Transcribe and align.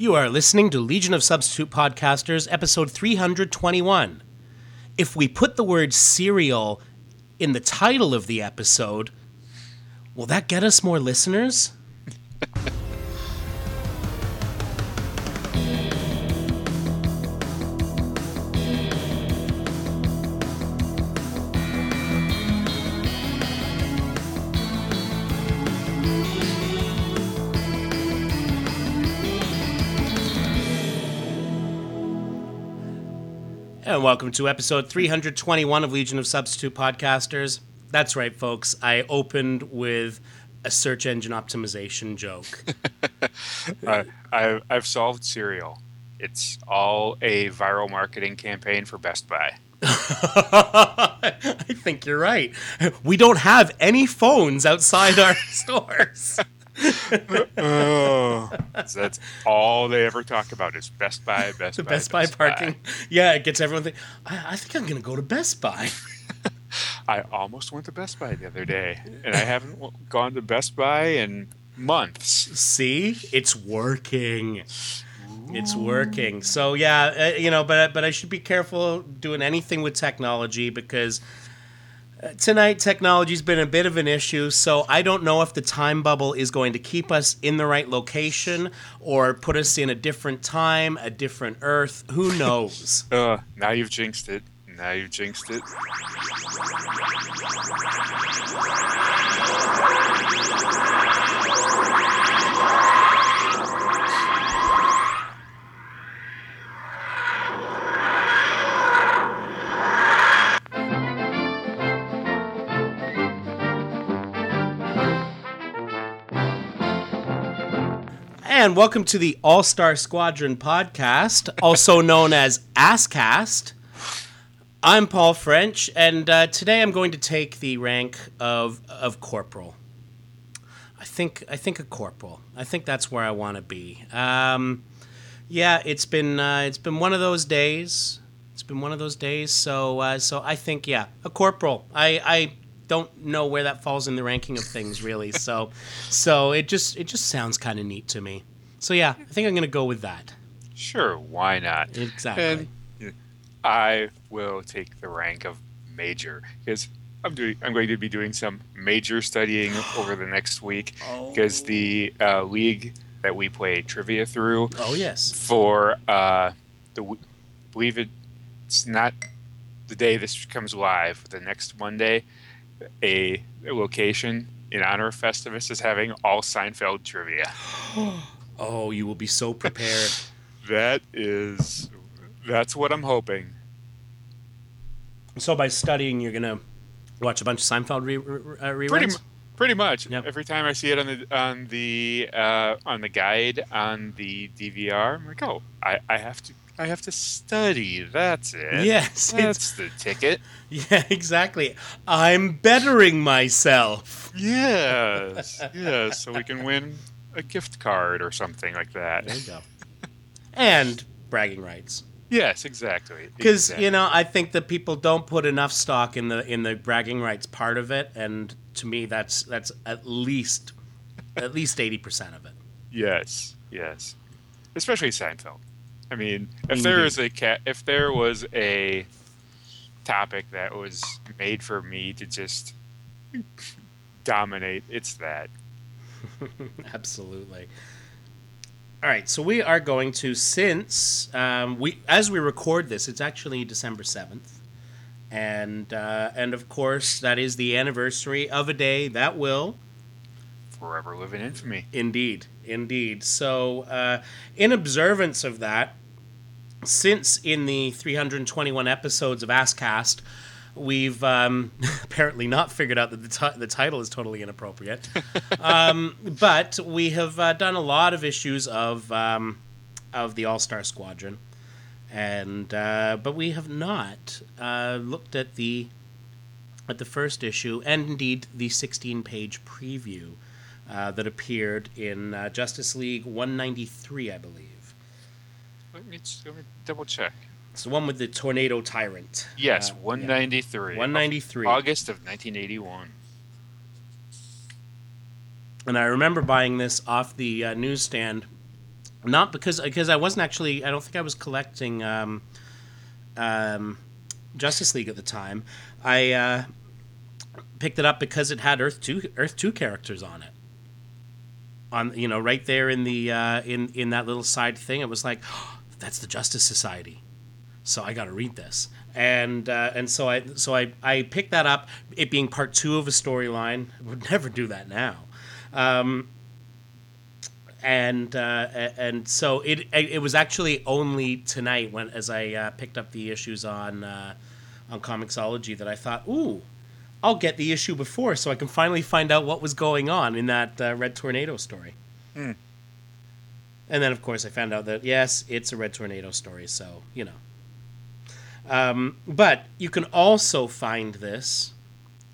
You 0.00 0.14
are 0.14 0.28
listening 0.28 0.70
to 0.70 0.78
Legion 0.78 1.12
of 1.12 1.24
Substitute 1.24 1.70
Podcasters, 1.70 2.46
episode 2.52 2.88
321. 2.88 4.22
If 4.96 5.16
we 5.16 5.26
put 5.26 5.56
the 5.56 5.64
word 5.64 5.92
cereal 5.92 6.80
in 7.40 7.50
the 7.50 7.58
title 7.58 8.14
of 8.14 8.28
the 8.28 8.40
episode, 8.40 9.10
will 10.14 10.26
that 10.26 10.46
get 10.46 10.62
us 10.62 10.84
more 10.84 11.00
listeners? 11.00 11.72
welcome 34.08 34.32
to 34.32 34.48
episode 34.48 34.88
321 34.88 35.84
of 35.84 35.92
Legion 35.92 36.18
of 36.18 36.26
Substitute 36.26 36.74
Podcasters. 36.74 37.60
That's 37.90 38.16
right, 38.16 38.34
folks. 38.34 38.74
I 38.82 39.04
opened 39.06 39.64
with 39.64 40.20
a 40.64 40.70
search 40.70 41.04
engine 41.04 41.32
optimization 41.32 42.16
joke. 42.16 42.64
uh, 43.86 44.04
I, 44.32 44.62
I've 44.70 44.86
solved 44.86 45.24
cereal. 45.24 45.82
It's 46.18 46.56
all 46.66 47.18
a 47.20 47.50
viral 47.50 47.90
marketing 47.90 48.36
campaign 48.36 48.86
for 48.86 48.96
Best 48.96 49.28
Buy. 49.28 49.58
I 49.82 51.34
think 51.74 52.06
you're 52.06 52.18
right. 52.18 52.54
We 53.04 53.18
don't 53.18 53.36
have 53.36 53.76
any 53.78 54.06
phones 54.06 54.64
outside 54.64 55.18
our 55.18 55.34
stores. 55.50 56.40
Oh, 57.58 58.50
that's 58.72 59.20
all 59.46 59.88
they 59.88 60.06
ever 60.06 60.22
talk 60.22 60.52
about 60.52 60.76
is 60.76 60.88
Best 60.88 61.24
Buy, 61.24 61.52
Best 61.58 61.76
the 61.76 61.82
Buy, 61.82 61.90
Best 61.90 62.12
Buy 62.12 62.26
parking. 62.26 62.76
Yeah, 63.10 63.32
it 63.32 63.44
gets 63.44 63.60
everyone 63.60 63.84
thinking, 63.84 64.00
I, 64.26 64.44
I 64.50 64.56
think 64.56 64.74
I'm 64.76 64.88
going 64.88 65.00
to 65.00 65.06
go 65.06 65.16
to 65.16 65.22
Best 65.22 65.60
Buy. 65.60 65.88
I 67.08 67.22
almost 67.32 67.72
went 67.72 67.86
to 67.86 67.92
Best 67.92 68.18
Buy 68.18 68.34
the 68.34 68.46
other 68.46 68.64
day, 68.64 69.00
and 69.24 69.34
I 69.34 69.38
haven't 69.38 70.08
gone 70.08 70.34
to 70.34 70.42
Best 70.42 70.76
Buy 70.76 71.06
in 71.06 71.48
months. 71.76 72.28
See, 72.58 73.16
it's 73.32 73.56
working. 73.56 74.62
It's 75.50 75.74
working. 75.74 76.42
So 76.42 76.74
yeah, 76.74 77.32
uh, 77.34 77.38
you 77.38 77.50
know, 77.50 77.64
but 77.64 77.94
but 77.94 78.04
I 78.04 78.10
should 78.10 78.28
be 78.28 78.38
careful 78.38 79.00
doing 79.00 79.40
anything 79.40 79.80
with 79.82 79.94
technology 79.94 80.68
because 80.70 81.20
tonight 82.38 82.78
technology's 82.78 83.42
been 83.42 83.58
a 83.58 83.66
bit 83.66 83.86
of 83.86 83.96
an 83.96 84.08
issue. 84.08 84.50
So 84.50 84.84
I 84.88 85.02
don't 85.02 85.22
know 85.22 85.42
if 85.42 85.54
the 85.54 85.60
time 85.60 86.02
bubble 86.02 86.32
is 86.32 86.50
going 86.50 86.72
to 86.72 86.78
keep 86.78 87.12
us 87.12 87.36
in 87.42 87.56
the 87.56 87.66
right 87.66 87.88
location 87.88 88.70
or 89.00 89.34
put 89.34 89.56
us 89.56 89.78
in 89.78 89.90
a 89.90 89.94
different 89.94 90.42
time, 90.42 90.98
a 91.00 91.10
different 91.10 91.58
Earth. 91.60 92.04
Who 92.12 92.32
knows? 92.38 93.04
Uh, 93.10 93.38
now 93.56 93.70
you've 93.70 93.90
jinxed 93.90 94.28
it. 94.28 94.42
Now 94.76 94.92
you've 94.92 95.10
jinxed 95.10 95.50
it. 95.50 95.62
And 118.60 118.74
welcome 118.74 119.04
to 119.04 119.18
the 119.18 119.38
All 119.44 119.62
Star 119.62 119.94
Squadron 119.94 120.56
podcast, 120.56 121.48
also 121.62 122.00
known 122.00 122.32
as 122.32 122.58
Asscast. 122.74 123.72
I'm 124.82 125.06
Paul 125.06 125.32
French, 125.34 125.88
and 125.94 126.28
uh, 126.28 126.48
today 126.48 126.82
I'm 126.82 126.90
going 126.90 127.12
to 127.12 127.18
take 127.18 127.60
the 127.60 127.76
rank 127.76 128.18
of 128.40 128.80
of 128.88 129.20
corporal. 129.20 129.76
I 130.98 131.04
think 131.04 131.44
I 131.48 131.54
think 131.54 131.78
a 131.78 131.84
corporal. 131.84 132.40
I 132.56 132.64
think 132.64 132.84
that's 132.84 133.12
where 133.12 133.22
I 133.22 133.30
want 133.30 133.58
to 133.58 133.62
be. 133.62 134.04
Um, 134.12 134.82
yeah, 135.46 135.80
it's 135.84 136.04
been 136.04 136.40
uh, 136.40 136.62
it's 136.66 136.78
been 136.78 136.98
one 136.98 137.12
of 137.12 137.20
those 137.20 137.44
days. 137.44 138.18
It's 138.54 138.64
been 138.64 138.80
one 138.80 138.90
of 138.90 138.98
those 138.98 139.14
days. 139.14 139.52
So 139.52 140.00
uh, 140.00 140.18
so 140.18 140.42
I 140.44 140.56
think 140.56 140.88
yeah, 140.88 141.06
a 141.24 141.30
corporal. 141.30 141.86
I 141.94 142.20
I 142.24 142.52
don't 142.88 143.24
know 143.24 143.46
where 143.46 143.62
that 143.62 143.84
falls 143.84 144.08
in 144.08 144.16
the 144.16 144.24
ranking 144.24 144.58
of 144.58 144.64
things 144.64 145.00
really. 145.02 145.30
So 145.30 145.70
so 146.08 146.50
it 146.52 146.66
just 146.66 146.96
it 146.96 147.04
just 147.04 147.26
sounds 147.26 147.56
kind 147.56 147.78
of 147.78 147.86
neat 147.86 148.08
to 148.08 148.20
me. 148.20 148.42
So 148.78 148.94
yeah, 148.94 149.14
I 149.18 149.24
think 149.24 149.46
I'm 149.46 149.54
gonna 149.54 149.66
go 149.66 149.84
with 149.84 150.00
that. 150.02 150.34
Sure, 150.74 151.18
why 151.18 151.58
not? 151.58 151.96
Exactly. 151.96 152.68
And 153.00 153.14
I 153.64 154.10
will 154.30 154.62
take 154.62 155.00
the 155.00 155.08
rank 155.08 155.44
of 155.44 155.58
major 155.94 156.42
because 156.64 156.88
I'm 157.24 157.34
doing. 157.34 157.56
I'm 157.62 157.72
going 157.72 157.88
to 157.88 157.96
be 157.96 158.08
doing 158.08 158.32
some 158.32 158.60
major 158.74 159.20
studying 159.20 159.72
over 159.98 160.14
the 160.14 160.26
next 160.26 160.62
week 160.62 160.94
because 161.28 161.62
the 161.64 162.14
uh, 162.20 162.44
league 162.44 162.94
that 163.22 163.34
we 163.34 163.48
play 163.48 163.82
trivia 163.82 164.24
through 164.24 164.70
oh 164.78 164.94
yes. 164.94 165.32
for 165.32 165.96
uh, 166.06 166.52
the 166.94 167.16
believe 167.72 167.98
it, 167.98 168.08
it's 168.66 168.86
not 168.86 169.12
the 169.88 169.96
day 169.96 170.16
this 170.16 170.44
comes 170.44 170.74
live. 170.74 171.28
The 171.28 171.40
next 171.40 171.78
Monday, 171.78 172.24
a, 173.02 173.42
a 173.66 173.72
location 173.72 174.46
in 174.70 174.82
honor 174.82 175.08
of 175.08 175.16
Festivus 175.16 175.70
is 175.70 175.80
having 175.80 176.12
all 176.22 176.42
Seinfeld 176.42 177.02
trivia. 177.02 177.52
Oh, 178.58 178.90
you 178.90 179.06
will 179.06 179.14
be 179.14 179.26
so 179.26 179.52
prepared. 179.54 180.10
That 180.68 181.00
is, 181.14 181.88
that's 182.46 182.76
what 182.76 182.92
I'm 182.92 183.02
hoping. 183.02 183.54
so 185.38 185.54
by 185.56 185.68
studying, 185.68 186.20
you're 186.20 186.32
gonna 186.32 186.58
watch 187.22 187.40
a 187.40 187.44
bunch 187.44 187.60
of 187.60 187.64
Seinfeld 187.66 188.02
re- 188.04 188.18
re- 188.18 188.56
uh, 188.60 188.64
reruns. 188.74 188.88
Pretty, 188.88 189.06
mu- 189.06 189.12
pretty 189.56 189.72
much. 189.74 190.06
Yep. 190.10 190.26
Every 190.26 190.44
time 190.44 190.66
I 190.66 190.72
see 190.74 190.90
it 190.90 190.98
on 190.98 191.06
the 191.06 191.26
on 191.34 191.66
the 191.68 192.28
uh, 192.34 192.76
on 192.84 193.00
the 193.00 193.08
guide 193.08 193.64
on 193.72 194.12
the 194.18 194.50
DVR, 194.58 195.14
I'm 195.16 195.26
like, 195.26 195.42
oh, 195.42 195.62
I, 195.82 196.00
I 196.08 196.18
have 196.18 196.42
to 196.42 196.52
I 196.78 196.84
have 196.86 197.00
to 197.02 197.12
study. 197.12 198.02
That's 198.02 198.52
it. 198.52 198.84
Yes, 198.84 199.32
it's- 199.32 199.44
that's 199.44 199.72
the 199.72 199.88
ticket. 199.98 200.40
Yeah, 200.70 201.02
exactly. 201.08 201.74
I'm 202.06 202.52
bettering 202.58 203.20
myself. 203.22 204.30
Yes, 204.36 205.62
yes. 205.74 206.22
So 206.22 206.32
we 206.32 206.44
can 206.44 206.62
win 206.62 206.98
a 207.38 207.42
gift 207.42 207.78
card 207.78 208.20
or 208.20 208.30
something 208.30 208.74
like 208.74 208.92
that. 208.92 209.26
There 209.26 209.36
you 209.36 209.46
go. 209.46 209.58
and 210.54 211.02
bragging 211.30 211.62
rights. 211.62 212.02
Yes, 212.30 212.64
exactly. 212.64 213.30
Because 213.36 213.70
exactly. 213.70 213.84
you 213.86 213.90
know, 213.90 214.08
I 214.12 214.22
think 214.22 214.52
that 214.52 214.68
people 214.68 214.96
don't 214.96 215.26
put 215.26 215.46
enough 215.46 215.72
stock 215.72 216.16
in 216.16 216.28
the 216.28 216.46
in 216.46 216.62
the 216.62 216.74
bragging 216.74 217.22
rights 217.22 217.46
part 217.46 217.78
of 217.78 217.90
it, 217.90 218.10
and 218.14 218.54
to 218.74 218.86
me, 218.86 219.06
that's 219.06 219.44
that's 219.44 219.72
at 219.86 220.06
least 220.06 220.72
at 221.36 221.54
least 221.54 221.80
eighty 221.80 221.96
percent 221.96 222.34
of 222.34 222.44
it. 222.44 222.52
Yes, 222.92 223.54
yes. 223.70 224.14
Especially 224.76 225.08
Seinfeld. 225.08 225.60
I 226.10 226.16
mean, 226.16 226.48
if 226.68 226.82
there 226.82 226.98
mm-hmm. 226.98 227.06
is 227.06 227.18
a 227.18 227.30
cat, 227.30 227.60
if 227.66 227.84
there 227.84 228.12
was 228.12 228.44
a 228.52 229.06
topic 230.04 230.50
that 230.52 230.74
was 230.74 231.02
made 231.38 231.62
for 231.62 231.82
me 231.82 232.12
to 232.14 232.26
just 232.26 232.74
dominate, 234.24 234.84
it's 234.88 235.14
that. 235.14 235.48
Absolutely. 236.94 237.68
All 239.02 239.08
right, 239.08 239.28
so 239.28 239.42
we 239.42 239.62
are 239.62 239.78
going 239.78 240.10
to 240.12 240.34
since 240.34 241.32
um, 241.34 241.78
we 241.78 241.98
as 242.08 242.30
we 242.30 242.40
record 242.40 242.88
this, 242.88 243.06
it's 243.06 243.20
actually 243.20 243.64
December 243.64 244.02
seventh, 244.02 244.60
and 245.30 245.92
uh, 245.94 246.30
and 246.34 246.52
of 246.52 246.68
course 246.68 247.20
that 247.20 247.38
is 247.38 247.56
the 247.56 247.76
anniversary 247.76 248.50
of 248.50 248.68
a 248.68 248.74
day 248.74 249.06
that 249.08 249.38
will 249.38 249.76
Forever 250.78 251.16
live 251.16 251.34
in 251.34 251.40
infamy. 251.40 251.86
Indeed, 251.92 252.46
indeed. 252.64 253.24
So, 253.24 253.82
uh, 253.82 254.22
in 254.56 254.70
observance 254.70 255.42
of 255.42 255.58
that, 255.58 255.94
since 256.84 257.38
in 257.38 257.66
the 257.66 257.90
321 257.90 258.86
episodes 258.86 259.42
of 259.42 259.48
Asscast, 259.48 260.20
we've 260.80 261.22
um, 261.24 261.72
apparently 262.02 262.46
not 262.46 262.72
figured 262.72 262.98
out 262.98 263.10
that 263.10 263.22
the, 263.22 263.28
ti- 263.28 263.58
the 263.58 263.66
title 263.66 264.00
is 264.00 264.08
totally 264.08 264.42
inappropriate, 264.42 265.08
um, 265.60 266.16
but 266.22 266.78
we 266.80 267.10
have 267.10 267.38
uh, 267.38 267.52
done 267.52 267.74
a 267.74 267.80
lot 267.80 268.14
of 268.14 268.24
issues 268.24 268.66
of 268.66 269.10
um, 269.12 269.58
of 270.12 270.34
the 270.34 270.44
All 270.44 270.58
Star 270.58 270.82
Squadron, 270.84 271.38
and 272.12 272.72
uh, 272.72 273.18
but 273.22 273.34
we 273.34 273.50
have 273.52 273.68
not 273.68 274.42
uh, 274.60 274.98
looked 275.02 275.34
at 275.34 275.56
the 275.56 275.88
at 276.88 276.98
the 276.98 277.04
first 277.04 277.44
issue 277.44 277.82
and 277.84 278.08
indeed 278.08 278.46
the 278.54 278.68
16 278.68 279.22
page 279.22 279.64
preview 279.64 280.32
uh, 280.90 281.10
that 281.10 281.26
appeared 281.26 281.90
in 281.96 282.32
uh, 282.32 282.48
Justice 282.48 282.96
League 282.96 283.26
193, 283.26 284.32
I 284.32 284.38
believe. 284.38 284.94
Let 285.92 286.06
me, 286.06 286.18
let 286.46 286.56
me 286.56 286.62
double 286.86 287.04
check. 287.04 287.34
It's 287.78 287.84
the 287.84 287.90
one 287.90 288.08
with 288.08 288.18
the 288.18 288.26
tornado 288.26 288.80
tyrant. 288.80 289.46
Yes, 289.56 289.92
Uh, 289.92 289.94
yeah. 289.94 290.02
193. 290.02 290.96
193. 290.96 291.64
August 291.64 292.08
of 292.08 292.16
1981. 292.26 293.10
And 295.86 295.96
I 295.96 296.02
remember 296.06 296.42
buying 296.42 296.78
this 296.78 297.00
off 297.06 297.36
the 297.36 297.64
uh, 297.66 297.74
newsstand 297.74 298.46
Not 299.24 299.52
because 299.52 299.78
because 299.80 300.08
I 300.08 300.16
wasn't 300.16 300.42
actually. 300.42 300.84
I 300.84 300.90
don't 300.90 301.04
think 301.04 301.14
I 301.14 301.20
was 301.20 301.36
collecting 301.36 302.02
um, 302.02 302.42
um, 303.36 303.98
Justice 304.56 304.92
League 304.96 305.08
at 305.08 305.14
the 305.14 305.22
time. 305.22 305.62
I 306.02 306.32
uh, 306.32 306.64
picked 307.78 308.00
it 308.00 308.04
up 308.04 308.18
because 308.18 308.50
it 308.50 308.58
had 308.58 308.80
Earth 308.80 309.00
two 309.00 309.30
Earth 309.36 309.54
two 309.54 309.70
characters 309.70 310.20
on 310.20 310.42
it. 310.42 310.50
On 311.92 312.12
you 312.18 312.26
know 312.26 312.40
right 312.40 312.66
there 312.66 312.88
in 312.90 313.04
the 313.04 313.30
uh, 313.30 313.62
in 313.62 313.90
in 313.94 314.10
that 314.10 314.26
little 314.26 314.42
side 314.42 314.76
thing, 314.76 315.00
it 315.00 315.08
was 315.08 315.24
like 315.24 315.42
oh, 315.48 315.78
that's 316.00 316.18
the 316.18 316.26
Justice 316.26 316.64
Society. 316.64 317.22
So 317.88 318.02
I 318.02 318.12
got 318.12 318.26
to 318.26 318.32
read 318.32 318.54
this, 318.54 318.88
and 319.14 319.66
uh, 319.66 319.92
and 319.94 320.10
so 320.10 320.28
I 320.28 320.42
so 320.56 320.74
I 320.74 320.92
I 321.02 321.22
picked 321.22 321.52
that 321.52 321.64
up. 321.64 321.88
It 322.14 322.30
being 322.30 322.46
part 322.46 322.74
two 322.74 322.98
of 322.98 323.08
a 323.08 323.10
storyline, 323.10 323.86
would 324.04 324.30
never 324.30 324.50
do 324.50 324.66
that 324.66 324.90
now. 324.90 325.16
Um, 325.72 326.28
and 327.82 328.36
uh, 328.36 328.68
and 328.98 329.26
so 329.26 329.60
it 329.60 329.88
it 329.90 330.20
was 330.20 330.34
actually 330.34 330.82
only 330.84 331.38
tonight 331.38 331.90
when 331.90 332.10
as 332.10 332.28
I 332.28 332.48
uh, 332.48 332.70
picked 332.72 332.98
up 332.98 333.12
the 333.12 333.30
issues 333.30 333.64
on 333.64 334.04
uh, 334.04 334.34
on 334.90 335.00
Comixology 335.00 335.76
that 335.78 335.88
I 335.88 335.94
thought, 335.96 336.28
ooh, 336.28 336.60
I'll 337.24 337.36
get 337.36 337.56
the 337.56 337.72
issue 337.72 337.94
before 337.94 338.36
so 338.36 338.50
I 338.50 338.54
can 338.54 338.68
finally 338.68 339.00
find 339.00 339.32
out 339.32 339.46
what 339.46 339.62
was 339.62 339.72
going 339.72 340.10
on 340.10 340.36
in 340.36 340.44
that 340.46 340.78
uh, 340.78 340.94
Red 340.94 341.16
Tornado 341.16 341.56
story. 341.56 341.94
Hmm. 342.34 342.52
And 343.88 344.02
then 344.02 344.12
of 344.12 344.20
course 344.20 344.44
I 344.44 344.50
found 344.50 344.74
out 344.74 344.84
that 344.84 345.04
yes, 345.04 345.46
it's 345.48 345.72
a 345.72 345.76
Red 345.78 345.94
Tornado 345.94 346.32
story, 346.32 346.66
so 346.66 347.02
you 347.14 347.24
know. 347.24 347.32
Um, 348.68 349.16
but 349.26 349.64
you 349.78 349.90
can 349.90 350.04
also 350.06 350.66
find 350.66 351.14
this 351.14 351.72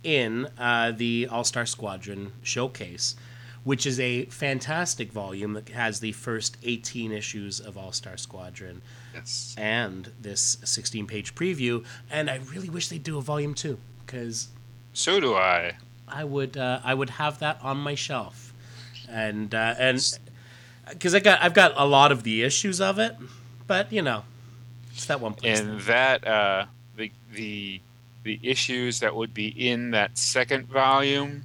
in 0.02 0.48
uh, 0.58 0.92
the 0.94 1.28
All 1.30 1.44
Star 1.44 1.66
Squadron 1.66 2.32
showcase 2.42 3.16
which 3.64 3.86
is 3.86 3.98
a 3.98 4.26
fantastic 4.26 5.10
volume 5.10 5.54
that 5.54 5.70
has 5.70 6.00
the 6.00 6.12
first 6.12 6.56
18 6.62 7.10
issues 7.10 7.58
of 7.58 7.76
All 7.76 7.92
Star 7.92 8.16
Squadron. 8.16 8.82
Yes. 9.14 9.54
And 9.58 10.12
this 10.20 10.58
16 10.62 11.06
page 11.06 11.34
preview. 11.34 11.84
And 12.10 12.30
I 12.30 12.40
really 12.52 12.68
wish 12.68 12.88
they'd 12.88 13.02
do 13.02 13.18
a 13.18 13.22
volume 13.22 13.54
two 13.54 13.78
because. 14.04 14.48
So 14.92 15.18
do 15.18 15.34
I. 15.34 15.76
I 16.06 16.24
would 16.24 16.56
uh, 16.56 16.80
I 16.84 16.92
would 16.94 17.10
have 17.10 17.38
that 17.38 17.58
on 17.62 17.78
my 17.78 17.94
shelf, 17.94 18.52
and 19.08 19.54
uh, 19.54 19.74
and 19.78 19.98
because 20.90 21.14
I 21.14 21.20
got 21.20 21.42
I've 21.42 21.54
got 21.54 21.72
a 21.76 21.86
lot 21.86 22.12
of 22.12 22.24
the 22.24 22.42
issues 22.42 22.78
of 22.78 22.98
it, 22.98 23.16
but 23.66 23.90
you 23.90 24.02
know, 24.02 24.24
it's 24.94 25.06
that 25.06 25.20
one 25.20 25.34
place. 25.34 25.60
And 25.60 25.80
that 25.82 26.26
uh, 26.26 26.66
the 26.96 27.10
the 27.32 27.80
the 28.22 28.40
issues 28.42 29.00
that 29.00 29.14
would 29.14 29.34
be 29.34 29.48
in 29.48 29.90
that 29.90 30.16
second 30.16 30.66
volume 30.66 31.44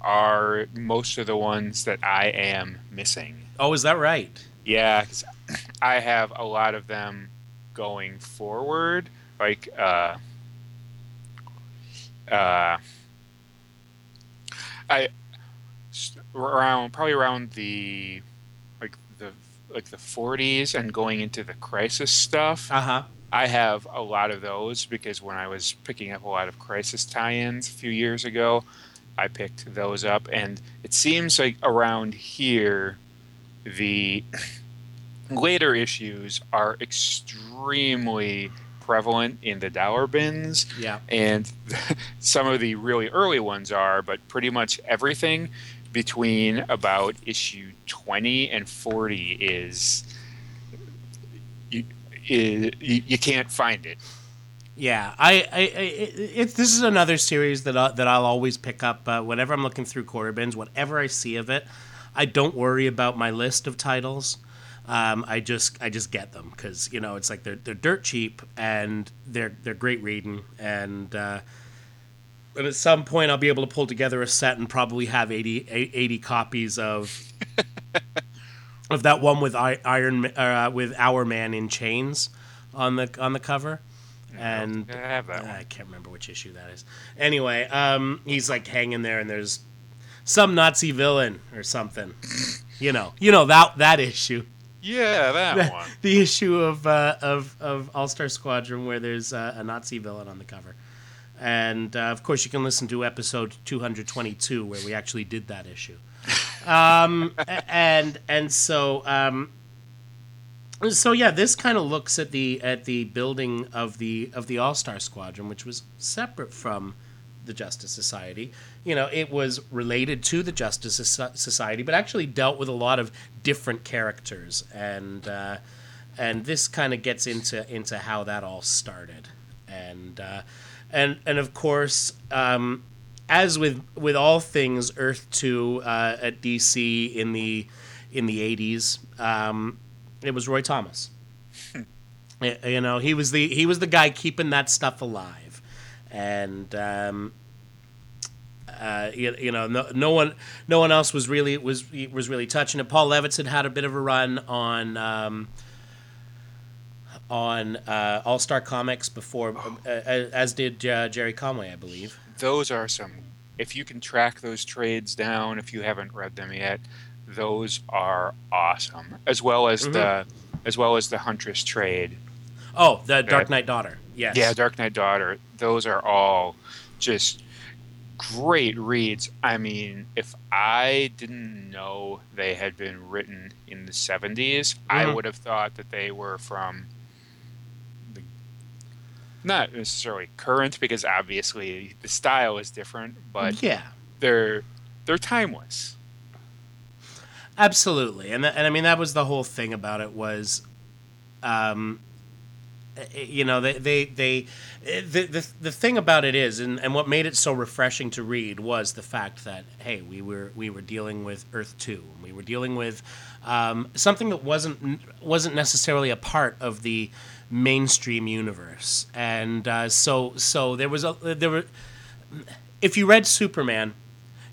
are 0.00 0.66
most 0.74 1.18
of 1.18 1.26
the 1.26 1.36
ones 1.36 1.84
that 1.84 1.98
I 2.02 2.28
am 2.28 2.78
missing. 2.90 3.42
Oh, 3.58 3.72
is 3.72 3.82
that 3.82 3.98
right? 3.98 4.44
Yeah, 4.64 5.04
cause 5.04 5.24
I 5.82 6.00
have 6.00 6.32
a 6.34 6.44
lot 6.44 6.74
of 6.74 6.86
them 6.86 7.30
going 7.74 8.18
forward. 8.18 9.08
Like, 9.38 9.68
uh, 9.76 10.16
uh, 12.30 12.78
I 14.88 15.08
around 16.34 16.92
probably 16.92 17.12
around 17.12 17.52
the 17.52 18.22
like 19.76 19.90
the 19.90 19.96
40s 19.96 20.74
and 20.74 20.92
going 20.92 21.20
into 21.20 21.44
the 21.44 21.54
crisis 21.54 22.10
stuff. 22.10 22.72
Uh 22.72 22.80
huh. 22.80 23.02
I 23.30 23.46
have 23.46 23.86
a 23.92 24.00
lot 24.00 24.30
of 24.30 24.40
those 24.40 24.86
because 24.86 25.20
when 25.20 25.36
I 25.36 25.46
was 25.46 25.74
picking 25.84 26.10
up 26.12 26.24
a 26.24 26.28
lot 26.28 26.48
of 26.48 26.58
crisis 26.58 27.04
tie-ins 27.04 27.68
a 27.68 27.72
few 27.72 27.90
years 27.90 28.24
ago, 28.24 28.64
I 29.18 29.28
picked 29.28 29.74
those 29.74 30.04
up, 30.04 30.28
and 30.32 30.60
it 30.82 30.92
seems 30.92 31.38
like 31.38 31.56
around 31.62 32.14
here, 32.14 32.98
the 33.64 34.24
later 35.30 35.74
issues 35.74 36.40
are 36.52 36.76
extremely 36.80 38.50
prevalent 38.80 39.38
in 39.42 39.58
the 39.58 39.68
dollar 39.68 40.06
bins. 40.06 40.66
Yeah. 40.78 41.00
And 41.08 41.50
some 42.20 42.46
of 42.46 42.60
the 42.60 42.76
really 42.76 43.08
early 43.08 43.40
ones 43.40 43.72
are, 43.72 44.00
but 44.00 44.26
pretty 44.28 44.48
much 44.48 44.80
everything 44.86 45.50
between 45.96 46.58
about 46.68 47.16
issue 47.24 47.72
20 47.86 48.50
and 48.50 48.68
40 48.68 49.32
is 49.40 50.04
you, 51.70 51.84
you, 52.26 53.16
can't 53.16 53.50
find 53.50 53.86
it 53.86 53.96
yeah, 54.76 55.14
I, 55.18 55.48
I, 55.50 55.58
I 55.58 55.62
it, 55.62 56.54
this 56.54 56.74
is 56.74 56.82
another 56.82 57.16
series 57.16 57.64
that 57.64 57.78
I, 57.78 57.92
that 57.92 58.06
I'll 58.06 58.26
always 58.26 58.58
pick 58.58 58.82
up 58.82 59.08
uh, 59.08 59.22
whenever 59.22 59.54
I'm 59.54 59.62
looking 59.62 59.86
through 59.86 60.04
quarter 60.04 60.32
bins. 60.32 60.54
Whatever 60.54 60.98
I 60.98 61.06
see 61.06 61.36
of 61.36 61.48
it, 61.48 61.66
I 62.14 62.26
don't 62.26 62.54
worry 62.54 62.86
about 62.86 63.16
my 63.16 63.30
list 63.30 63.66
of 63.66 63.78
titles. 63.78 64.36
Um, 64.84 65.24
I 65.26 65.40
just 65.40 65.82
I 65.82 65.88
just 65.88 66.12
get 66.12 66.32
them 66.34 66.52
because 66.54 66.92
you 66.92 67.00
know 67.00 67.16
it's 67.16 67.30
like 67.30 67.42
they're 67.42 67.56
they're 67.56 67.72
dirt 67.72 68.04
cheap 68.04 68.42
and 68.54 69.10
they're 69.26 69.56
they're 69.62 69.72
great 69.72 70.02
reading 70.02 70.42
and 70.58 71.16
uh, 71.16 71.40
and 72.56 72.66
at 72.66 72.74
some 72.74 73.04
point 73.04 73.30
I'll 73.30 73.38
be 73.38 73.48
able 73.48 73.66
to 73.66 73.72
pull 73.72 73.86
together 73.86 74.22
a 74.22 74.26
set 74.26 74.58
and 74.58 74.68
probably 74.68 75.06
have 75.06 75.30
80, 75.32 75.68
80 75.68 76.18
copies 76.18 76.78
of 76.78 77.32
of 78.90 79.02
that 79.02 79.20
one 79.20 79.40
with 79.40 79.54
Iron 79.54 80.26
uh, 80.26 80.70
with 80.72 80.94
Our 80.98 81.24
Man 81.24 81.54
in 81.54 81.68
Chains 81.68 82.30
on 82.74 82.96
the 82.96 83.10
on 83.18 83.32
the 83.32 83.40
cover 83.40 83.80
and 84.38 84.90
I, 84.90 85.18
I 85.18 85.66
can't 85.68 85.88
remember 85.88 86.10
which 86.10 86.28
issue 86.28 86.52
that 86.54 86.70
is. 86.70 86.84
Anyway, 87.18 87.64
um, 87.64 88.20
he's 88.24 88.50
like 88.50 88.66
hanging 88.66 89.02
there, 89.02 89.20
and 89.20 89.28
there's 89.28 89.60
some 90.24 90.54
Nazi 90.54 90.90
villain 90.90 91.40
or 91.54 91.62
something. 91.62 92.14
you 92.78 92.92
know, 92.92 93.14
you 93.18 93.32
know 93.32 93.46
that 93.46 93.78
that 93.78 94.00
issue. 94.00 94.44
Yeah, 94.82 95.32
that 95.32 95.54
the, 95.66 95.72
one. 95.72 95.88
The 96.02 96.20
issue 96.20 96.60
of 96.60 96.86
uh, 96.86 97.16
of 97.20 97.56
of 97.60 97.90
All 97.94 98.08
Star 98.08 98.28
Squadron 98.28 98.86
where 98.86 99.00
there's 99.00 99.32
uh, 99.32 99.54
a 99.56 99.64
Nazi 99.64 99.98
villain 99.98 100.28
on 100.28 100.38
the 100.38 100.44
cover, 100.44 100.74
and 101.40 101.94
uh, 101.96 102.00
of 102.00 102.22
course 102.22 102.44
you 102.44 102.50
can 102.50 102.64
listen 102.64 102.88
to 102.88 103.04
episode 103.04 103.56
222 103.64 104.64
where 104.64 104.80
we 104.84 104.94
actually 104.94 105.24
did 105.24 105.48
that 105.48 105.66
issue. 105.66 105.96
um, 106.66 107.34
and 107.68 108.18
and 108.28 108.52
so 108.52 109.02
um, 109.06 109.50
so 110.90 111.12
yeah, 111.12 111.30
this 111.30 111.56
kind 111.56 111.78
of 111.78 111.84
looks 111.84 112.18
at 112.18 112.32
the 112.32 112.60
at 112.62 112.84
the 112.84 113.04
building 113.04 113.66
of 113.72 113.98
the 113.98 114.30
of 114.34 114.46
the 114.46 114.58
All 114.58 114.74
Star 114.74 114.98
Squadron, 114.98 115.48
which 115.48 115.64
was 115.64 115.82
separate 115.98 116.52
from 116.52 116.94
the 117.46 117.54
Justice 117.54 117.92
Society. 117.92 118.52
You 118.84 118.94
know, 118.94 119.08
it 119.10 119.30
was 119.30 119.60
related 119.70 120.22
to 120.24 120.42
the 120.42 120.52
Justice 120.52 120.96
Society, 120.96 121.82
but 121.82 121.94
actually 121.94 122.26
dealt 122.26 122.58
with 122.58 122.68
a 122.68 122.72
lot 122.72 122.98
of 122.98 123.10
different 123.42 123.84
characters, 123.84 124.64
and 124.74 125.26
uh, 125.26 125.58
and 126.18 126.44
this 126.44 126.68
kind 126.68 126.92
of 126.92 127.02
gets 127.02 127.26
into 127.26 127.68
into 127.74 127.96
how 127.98 128.24
that 128.24 128.44
all 128.44 128.60
started, 128.60 129.28
and 129.66 130.20
uh, 130.20 130.42
and 130.96 131.20
and 131.26 131.38
of 131.38 131.54
course. 131.54 132.14
Um, 132.32 132.82
as 133.28 133.58
with 133.58 133.82
with 133.96 134.16
all 134.16 134.40
things 134.40 134.92
Earth 134.96 135.26
Two 135.30 135.82
uh, 135.84 136.16
at 136.20 136.40
DC 136.40 137.14
in 137.14 137.32
the 137.32 137.66
in 138.12 138.26
the 138.26 138.40
eighties, 138.40 138.98
um, 139.18 139.78
it 140.22 140.32
was 140.32 140.48
Roy 140.48 140.62
Thomas. 140.62 141.10
you 142.40 142.80
know, 142.80 142.98
he 142.98 143.14
was 143.14 143.30
the 143.32 143.48
he 143.48 143.66
was 143.66 143.78
the 143.78 143.86
guy 143.86 144.10
keeping 144.10 144.50
that 144.50 144.70
stuff 144.70 145.02
alive, 145.02 145.60
and 146.10 146.72
um, 146.76 147.32
uh, 148.68 149.10
you, 149.12 149.34
you, 149.38 149.50
know, 149.50 149.66
no, 149.66 149.88
no 149.94 150.10
one 150.10 150.34
no 150.68 150.78
one 150.78 150.92
else 150.92 151.12
was 151.12 151.28
really 151.28 151.56
was 151.58 151.84
was 152.12 152.28
really 152.28 152.46
touching 152.46 152.80
it. 152.80 152.88
Paul 152.88 153.08
Levitz 153.08 153.38
had 153.38 153.48
had 153.48 153.66
a 153.66 153.70
bit 153.70 153.84
of 153.84 153.94
a 153.94 154.00
run 154.00 154.38
on. 154.46 155.48
On 157.28 157.76
uh, 157.76 158.22
All 158.24 158.38
Star 158.38 158.60
Comics 158.60 159.08
before, 159.08 159.56
uh, 159.84 159.88
as 159.88 160.52
did 160.52 160.84
uh, 160.86 161.08
Gerry 161.08 161.32
Conway, 161.32 161.72
I 161.72 161.76
believe. 161.76 162.18
Those 162.38 162.70
are 162.70 162.86
some. 162.86 163.12
If 163.58 163.74
you 163.74 163.84
can 163.84 164.00
track 164.00 164.40
those 164.40 164.64
trades 164.64 165.14
down, 165.14 165.58
if 165.58 165.72
you 165.72 165.82
haven't 165.82 166.14
read 166.14 166.36
them 166.36 166.52
yet, 166.52 166.80
those 167.26 167.80
are 167.88 168.34
awesome, 168.52 169.16
as 169.26 169.42
well 169.42 169.68
as 169.68 169.82
mm-hmm. 169.82 169.92
the 169.92 170.26
as 170.64 170.76
well 170.76 170.96
as 170.96 171.08
the 171.08 171.18
Huntress 171.18 171.64
trade. 171.64 172.16
Oh, 172.76 173.00
the 173.06 173.22
Dark 173.22 173.48
Knight 173.48 173.66
Daughter. 173.66 173.98
Yes. 174.14 174.36
Yeah, 174.36 174.52
Dark 174.52 174.78
Knight 174.78 174.92
Daughter. 174.92 175.38
Those 175.58 175.86
are 175.86 176.04
all 176.04 176.56
just 176.98 177.42
great 178.18 178.78
reads. 178.78 179.30
I 179.42 179.58
mean, 179.58 180.06
if 180.16 180.34
I 180.50 181.10
didn't 181.16 181.70
know 181.70 182.20
they 182.34 182.54
had 182.54 182.76
been 182.76 183.08
written 183.08 183.52
in 183.66 183.86
the 183.86 183.92
70s, 183.92 184.34
mm-hmm. 184.34 184.90
I 184.90 185.12
would 185.12 185.24
have 185.24 185.36
thought 185.36 185.76
that 185.76 185.90
they 185.90 186.10
were 186.10 186.38
from 186.38 186.86
not 189.46 189.72
necessarily 189.72 190.28
current 190.36 190.78
because 190.80 191.04
obviously 191.04 191.94
the 192.02 192.08
style 192.08 192.58
is 192.58 192.70
different, 192.70 193.16
but 193.32 193.62
yeah. 193.62 193.82
they're 194.20 194.62
they're 195.04 195.18
timeless. 195.18 195.96
Absolutely, 197.56 198.32
and 198.32 198.44
th- 198.44 198.54
and 198.56 198.66
I 198.66 198.70
mean 198.70 198.84
that 198.84 198.98
was 198.98 199.14
the 199.14 199.24
whole 199.24 199.44
thing 199.44 199.72
about 199.72 200.00
it 200.02 200.12
was, 200.12 200.62
um, 201.42 202.00
you 203.14 203.44
know 203.44 203.60
they 203.60 203.74
they, 203.74 204.04
they 204.04 204.46
the, 204.84 205.26
the 205.26 205.46
the 205.60 205.72
thing 205.72 205.98
about 205.98 206.24
it 206.24 206.34
is 206.34 206.60
and, 206.60 206.80
and 206.80 206.94
what 206.94 207.08
made 207.08 207.26
it 207.26 207.36
so 207.36 207.52
refreshing 207.52 208.10
to 208.10 208.22
read 208.22 208.60
was 208.60 208.94
the 208.94 209.02
fact 209.02 209.44
that 209.44 209.64
hey 209.78 210.00
we 210.00 210.22
were 210.22 210.52
we 210.54 210.70
were 210.70 210.80
dealing 210.80 211.24
with 211.24 211.44
earth 211.52 211.74
2 211.78 212.02
we 212.22 212.32
were 212.32 212.42
dealing 212.42 212.76
with 212.76 213.02
um, 213.44 213.90
something 213.94 214.30
that 214.30 214.42
wasn't 214.42 215.00
wasn't 215.22 215.54
necessarily 215.54 216.10
a 216.10 216.16
part 216.16 216.56
of 216.60 216.82
the 216.82 217.10
mainstream 217.50 218.26
universe. 218.26 219.06
And 219.14 219.66
uh, 219.66 219.88
so 219.88 220.32
so 220.36 220.76
there 220.76 220.88
was 220.88 221.04
a 221.04 221.14
there 221.22 221.50
were 221.50 221.66
if 222.82 222.96
you 222.96 223.06
read 223.06 223.26
superman 223.26 223.94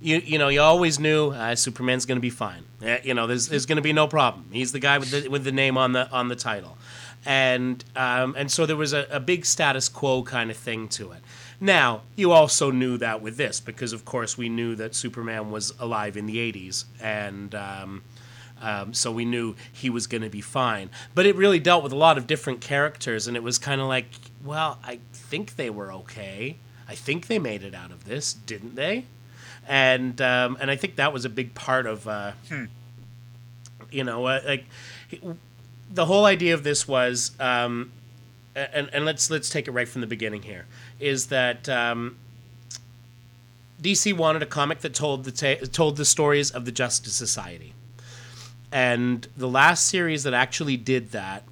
you 0.04 0.18
you 0.18 0.38
know 0.38 0.50
you 0.50 0.62
always 0.62 1.00
knew 1.00 1.30
uh, 1.30 1.56
superman's 1.56 2.06
going 2.06 2.18
to 2.18 2.22
be 2.22 2.30
fine. 2.30 2.66
You 3.04 3.14
know 3.14 3.26
there's 3.26 3.48
there's 3.48 3.66
going 3.66 3.78
to 3.78 3.82
be 3.82 3.94
no 3.94 4.08
problem. 4.08 4.46
He's 4.52 4.74
the 4.74 4.80
guy 4.80 4.98
with 4.98 5.12
the 5.12 5.30
with 5.30 5.46
the 5.46 5.52
name 5.52 5.78
on 5.78 5.94
the 5.94 6.10
on 6.12 6.28
the 6.28 6.36
title. 6.36 6.78
And 7.26 7.84
um, 7.96 8.36
and 8.38 8.52
so 8.52 8.66
there 8.66 8.76
was 8.76 8.92
a, 8.92 9.08
a 9.10 9.20
big 9.22 9.46
status 9.46 9.88
quo 9.88 10.24
kind 10.24 10.52
of 10.52 10.58
thing 10.58 10.90
to 10.90 11.14
it. 11.14 11.20
Now 11.62 12.02
you 12.18 12.34
also 12.34 12.70
knew 12.70 12.98
that 12.98 13.22
with 13.22 13.38
this 13.38 13.62
because 13.62 13.94
of 13.94 14.04
course 14.04 14.38
we 14.38 14.50
knew 14.50 14.76
that 14.76 14.94
Superman 14.94 15.50
was 15.50 15.74
alive 15.80 16.18
in 16.18 16.26
the 16.26 16.38
'80s, 16.52 16.84
and 17.02 17.56
um, 17.56 18.04
um, 18.64 18.94
so 18.94 19.12
we 19.12 19.26
knew 19.26 19.56
he 19.72 19.90
was 19.90 20.08
going 20.08 20.24
to 20.24 20.30
be 20.30 20.42
fine. 20.42 20.90
But 21.14 21.26
it 21.26 21.36
really 21.36 21.60
dealt 21.60 21.84
with 21.84 21.92
a 21.92 21.98
lot 21.98 22.18
of 22.18 22.26
different 22.26 22.62
characters, 22.62 23.28
and 23.28 23.36
it 23.36 23.44
was 23.44 23.60
kind 23.60 23.82
of 23.82 23.88
like, 23.88 24.08
well, 24.44 24.80
I 24.84 25.00
think 25.12 25.58
they 25.58 25.70
were 25.70 25.92
okay. 25.92 26.56
I 26.88 26.96
think 26.96 27.28
they 27.28 27.40
made 27.40 27.64
it 27.64 27.76
out 27.76 27.92
of 27.92 28.06
this, 28.06 28.34
didn't 28.34 28.76
they? 28.76 29.06
And 29.68 30.20
um, 30.22 30.58
and 30.60 30.72
I 30.72 30.76
think 30.76 30.96
that 30.96 31.14
was 31.14 31.26
a 31.26 31.30
big 31.30 31.54
part 31.54 31.86
of, 31.86 32.08
uh, 32.08 32.32
you 33.92 34.04
know, 34.04 34.26
uh, 34.26 34.42
like 34.46 34.66
the 35.92 36.06
whole 36.06 36.26
idea 36.26 36.54
of 36.54 36.64
this 36.64 36.88
was, 36.88 37.32
um, 37.40 37.92
and, 38.56 38.90
and 38.94 39.06
let's 39.06 39.30
let's 39.30 39.50
take 39.50 39.68
it 39.68 39.72
right 39.72 39.88
from 39.88 40.02
the 40.02 40.08
beginning 40.08 40.44
here, 40.44 40.66
is 41.00 41.28
that 41.28 41.68
um, 41.68 42.18
DC 43.82 44.16
wanted 44.16 44.42
a 44.42 44.46
comic 44.46 44.80
that 44.80 44.94
told 44.94 45.26
the 45.26 45.32
ta- 45.32 45.66
told 45.72 45.98
the 45.98 46.06
stories 46.06 46.52
of 46.52 46.66
the 46.66 46.72
Justice 46.72 47.14
Society, 47.14 47.74
and 48.74 49.28
the 49.38 49.48
last 49.48 49.86
series 49.86 50.24
that 50.24 50.34
actually 50.34 50.78
did 50.78 51.12
that 51.12 51.44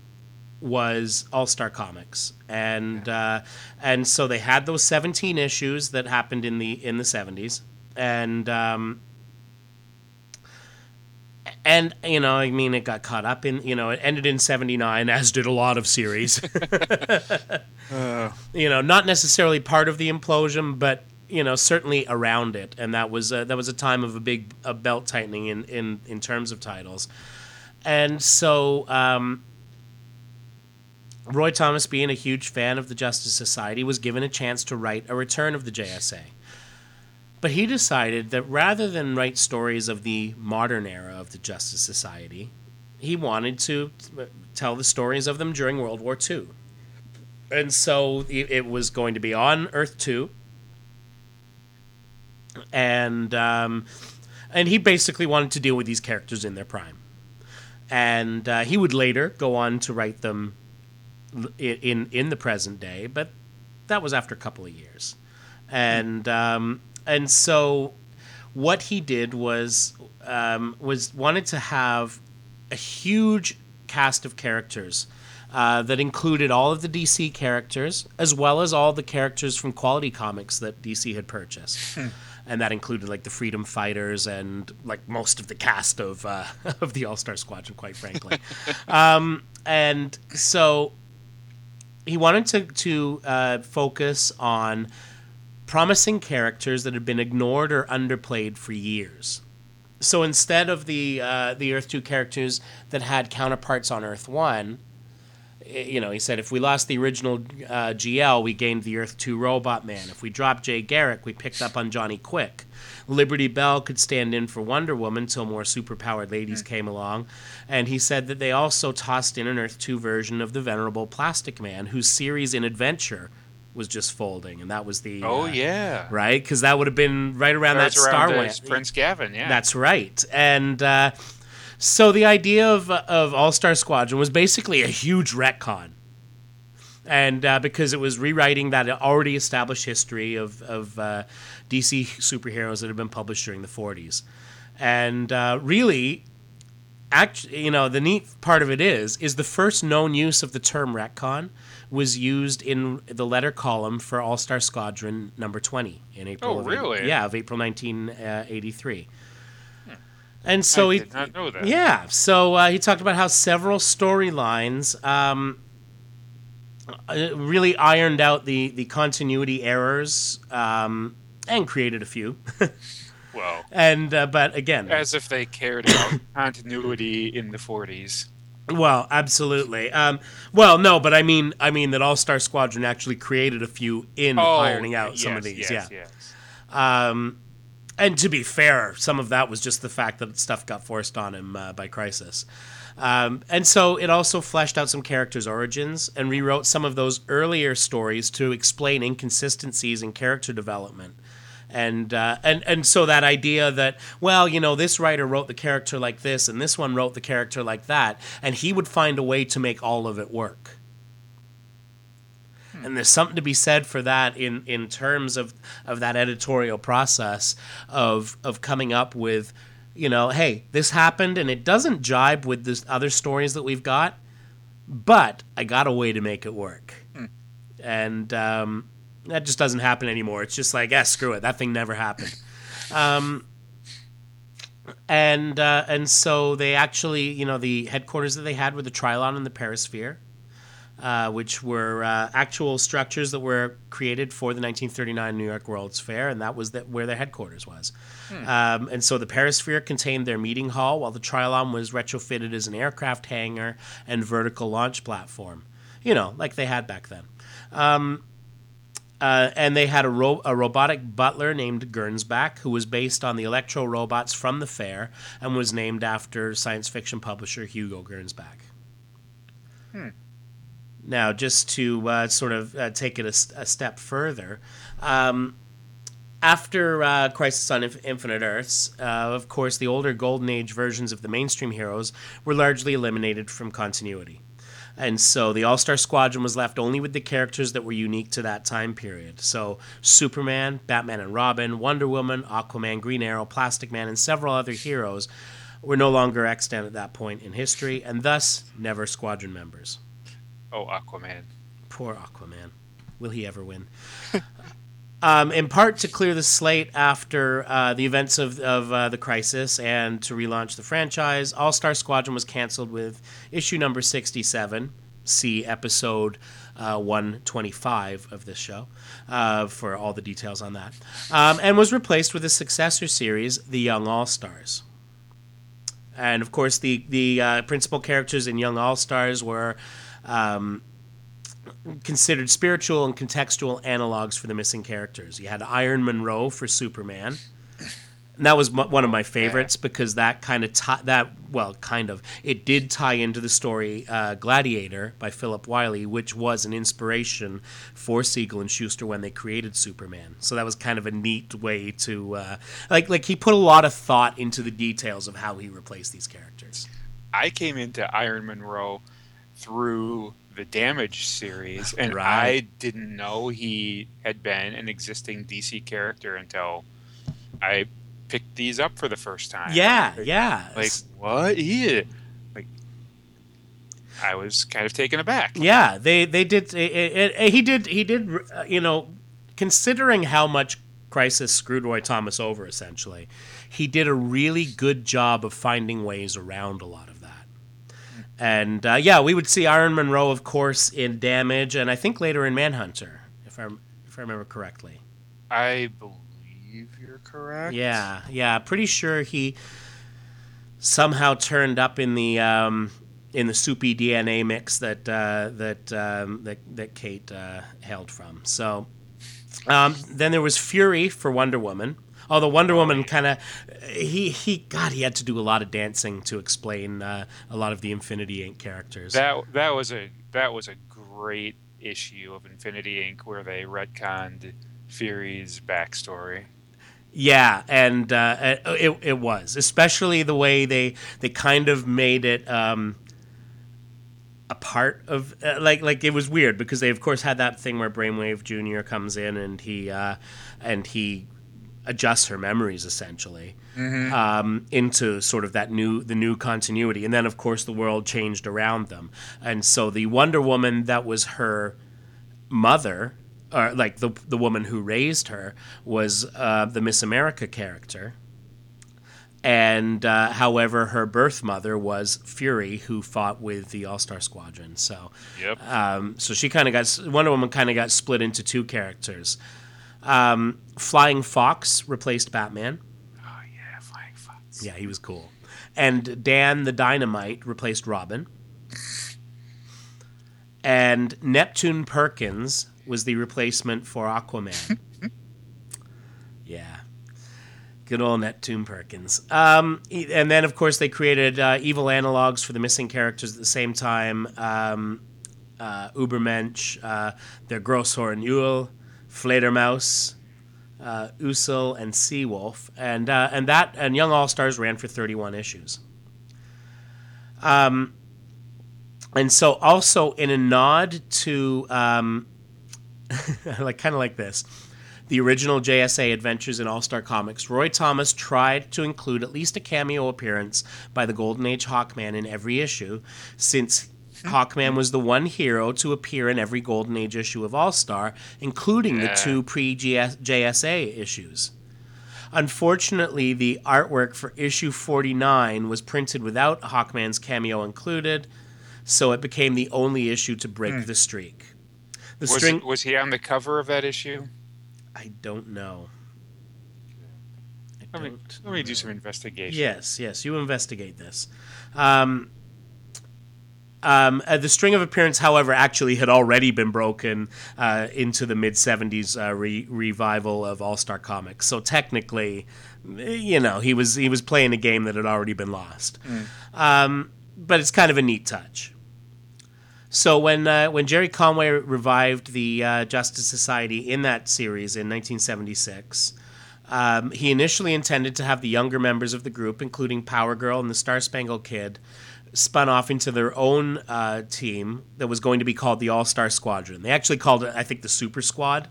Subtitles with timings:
[0.59, 3.41] was All Star Comics, and uh,
[3.79, 7.61] and so they had those seventeen issues that happened in the in the seventies,
[7.95, 9.01] and um,
[11.63, 14.39] and you know, I mean, it got caught up in you know, it ended in
[14.39, 16.41] '79, as did a lot of series.
[17.91, 22.75] Uh, you know, not necessarily part of the implosion, but you know, certainly around it,
[22.77, 25.63] and that was a, that was a time of a big a belt tightening in
[25.65, 27.07] in in terms of titles,
[27.85, 28.87] and so.
[28.87, 29.43] Um,
[31.25, 34.75] Roy Thomas, being a huge fan of the Justice Society, was given a chance to
[34.75, 36.21] write a return of the JSA.
[37.41, 41.81] But he decided that rather than write stories of the modern era of the Justice
[41.81, 42.49] Society,
[42.99, 43.91] he wanted to
[44.55, 46.47] tell the stories of them during World War II.
[47.51, 50.29] And so it was going to be on Earth 2.
[52.71, 53.85] And um,
[54.49, 56.97] and he basically wanted to deal with these characters in their prime.
[57.89, 60.55] And uh, he would later go on to write them
[61.57, 63.31] in in the present day, but
[63.87, 65.15] that was after a couple of years.
[65.69, 67.93] And um, and so
[68.53, 69.93] what he did was
[70.25, 72.19] um, was wanted to have
[72.69, 75.07] a huge cast of characters
[75.53, 79.73] uh, that included all of the DC characters as well as all the characters from
[79.73, 81.97] Quality Comics that DC had purchased.
[82.45, 86.45] And that included like the Freedom Fighters and like most of the cast of uh,
[86.81, 88.37] of the All Star Squadron, quite frankly.
[88.87, 90.93] um, and so
[92.05, 94.87] he wanted to to uh, focus on
[95.65, 99.41] promising characters that had been ignored or underplayed for years.
[100.01, 104.79] So instead of the uh, the Earth Two characters that had counterparts on Earth One,
[105.65, 107.35] you know, he said if we lost the original
[107.67, 110.09] uh, GL, we gained the Earth Two Robot Man.
[110.09, 112.65] If we dropped Jay Garrick, we picked up on Johnny Quick.
[113.07, 117.27] Liberty Bell could stand in for Wonder Woman till more superpowered ladies came along.
[117.67, 121.07] And he said that they also tossed in an Earth 2 version of the venerable
[121.07, 123.29] Plastic Man, whose series in Adventure
[123.73, 124.61] was just folding.
[124.61, 125.23] And that was the.
[125.23, 126.41] oh uh, yeah, Right?
[126.41, 128.59] Because that would have been right around that, Star around, uh, Wars.
[128.59, 129.33] Prince Gavyn.
[129.33, 130.23] Yeah, That's right.
[130.31, 131.11] And uh,
[131.81, 135.93] so the idea of, of All Star Squadron was basically a huge retcon.
[137.07, 141.23] And uh, because it was rewriting that already established history of, of uh,
[141.69, 144.21] DC superheroes that had been published during the 40s.
[144.79, 146.23] And uh, really,
[147.11, 150.51] actually, you know, the neat part of it is, is the first known use of
[150.51, 151.49] the term retcon
[151.89, 156.57] was used in the letter column for All Star Squadron number 20 in April.
[156.57, 157.07] Oh, of- really?
[157.07, 159.07] yeah, of April 1983.
[160.43, 161.65] And so I he, did not know that.
[161.65, 165.59] yeah, so uh, he talked about how several storylines um,
[167.07, 171.15] uh, really ironed out the, the continuity errors um,
[171.47, 172.37] and created a few.
[173.33, 178.25] Well, and uh, but again, as if they cared about continuity in the 40s.
[178.69, 179.89] well, absolutely.
[179.89, 180.19] Um,
[180.51, 184.05] well, no, but I mean, I mean that All Star Squadron actually created a few
[184.17, 185.71] in ironing out some of Oh, yes, these.
[185.71, 185.97] yes, yeah.
[185.99, 186.33] yes.
[186.75, 187.39] Um,
[187.97, 191.17] and to be fair, some of that was just the fact that stuff got forced
[191.17, 192.45] on him uh, by Crisis.
[192.97, 197.21] Um, and so it also fleshed out some characters' origins and rewrote some of those
[197.27, 201.15] earlier stories to explain inconsistencies in character development.
[201.69, 205.53] And, uh, and and so that idea that well you know this writer wrote the
[205.53, 209.17] character like this and this one wrote the character like that and he would find
[209.17, 210.80] a way to make all of it work
[212.83, 215.53] and there's something to be said for that in in terms of
[215.85, 217.55] of that editorial process
[217.89, 219.53] of of coming up with
[219.93, 223.83] you know hey this happened and it doesn't jibe with this other stories that we've
[223.83, 224.17] got
[224.91, 226.93] but I got a way to make it work,
[227.81, 228.89] and um,
[229.25, 230.43] that just doesn't happen anymore.
[230.43, 232.35] It's just like, yeah, screw it, that thing never happened.
[232.93, 233.45] Um,
[235.07, 238.91] and uh, and so they actually, you know, the headquarters that they had were the
[238.91, 240.19] Trylon and the Perisphere,
[241.01, 245.99] uh, which were uh, actual structures that were created for the 1939 New York World's
[245.99, 247.91] Fair, and that was that where their headquarters was.
[248.29, 252.67] Um, and so the Perisphere contained their meeting hall, while the Trylon was retrofitted as
[252.67, 253.77] an aircraft hangar
[254.07, 255.65] and vertical launch platform.
[256.03, 257.23] You know, like they had back then.
[257.71, 258.23] Um,
[259.19, 263.35] uh, and they had a, ro- a robotic butler named Gernsback, who was based on
[263.35, 268.61] the electro robots from the fair and was named after science fiction publisher Hugo Gernsback.
[271.03, 274.61] Now, just to uh, sort of uh, take it a step further,
[274.99, 275.55] um,
[276.41, 281.11] after uh, Crisis on Inf- Infinite Earths, uh, of course, the older Golden Age versions
[281.11, 282.13] of the mainstream heroes
[282.45, 284.41] were largely eliminated from continuity.
[284.97, 288.31] And so the All Star Squadron was left only with the characters that were unique
[288.31, 289.39] to that time period.
[289.39, 294.73] So Superman, Batman and Robin, Wonder Woman, Aquaman, Green Arrow, Plastic Man, and several other
[294.73, 295.27] heroes
[295.81, 299.99] were no longer extant at that point in history, and thus never squadron members.
[300.71, 301.43] Oh, Aquaman.
[301.89, 302.71] Poor Aquaman.
[303.19, 303.87] Will he ever win?
[305.21, 309.17] um, in part to clear the slate after uh, the events of, of uh, the
[309.17, 314.93] crisis and to relaunch the franchise, All Star Squadron was canceled with issue number 67.
[315.23, 316.39] See episode
[316.75, 318.87] uh, 125 of this show
[319.29, 320.93] uh, for all the details on that.
[321.29, 324.83] Um, and was replaced with a successor series, The Young All Stars.
[326.17, 329.75] And of course, the, the uh, principal characters in Young All Stars were
[330.25, 330.81] um,
[332.03, 335.39] considered spiritual and contextual analogs for the missing characters.
[335.39, 337.37] You had Iron Munro for Superman.
[338.37, 341.75] And that was m- one of my favorites because that kind of ti- that well,
[341.75, 346.65] kind of it did tie into the story uh, Gladiator by Philip Wylie, which was
[346.65, 347.61] an inspiration
[347.93, 350.37] for Siegel and Shuster when they created Superman.
[350.39, 352.57] So that was kind of a neat way to uh,
[352.89, 356.11] like like he put a lot of thought into the details of how he replaced
[356.13, 356.87] these characters.
[357.33, 359.01] I came into Iron Munro
[359.61, 362.25] through the Damage series, and Right.
[362.25, 366.83] I didn't know he had been an existing DC character until
[367.61, 367.85] I
[368.27, 369.71] picked these up for the first time.
[369.73, 370.69] Yeah, Like- yeah.
[370.75, 371.57] Like what?
[371.57, 372.03] He
[372.55, 372.65] like
[374.23, 375.51] I was kind of taken aback.
[375.55, 376.73] Yeah, they they did.
[376.73, 377.87] It, it, it- he did.
[377.87, 378.29] He did.
[378.55, 379.07] uh, You know,
[379.57, 383.27] considering how much Crisis screwed Roy Thomas over, essentially,
[383.69, 387.10] he did a really good job of finding ways around a lot of.
[388.41, 392.19] And uh, yeah, we would see Iron Munro, of course, in Damage, and I think
[392.19, 393.67] later in Manhunter, if I
[394.07, 394.99] if I remember correctly.
[395.51, 397.75] I believe you're correct.
[397.75, 399.55] Yeah, yeah, pretty sure he
[400.79, 402.89] somehow turned up in the um,
[403.31, 408.41] in the soupy DNA mix that uh, that um, that that Kate uh, hailed from.
[408.43, 408.87] So
[409.67, 411.95] um, then there was Fury for Wonder Woman.
[412.27, 413.37] Although Wonder Woman kind of
[413.81, 417.57] he he God he had to do a lot of dancing to explain uh, a
[417.57, 418.57] lot of the Infinity Inc.
[418.57, 419.13] characters.
[419.13, 423.21] That that was a that was a great issue of Infinity Inc.
[423.21, 424.53] where they retconned
[424.87, 426.45] Fury's backstory.
[427.11, 432.49] Yeah, and uh, it it was especially the way they they kind of made it
[432.49, 432.95] um,
[434.49, 437.59] a part of uh, like like it was weird because they of course had that
[437.59, 440.15] thing where Brainwave Junior comes in and he uh,
[440.61, 441.27] and he
[441.85, 447.25] adjusts her memories essentially um, into sort of that new the new continuity, and then
[447.25, 449.09] of course the world changed around them,
[449.41, 451.75] and so the Wonder Woman that was her
[452.49, 453.15] mother,
[453.51, 458.13] or like the the woman who raised her, was uh, the Miss America character.
[459.43, 464.75] And uh, however, her birth mother was Fury, who fought with the All Star Squadron.
[464.75, 465.63] So, Yep.
[465.67, 469.37] um, so she kind of got Wonder Woman kind of got split into two characters.
[470.03, 472.79] Um, Flying Fox replaced Batman.
[473.23, 474.63] oh yeah, Flying Fox.
[474.63, 475.29] Yeah, he was cool.
[475.75, 478.27] And Dan the Dynamite replaced Robin.
[480.63, 484.77] And Neptune Perkins was the replacement for Aquaman.
[486.45, 486.81] yeah.
[487.85, 489.21] Good old Neptune Perkins.
[489.31, 493.39] Um, and then, of course, they created uh, evil analogs for the missing characters at
[493.39, 494.27] the same time.
[494.37, 495.01] Um,
[495.59, 497.11] uh, Ubermensch, uh,
[497.47, 498.69] their Grosshorn Yule,
[499.11, 500.15] Fledermaus,
[500.79, 505.35] uh, Usul, and Seawolf, and uh, and that and Young All Stars ran for 31
[505.35, 505.79] issues.
[507.41, 507.93] Um,
[509.15, 512.27] and so also in a nod to um,
[513.59, 514.43] like kind of like this,
[515.09, 519.57] the original JSA Adventures in All Star Comics, Roy Thomas tried to include at least
[519.57, 523.01] a cameo appearance by the Golden Age Hawkman in every issue,
[523.35, 523.89] since
[524.23, 528.13] Hawkman was the one hero to appear in every Golden Age issue of All Star,
[528.39, 531.51] including the two pre JSA issues.
[532.33, 538.27] Unfortunately, the artwork for issue 49 was printed without Hawkman's cameo included,
[538.85, 541.47] so it became the only issue to break the streak.
[542.19, 542.65] The Was, string.
[542.65, 544.27] was he on the cover of that issue?
[544.95, 545.89] I don't know.
[547.81, 549.59] I Let me, don't let me do some investigation.
[549.59, 551.27] Yes, yes, you investigate this.
[551.75, 552.31] Um,
[553.83, 558.35] um, uh, the string of appearance, however, actually had already been broken uh, into the
[558.35, 561.47] mid 70s uh, re- revival of All Star Comics.
[561.47, 562.45] So technically,
[562.85, 565.99] you know, he was he was playing a game that had already been lost.
[566.53, 568.73] Um, but it's kind of a neat touch.
[569.89, 574.87] So when uh, when Gerry Conway revived the uh, Justice Society in that series in
[574.87, 576.13] 1976,
[576.69, 580.61] um, he initially intended to have the younger members of the group, including Power Girl
[580.61, 581.79] and the Star Spangled Kid,
[582.33, 586.05] spun off into their own uh, team that was going to be called the All
[586.05, 586.81] Star Squadron.
[586.81, 588.67] They actually called it, I think, the Super Squad.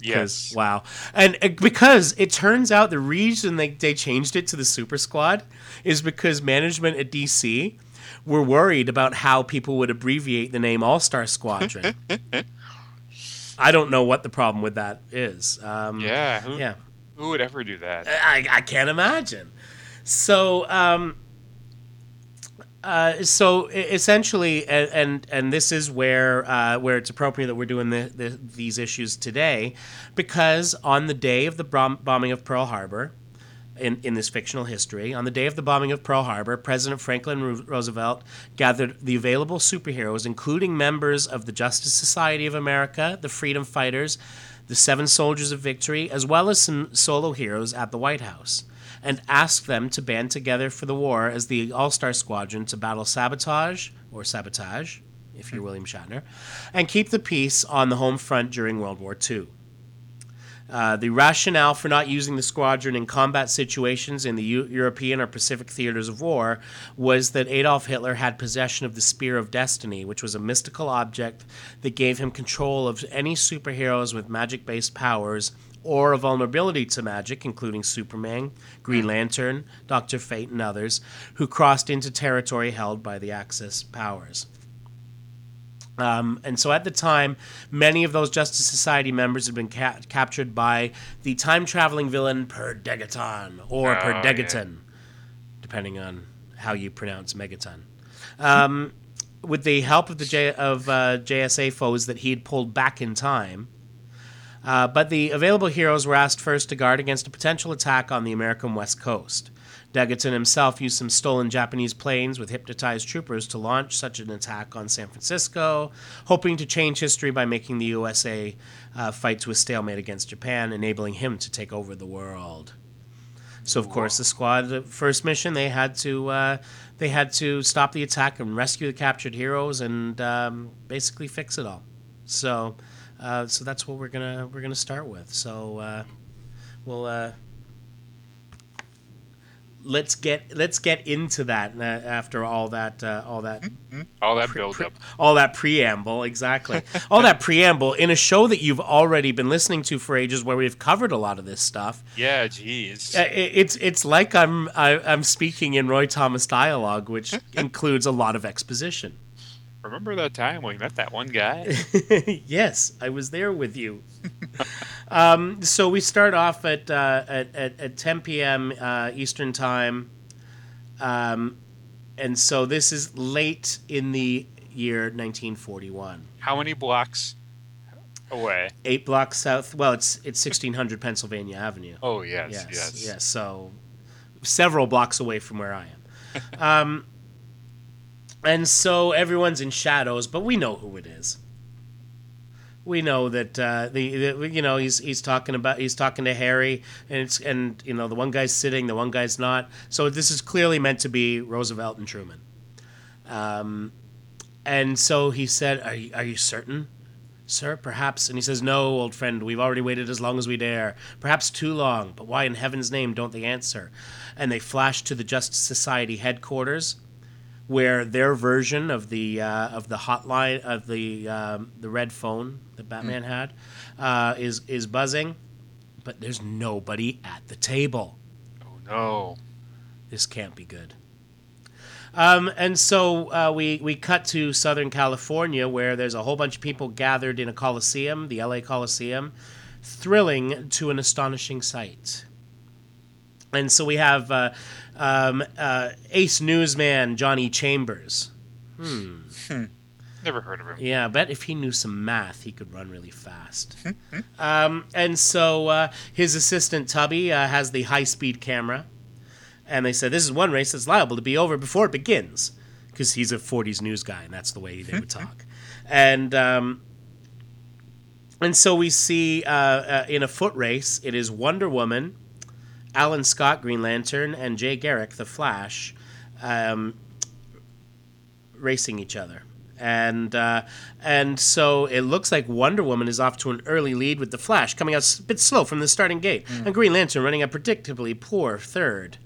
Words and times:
Yes. 0.00 0.54
Wow. 0.54 0.84
And 1.12 1.36
uh, 1.42 1.48
because 1.48 2.14
it 2.18 2.30
turns 2.30 2.70
out 2.70 2.90
the 2.90 3.00
reason 3.00 3.56
they, 3.56 3.70
they 3.70 3.94
changed 3.94 4.36
it 4.36 4.46
to 4.48 4.56
the 4.56 4.64
Super 4.64 4.96
Squad 4.96 5.42
is 5.84 6.02
because 6.02 6.40
management 6.40 6.96
at 6.96 7.10
DC 7.10 7.74
were 8.24 8.42
worried 8.42 8.88
about 8.88 9.14
how 9.14 9.42
people 9.42 9.76
would 9.78 9.90
abbreviate 9.90 10.52
the 10.52 10.58
name 10.58 10.82
All 10.82 11.00
Star 11.00 11.26
Squadron. 11.26 11.94
I 13.58 13.72
don't 13.72 13.90
know 13.90 14.04
what 14.04 14.22
the 14.22 14.28
problem 14.28 14.62
with 14.62 14.76
that 14.76 15.02
is. 15.10 15.58
Um, 15.62 16.00
Yeah. 16.00 16.40
Who, 16.42 16.56
Yeah. 16.56 16.74
who 17.16 17.30
would 17.30 17.40
ever 17.40 17.64
do 17.64 17.76
that? 17.78 18.06
I, 18.06 18.46
I 18.50 18.60
can't 18.60 18.88
imagine. 18.88 19.50
So, 20.04 20.68
um, 20.70 21.16
uh, 22.84 23.22
so 23.24 23.66
essentially, 23.66 24.66
and, 24.68 24.90
and 24.90 25.26
and 25.32 25.52
this 25.52 25.72
is 25.72 25.90
where 25.90 26.48
uh, 26.48 26.78
where 26.78 26.96
it's 26.96 27.10
appropriate 27.10 27.48
that 27.48 27.56
we're 27.56 27.66
doing 27.66 27.90
the, 27.90 28.10
the, 28.14 28.28
these 28.28 28.78
issues 28.78 29.16
today, 29.16 29.74
because 30.14 30.74
on 30.84 31.06
the 31.06 31.14
day 31.14 31.46
of 31.46 31.56
the 31.56 31.64
bom- 31.64 31.98
bombing 32.02 32.30
of 32.30 32.44
Pearl 32.44 32.66
Harbor, 32.66 33.12
in, 33.80 34.00
in 34.02 34.14
this 34.14 34.28
fictional 34.28 34.64
history, 34.64 35.14
on 35.14 35.24
the 35.24 35.30
day 35.30 35.46
of 35.46 35.56
the 35.56 35.62
bombing 35.62 35.92
of 35.92 36.02
Pearl 36.02 36.24
Harbor, 36.24 36.56
President 36.56 37.00
Franklin 37.00 37.64
Roosevelt 37.66 38.22
gathered 38.56 38.96
the 39.00 39.16
available 39.16 39.58
superheroes, 39.58 40.26
including 40.26 40.76
members 40.76 41.26
of 41.26 41.46
the 41.46 41.52
Justice 41.52 41.94
Society 41.94 42.46
of 42.46 42.54
America, 42.54 43.18
the 43.20 43.28
Freedom 43.28 43.64
Fighters, 43.64 44.18
the 44.66 44.74
Seven 44.74 45.06
Soldiers 45.06 45.52
of 45.52 45.60
Victory, 45.60 46.10
as 46.10 46.26
well 46.26 46.48
as 46.48 46.60
some 46.60 46.94
solo 46.94 47.32
heroes 47.32 47.72
at 47.72 47.90
the 47.90 47.98
White 47.98 48.20
House, 48.20 48.64
and 49.02 49.22
asked 49.28 49.66
them 49.66 49.88
to 49.90 50.02
band 50.02 50.30
together 50.30 50.70
for 50.70 50.86
the 50.86 50.94
war 50.94 51.28
as 51.28 51.46
the 51.46 51.72
All 51.72 51.90
Star 51.90 52.12
Squadron 52.12 52.66
to 52.66 52.76
battle 52.76 53.04
sabotage, 53.04 53.90
or 54.10 54.24
sabotage, 54.24 55.00
if 55.36 55.52
you're 55.52 55.62
William 55.62 55.84
Shatner, 55.84 56.22
and 56.72 56.88
keep 56.88 57.10
the 57.10 57.18
peace 57.18 57.64
on 57.64 57.88
the 57.88 57.96
home 57.96 58.18
front 58.18 58.50
during 58.50 58.80
World 58.80 59.00
War 59.00 59.16
II. 59.28 59.48
Uh, 60.70 60.96
the 60.96 61.08
rationale 61.08 61.72
for 61.72 61.88
not 61.88 62.08
using 62.08 62.36
the 62.36 62.42
squadron 62.42 62.94
in 62.94 63.06
combat 63.06 63.48
situations 63.48 64.26
in 64.26 64.36
the 64.36 64.42
Eu- 64.42 64.66
European 64.66 65.18
or 65.18 65.26
Pacific 65.26 65.70
theaters 65.70 66.08
of 66.08 66.20
war 66.20 66.60
was 66.94 67.30
that 67.30 67.48
Adolf 67.48 67.86
Hitler 67.86 68.14
had 68.14 68.38
possession 68.38 68.84
of 68.84 68.94
the 68.94 69.00
Spear 69.00 69.38
of 69.38 69.50
Destiny, 69.50 70.04
which 70.04 70.22
was 70.22 70.34
a 70.34 70.38
mystical 70.38 70.90
object 70.90 71.46
that 71.80 71.96
gave 71.96 72.18
him 72.18 72.30
control 72.30 72.86
of 72.86 73.02
any 73.10 73.34
superheroes 73.34 74.12
with 74.12 74.28
magic 74.28 74.66
based 74.66 74.94
powers 74.94 75.52
or 75.84 76.12
a 76.12 76.18
vulnerability 76.18 76.84
to 76.86 77.02
magic, 77.02 77.44
including 77.44 77.82
Superman, 77.82 78.50
Green 78.82 79.06
Lantern, 79.06 79.64
Doctor 79.86 80.18
Fate, 80.18 80.48
and 80.50 80.60
others, 80.60 81.00
who 81.34 81.46
crossed 81.46 81.88
into 81.90 82.10
territory 82.10 82.72
held 82.72 83.02
by 83.02 83.18
the 83.18 83.30
Axis 83.32 83.82
powers. 83.82 84.46
Um, 85.96 86.40
and 86.44 86.58
so 86.60 86.70
at 86.70 86.84
the 86.84 86.90
time, 86.92 87.36
many 87.70 88.04
of 88.04 88.12
those 88.12 88.30
Justice 88.30 88.66
Society 88.66 89.10
members 89.10 89.46
had 89.46 89.54
been 89.56 89.68
ca- 89.68 89.98
captured 90.08 90.54
by 90.54 90.92
the 91.24 91.34
time 91.34 91.64
traveling 91.64 92.08
villain 92.08 92.46
Per 92.46 92.74
Degaton 92.74 93.60
or 93.68 93.96
Oh, 93.96 94.00
Per 94.00 94.12
Degaton, 94.22 94.78
depending 95.60 95.98
on 95.98 96.24
how 96.56 96.72
you 96.72 96.90
pronounce 96.90 97.34
Megaton. 97.34 97.80
Um, 98.38 98.92
with 99.42 99.64
the 99.64 99.80
help 99.80 100.08
of 100.10 100.18
the 100.18 100.24
J- 100.24 100.54
of 100.54 100.88
uh, 100.88 101.18
JSA 101.18 101.72
foes 101.72 102.06
that 102.06 102.18
he 102.18 102.30
had 102.30 102.44
pulled 102.44 102.72
back 102.74 103.02
in 103.02 103.14
time. 103.14 103.66
Uh, 104.64 104.88
but 104.88 105.10
the 105.10 105.30
available 105.30 105.68
heroes 105.68 106.06
were 106.06 106.14
asked 106.14 106.40
first 106.40 106.68
to 106.68 106.76
guard 106.76 107.00
against 107.00 107.26
a 107.26 107.30
potential 107.30 107.72
attack 107.72 108.10
on 108.10 108.24
the 108.24 108.32
American 108.32 108.74
West 108.74 109.00
Coast. 109.00 109.50
Degaton 109.92 110.32
himself 110.32 110.80
used 110.80 110.98
some 110.98 111.08
stolen 111.08 111.48
Japanese 111.48 111.94
planes 111.94 112.38
with 112.38 112.50
hypnotized 112.50 113.08
troopers 113.08 113.48
to 113.48 113.58
launch 113.58 113.96
such 113.96 114.20
an 114.20 114.30
attack 114.30 114.76
on 114.76 114.88
San 114.88 115.08
Francisco, 115.08 115.92
hoping 116.26 116.58
to 116.58 116.66
change 116.66 117.00
history 117.00 117.30
by 117.30 117.46
making 117.46 117.78
the 117.78 117.86
USA 117.86 118.54
uh, 118.94 119.10
fight 119.10 119.40
to 119.40 119.50
a 119.50 119.54
stalemate 119.54 119.98
against 119.98 120.28
Japan, 120.28 120.72
enabling 120.72 121.14
him 121.14 121.38
to 121.38 121.50
take 121.50 121.72
over 121.72 121.94
the 121.94 122.06
world. 122.06 122.74
So, 123.62 123.80
of 123.80 123.88
course, 123.88 124.18
the 124.18 124.24
squad 124.24 124.86
first 124.86 125.24
mission 125.24 125.54
they 125.54 125.68
had 125.68 125.94
to 125.96 126.28
uh, 126.28 126.56
they 126.98 127.08
had 127.08 127.32
to 127.34 127.62
stop 127.62 127.92
the 127.92 128.02
attack 128.02 128.40
and 128.40 128.56
rescue 128.56 128.86
the 128.86 128.92
captured 128.92 129.34
heroes 129.34 129.80
and 129.80 130.18
um, 130.20 130.70
basically 130.86 131.28
fix 131.28 131.58
it 131.58 131.66
all. 131.66 131.82
So, 132.24 132.76
uh, 133.20 133.46
so 133.46 133.64
that's 133.64 133.86
what 133.88 133.98
we're 133.98 134.08
gonna 134.08 134.48
we're 134.52 134.60
gonna 134.60 134.74
start 134.74 135.06
with. 135.06 135.32
So, 135.32 135.78
uh, 135.78 136.04
we'll 136.84 137.04
uh, 137.06 137.32
let's 139.84 140.16
get 140.16 140.56
let's 140.56 140.78
get 140.80 141.06
into 141.06 141.44
that 141.44 141.72
uh, 141.78 141.82
after 141.82 142.44
all 142.44 142.68
that 142.68 143.02
uh, 143.02 143.22
all 143.26 143.42
that 143.42 143.64
All 144.20 144.36
that 144.36 144.48
pre- 144.48 144.60
build 144.60 144.74
pre- 144.74 144.86
all 145.18 145.34
that 145.36 145.54
preamble 145.54 146.24
exactly 146.24 146.82
all 147.10 147.22
that 147.22 147.40
preamble 147.40 147.94
in 147.94 148.10
a 148.10 148.16
show 148.16 148.46
that 148.48 148.60
you've 148.60 148.80
already 148.80 149.32
been 149.32 149.48
listening 149.48 149.82
to 149.82 149.98
for 149.98 150.16
ages 150.16 150.44
where 150.44 150.56
we've 150.56 150.78
covered 150.78 151.12
a 151.12 151.16
lot 151.16 151.38
of 151.38 151.44
this 151.44 151.60
stuff 151.60 152.02
Yeah, 152.16 152.46
geez. 152.48 153.14
uh, 153.16 153.28
it's 153.30 153.76
it's 153.76 154.04
like 154.04 154.34
I'm 154.34 154.68
I, 154.74 154.98
I'm 155.00 155.22
speaking 155.22 155.74
in 155.74 155.86
Roy 155.88 156.06
Thomas 156.06 156.46
dialogue, 156.46 157.08
which 157.08 157.34
includes 157.54 158.04
a 158.04 158.12
lot 158.12 158.36
of 158.36 158.44
exposition. 158.44 159.16
Remember 159.82 160.16
that 160.16 160.34
time 160.34 160.62
when 160.62 160.74
we 160.74 160.78
met 160.78 160.96
that 160.96 161.12
one 161.12 161.28
guy? 161.28 161.74
yes, 162.46 162.92
I 163.00 163.10
was 163.10 163.30
there 163.30 163.52
with 163.52 163.76
you. 163.76 164.02
um, 165.08 165.62
so 165.62 165.88
we 165.88 166.00
start 166.00 166.34
off 166.34 166.64
at 166.64 166.90
uh, 166.90 167.24
at, 167.28 167.54
at, 167.54 167.80
at 167.80 167.96
10 167.96 168.20
p.m. 168.22 168.72
Uh, 168.78 169.12
Eastern 169.14 169.52
time, 169.52 170.10
um, 171.00 171.56
and 172.16 172.38
so 172.38 172.66
this 172.66 172.92
is 172.92 173.16
late 173.16 173.78
in 173.88 174.12
the 174.12 174.46
year 174.72 175.02
1941. 175.02 176.26
How 176.40 176.56
many 176.56 176.72
blocks 176.72 177.36
away? 178.30 178.70
Eight 178.84 179.06
blocks 179.06 179.38
south. 179.38 179.74
Well, 179.74 179.92
it's 179.92 180.16
it's 180.16 180.44
1600 180.44 181.00
Pennsylvania 181.00 181.56
Avenue. 181.56 181.96
Oh, 182.02 182.22
yes, 182.22 182.50
yes, 182.52 182.66
yes. 182.70 183.06
yes. 183.06 183.24
So 183.24 183.70
several 184.42 184.86
blocks 184.86 185.20
away 185.20 185.38
from 185.38 185.58
where 185.58 185.72
I 185.72 185.86
am. 185.86 186.42
um, 186.60 187.06
and 188.44 188.68
so 188.68 189.12
everyone's 189.12 189.60
in 189.60 189.70
shadows, 189.70 190.26
but 190.26 190.40
we 190.40 190.56
know 190.56 190.76
who 190.76 190.96
it 190.96 191.06
is. 191.06 191.38
We 192.84 193.02
know 193.02 193.28
that 193.28 193.58
uh, 193.58 193.90
the, 193.92 194.32
the 194.32 194.48
you 194.48 194.62
know 194.62 194.78
he's 194.78 194.98
he's 194.98 195.20
talking 195.20 195.54
about 195.54 195.78
he's 195.78 195.94
talking 195.94 196.24
to 196.24 196.32
Harry 196.32 196.82
and 197.10 197.20
it's 197.20 197.38
and 197.38 197.82
you 197.84 197.92
know 197.92 198.08
the 198.08 198.14
one 198.14 198.30
guy's 198.30 198.52
sitting 198.52 198.86
the 198.86 198.94
one 198.94 199.10
guy's 199.10 199.38
not 199.38 199.68
so 199.90 200.08
this 200.08 200.30
is 200.30 200.40
clearly 200.40 200.78
meant 200.78 201.00
to 201.00 201.10
be 201.10 201.40
Roosevelt 201.40 201.98
and 201.98 202.08
Truman, 202.08 202.40
um, 203.26 203.92
and 204.64 204.98
so 204.98 205.30
he 205.30 205.46
said 205.46 205.82
are 205.82 205.94
you, 205.94 206.10
are 206.14 206.24
you 206.24 206.36
certain 206.36 206.88
Sir, 207.50 207.78
perhaps. 207.78 208.28
And 208.28 208.36
he 208.36 208.42
says, 208.42 208.60
No, 208.60 208.88
old 208.88 209.14
friend, 209.14 209.42
we've 209.42 209.58
already 209.58 209.80
waited 209.80 210.10
as 210.10 210.20
long 210.20 210.38
as 210.38 210.46
we 210.46 210.58
dare. 210.58 210.94
Perhaps 211.18 211.48
too 211.48 211.72
long, 211.72 212.12
but 212.14 212.26
why 212.26 212.44
in 212.44 212.54
heaven's 212.54 212.90
name 212.92 213.14
don't 213.14 213.32
they 213.32 213.44
answer? 213.44 213.90
And 214.36 214.52
they 214.52 214.58
flash 214.58 215.00
to 215.04 215.14
the 215.14 215.24
Justice 215.24 215.58
Society 215.58 216.18
headquarters, 216.18 216.96
where 217.68 218.04
their 218.04 218.34
version 218.34 218.90
of 218.90 219.10
the 219.10 219.40
uh, 219.40 219.68
of 219.68 219.88
the 219.88 219.96
hotline 219.96 220.60
of 220.60 220.86
the 220.86 221.28
um, 221.28 221.70
the 221.78 221.88
red 221.88 222.12
phone 222.12 222.58
that 222.76 222.88
Batman 222.88 223.22
had 223.22 223.52
uh, 223.98 224.34
is 224.36 224.62
is 224.66 224.86
buzzing, 224.86 225.36
but 226.02 226.20
there's 226.20 226.42
nobody 226.42 227.20
at 227.22 227.46
the 227.46 227.56
table. 227.56 228.18
Oh, 228.64 228.80
no. 228.86 229.36
This 230.10 230.26
can't 230.26 230.54
be 230.54 230.64
good. 230.64 230.94
Um, 232.14 232.50
and 232.56 232.78
so 232.78 233.30
uh, 233.32 233.52
we 233.54 233.78
we 233.82 233.94
cut 233.94 234.24
to 234.26 234.54
Southern 234.54 234.88
California, 234.88 235.68
where 235.68 235.94
there's 235.94 236.14
a 236.14 236.22
whole 236.22 236.36
bunch 236.36 236.56
of 236.56 236.62
people 236.62 236.88
gathered 236.88 237.38
in 237.38 237.48
a 237.48 237.52
coliseum, 237.52 238.28
the 238.28 238.42
LA 238.42 238.60
Coliseum, 238.60 239.34
thrilling 239.82 240.70
to 240.70 240.90
an 240.90 240.98
astonishing 240.98 241.60
sight. 241.60 242.24
And 243.52 243.72
so 243.72 243.84
we 243.84 243.96
have 243.96 244.30
uh, 244.30 244.50
um, 244.98 245.42
uh, 245.56 245.90
ace 246.10 246.40
newsman 246.40 247.16
Johnny 247.16 247.48
Chambers. 247.48 248.30
Never 250.24 250.40
heard 250.40 250.60
of 250.60 250.66
him. 250.66 250.76
Yeah, 250.78 251.04
I 251.04 251.08
bet 251.08 251.30
if 251.30 251.44
he 251.44 251.54
knew 251.54 251.72
some 251.72 252.04
math, 252.04 252.42
he 252.42 252.52
could 252.52 252.72
run 252.74 252.90
really 252.90 253.10
fast. 253.10 253.76
um, 254.38 254.84
and 254.94 255.18
so 255.18 255.68
uh, 255.68 255.88
his 256.12 256.34
assistant 256.34 256.88
Tubby 256.88 257.32
uh, 257.32 257.46
has 257.46 257.70
the 257.70 257.82
high 257.82 258.04
speed 258.04 258.40
camera. 258.40 258.84
And 259.66 259.86
they 259.86 259.92
said, 259.92 260.10
This 260.12 260.24
is 260.24 260.32
one 260.32 260.50
race 260.50 260.72
that's 260.72 260.88
liable 260.88 261.16
to 261.16 261.22
be 261.22 261.36
over 261.36 261.56
before 261.56 261.86
it 261.86 261.92
begins. 261.92 262.52
Because 262.88 263.14
he's 263.14 263.30
a 263.30 263.36
40s 263.36 263.80
news 263.80 264.02
guy, 264.02 264.22
and 264.24 264.32
that's 264.32 264.50
the 264.50 264.60
way 264.60 264.82
they 264.82 264.98
would 264.98 265.10
talk. 265.20 265.44
And. 265.86 266.34
Um, 266.34 266.82
and 268.40 268.56
so 268.56 268.76
we 268.76 268.88
see 268.88 269.42
uh, 269.42 269.52
uh, 269.52 270.06
in 270.08 270.22
a 270.22 270.28
foot 270.28 270.54
race, 270.54 271.00
it 271.02 271.12
is 271.12 271.28
Wonder 271.28 271.68
Woman, 271.68 272.14
Alan 272.98 273.22
Scott, 273.22 273.62
Green 273.62 273.80
Lantern, 273.80 274.34
and 274.34 274.58
Jay 274.58 274.76
Garrick, 274.76 275.10
the 275.10 275.24
Flash, 275.24 275.94
um, 276.42 276.94
racing 278.56 278.98
each 278.98 279.14
other. 279.14 279.44
And 279.78 280.34
uh, 280.34 280.62
and 281.00 281.38
so 281.38 281.86
it 281.86 282.00
looks 282.00 282.32
like 282.32 282.48
Wonder 282.48 282.82
Woman 282.82 283.06
is 283.06 283.20
off 283.20 283.36
to 283.38 283.50
an 283.52 283.62
early 283.64 283.94
lead 283.94 284.18
with 284.18 284.32
the 284.32 284.38
Flash 284.38 284.74
coming 284.74 284.96
out 284.96 285.18
a 285.20 285.22
bit 285.22 285.38
slow 285.38 285.62
from 285.64 285.78
the 285.78 285.86
starting 285.86 286.18
gate, 286.18 286.44
and 286.64 286.74
Green 286.74 286.92
Lantern 286.92 287.22
running 287.22 287.42
a 287.42 287.46
predictably 287.46 288.18
poor 288.18 288.58
third. 288.58 289.18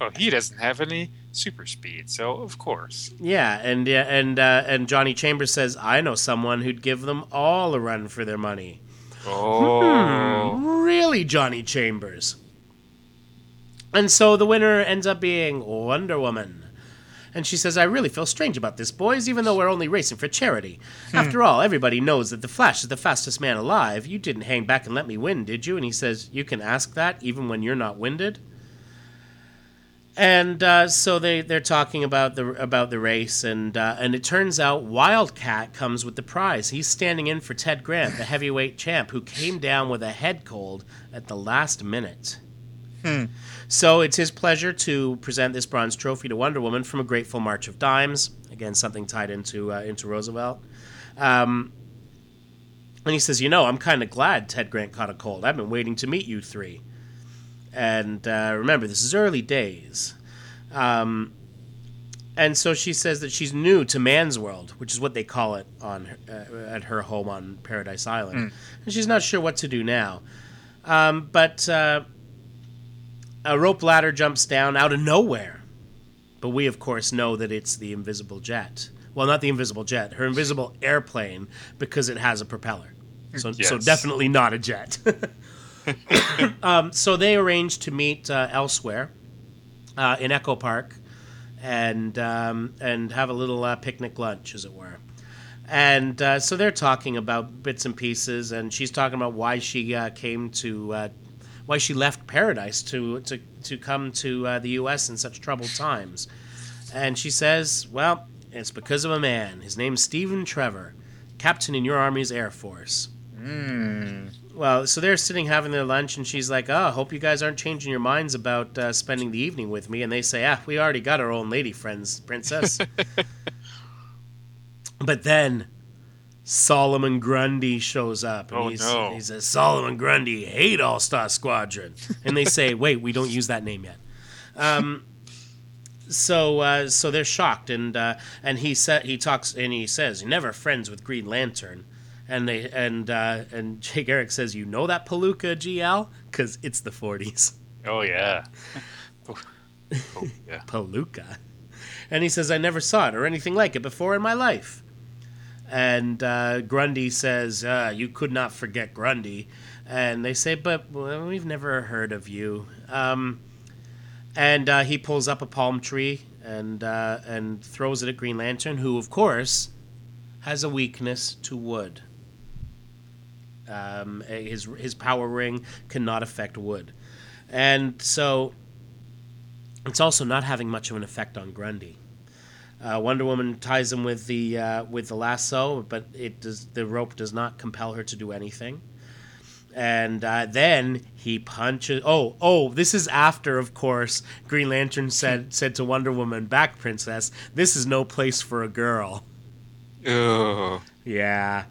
Oh, 0.00 0.10
he 0.16 0.30
doesn't 0.30 0.58
have 0.58 0.80
any 0.80 1.10
super 1.32 1.66
speed, 1.66 2.08
so 2.08 2.36
of 2.42 2.58
course. 2.58 3.12
Yeah, 3.18 3.58
and 3.60 3.84
yeah, 3.88 4.02
and 4.02 4.38
uh, 4.38 4.62
and 4.66 4.86
Johnny 4.86 5.14
Chambers 5.14 5.52
says, 5.52 5.76
"I 5.80 6.00
know 6.00 6.14
someone 6.14 6.62
who'd 6.62 6.80
give 6.82 7.00
them 7.00 7.24
all 7.32 7.74
a 7.74 7.80
run 7.80 8.06
for 8.06 8.24
their 8.24 8.38
money." 8.38 8.80
Oh, 9.26 10.54
Really, 10.84 11.24
Johnny 11.24 11.64
Chambers. 11.64 12.36
And 13.92 14.10
so 14.10 14.36
the 14.36 14.46
winner 14.46 14.80
ends 14.80 15.06
up 15.06 15.20
being 15.20 15.64
Wonder 15.64 16.18
Woman. 16.18 16.64
And 17.34 17.46
she 17.46 17.56
says, 17.56 17.78
I 17.78 17.84
really 17.84 18.10
feel 18.10 18.26
strange 18.26 18.58
about 18.58 18.76
this, 18.76 18.90
boys, 18.90 19.28
even 19.28 19.44
though 19.44 19.56
we're 19.56 19.68
only 19.68 19.88
racing 19.88 20.18
for 20.18 20.28
charity. 20.28 20.78
After 21.14 21.42
all, 21.42 21.62
everybody 21.62 21.98
knows 22.00 22.30
that 22.30 22.42
the 22.42 22.48
Flash 22.48 22.82
is 22.82 22.88
the 22.88 22.96
fastest 22.96 23.40
man 23.40 23.56
alive. 23.56 24.06
You 24.06 24.18
didn't 24.18 24.42
hang 24.42 24.64
back 24.64 24.84
and 24.84 24.94
let 24.94 25.06
me 25.06 25.16
win, 25.16 25.44
did 25.44 25.66
you? 25.66 25.76
And 25.76 25.84
he 25.84 25.92
says, 25.92 26.28
You 26.30 26.44
can 26.44 26.60
ask 26.60 26.94
that 26.94 27.22
even 27.22 27.48
when 27.48 27.62
you're 27.62 27.74
not 27.74 27.96
winded. 27.96 28.38
And 30.14 30.62
uh, 30.62 30.88
so 30.88 31.18
they, 31.18 31.40
they're 31.40 31.60
talking 31.60 32.04
about 32.04 32.34
the 32.34 32.50
about 32.62 32.90
the 32.90 32.98
race, 32.98 33.44
and 33.44 33.74
uh, 33.78 33.96
and 33.98 34.14
it 34.14 34.22
turns 34.22 34.60
out 34.60 34.82
Wildcat 34.82 35.72
comes 35.72 36.04
with 36.04 36.16
the 36.16 36.22
prize. 36.22 36.68
He's 36.68 36.86
standing 36.86 37.28
in 37.28 37.40
for 37.40 37.54
Ted 37.54 37.82
Grant, 37.82 38.18
the 38.18 38.24
heavyweight 38.24 38.76
champ, 38.76 39.10
who 39.10 39.22
came 39.22 39.58
down 39.58 39.88
with 39.88 40.02
a 40.02 40.10
head 40.10 40.44
cold 40.44 40.84
at 41.14 41.28
the 41.28 41.36
last 41.36 41.82
minute. 41.82 42.38
So 43.72 44.02
it's 44.02 44.18
his 44.18 44.30
pleasure 44.30 44.74
to 44.74 45.16
present 45.16 45.54
this 45.54 45.64
bronze 45.64 45.96
trophy 45.96 46.28
to 46.28 46.36
Wonder 46.36 46.60
Woman 46.60 46.84
from 46.84 47.00
a 47.00 47.04
grateful 47.04 47.40
March 47.40 47.68
of 47.68 47.78
Dimes. 47.78 48.30
Again, 48.50 48.74
something 48.74 49.06
tied 49.06 49.30
into 49.30 49.72
uh, 49.72 49.80
into 49.80 50.08
Roosevelt. 50.08 50.62
Um, 51.16 51.72
and 53.06 53.14
he 53.14 53.18
says, 53.18 53.40
"You 53.40 53.48
know, 53.48 53.64
I'm 53.64 53.78
kind 53.78 54.02
of 54.02 54.10
glad 54.10 54.50
Ted 54.50 54.68
Grant 54.68 54.92
caught 54.92 55.08
a 55.08 55.14
cold. 55.14 55.46
I've 55.46 55.56
been 55.56 55.70
waiting 55.70 55.96
to 55.96 56.06
meet 56.06 56.26
you 56.26 56.42
three. 56.42 56.82
And 57.72 58.28
uh, 58.28 58.52
remember, 58.58 58.86
this 58.86 59.02
is 59.02 59.14
early 59.14 59.40
days." 59.40 60.12
Um, 60.70 61.32
and 62.36 62.58
so 62.58 62.74
she 62.74 62.92
says 62.92 63.20
that 63.20 63.32
she's 63.32 63.54
new 63.54 63.86
to 63.86 63.98
man's 63.98 64.38
world, 64.38 64.72
which 64.72 64.92
is 64.92 65.00
what 65.00 65.14
they 65.14 65.24
call 65.24 65.54
it 65.54 65.66
on 65.80 66.04
her, 66.04 66.18
uh, 66.28 66.74
at 66.74 66.84
her 66.84 67.00
home 67.00 67.30
on 67.30 67.56
Paradise 67.62 68.06
Island, 68.06 68.52
and 68.84 68.92
she's 68.92 69.06
not 69.06 69.22
sure 69.22 69.40
what 69.40 69.56
to 69.56 69.68
do 69.68 69.82
now. 69.82 70.20
Um, 70.84 71.30
but 71.32 71.66
uh, 71.70 72.02
a 73.44 73.58
rope 73.58 73.82
ladder 73.82 74.12
jumps 74.12 74.46
down 74.46 74.76
out 74.76 74.92
of 74.92 75.00
nowhere. 75.00 75.60
But 76.40 76.50
we, 76.50 76.66
of 76.66 76.78
course, 76.78 77.12
know 77.12 77.36
that 77.36 77.52
it's 77.52 77.76
the 77.76 77.92
invisible 77.92 78.40
jet. 78.40 78.90
Well, 79.14 79.26
not 79.26 79.40
the 79.40 79.48
invisible 79.48 79.84
jet, 79.84 80.14
her 80.14 80.26
invisible 80.26 80.74
airplane, 80.82 81.48
because 81.78 82.08
it 82.08 82.16
has 82.16 82.40
a 82.40 82.44
propeller. 82.44 82.94
So, 83.36 83.52
so 83.52 83.78
definitely 83.78 84.28
not 84.28 84.52
a 84.52 84.58
jet. 84.58 84.98
um, 86.62 86.92
so 86.92 87.16
they 87.16 87.36
arrange 87.36 87.78
to 87.80 87.90
meet 87.90 88.30
uh, 88.30 88.48
elsewhere 88.50 89.10
uh, 89.96 90.16
in 90.18 90.32
Echo 90.32 90.56
Park 90.56 90.96
and 91.62 92.18
um, 92.18 92.74
and 92.80 93.12
have 93.12 93.30
a 93.30 93.32
little 93.32 93.62
uh, 93.64 93.76
picnic 93.76 94.18
lunch, 94.18 94.54
as 94.54 94.64
it 94.64 94.72
were. 94.72 94.98
And 95.68 96.20
uh, 96.20 96.40
so 96.40 96.56
they're 96.56 96.70
talking 96.70 97.16
about 97.16 97.62
bits 97.62 97.86
and 97.86 97.96
pieces, 97.96 98.52
and 98.52 98.72
she's 98.72 98.90
talking 98.90 99.14
about 99.14 99.32
why 99.32 99.58
she 99.58 99.94
uh, 99.94 100.10
came 100.10 100.50
to, 100.50 100.92
uh, 100.92 101.08
why 101.66 101.78
she 101.78 101.94
left 101.94 102.26
Paradise 102.26 102.82
to 102.82 103.20
to 103.20 103.38
to 103.64 103.76
come 103.76 104.12
to 104.12 104.46
uh, 104.46 104.58
the 104.58 104.70
U.S. 104.70 105.08
in 105.08 105.16
such 105.16 105.40
troubled 105.40 105.74
times. 105.74 106.28
And 106.92 107.18
she 107.18 107.30
says, 107.30 107.88
"Well, 107.90 108.26
it's 108.50 108.70
because 108.70 109.04
of 109.04 109.10
a 109.10 109.20
man. 109.20 109.60
His 109.60 109.76
name's 109.76 110.02
Stephen 110.02 110.44
Trevor, 110.44 110.94
captain 111.38 111.74
in 111.74 111.84
your 111.84 111.96
Army's 111.98 112.32
Air 112.32 112.50
Force." 112.50 113.08
Well, 114.54 114.86
so 114.86 115.00
they're 115.00 115.16
sitting 115.16 115.46
having 115.46 115.72
their 115.72 115.84
lunch, 115.84 116.16
and 116.16 116.26
she's 116.26 116.50
like, 116.50 116.68
"Oh, 116.68 116.90
hope 116.90 117.12
you 117.12 117.18
guys 117.18 117.42
aren't 117.42 117.58
changing 117.58 117.90
your 117.90 118.00
minds 118.00 118.34
about 118.34 118.76
uh, 118.76 118.92
spending 118.92 119.30
the 119.30 119.38
evening 119.38 119.70
with 119.70 119.88
me." 119.88 120.02
And 120.02 120.12
they 120.12 120.22
say, 120.22 120.44
"Ah, 120.44 120.60
we 120.66 120.78
already 120.78 121.00
got 121.00 121.20
our 121.20 121.32
own 121.32 121.48
lady 121.48 121.72
friends, 121.72 122.20
princess." 122.20 122.78
but 124.98 125.22
then 125.24 125.68
Solomon 126.44 127.20
Grundy 127.20 127.78
shows 127.78 128.24
up, 128.24 128.50
and 128.50 128.60
Oh, 128.60 128.68
he's, 128.68 128.80
no. 128.80 129.12
he 129.14 129.20
says, 129.20 129.46
"Solomon 129.46 129.96
Grundy 129.96 130.44
hate 130.44 130.80
All 130.80 130.98
Star 131.00 131.28
Squadron," 131.28 131.94
and 132.24 132.36
they 132.36 132.44
say, 132.44 132.74
"Wait, 132.74 133.00
we 133.00 133.12
don't 133.12 133.30
use 133.30 133.46
that 133.46 133.62
name 133.62 133.84
yet." 133.84 133.96
Um, 134.56 135.04
so 136.08 136.60
uh, 136.60 136.88
so 136.88 137.10
they're 137.10 137.24
shocked, 137.24 137.70
and 137.70 137.96
uh, 137.96 138.14
and 138.42 138.58
he 138.58 138.74
said 138.74 139.04
he 139.04 139.16
talks 139.18 139.54
and 139.54 139.72
he 139.72 139.86
says, 139.86 140.20
"You're 140.22 140.30
never 140.30 140.52
friends 140.52 140.90
with 140.90 141.04
Green 141.04 141.26
Lantern." 141.26 141.86
And 142.28 142.48
they 142.48 142.68
and 142.70 143.08
uh, 143.08 143.44
and 143.52 143.80
Jay 143.80 144.02
Garrick 144.04 144.30
says, 144.30 144.54
"You 144.54 144.64
know 144.64 144.86
that 144.88 145.06
Palooka 145.06 145.54
GL 145.56 146.08
because 146.30 146.58
it's 146.62 146.80
the 146.80 146.90
'40s, 146.90 147.52
oh 147.86 148.00
yeah. 148.02 148.44
Oh, 150.16 150.26
yeah. 150.48 150.62
Palooka." 150.66 151.36
And 152.10 152.22
he 152.22 152.28
says, 152.28 152.50
"I 152.50 152.58
never 152.58 152.80
saw 152.80 153.08
it 153.08 153.14
or 153.14 153.26
anything 153.26 153.54
like 153.54 153.76
it 153.76 153.82
before 153.82 154.14
in 154.14 154.22
my 154.22 154.32
life." 154.32 154.81
And 155.72 156.22
uh, 156.22 156.60
Grundy 156.60 157.08
says, 157.08 157.64
uh, 157.64 157.92
"You 157.94 158.08
could 158.08 158.30
not 158.30 158.52
forget 158.52 158.92
Grundy." 158.92 159.48
And 159.86 160.22
they 160.22 160.34
say, 160.34 160.54
"But 160.54 160.90
well, 160.92 161.26
we've 161.26 161.46
never 161.46 161.80
heard 161.82 162.12
of 162.12 162.28
you." 162.28 162.66
Um, 162.90 163.40
and 164.36 164.68
uh, 164.68 164.84
he 164.84 164.98
pulls 164.98 165.28
up 165.28 165.40
a 165.40 165.46
palm 165.46 165.80
tree 165.80 166.20
and 166.44 166.84
uh, 166.84 167.20
and 167.26 167.64
throws 167.64 168.02
it 168.02 168.10
at 168.10 168.18
Green 168.18 168.36
Lantern, 168.36 168.76
who, 168.76 168.98
of 168.98 169.08
course, 169.08 169.70
has 170.40 170.62
a 170.62 170.68
weakness 170.68 171.34
to 171.36 171.56
wood. 171.56 172.02
Um, 173.66 174.22
his 174.28 174.64
his 174.76 174.94
power 174.94 175.26
ring 175.26 175.64
cannot 175.88 176.22
affect 176.22 176.58
wood, 176.58 176.92
and 177.48 178.00
so 178.02 178.52
it's 179.86 180.00
also 180.00 180.26
not 180.26 180.44
having 180.44 180.68
much 180.68 180.90
of 180.90 180.98
an 180.98 181.02
effect 181.02 181.38
on 181.38 181.52
Grundy. 181.52 181.96
Uh, 182.82 182.98
Wonder 183.00 183.24
Woman 183.24 183.58
ties 183.60 183.92
him 183.92 184.02
with 184.02 184.26
the 184.26 184.58
uh, 184.58 184.84
with 184.84 185.08
the 185.08 185.14
lasso, 185.14 185.82
but 185.82 186.06
it 186.14 186.40
does 186.40 186.66
the 186.66 186.84
rope 186.84 187.14
does 187.14 187.32
not 187.32 187.58
compel 187.58 187.92
her 187.94 188.02
to 188.02 188.16
do 188.16 188.32
anything. 188.32 188.80
And 189.74 190.22
uh, 190.22 190.46
then 190.46 191.06
he 191.14 191.38
punches. 191.38 192.02
Oh, 192.04 192.36
oh! 192.40 192.70
This 192.70 192.92
is 192.92 193.08
after, 193.08 193.58
of 193.58 193.72
course, 193.72 194.22
Green 194.48 194.68
Lantern 194.68 195.10
said 195.10 195.54
said 195.54 195.74
to 195.76 195.84
Wonder 195.84 196.10
Woman, 196.10 196.46
"Back, 196.46 196.78
princess. 196.78 197.30
This 197.54 197.76
is 197.76 197.86
no 197.86 198.04
place 198.04 198.42
for 198.42 198.62
a 198.62 198.68
girl." 198.68 199.24
Oh, 200.04 200.82
Yeah. 201.04 201.64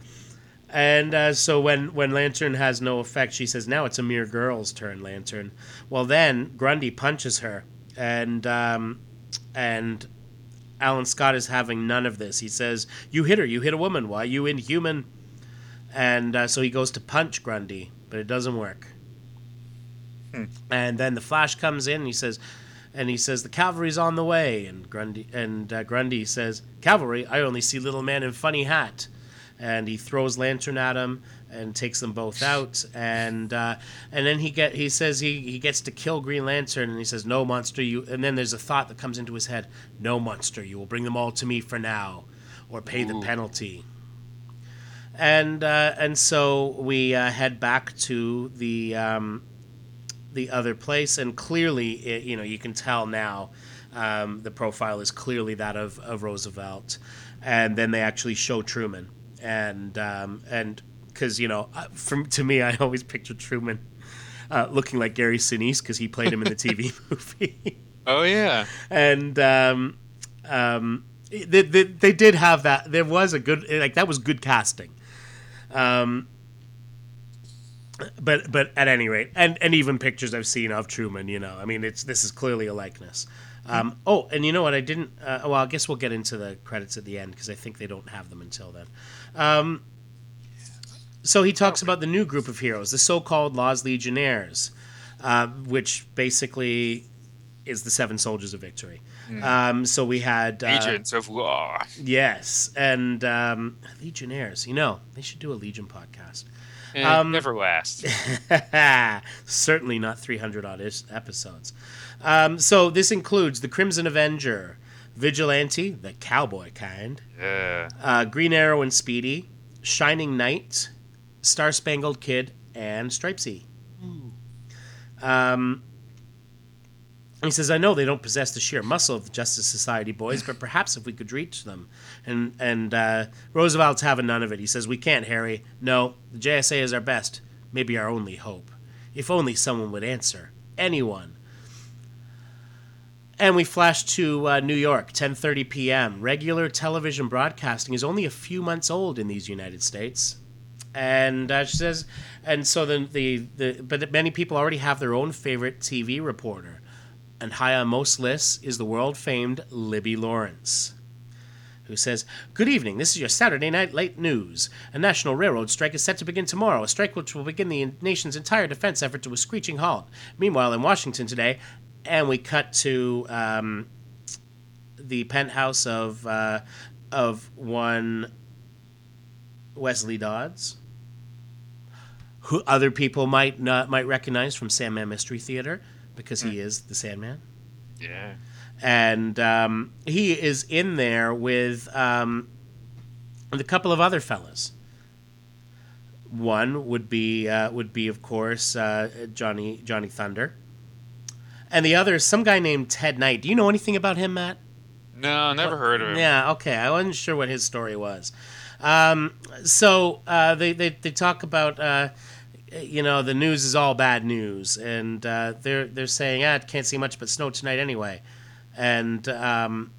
And 0.70 1.14
uh, 1.14 1.34
so 1.34 1.60
when, 1.60 1.94
when 1.94 2.12
Lantern 2.12 2.54
has 2.54 2.80
no 2.80 3.00
effect, 3.00 3.34
she 3.34 3.46
says, 3.46 3.68
now 3.68 3.84
it's 3.84 4.00
a 4.00 4.04
mere 4.04 4.26
girl's 4.26 4.72
turn, 4.72 5.04
Lantern. 5.04 5.52
Well, 5.90 6.06
then 6.06 6.54
Grundy 6.56 6.92
punches 6.92 7.40
her, 7.40 7.66
and 7.98 8.48
um, 8.48 9.02
and 9.54 10.08
Alan 10.82 11.06
Scott 11.06 11.36
is 11.36 11.48
having 11.48 11.88
none 11.88 12.06
of 12.06 12.18
this. 12.18 12.40
He 12.40 12.48
says, 12.48 12.88
"You 13.10 13.24
hit 13.24 13.40
her. 13.40 13.46
You 13.46 13.62
hit 13.62 13.74
a 13.74 13.78
woman. 13.78 14.10
Why 14.10 14.24
you 14.24 14.46
inhuman?" 14.46 15.06
And 15.94 16.36
uh, 16.36 16.48
so 16.48 16.62
he 16.62 16.70
goes 16.70 16.92
to 16.92 17.02
punch 17.02 17.44
Grundy, 17.44 17.92
but 18.10 18.20
it 18.20 18.28
doesn't 18.28 18.58
work. 18.58 18.88
And 20.70 20.98
then 20.98 21.14
the 21.14 21.22
Flash 21.22 21.56
comes 21.56 21.88
in. 21.88 21.98
And 21.98 22.08
he 22.08 22.14
says, 22.14 22.40
and 22.94 23.10
he 23.10 23.18
says 23.18 23.44
the 23.44 23.50
cavalry's 23.50 23.98
on 23.98 24.16
the 24.16 24.24
way. 24.24 24.66
And 24.66 24.90
Grundy 24.90 25.28
and 25.34 25.72
uh, 25.72 25.84
Grundy 25.84 26.26
says, 26.26 26.62
"Cavalry? 26.82 27.26
I 27.26 27.42
only 27.42 27.62
see 27.62 27.80
little 27.80 28.02
man 28.02 28.24
in 28.24 28.32
funny 28.32 28.64
hat." 28.64 29.08
and 29.62 29.88
he 29.88 29.96
throws 29.96 30.40
lantern 30.40 30.78
at 30.78 30.98
him 30.98 31.22
and 31.52 31.76
takes 31.76 32.00
them 32.00 32.14
both 32.14 32.42
out. 32.42 32.84
And 32.94 33.54
uh, 33.54 33.76
and 34.12 34.26
then 34.26 34.40
he 34.40 34.50
get 34.50 34.76
he 34.76 34.90
says 34.90 35.20
he, 35.20 35.40
he 35.40 35.60
gets 35.60 35.82
to 35.82 35.92
kill 35.92 36.22
Green 36.22 36.46
Lantern 36.46 36.90
and 36.90 36.98
he 36.98 37.06
says 37.06 37.26
no 37.26 37.46
monster 37.46 37.82
you 37.82 38.06
and 38.10 38.24
then 38.24 38.36
there's 38.36 38.54
a 38.54 38.58
thought 38.58 38.88
that 38.88 38.98
comes 38.98 39.18
into 39.18 39.34
his 39.34 39.48
head 39.48 39.68
no 40.00 40.20
monster 40.20 40.64
you 40.64 40.78
will 40.78 40.86
bring 40.86 41.04
them 41.04 41.18
all 41.18 41.32
to 41.32 41.46
me 41.46 41.60
for 41.60 41.80
now 41.80 42.26
or 42.70 42.82
pay 42.82 43.04
the 43.04 43.20
penalty. 43.22 43.84
And 45.16 45.64
uh, 45.64 45.94
and 45.98 46.18
so 46.18 46.76
we 46.80 47.14
uh, 47.14 47.30
head 47.30 47.60
back 47.60 47.96
to 47.98 48.50
the 48.56 48.96
um, 48.96 49.44
the 50.34 50.50
other 50.50 50.74
place 50.74 51.18
and 51.18 51.36
clearly 51.36 51.92
it, 51.92 52.24
you 52.24 52.38
know 52.38 52.44
you 52.44 52.58
can 52.58 52.74
tell 52.74 53.06
now 53.06 53.52
um, 53.94 54.42
the 54.42 54.52
profile 54.52 55.02
is 55.02 55.12
clearly 55.12 55.56
that 55.56 55.76
of, 55.76 56.00
of 56.00 56.24
Roosevelt. 56.24 56.98
And 57.42 57.76
then 57.76 57.92
they 57.92 58.02
actually 58.02 58.36
show 58.36 58.62
Truman. 58.62 59.10
And 59.42 59.98
um, 59.98 60.44
and 60.50 60.82
because 61.22 61.40
you 61.40 61.48
know, 61.48 61.70
from 61.94 62.26
to 62.26 62.44
me, 62.44 62.64
I 62.64 62.76
always 62.78 63.04
picture 63.04 63.36
Truman 63.36 63.86
uh, 64.50 64.68
looking 64.72 64.98
like 64.98 65.14
Gary 65.14 65.38
Sinise 65.38 65.80
because 65.80 66.00
he 66.00 66.08
played 66.08 66.34
him 66.34 66.42
in 66.42 66.50
the 66.50 66.56
TV 66.56 67.00
movie. 67.12 67.78
Oh 68.08 68.24
yeah, 68.24 68.66
and 68.90 69.38
um, 69.38 70.00
um, 70.50 71.06
they, 71.30 71.62
they, 71.62 71.84
they 71.84 72.12
did 72.12 72.34
have 72.34 72.64
that. 72.64 72.92
There 72.92 73.06
was 73.06 73.34
a 73.34 73.40
good 73.40 73.70
like 73.70 73.94
that 73.94 74.08
was 74.08 74.18
good 74.18 74.42
casting. 74.42 74.96
Um, 75.72 76.28
but 78.20 78.52
but 78.52 78.72
at 78.76 78.88
any 78.88 79.08
rate, 79.08 79.30
and 79.36 79.60
and 79.62 79.76
even 79.76 80.00
pictures 80.00 80.34
I've 80.34 80.48
seen 80.48 80.72
of 80.72 80.88
Truman, 80.88 81.28
you 81.28 81.38
know, 81.38 81.56
I 81.56 81.66
mean, 81.66 81.84
it's 81.84 82.04
this 82.04 82.24
is 82.24 82.32
clearly 82.32 82.66
a 82.66 82.74
likeness. 82.74 83.28
Um, 83.68 84.00
oh, 84.08 84.28
and 84.32 84.44
you 84.44 84.52
know 84.52 84.64
what? 84.64 84.74
I 84.74 84.82
didn't. 84.82 85.12
Uh, 85.24 85.42
well, 85.44 85.54
I 85.54 85.68
guess 85.68 85.88
we'll 85.88 85.98
get 85.98 86.12
into 86.12 86.36
the 86.36 86.58
credits 86.64 86.98
at 86.98 87.06
the 87.06 87.20
end 87.20 87.32
because 87.32 87.48
I 87.48 87.54
think 87.54 87.78
they 87.78 87.86
don't 87.86 88.10
have 88.10 88.32
them 88.32 88.42
until 88.42 88.72
then. 88.72 88.88
Um, 89.36 89.84
so 91.24 91.44
he 91.44 91.54
talks 91.54 91.82
about 91.82 92.00
the 92.00 92.08
new 92.08 92.26
group 92.26 92.48
of 92.48 92.60
heroes, 92.60 92.92
the 92.92 92.98
so-called 92.98 93.56
Law's 93.56 93.86
Legionnaires, 93.86 94.72
uh, 95.22 95.48
which 95.48 96.08
basically 96.16 97.06
is 97.66 97.84
the 97.84 97.92
Seven 97.92 98.18
Soldiers 98.18 98.54
of 98.54 98.62
Victory. 98.62 99.02
Mm. 99.30 99.44
Um, 99.44 99.86
so 99.86 100.04
we 100.04 100.20
had 100.20 100.64
uh, 100.64 100.68
Agents 100.68 101.14
of 101.14 101.30
Law. 101.30 101.84
Yes, 101.98 102.72
and 102.76 103.24
um, 103.24 103.78
Legionnaires. 104.02 104.68
You 104.68 104.74
know, 104.74 105.00
they 105.14 105.22
should 105.22 105.40
do 105.40 105.54
a 105.54 105.56
Legion 105.56 105.86
podcast. 105.86 106.46
Eh, 106.96 107.04
um, 107.04 107.32
never 107.32 107.56
last. 107.56 108.06
certainly 109.46 110.00
not 110.00 110.20
300 110.20 110.66
odd 110.66 110.82
episodes. 111.10 111.74
Um, 112.22 112.60
so 112.60 112.90
this 112.90 113.12
includes 113.12 113.62
the 113.62 113.68
Crimson 113.68 114.06
Avenger, 114.06 114.78
Vigilante, 115.16 115.92
the 115.92 116.14
cowboy 116.14 116.72
kind, 116.74 117.22
yeah. 117.40 117.90
uh, 118.02 118.26
Green 118.26 118.54
Arrow 118.54 118.82
and 118.82 118.94
Speedy, 118.94 119.50
Shining 119.82 120.36
Knight, 120.36 120.90
Star 121.42 121.72
Spangled 121.72 122.22
Kid, 122.22 122.54
and 122.74 123.10
Stripesy. 123.10 123.66
Um, 125.22 125.84
he 127.44 127.52
says, 127.52 127.72
"I 127.72 127.78
know 127.78 127.94
they 127.94 128.06
don't 128.06 128.22
possess 128.22 128.52
the 128.52 128.60
sheer 128.60 128.84
muscle 128.84 129.16
of 129.16 129.24
the 129.24 129.30
Justice 129.32 129.66
Society 129.66 130.12
boys, 130.12 130.44
but 130.44 130.60
perhaps 130.60 130.96
if 130.96 131.06
we 131.06 131.14
could 131.14 131.32
reach 131.32 131.64
them." 131.64 131.90
And 132.26 132.56
and 132.60 132.94
uh, 132.94 133.26
Roosevelt's 133.54 134.02
having 134.02 134.28
none 134.28 134.44
of 134.44 134.52
it. 134.52 134.60
He 134.60 134.68
says, 134.68 134.88
"We 134.88 134.98
can't, 134.98 135.26
Harry. 135.26 135.64
No, 135.80 136.16
the 136.32 136.40
JSA 136.40 136.82
is 136.82 136.94
our 136.94 137.02
best, 137.02 137.42
maybe 137.72 137.98
our 137.98 138.08
only 138.08 138.36
hope. 138.36 138.72
If 139.14 139.32
only 139.32 139.56
someone 139.56 139.92
would 139.92 140.04
answer. 140.04 140.52
Anyone." 140.78 141.38
And 143.40 143.56
we 143.56 143.64
flash 143.64 144.04
to 144.04 144.48
uh, 144.48 144.60
New 144.60 144.76
York, 144.76 145.14
10:30 145.14 145.68
p.m. 145.68 146.22
Regular 146.22 146.70
television 146.70 147.28
broadcasting 147.28 147.96
is 147.96 148.04
only 148.04 148.24
a 148.26 148.30
few 148.30 148.62
months 148.62 148.92
old 148.92 149.18
in 149.18 149.28
these 149.28 149.50
United 149.50 149.82
States 149.82 150.38
and 150.94 151.52
uh, 151.52 151.66
she 151.66 151.78
says, 151.78 152.06
and 152.44 152.68
so 152.68 152.86
the, 152.86 153.06
the 153.06 153.38
the 153.56 153.82
but 153.82 154.12
many 154.12 154.32
people 154.32 154.58
already 154.58 154.78
have 154.78 155.00
their 155.00 155.14
own 155.14 155.32
favorite 155.32 155.80
TV 155.80 156.24
reporter, 156.24 156.82
and 157.40 157.54
high 157.54 157.76
on 157.76 157.88
most 157.88 158.20
lists 158.20 158.60
is 158.64 158.78
the 158.78 158.86
world 158.86 159.18
famed 159.18 159.64
Libby 159.70 160.16
Lawrence, 160.16 160.94
who 161.84 161.96
says, 161.96 162.26
"Good 162.54 162.68
evening. 162.68 162.98
This 162.98 163.12
is 163.12 163.20
your 163.20 163.30
Saturday 163.30 163.70
night 163.70 163.94
late 163.94 164.18
news. 164.18 164.70
A 164.94 165.00
national 165.00 165.36
railroad 165.36 165.70
strike 165.70 165.94
is 165.94 166.04
set 166.04 166.18
to 166.18 166.26
begin 166.26 166.46
tomorrow. 166.46 166.84
A 166.84 166.88
strike 166.88 167.16
which 167.16 167.34
will 167.34 167.44
begin 167.44 167.70
the 167.70 167.92
nation's 168.02 168.36
entire 168.36 168.68
defense 168.68 169.02
effort 169.02 169.24
to 169.24 169.34
a 169.34 169.38
screeching 169.38 169.78
halt. 169.78 170.10
Meanwhile, 170.38 170.74
in 170.74 170.82
Washington 170.82 171.28
today, 171.28 171.60
and 172.06 172.28
we 172.28 172.38
cut 172.38 172.74
to." 172.74 173.26
Um, 173.30 173.88
the 175.08 175.24
penthouse 175.26 175.86
of 175.86 176.26
uh, 176.26 176.62
of 177.12 177.50
one 177.56 178.32
Wesley 179.76 180.18
Dodds, 180.18 180.78
who 182.42 182.64
other 182.66 182.92
people 182.92 183.28
might 183.28 183.60
not 183.60 183.90
might 183.90 184.08
recognize 184.08 184.56
from 184.56 184.70
Sandman 184.70 185.10
Mystery 185.10 185.40
Theater 185.40 185.82
because 186.16 186.42
he 186.42 186.52
hmm. 186.52 186.62
is 186.62 186.82
the 186.82 186.96
Sandman. 186.96 187.42
Yeah. 188.00 188.36
And 188.82 189.40
um, 189.40 189.94
he 190.06 190.34
is 190.34 190.66
in 190.68 190.96
there 190.96 191.34
with 191.34 191.88
um, 191.96 192.48
a 193.52 193.64
couple 193.64 193.92
of 193.92 194.00
other 194.00 194.20
fellas. 194.20 194.72
One 196.30 196.88
would 196.88 197.10
be 197.10 197.48
uh, 197.48 197.72
would 197.72 197.94
be 197.94 198.08
of 198.08 198.22
course 198.22 198.76
uh, 198.76 199.28
Johnny 199.34 199.82
Johnny 199.84 200.08
Thunder, 200.08 200.56
and 201.70 201.86
the 201.86 201.94
other 201.94 202.16
is 202.16 202.24
some 202.24 202.44
guy 202.44 202.60
named 202.60 202.90
Ted 202.90 203.20
Knight. 203.20 203.42
Do 203.42 203.50
you 203.50 203.56
know 203.56 203.68
anything 203.68 203.98
about 203.98 204.16
him, 204.16 204.36
Matt? 204.36 204.58
No, 205.14 205.52
never 205.54 205.78
heard 205.78 206.02
of 206.02 206.10
him. 206.10 206.18
Yeah, 206.18 206.52
okay. 206.54 206.76
I 206.76 206.90
wasn't 206.90 207.16
sure 207.16 207.36
what 207.36 207.50
his 207.50 207.66
story 207.66 207.98
was. 207.98 208.32
Um, 208.80 209.34
so 209.64 210.22
uh, 210.26 210.56
they, 210.56 210.72
they 210.74 210.90
they 210.90 211.12
talk 211.12 211.44
about 211.44 211.80
uh, 211.80 212.10
you 212.80 213.04
know 213.04 213.22
the 213.22 213.34
news 213.34 213.66
is 213.66 213.76
all 213.76 213.94
bad 213.94 214.24
news, 214.26 214.78
and 214.78 215.26
uh, 215.26 215.54
they're 215.62 215.88
they're 215.88 216.08
saying 216.08 216.44
ah 216.44 216.60
can't 216.60 216.86
see 216.86 216.98
much 216.98 217.20
but 217.20 217.30
snow 217.30 217.50
tonight 217.50 217.80
anyway, 217.80 218.22
and 218.78 219.28
um, 219.30 219.92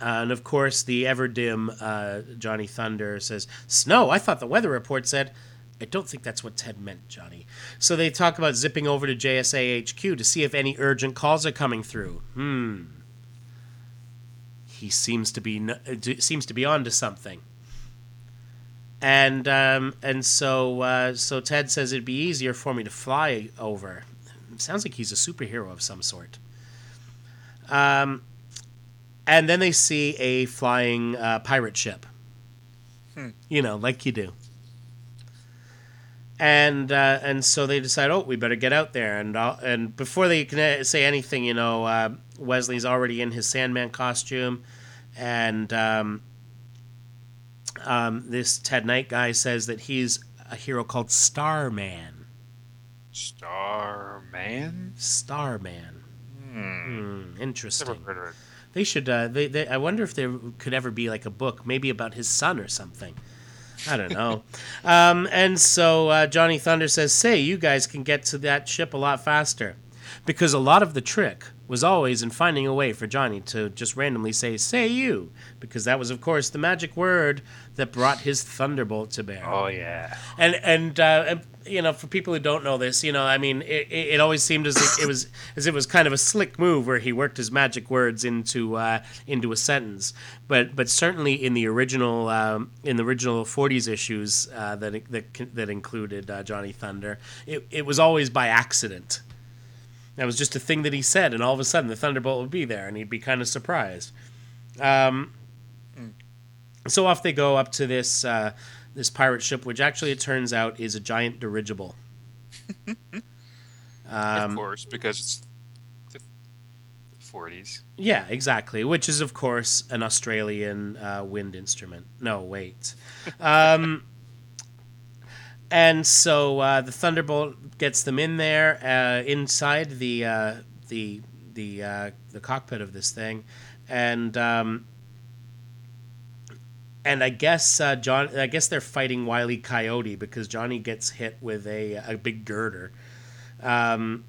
and 0.00 0.30
of 0.30 0.44
course 0.44 0.82
the 0.82 1.06
ever 1.06 1.28
dim 1.28 1.70
uh, 1.80 2.20
Johnny 2.38 2.66
Thunder 2.66 3.18
says 3.20 3.46
snow. 3.66 4.10
I 4.10 4.18
thought 4.18 4.40
the 4.40 4.46
weather 4.46 4.70
report 4.70 5.06
said. 5.06 5.32
I 5.80 5.84
don't 5.84 6.08
think 6.08 6.22
that's 6.22 6.44
what 6.44 6.56
Ted 6.56 6.80
meant, 6.80 7.08
Johnny. 7.08 7.44
So 7.80 7.96
they 7.96 8.08
talk 8.08 8.38
about 8.38 8.54
zipping 8.54 8.86
over 8.86 9.04
to 9.04 9.16
JSA 9.16 9.82
HQ 9.90 10.16
to 10.16 10.22
see 10.22 10.44
if 10.44 10.54
any 10.54 10.76
urgent 10.78 11.16
calls 11.16 11.44
are 11.44 11.50
coming 11.50 11.82
through. 11.82 12.22
Hmm. 12.34 12.82
He 14.64 14.90
seems 14.90 15.32
to 15.32 15.40
be 15.40 15.60
seems 16.20 16.46
to 16.46 16.54
be 16.54 16.64
onto 16.64 16.90
something 16.90 17.40
and 19.02 19.48
um, 19.48 19.94
and 20.00 20.24
so 20.24 20.80
uh, 20.80 21.14
so 21.14 21.40
Ted 21.40 21.70
says 21.70 21.92
it'd 21.92 22.04
be 22.04 22.14
easier 22.14 22.54
for 22.54 22.72
me 22.72 22.84
to 22.84 22.90
fly 22.90 23.50
over. 23.58 24.04
Sounds 24.56 24.84
like 24.84 24.94
he's 24.94 25.10
a 25.10 25.16
superhero 25.16 25.72
of 25.72 25.82
some 25.82 26.02
sort. 26.02 26.38
Um, 27.68 28.22
and 29.26 29.48
then 29.48 29.60
they 29.60 29.72
see 29.72 30.14
a 30.18 30.46
flying 30.46 31.16
uh, 31.16 31.40
pirate 31.40 31.76
ship. 31.76 32.06
Hmm. 33.14 33.30
You 33.48 33.62
know, 33.62 33.76
like 33.76 34.06
you 34.06 34.12
do. 34.12 34.32
And 36.38 36.92
uh, 36.92 37.18
and 37.22 37.44
so 37.44 37.66
they 37.66 37.80
decide, 37.80 38.10
oh, 38.10 38.20
we 38.20 38.36
better 38.36 38.56
get 38.56 38.72
out 38.72 38.92
there. 38.92 39.18
And 39.18 39.36
uh, 39.36 39.56
and 39.62 39.96
before 39.96 40.28
they 40.28 40.44
can 40.44 40.58
uh, 40.58 40.84
say 40.84 41.04
anything, 41.04 41.44
you 41.44 41.54
know, 41.54 41.84
uh, 41.84 42.10
Wesley's 42.38 42.84
already 42.84 43.20
in 43.20 43.32
his 43.32 43.48
Sandman 43.48 43.90
costume, 43.90 44.62
and 45.16 45.72
um, 45.72 46.22
um, 47.84 48.24
this 48.26 48.58
Ted 48.58 48.86
Knight 48.86 49.08
guy 49.08 49.32
says 49.32 49.66
that 49.66 49.82
he's 49.82 50.22
a 50.50 50.56
hero 50.56 50.84
called 50.84 51.10
Starman. 51.10 52.26
Starman. 53.12 54.92
Starman. 54.96 56.04
Hmm. 56.52 57.32
Hmm, 57.32 57.42
interesting. 57.42 58.04
They 58.72 58.84
should. 58.84 59.08
Uh, 59.08 59.28
they, 59.28 59.46
they. 59.46 59.66
I 59.66 59.76
wonder 59.76 60.02
if 60.02 60.14
there 60.14 60.32
could 60.58 60.74
ever 60.74 60.90
be 60.90 61.10
like 61.10 61.26
a 61.26 61.30
book, 61.30 61.66
maybe 61.66 61.90
about 61.90 62.14
his 62.14 62.28
son 62.28 62.58
or 62.58 62.68
something. 62.68 63.14
I 63.88 63.96
don't 63.96 64.12
know. 64.12 64.42
um, 64.84 65.28
and 65.30 65.60
so 65.60 66.08
uh, 66.08 66.26
Johnny 66.26 66.58
Thunder 66.58 66.88
says, 66.88 67.12
"Say, 67.12 67.40
you 67.40 67.58
guys 67.58 67.86
can 67.86 68.02
get 68.02 68.24
to 68.26 68.38
that 68.38 68.68
ship 68.68 68.94
a 68.94 68.96
lot 68.96 69.22
faster." 69.24 69.76
because 70.24 70.52
a 70.52 70.58
lot 70.58 70.82
of 70.82 70.94
the 70.94 71.00
trick 71.00 71.44
was 71.66 71.82
always 71.82 72.22
in 72.22 72.30
finding 72.30 72.66
a 72.66 72.74
way 72.74 72.92
for 72.92 73.06
Johnny 73.06 73.40
to 73.40 73.70
just 73.70 73.96
randomly 73.96 74.32
say, 74.32 74.56
say 74.56 74.86
you, 74.86 75.32
because 75.58 75.84
that 75.84 75.98
was, 75.98 76.10
of 76.10 76.20
course, 76.20 76.50
the 76.50 76.58
magic 76.58 76.96
word 76.96 77.42
that 77.76 77.92
brought 77.92 78.20
his 78.20 78.42
thunderbolt 78.42 79.10
to 79.12 79.22
bear. 79.22 79.48
Oh, 79.48 79.66
yeah. 79.66 80.16
And, 80.38 80.54
and, 80.56 81.00
uh, 81.00 81.24
and 81.26 81.40
you 81.66 81.82
know, 81.82 81.92
for 81.92 82.06
people 82.06 82.32
who 82.32 82.40
don't 82.40 82.64
know 82.64 82.78
this, 82.78 83.04
you 83.04 83.12
know, 83.12 83.24
I 83.24 83.38
mean, 83.38 83.62
it, 83.62 83.88
it 83.90 84.20
always 84.20 84.42
seemed 84.42 84.66
as 84.66 84.76
if 84.76 85.02
it 85.02 85.06
was 85.06 85.28
as 85.56 85.66
if 85.66 85.72
it 85.72 85.74
was 85.74 85.86
kind 85.86 86.06
of 86.06 86.12
a 86.12 86.18
slick 86.18 86.58
move 86.58 86.86
where 86.86 86.98
he 86.98 87.12
worked 87.12 87.36
his 87.36 87.50
magic 87.50 87.90
words 87.90 88.24
into 88.24 88.76
uh, 88.76 89.02
into 89.26 89.52
a 89.52 89.56
sentence. 89.56 90.12
But 90.48 90.74
but 90.74 90.88
certainly 90.88 91.34
in 91.34 91.54
the 91.54 91.66
original 91.66 92.28
um, 92.28 92.70
in 92.84 92.96
the 92.96 93.04
original 93.04 93.44
'40s 93.44 93.88
issues 93.88 94.48
uh, 94.54 94.76
that 94.76 95.10
that 95.10 95.54
that 95.54 95.70
included 95.70 96.30
uh, 96.30 96.42
Johnny 96.42 96.72
Thunder, 96.72 97.18
it, 97.46 97.66
it 97.70 97.86
was 97.86 97.98
always 97.98 98.30
by 98.30 98.48
accident. 98.48 99.20
That 100.16 100.26
was 100.26 100.36
just 100.36 100.54
a 100.54 100.60
thing 100.60 100.82
that 100.82 100.92
he 100.92 101.02
said, 101.02 101.32
and 101.32 101.42
all 101.42 101.54
of 101.54 101.60
a 101.60 101.64
sudden 101.64 101.88
the 101.88 101.96
thunderbolt 101.96 102.40
would 102.42 102.50
be 102.50 102.64
there, 102.64 102.86
and 102.86 102.96
he'd 102.96 103.08
be 103.08 103.18
kind 103.18 103.40
of 103.40 103.48
surprised. 103.48 104.12
Um, 104.78 105.32
so 106.88 107.06
off 107.06 107.22
they 107.22 107.32
go 107.32 107.56
up 107.56 107.72
to 107.72 107.86
this 107.86 108.24
uh, 108.24 108.52
this 108.94 109.10
pirate 109.10 109.42
ship, 109.42 109.64
which 109.64 109.80
actually 109.80 110.10
it 110.10 110.20
turns 110.20 110.52
out 110.52 110.80
is 110.80 110.94
a 110.94 111.00
giant 111.00 111.40
dirigible. 111.40 111.94
of 114.10 114.54
course, 114.54 114.84
because 114.84 115.18
it's 115.18 115.42
the 116.12 116.20
40s. 117.20 117.82
Yeah, 117.96 118.26
exactly. 118.28 118.84
Which 118.84 119.08
is, 119.08 119.20
of 119.20 119.32
course, 119.34 119.84
an 119.90 120.02
Australian 120.02 120.96
uh, 120.96 121.24
wind 121.24 121.54
instrument. 121.54 122.06
No, 122.20 122.40
wait. 122.42 122.94
Um, 123.40 124.04
and 125.70 126.06
so 126.06 126.60
uh, 126.60 126.82
the 126.82 126.92
Thunderbolt 126.92 127.78
gets 127.78 128.02
them 128.02 128.18
in 128.18 128.36
there, 128.36 128.78
uh, 128.84 129.26
inside 129.26 129.98
the 129.98 130.26
uh, 130.26 130.54
the 130.88 131.22
the 131.54 131.82
uh, 131.82 132.10
the 132.30 132.40
cockpit 132.40 132.82
of 132.82 132.92
this 132.92 133.10
thing, 133.10 133.44
and 133.88 134.36
um, 134.36 134.86
and 137.04 137.22
I 137.22 137.30
guess 137.30 137.80
uh, 137.80 137.96
John. 137.96 138.36
I 138.36 138.46
guess 138.46 138.68
they're 138.68 138.80
fighting 138.80 139.26
Wile 139.26 139.50
E. 139.50 139.56
Coyote 139.58 140.16
because 140.16 140.48
Johnny 140.48 140.78
gets 140.78 141.10
hit 141.10 141.36
with 141.40 141.66
a 141.66 141.94
a 142.06 142.16
big 142.16 142.44
girder. 142.44 142.92
Um, 143.62 144.24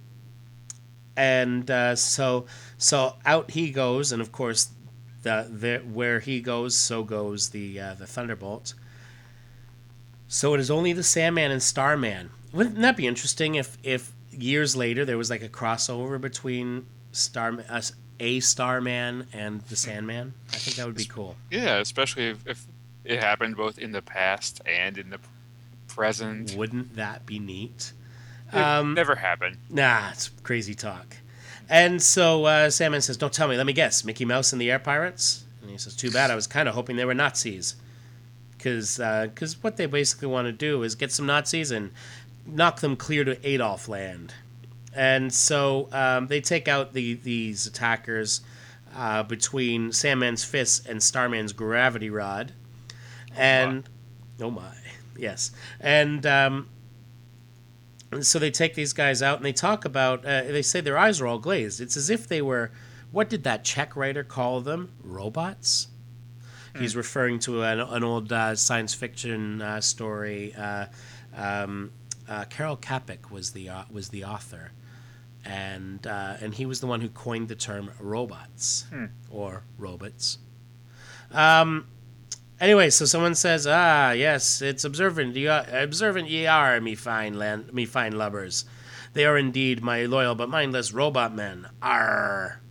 and 1.15 1.69
uh, 1.69 1.95
so 1.95 2.45
so 2.77 3.15
out 3.25 3.51
he 3.51 3.71
goes, 3.71 4.11
and 4.11 4.21
of 4.21 4.31
course, 4.31 4.69
the, 5.21 5.47
the 5.49 5.77
where 5.91 6.19
he 6.19 6.41
goes, 6.41 6.75
so 6.75 7.03
goes 7.03 7.49
the 7.49 7.79
uh, 7.79 7.93
the 7.95 8.07
thunderbolt. 8.07 8.73
So 10.27 10.53
it 10.53 10.59
is 10.59 10.71
only 10.71 10.93
the 10.93 11.03
Sandman 11.03 11.51
and 11.51 11.61
Starman. 11.61 12.31
Wouldn't 12.51 12.79
that 12.81 12.97
be 12.97 13.07
interesting 13.07 13.55
if 13.55 13.77
if 13.83 14.11
years 14.31 14.75
later 14.75 15.05
there 15.05 15.17
was 15.17 15.29
like 15.29 15.43
a 15.43 15.49
crossover 15.49 16.19
between 16.19 16.87
Star 17.11 17.63
uh, 17.69 17.81
a 18.19 18.39
Starman 18.39 19.27
and 19.33 19.61
the 19.63 19.75
Sandman? 19.75 20.33
I 20.51 20.55
think 20.57 20.77
that 20.77 20.85
would 20.85 20.95
be 20.95 21.05
cool. 21.05 21.35
Yeah, 21.51 21.77
especially 21.77 22.27
if, 22.27 22.47
if 22.47 22.65
it 23.03 23.19
happened 23.19 23.55
both 23.57 23.77
in 23.79 23.91
the 23.91 24.01
past 24.01 24.61
and 24.65 24.97
in 24.97 25.09
the 25.09 25.19
present. 25.87 26.55
Wouldn't 26.55 26.95
that 26.95 27.25
be 27.25 27.39
neat? 27.39 27.93
It 28.51 28.57
Um, 28.57 28.93
never 28.93 29.15
happened. 29.15 29.57
Nah, 29.69 30.09
it's 30.11 30.29
crazy 30.43 30.73
talk. 30.73 31.17
And 31.69 32.01
so 32.01 32.45
uh, 32.45 32.69
Sandman 32.69 33.01
says, 33.01 33.17
"Don't 33.17 33.33
tell 33.33 33.47
me. 33.47 33.57
Let 33.57 33.65
me 33.65 33.73
guess. 33.73 34.03
Mickey 34.03 34.25
Mouse 34.25 34.51
and 34.53 34.61
the 34.61 34.69
Air 34.69 34.79
Pirates." 34.79 35.45
And 35.61 35.71
he 35.71 35.77
says, 35.77 35.95
"Too 35.95 36.11
bad. 36.11 36.29
I 36.29 36.35
was 36.35 36.45
kind 36.45 36.67
of 36.67 36.75
hoping 36.75 36.97
they 36.97 37.05
were 37.05 37.13
Nazis, 37.13 37.75
because 38.57 38.97
because 38.97 39.61
what 39.63 39.77
they 39.77 39.85
basically 39.85 40.27
want 40.27 40.45
to 40.47 40.51
do 40.51 40.83
is 40.83 40.93
get 40.95 41.11
some 41.11 41.25
Nazis 41.25 41.71
and 41.71 41.91
knock 42.45 42.81
them 42.81 42.95
clear 42.95 43.23
to 43.23 43.47
Adolf 43.47 43.87
land." 43.87 44.33
And 44.95 45.33
so 45.33 45.89
um, 45.91 46.27
they 46.27 46.41
take 46.41 46.67
out 46.67 46.93
the 46.93 47.15
these 47.15 47.67
attackers 47.67 48.41
uh, 48.95 49.23
between 49.23 49.91
Sandman's 49.91 50.43
fists 50.43 50.85
and 50.85 51.01
Starman's 51.01 51.53
gravity 51.53 52.09
rod, 52.09 52.53
and 53.35 53.83
oh 54.41 54.51
my, 54.51 54.71
yes, 55.17 55.51
and. 55.79 56.25
Um, 56.25 56.69
so 58.21 58.37
they 58.37 58.51
take 58.51 58.75
these 58.75 58.93
guys 58.93 59.21
out 59.21 59.37
and 59.37 59.45
they 59.45 59.53
talk 59.53 59.85
about, 59.85 60.23
uh, 60.25 60.43
they 60.43 60.61
say 60.61 60.81
their 60.81 60.97
eyes 60.97 61.19
are 61.19 61.25
all 61.25 61.39
glazed. 61.39 61.81
It's 61.81 61.97
as 61.97 62.11
if 62.11 62.27
they 62.27 62.41
were, 62.41 62.71
what 63.11 63.29
did 63.29 63.43
that 63.43 63.63
Czech 63.63 63.95
writer 63.95 64.23
call 64.23 64.61
them? 64.61 64.91
Robots? 65.03 65.87
He's 66.77 66.95
referring 66.95 67.39
to 67.39 67.61
an, 67.63 67.79
an 67.79 68.03
old 68.03 68.31
uh, 68.31 68.55
science 68.55 68.93
fiction 68.93 69.61
uh, 69.61 69.81
story. 69.81 70.53
Uh, 70.55 70.87
um, 71.35 71.91
uh, 72.27 72.45
Karel 72.45 72.77
Čapek 72.77 73.29
was 73.29 73.51
the, 73.51 73.69
uh, 73.69 73.83
was 73.91 74.09
the 74.09 74.25
author. 74.25 74.71
And, 75.45 76.05
uh, 76.07 76.37
and 76.41 76.53
he 76.53 76.65
was 76.65 76.79
the 76.79 76.87
one 76.87 77.01
who 77.01 77.09
coined 77.09 77.49
the 77.49 77.55
term 77.55 77.91
robots 77.99 78.85
or 79.29 79.63
robots. 79.77 80.37
Um, 81.31 81.87
Anyway, 82.61 82.89
so 82.89 83.03
someone 83.03 83.35
says, 83.35 83.67
"Ah, 83.67 84.11
yes, 84.11 84.61
it's 84.61 84.85
observant. 84.85 85.35
Ye 85.35 85.47
are, 85.47 85.65
observant 85.69 86.29
ye 86.29 86.45
are, 86.45 86.79
me 86.79 86.95
fine 86.95 87.33
land, 87.33 87.73
me 87.73 87.85
fine 87.85 88.13
lubbers. 88.13 88.63
They 89.11 89.25
are 89.25 89.37
indeed 89.37 89.83
my 89.83 90.05
loyal 90.05 90.33
but 90.33 90.47
mindless 90.49 90.93
robot 90.93 91.35
men. 91.35 91.67
Arr!" 91.81 92.61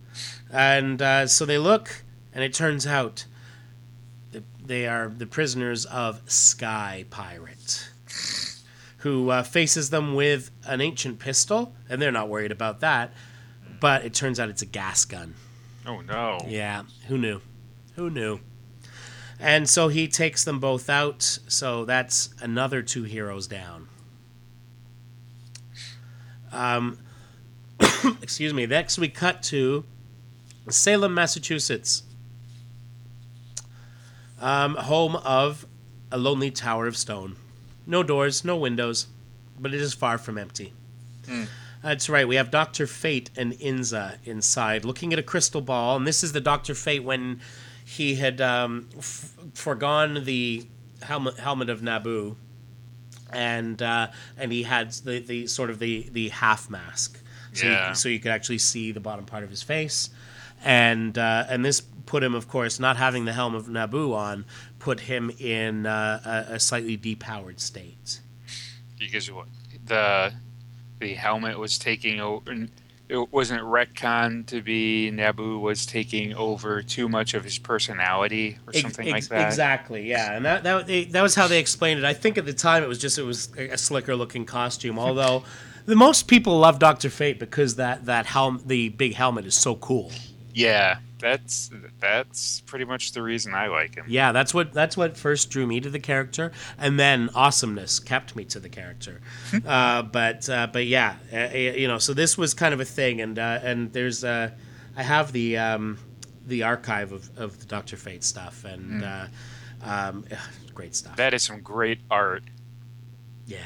And 0.51 0.99
uh, 0.99 1.27
so 1.27 1.45
they 1.45 1.59
look, 1.59 2.03
and 2.33 2.43
it 2.43 2.55
turns 2.55 2.87
out 2.87 3.25
that 4.31 4.45
they 4.65 4.87
are 4.87 5.09
the 5.09 5.27
prisoners 5.27 5.85
of 5.85 6.21
Sky 6.25 7.05
Pirate, 7.11 7.89
who 9.03 9.29
uh, 9.29 9.43
faces 9.43 9.89
them 9.89 10.15
with 10.15 10.49
an 10.65 10.79
ancient 10.79 11.19
pistol, 11.19 11.75
and 11.89 12.01
they're 12.01 12.11
not 12.11 12.29
worried 12.29 12.53
about 12.53 12.79
that. 12.79 13.11
But 13.81 14.05
it 14.05 14.13
turns 14.13 14.39
out 14.39 14.47
it's 14.47 14.61
a 14.61 14.65
gas 14.65 15.03
gun. 15.03 15.35
Oh 15.85 15.99
no. 15.99 16.39
Yeah, 16.47 16.83
who 17.07 17.17
knew? 17.17 17.41
Who 17.95 18.09
knew? 18.09 18.39
And 19.41 19.69
so 19.69 19.89
he 19.89 20.07
takes 20.07 20.45
them 20.45 20.61
both 20.61 20.89
out. 20.89 21.21
So 21.49 21.83
that's 21.83 22.33
another 22.41 22.81
two 22.81 23.03
heroes 23.03 23.45
down. 23.45 23.89
Um, 26.53 26.99
excuse 28.21 28.53
me. 28.53 28.65
Next, 28.65 28.97
we 28.97 29.09
cut 29.09 29.43
to 29.43 29.83
Salem, 30.69 31.13
Massachusetts, 31.13 32.03
um, 34.39 34.75
home 34.75 35.17
of 35.17 35.65
a 36.09 36.17
lonely 36.17 36.51
tower 36.51 36.87
of 36.87 36.95
stone. 36.95 37.35
No 37.85 38.03
doors, 38.03 38.43
no 38.45 38.55
windows, 38.57 39.07
but 39.59 39.73
it 39.73 39.81
is 39.81 39.93
far 39.93 40.17
from 40.17 40.37
empty. 40.37 40.73
That's 41.81 42.07
right. 42.09 42.27
We 42.27 42.35
have 42.35 42.49
Doctor 42.49 42.87
Fate 42.87 43.29
and 43.35 43.53
Inza 43.53 44.17
inside, 44.23 44.85
looking 44.85 45.11
at 45.11 45.19
a 45.19 45.23
crystal 45.23 45.59
ball, 45.61 45.97
and 45.97 46.07
this 46.07 46.23
is 46.23 46.31
the 46.31 46.39
Doctor 46.41 46.73
Fate 46.75 47.03
when 47.03 47.41
he 47.85 48.15
had 48.15 48.39
um, 48.39 48.87
f- 48.97 49.33
foregone 49.53 50.23
the 50.23 50.65
helmet, 51.01 51.37
helmet 51.39 51.69
of 51.69 51.83
Nabu, 51.83 52.35
and 53.31 53.81
uh, 53.81 54.07
and 54.37 54.51
he 54.53 54.63
had 54.63 54.91
the, 54.91 55.19
the 55.19 55.47
sort 55.47 55.69
of 55.69 55.79
the, 55.79 56.07
the 56.11 56.29
half 56.29 56.69
mask, 56.69 57.19
so 57.51 57.65
Yeah. 57.67 57.89
you, 57.89 57.95
so 57.95 58.07
you 58.09 58.19
could 58.19 58.31
actually 58.31 58.59
see 58.59 58.91
the 58.93 59.01
bottom 59.01 59.25
part 59.25 59.43
of 59.43 59.49
his 59.49 59.61
face, 59.63 60.09
and 60.63 61.17
uh, 61.17 61.45
and 61.49 61.65
this 61.65 61.81
put 61.81 62.23
him, 62.23 62.33
of 62.35 62.47
course, 62.47 62.79
not 62.79 62.95
having 62.97 63.25
the 63.25 63.33
helm 63.33 63.55
of 63.55 63.67
Nabu 63.67 64.13
on, 64.13 64.45
put 64.83 64.99
him 64.99 65.31
in 65.39 65.85
uh, 65.85 66.45
a, 66.49 66.55
a 66.55 66.59
slightly 66.59 66.97
depowered 66.97 67.57
state. 67.61 68.19
Because 68.99 69.31
what 69.31 69.47
the 69.85 70.33
the 70.99 71.13
helmet 71.13 71.57
was 71.57 71.77
taking 71.77 72.19
over. 72.19 72.67
It 73.07 73.31
wasn't 73.31 73.61
retcon 73.61 74.45
to 74.47 74.61
be 74.61 75.09
Nabu 75.11 75.59
was 75.59 75.85
taking 75.85 76.33
over 76.33 76.81
too 76.81 77.07
much 77.07 77.33
of 77.33 77.43
his 77.43 77.57
personality 77.59 78.57
or 78.65 78.73
something 78.73 79.07
ex- 79.07 79.13
like 79.13 79.27
that. 79.29 79.47
Exactly, 79.47 80.09
yeah, 80.09 80.33
and 80.33 80.45
that 80.45 80.63
that 80.63 80.87
that 81.11 81.21
was 81.21 81.35
how 81.35 81.47
they 81.47 81.59
explained 81.59 81.99
it. 81.99 82.05
I 82.05 82.13
think 82.13 82.37
at 82.37 82.45
the 82.45 82.53
time 82.53 82.83
it 82.83 82.87
was 82.87 82.97
just 82.97 83.17
it 83.17 83.23
was 83.23 83.53
a 83.57 83.77
slicker 83.77 84.17
looking 84.17 84.45
costume. 84.45 84.99
Although 85.07 85.43
the 85.85 85.95
most 85.95 86.27
people 86.27 86.59
love 86.59 86.77
Doctor 86.79 87.09
Fate 87.09 87.39
because 87.39 87.75
that 87.75 88.05
that 88.05 88.25
helm, 88.25 88.61
the 88.65 88.89
big 88.89 89.13
helmet, 89.13 89.45
is 89.45 89.55
so 89.55 89.75
cool. 89.75 90.11
Yeah, 90.53 90.97
that's 91.23 91.71
that's 91.99 92.59
pretty 92.61 92.83
much 92.83 93.13
the 93.13 93.21
reason 93.21 93.55
I 93.55 93.67
like 93.67 93.95
him. 93.95 94.05
Yeah, 94.09 94.33
that's 94.33 94.53
what 94.53 94.73
that's 94.73 94.97
what 94.97 95.15
first 95.17 95.49
drew 95.49 95.65
me 95.65 95.79
to 95.79 95.89
the 95.89 95.99
character, 95.99 96.51
and 96.77 96.99
then 96.99 97.29
awesomeness 97.33 97.99
kept 97.99 98.35
me 98.35 98.43
to 98.45 98.59
the 98.59 98.67
character. 98.67 99.21
uh, 99.65 100.01
but 100.03 100.49
uh, 100.49 100.67
but 100.67 100.85
yeah, 100.85 101.15
uh, 101.31 101.37
uh, 101.37 101.49
you 101.57 101.87
know, 101.87 101.97
so 101.97 102.13
this 102.13 102.37
was 102.37 102.53
kind 102.53 102.73
of 102.73 102.81
a 102.81 102.85
thing, 102.85 103.21
and 103.21 103.39
uh, 103.39 103.59
and 103.63 103.93
there's 103.93 104.25
uh, 104.25 104.51
I 104.97 105.03
have 105.03 105.31
the 105.31 105.57
um, 105.57 105.97
the 106.45 106.63
archive 106.63 107.13
of, 107.13 107.29
of 107.37 107.57
the 107.57 107.65
Doctor 107.65 107.95
Fate 107.95 108.25
stuff, 108.25 108.65
and 108.65 109.03
uh, 109.03 109.25
um, 109.81 110.25
great 110.73 110.93
stuff. 110.93 111.15
That 111.15 111.33
is 111.33 111.43
some 111.43 111.61
great 111.61 112.01
art. 112.11 112.43
Yeah, 113.45 113.59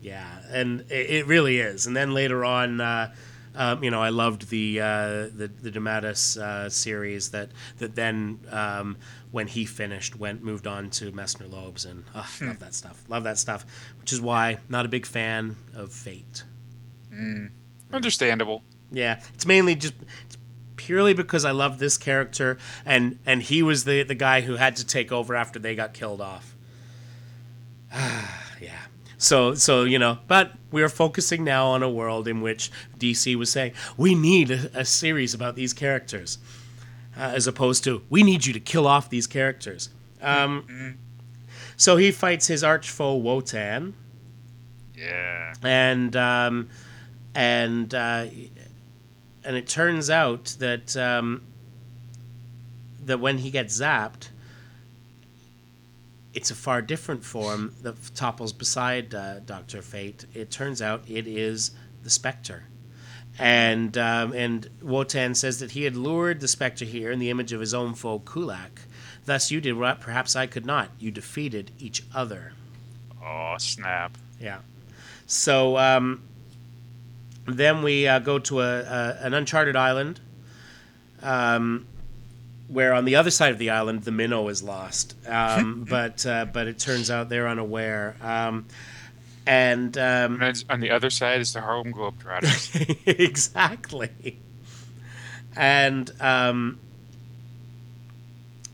yeah, 0.00 0.40
and 0.50 0.80
it, 0.90 1.10
it 1.10 1.26
really 1.26 1.60
is. 1.60 1.86
And 1.86 1.96
then 1.96 2.12
later 2.12 2.44
on, 2.44 2.80
uh, 2.80 3.14
um, 3.58 3.82
you 3.82 3.90
know, 3.90 4.00
I 4.00 4.10
loved 4.10 4.50
the 4.50 4.80
uh, 4.80 4.86
the 5.34 5.50
the 5.60 5.72
DeMatteis 5.72 6.40
uh, 6.40 6.70
series 6.70 7.30
that 7.32 7.50
that 7.78 7.96
then 7.96 8.38
um, 8.50 8.96
when 9.32 9.48
he 9.48 9.64
finished 9.64 10.16
went 10.16 10.44
moved 10.44 10.68
on 10.68 10.90
to 10.90 11.10
Messner-Loebs, 11.10 11.84
and 11.84 12.04
oh, 12.14 12.28
love 12.40 12.60
that 12.60 12.72
stuff. 12.72 13.02
Love 13.08 13.24
that 13.24 13.36
stuff. 13.36 13.66
Which 13.98 14.12
is 14.12 14.20
why 14.20 14.58
not 14.68 14.86
a 14.86 14.88
big 14.88 15.04
fan 15.04 15.56
of 15.74 15.92
Fate. 15.92 16.44
Understandable. 17.92 18.62
Yeah, 18.92 19.20
it's 19.34 19.44
mainly 19.44 19.74
just 19.74 19.94
it's 20.24 20.38
purely 20.76 21.12
because 21.12 21.44
I 21.44 21.50
love 21.50 21.80
this 21.80 21.98
character, 21.98 22.58
and 22.86 23.18
and 23.26 23.42
he 23.42 23.64
was 23.64 23.82
the 23.82 24.04
the 24.04 24.14
guy 24.14 24.42
who 24.42 24.54
had 24.54 24.76
to 24.76 24.86
take 24.86 25.10
over 25.10 25.34
after 25.34 25.58
they 25.58 25.74
got 25.74 25.94
killed 25.94 26.20
off. 26.20 26.54
So 29.18 29.54
so 29.54 29.82
you 29.84 29.98
know, 29.98 30.18
but 30.28 30.52
we 30.70 30.82
are 30.82 30.88
focusing 30.88 31.42
now 31.44 31.66
on 31.66 31.82
a 31.82 31.90
world 31.90 32.28
in 32.28 32.40
which 32.40 32.70
DC 32.98 33.34
was 33.36 33.50
saying 33.50 33.72
we 33.96 34.14
need 34.14 34.50
a, 34.50 34.70
a 34.80 34.84
series 34.84 35.34
about 35.34 35.56
these 35.56 35.72
characters, 35.72 36.38
uh, 37.16 37.22
as 37.34 37.46
opposed 37.46 37.82
to 37.84 38.02
we 38.08 38.22
need 38.22 38.46
you 38.46 38.52
to 38.52 38.60
kill 38.60 38.86
off 38.86 39.10
these 39.10 39.26
characters. 39.26 39.90
Um, 40.22 40.96
So 41.76 41.96
he 41.96 42.10
fights 42.10 42.46
his 42.48 42.64
arch 42.64 42.90
foe 42.90 43.16
Wotan, 43.16 43.94
Yeah. 44.96 45.54
and 45.62 46.14
um, 46.16 46.68
and 47.34 47.92
uh, 47.94 48.26
and 49.44 49.56
it 49.56 49.66
turns 49.68 50.10
out 50.10 50.56
that 50.58 50.96
um, 50.96 51.42
that 53.04 53.18
when 53.20 53.38
he 53.38 53.50
gets 53.50 53.80
zapped, 53.80 54.28
it's 56.38 56.52
a 56.52 56.54
far 56.54 56.80
different 56.80 57.24
form 57.24 57.74
that 57.82 57.96
topples 58.14 58.52
beside 58.52 59.12
uh, 59.12 59.40
Doctor 59.40 59.82
Fate. 59.82 60.24
It 60.34 60.52
turns 60.52 60.80
out 60.80 61.02
it 61.08 61.26
is 61.26 61.72
the 62.04 62.10
Spectre, 62.10 62.62
and 63.40 63.98
um, 63.98 64.32
and 64.32 64.70
Wotan 64.80 65.34
says 65.34 65.58
that 65.58 65.72
he 65.72 65.82
had 65.82 65.96
lured 65.96 66.38
the 66.38 66.46
Spectre 66.46 66.84
here 66.84 67.10
in 67.10 67.18
the 67.18 67.28
image 67.28 67.52
of 67.52 67.58
his 67.58 67.74
own 67.74 67.94
foe 67.94 68.20
Kulak. 68.20 68.82
Thus, 69.24 69.50
you 69.50 69.60
did 69.60 69.72
what 69.72 69.98
perhaps 69.98 70.36
I 70.36 70.46
could 70.46 70.64
not. 70.64 70.90
You 71.00 71.10
defeated 71.10 71.72
each 71.80 72.04
other. 72.14 72.52
Oh 73.20 73.56
snap! 73.58 74.16
Yeah. 74.40 74.60
So 75.26 75.76
um, 75.76 76.22
then 77.46 77.82
we 77.82 78.06
uh, 78.06 78.20
go 78.20 78.38
to 78.38 78.60
a, 78.60 78.82
a, 78.82 79.18
an 79.22 79.34
uncharted 79.34 79.74
island, 79.74 80.20
um, 81.20 81.88
where 82.68 82.92
on 82.92 83.04
the 83.04 83.16
other 83.16 83.30
side 83.30 83.50
of 83.50 83.58
the 83.58 83.70
island 83.70 84.04
the 84.04 84.12
minnow 84.12 84.48
is 84.48 84.62
lost. 84.62 85.14
Um, 85.28 85.86
but 85.88 86.24
uh, 86.24 86.46
but 86.46 86.68
it 86.68 86.78
turns 86.78 87.10
out 87.10 87.28
they're 87.28 87.48
unaware. 87.48 88.16
Um, 88.22 88.66
and 89.46 89.96
um, 89.98 90.40
And 90.42 90.64
on 90.70 90.80
the 90.80 90.90
other 90.90 91.10
side 91.10 91.40
is 91.40 91.52
the 91.52 91.60
Harlem 91.60 91.92
Globetrotters. 91.92 92.98
exactly. 93.06 94.38
And 95.54 96.10
um, 96.20 96.78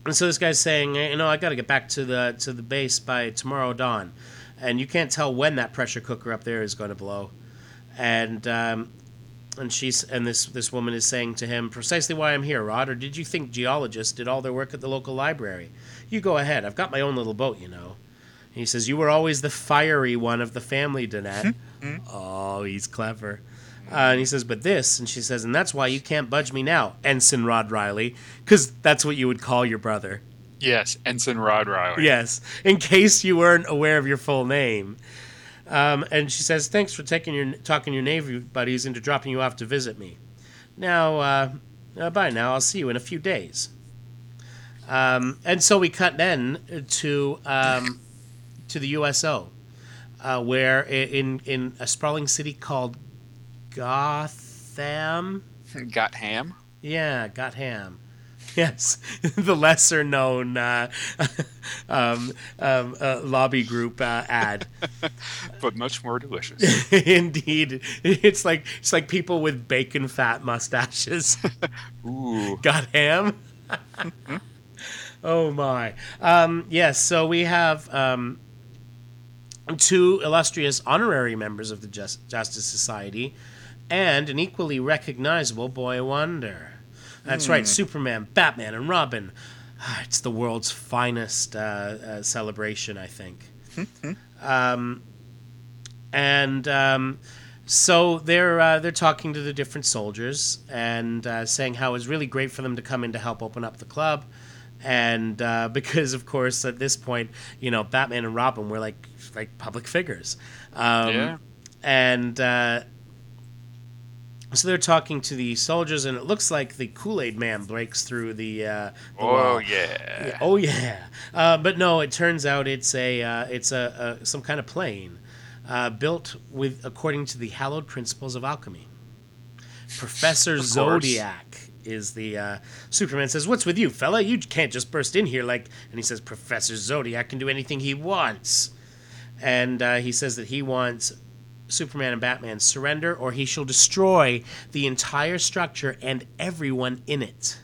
and 0.05 0.15
so 0.15 0.27
this 0.27 0.37
guy's 0.37 0.59
saying, 0.59 0.95
you 0.95 1.15
know, 1.17 1.27
I 1.27 1.37
got 1.37 1.49
to 1.49 1.55
get 1.55 1.67
back 1.67 1.89
to 1.89 2.05
the 2.05 2.35
to 2.39 2.53
the 2.53 2.61
base 2.61 2.99
by 2.99 3.31
tomorrow 3.31 3.73
dawn, 3.73 4.13
and 4.59 4.79
you 4.79 4.85
can't 4.85 5.11
tell 5.11 5.33
when 5.33 5.55
that 5.55 5.73
pressure 5.73 5.99
cooker 5.99 6.31
up 6.31 6.43
there 6.43 6.61
is 6.61 6.75
going 6.75 6.89
to 6.89 6.95
blow, 6.95 7.31
and 7.97 8.47
um, 8.47 8.91
and 9.57 9.71
she's 9.71 10.03
and 10.03 10.25
this 10.25 10.45
this 10.45 10.71
woman 10.71 10.93
is 10.93 11.05
saying 11.05 11.35
to 11.35 11.47
him 11.47 11.69
precisely 11.69 12.15
why 12.15 12.33
I'm 12.33 12.43
here, 12.43 12.63
Rod. 12.63 12.89
Or 12.89 12.95
did 12.95 13.15
you 13.17 13.25
think 13.25 13.51
geologists 13.51 14.13
did 14.13 14.27
all 14.27 14.41
their 14.41 14.53
work 14.53 14.73
at 14.73 14.81
the 14.81 14.89
local 14.89 15.13
library? 15.15 15.71
You 16.09 16.21
go 16.21 16.37
ahead. 16.37 16.65
I've 16.65 16.75
got 16.75 16.91
my 16.91 17.01
own 17.01 17.15
little 17.15 17.33
boat, 17.33 17.59
you 17.59 17.67
know. 17.67 17.95
And 18.53 18.55
he 18.61 18.65
says, 18.65 18.87
You 18.87 18.97
were 18.97 19.09
always 19.09 19.41
the 19.41 19.49
fiery 19.49 20.15
one 20.15 20.41
of 20.41 20.53
the 20.53 20.61
family, 20.61 21.07
Danette. 21.07 21.55
oh, 22.11 22.63
he's 22.63 22.87
clever. 22.87 23.41
Uh, 23.91 23.95
and 23.95 24.19
he 24.19 24.25
says, 24.25 24.43
But 24.43 24.63
this, 24.63 24.97
and 24.99 25.07
she 25.07 25.21
says, 25.21 25.43
And 25.43 25.53
that's 25.53 25.73
why 25.73 25.87
you 25.87 25.99
can't 25.99 26.29
budge 26.29 26.51
me 26.53 26.63
now, 26.63 26.95
Ensign 27.03 27.43
Rod 27.45 27.69
Reilly, 27.71 28.15
because 28.43 28.71
that's 28.81 29.05
what 29.05 29.15
you 29.15 29.27
would 29.27 29.41
call 29.41 29.65
your 29.65 29.77
brother. 29.77 30.21
yes, 30.59 30.97
Ensign 31.05 31.37
Rod 31.37 31.67
Reilly. 31.67 32.03
Yes, 32.03 32.41
in 32.63 32.77
case 32.77 33.23
you 33.23 33.37
weren't 33.37 33.65
aware 33.67 33.97
of 33.97 34.07
your 34.07 34.17
full 34.17 34.45
name. 34.45 34.97
Um, 35.67 36.05
and 36.11 36.31
she 36.31 36.43
says, 36.43 36.67
"Thanks 36.67 36.93
for 36.93 37.03
taking 37.03 37.33
your 37.33 37.53
talking 37.53 37.93
your 37.93 38.03
Navy 38.03 38.39
buddies 38.39 38.85
into 38.85 38.99
dropping 38.99 39.31
you 39.31 39.41
off 39.41 39.55
to 39.57 39.65
visit 39.65 39.97
me. 39.97 40.17
Now, 40.77 41.19
uh, 41.19 41.49
uh, 41.99 42.09
bye. 42.09 42.29
Now 42.29 42.53
I'll 42.53 42.61
see 42.61 42.79
you 42.79 42.89
in 42.89 42.95
a 42.95 42.99
few 42.99 43.19
days." 43.19 43.69
Um, 44.87 45.39
and 45.43 45.63
so 45.63 45.79
we 45.79 45.89
cut 45.89 46.17
then 46.17 46.85
to 46.87 47.39
um, 47.45 47.99
to 48.67 48.79
the 48.79 48.89
USO, 48.89 49.49
uh, 50.21 50.43
where 50.43 50.81
in 50.81 51.41
in 51.45 51.73
a 51.79 51.87
sprawling 51.87 52.27
city 52.27 52.53
called 52.53 52.97
Gotham. 53.71 55.43
Got 55.91 56.15
ham. 56.15 56.53
Yeah, 56.81 57.27
Gotham. 57.27 57.99
Yes, 58.57 58.99
the 59.21 59.55
lesser 59.55 60.03
known 60.03 60.55
uh, 60.55 60.89
um, 61.89 62.31
um, 62.57 62.95
uh, 63.01 63.19
lobby 63.21 63.63
group 63.63 63.99
uh, 63.99 64.23
ad. 64.29 64.67
but 65.61 65.75
much 65.75 66.03
more 66.05 66.19
delicious. 66.19 66.91
Indeed, 66.91 67.81
it's 68.03 68.45
like 68.45 68.65
it's 68.79 68.93
like 68.93 69.09
people 69.09 69.41
with 69.41 69.67
bacon 69.67 70.07
fat 70.07 70.43
mustaches. 70.43 71.37
Ooh, 72.07 72.57
Got 72.61 72.85
ham. 72.93 73.37
oh 75.23 75.51
my. 75.51 75.93
Um, 76.21 76.65
yes, 76.69 76.99
so 77.01 77.27
we 77.27 77.41
have 77.41 77.93
um, 77.93 78.39
two 79.77 80.21
illustrious 80.23 80.81
honorary 80.85 81.35
members 81.35 81.71
of 81.71 81.81
the 81.81 81.87
Just- 81.87 82.27
Justice 82.29 82.65
Society, 82.65 83.35
and 83.89 84.29
an 84.29 84.39
equally 84.39 84.79
recognizable 84.79 85.67
boy 85.67 86.01
wonder. 86.03 86.71
That's 87.25 87.49
right, 87.49 87.67
Superman, 87.67 88.27
Batman, 88.33 88.73
and 88.75 88.87
Robin. 88.87 89.31
Ah, 89.81 90.01
It's 90.03 90.21
the 90.21 90.31
world's 90.31 90.71
finest 90.71 91.55
uh, 91.55 91.59
uh, 91.59 92.21
celebration, 92.21 92.97
I 92.97 93.07
think. 93.07 93.39
um, 94.41 95.01
and 96.13 96.67
um, 96.67 97.19
so 97.65 98.19
they're 98.19 98.59
uh, 98.59 98.79
they're 98.79 98.91
talking 98.91 99.33
to 99.33 99.41
the 99.41 99.53
different 99.53 99.85
soldiers 99.85 100.59
and 100.69 101.25
uh, 101.27 101.45
saying 101.45 101.73
how 101.75 101.89
it 101.89 101.93
was 101.93 102.07
really 102.07 102.25
great 102.27 102.51
for 102.51 102.61
them 102.61 102.75
to 102.75 102.81
come 102.81 103.03
in 103.03 103.11
to 103.13 103.19
help 103.19 103.41
open 103.43 103.63
up 103.63 103.77
the 103.77 103.85
club, 103.85 104.23
and 104.83 105.41
uh, 105.41 105.67
because 105.73 106.13
of 106.13 106.25
course 106.25 106.63
at 106.63 106.79
this 106.79 106.95
point 106.95 107.31
you 107.59 107.71
know 107.71 107.83
Batman 107.83 108.23
and 108.25 108.35
Robin 108.35 108.69
were 108.69 108.79
like 108.79 109.09
like 109.35 109.57
public 109.57 109.87
figures, 109.87 110.37
um, 110.73 111.13
Yeah. 111.13 111.37
and 111.83 112.39
uh, 112.39 112.81
so 114.57 114.67
they're 114.67 114.77
talking 114.77 115.21
to 115.21 115.35
the 115.35 115.55
soldiers 115.55 116.05
and 116.05 116.17
it 116.17 116.25
looks 116.25 116.51
like 116.51 116.77
the 116.77 116.87
Kool 116.87 117.21
Aid 117.21 117.37
Man 117.37 117.63
breaks 117.63 118.03
through 118.03 118.33
the, 118.35 118.65
uh, 118.65 118.89
the 119.17 119.23
oh 119.23 119.25
wall. 119.25 119.61
yeah. 119.61 120.27
Yeah, 120.27 120.37
Oh 120.41 120.55
yeah, 120.57 121.07
uh, 121.33 121.57
but 121.57 121.77
no. 121.77 121.99
It 122.01 122.11
turns 122.11 122.45
out 122.45 122.67
it's 122.67 122.93
a 122.95 123.21
uh, 123.23 123.45
it's 123.45 123.71
a, 123.71 124.17
a 124.21 124.25
some 124.25 124.41
kind 124.41 124.59
of 124.59 124.65
plane 124.65 125.19
uh, 125.67 125.89
built 125.89 126.35
with 126.51 126.83
according 126.85 127.25
to 127.27 127.37
the 127.37 127.49
hallowed 127.49 127.87
principles 127.87 128.35
of 128.35 128.43
alchemy. 128.43 128.87
Professor 129.97 130.55
course. 130.57 130.67
Zodiac 130.67 131.69
is 131.83 132.13
the 132.13 132.37
uh, 132.37 132.57
Superman 132.89 133.29
says, 133.29 133.47
"What's 133.47 133.65
with 133.65 133.77
you, 133.77 133.89
fella? 133.89 134.21
You 134.21 134.37
can't 134.39 134.71
just 134.73 134.91
burst 134.91 135.15
in 135.15 135.25
here 135.27 135.43
like." 135.43 135.69
And 135.89 135.97
he 135.97 136.01
says, 136.01 136.19
"Professor 136.19 136.75
Zodiac 136.75 137.29
can 137.29 137.39
do 137.39 137.47
anything 137.49 137.79
he 137.79 137.93
wants," 137.93 138.71
and 139.41 139.81
uh, 139.81 139.95
he 139.97 140.11
says 140.11 140.35
that 140.35 140.47
he 140.47 140.61
wants 140.61 141.13
Superman 141.67 142.11
and 142.11 142.21
Batman 142.21 142.59
surrender, 142.59 143.15
or 143.15 143.31
he 143.31 143.45
shall 143.45 143.65
destroy 143.65 144.43
the 144.71 144.85
entire 144.87 145.37
structure 145.37 145.97
and 146.01 146.25
everyone 146.37 147.01
in 147.07 147.21
it. 147.21 147.59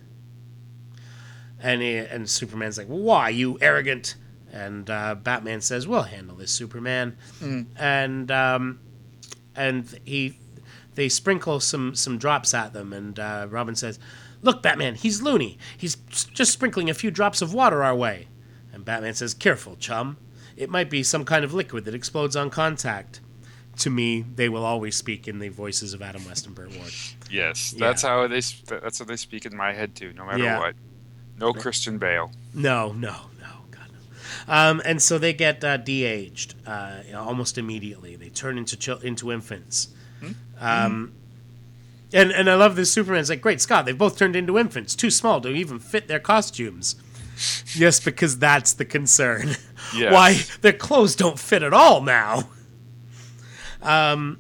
And 1.60 1.82
he, 1.82 1.98
and 1.98 2.30
Superman's 2.30 2.78
like, 2.78 2.88
"Why, 2.88 3.30
you 3.30 3.58
arrogant?" 3.62 4.16
And 4.52 4.90
uh, 4.90 5.16
Batman 5.16 5.62
says, 5.62 5.88
"We'll 5.88 6.04
handle 6.04 6.36
this, 6.36 6.52
Superman." 6.52 7.18
And 7.78 8.32
um, 8.32 8.80
and 9.56 10.00
he 10.04 10.40
they 10.96 11.08
sprinkle 11.10 11.60
some 11.60 11.96
some 11.96 12.18
drops 12.18 12.54
at 12.54 12.74
them, 12.74 12.94
and 12.94 13.20
uh, 13.20 13.48
Robin 13.50 13.76
says, 13.76 14.00
"Look, 14.42 14.64
Batman, 14.64 14.96
he's 14.96 15.22
loony. 15.22 15.58
He's 15.78 15.96
just 16.10 16.52
sprinkling 16.52 16.90
a 16.90 16.94
few 16.96 17.12
drops 17.12 17.42
of 17.42 17.54
water 17.54 17.84
our 17.84 17.96
way." 17.96 18.28
And 18.74 18.84
Batman 18.84 19.14
says, 19.14 19.34
"Careful, 19.34 19.76
chum. 19.76 20.18
It 20.58 20.70
might 20.70 20.90
be 20.90 21.04
some 21.04 21.26
kind 21.26 21.46
of 21.46 21.54
liquid 21.54 21.86
that 21.86 21.96
explodes 21.96 22.36
on 22.36 22.50
contact." 22.50 23.22
To 23.82 23.90
me, 23.90 24.22
they 24.36 24.48
will 24.50 24.64
always 24.66 24.96
speak 24.96 25.28
in 25.28 25.40
the 25.40 25.50
voices 25.50 25.94
of 25.94 26.02
Adam 26.02 26.24
West 26.26 26.46
and 26.46 26.54
Burt 26.56 26.70
Ward. 26.78 26.92
Yes, 27.32 27.74
Yeah. 27.76 27.88
that's 27.88 28.02
how 28.04 28.28
they. 28.28 28.42
That's 28.68 29.00
how 29.00 29.06
they 29.06 29.16
speak 29.16 29.46
in 29.46 29.56
my 29.58 29.74
head 29.74 29.96
too. 29.96 30.14
No 30.14 30.26
matter 30.26 30.44
Yeah. 30.44 30.60
what. 30.60 30.76
No 31.40 31.52
Christian 31.54 31.98
Bale. 31.98 32.32
No, 32.54 32.92
no, 32.94 33.16
no, 33.40 33.48
God 33.72 33.88
no. 33.92 34.54
Um, 34.54 34.82
and 34.86 35.02
so 35.02 35.18
they 35.18 35.34
get 35.34 35.64
uh, 35.64 35.78
de-aged 35.78 36.54
uh, 36.68 37.00
almost 37.16 37.58
immediately. 37.58 38.16
They 38.16 38.30
turn 38.30 38.58
into 38.60 38.76
chil- 38.78 39.00
into 39.00 39.32
infants. 39.32 39.88
Um, 40.60 41.14
and 42.14 42.32
and 42.32 42.48
I 42.50 42.54
love 42.56 42.76
this 42.76 42.92
Superman's 42.94 43.30
like, 43.32 43.42
great 43.42 43.62
Scott, 43.62 43.86
they've 43.88 43.98
both 43.98 44.16
turned 44.18 44.36
into 44.36 44.60
infants, 44.60 44.96
too 44.96 45.10
small 45.10 45.42
to 45.42 45.50
even 45.50 45.80
fit 45.80 46.08
their 46.08 46.20
costumes. 46.20 46.96
yes, 47.76 48.00
because 48.00 48.38
that's 48.38 48.74
the 48.74 48.86
concern. 48.86 49.56
Yes. 49.96 50.14
Why 50.14 50.40
their 50.62 50.74
clothes 50.74 51.16
don't 51.16 51.40
fit 51.40 51.64
at 51.64 51.74
all 51.74 52.02
now. 52.02 52.48
Um, 53.82 54.40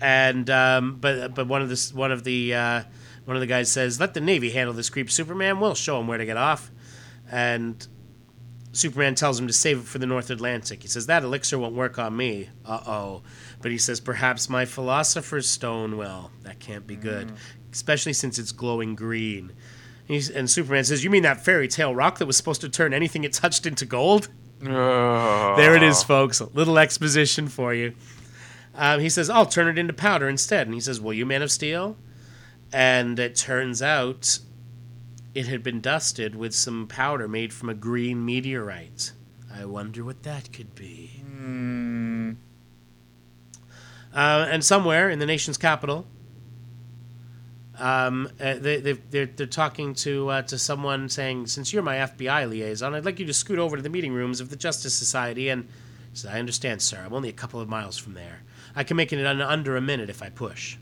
and 0.00 0.50
um, 0.50 0.96
but 1.00 1.34
but 1.34 1.46
one 1.46 1.62
of 1.62 1.68
the 1.68 1.92
one 1.94 2.10
of 2.10 2.24
the 2.24 2.54
uh, 2.54 2.82
one 3.24 3.36
of 3.36 3.40
the 3.40 3.46
guys 3.46 3.70
says, 3.70 4.00
"Let 4.00 4.14
the 4.14 4.20
Navy 4.20 4.50
handle 4.50 4.74
this 4.74 4.90
creep, 4.90 5.10
Superman. 5.10 5.60
We'll 5.60 5.74
show 5.74 6.00
him 6.00 6.06
where 6.08 6.18
to 6.18 6.26
get 6.26 6.36
off." 6.36 6.70
And 7.30 7.86
Superman 8.72 9.14
tells 9.14 9.38
him 9.38 9.46
to 9.46 9.52
save 9.52 9.78
it 9.78 9.84
for 9.84 9.98
the 9.98 10.06
North 10.06 10.30
Atlantic. 10.30 10.82
He 10.82 10.88
says 10.88 11.06
that 11.06 11.22
elixir 11.22 11.58
won't 11.58 11.74
work 11.74 11.98
on 11.98 12.16
me. 12.16 12.48
Uh 12.64 12.80
oh. 12.86 13.22
But 13.60 13.70
he 13.70 13.78
says 13.78 14.00
perhaps 14.00 14.48
my 14.48 14.64
philosopher's 14.64 15.48
stone 15.48 15.96
will. 15.96 16.30
That 16.42 16.58
can't 16.58 16.86
be 16.86 16.96
good, 16.96 17.32
especially 17.72 18.12
since 18.12 18.38
it's 18.38 18.52
glowing 18.52 18.96
green. 18.96 19.52
He's, 20.04 20.28
and 20.28 20.50
Superman 20.50 20.84
says, 20.84 21.04
"You 21.04 21.10
mean 21.10 21.22
that 21.22 21.44
fairy 21.44 21.68
tale 21.68 21.94
rock 21.94 22.18
that 22.18 22.26
was 22.26 22.36
supposed 22.36 22.60
to 22.62 22.68
turn 22.68 22.92
anything 22.92 23.22
it 23.22 23.32
touched 23.32 23.66
into 23.66 23.84
gold?" 23.84 24.28
There 24.62 25.74
it 25.74 25.82
is, 25.82 26.02
folks. 26.02 26.40
A 26.40 26.46
little 26.46 26.78
exposition 26.78 27.48
for 27.48 27.74
you. 27.74 27.94
Um, 28.74 29.00
he 29.00 29.08
says, 29.08 29.28
I'll 29.28 29.46
turn 29.46 29.68
it 29.68 29.78
into 29.78 29.92
powder 29.92 30.28
instead. 30.28 30.66
And 30.66 30.74
he 30.74 30.80
says, 30.80 31.00
Will 31.00 31.12
you, 31.12 31.26
Man 31.26 31.42
of 31.42 31.50
Steel? 31.50 31.96
And 32.72 33.18
it 33.18 33.36
turns 33.36 33.82
out 33.82 34.38
it 35.34 35.46
had 35.46 35.62
been 35.62 35.80
dusted 35.80 36.34
with 36.34 36.54
some 36.54 36.86
powder 36.86 37.28
made 37.28 37.52
from 37.52 37.68
a 37.68 37.74
green 37.74 38.24
meteorite. 38.24 39.12
I 39.54 39.64
wonder 39.66 40.04
what 40.04 40.22
that 40.22 40.52
could 40.52 40.74
be. 40.74 41.22
Uh, 44.14 44.46
and 44.50 44.64
somewhere 44.64 45.10
in 45.10 45.18
the 45.18 45.26
nation's 45.26 45.58
capital, 45.58 46.06
Um, 47.78 48.28
uh, 48.38 48.54
they, 48.54 48.80
they, 48.80 48.92
they're, 48.92 49.26
they're 49.26 49.46
talking 49.46 49.94
to 49.94 50.28
uh, 50.28 50.42
to 50.42 50.58
someone 50.58 51.08
saying, 51.08 51.46
since 51.46 51.72
you're 51.72 51.82
my 51.82 51.96
FBI 51.96 52.48
liaison, 52.48 52.94
I'd 52.94 53.04
like 53.04 53.18
you 53.18 53.26
to 53.26 53.32
scoot 53.32 53.58
over 53.58 53.76
to 53.76 53.82
the 53.82 53.88
meeting 53.88 54.12
rooms 54.12 54.40
of 54.40 54.50
the 54.50 54.56
Justice 54.56 54.94
Society. 54.94 55.48
And 55.48 55.64
he 56.10 56.18
said, 56.18 56.34
I 56.34 56.38
understand, 56.38 56.82
sir. 56.82 57.02
I'm 57.04 57.14
only 57.14 57.28
a 57.30 57.34
couple 57.34 57.60
of 57.60 57.68
miles 57.68 57.96
from 57.96 58.14
there. 58.14 58.42
I 58.76 58.84
can 58.84 58.96
make 58.96 59.12
it 59.12 59.18
in 59.18 59.40
under 59.40 59.76
a 59.76 59.80
minute 59.80 60.10
if 60.10 60.22
I 60.22 60.28
push. 60.28 60.76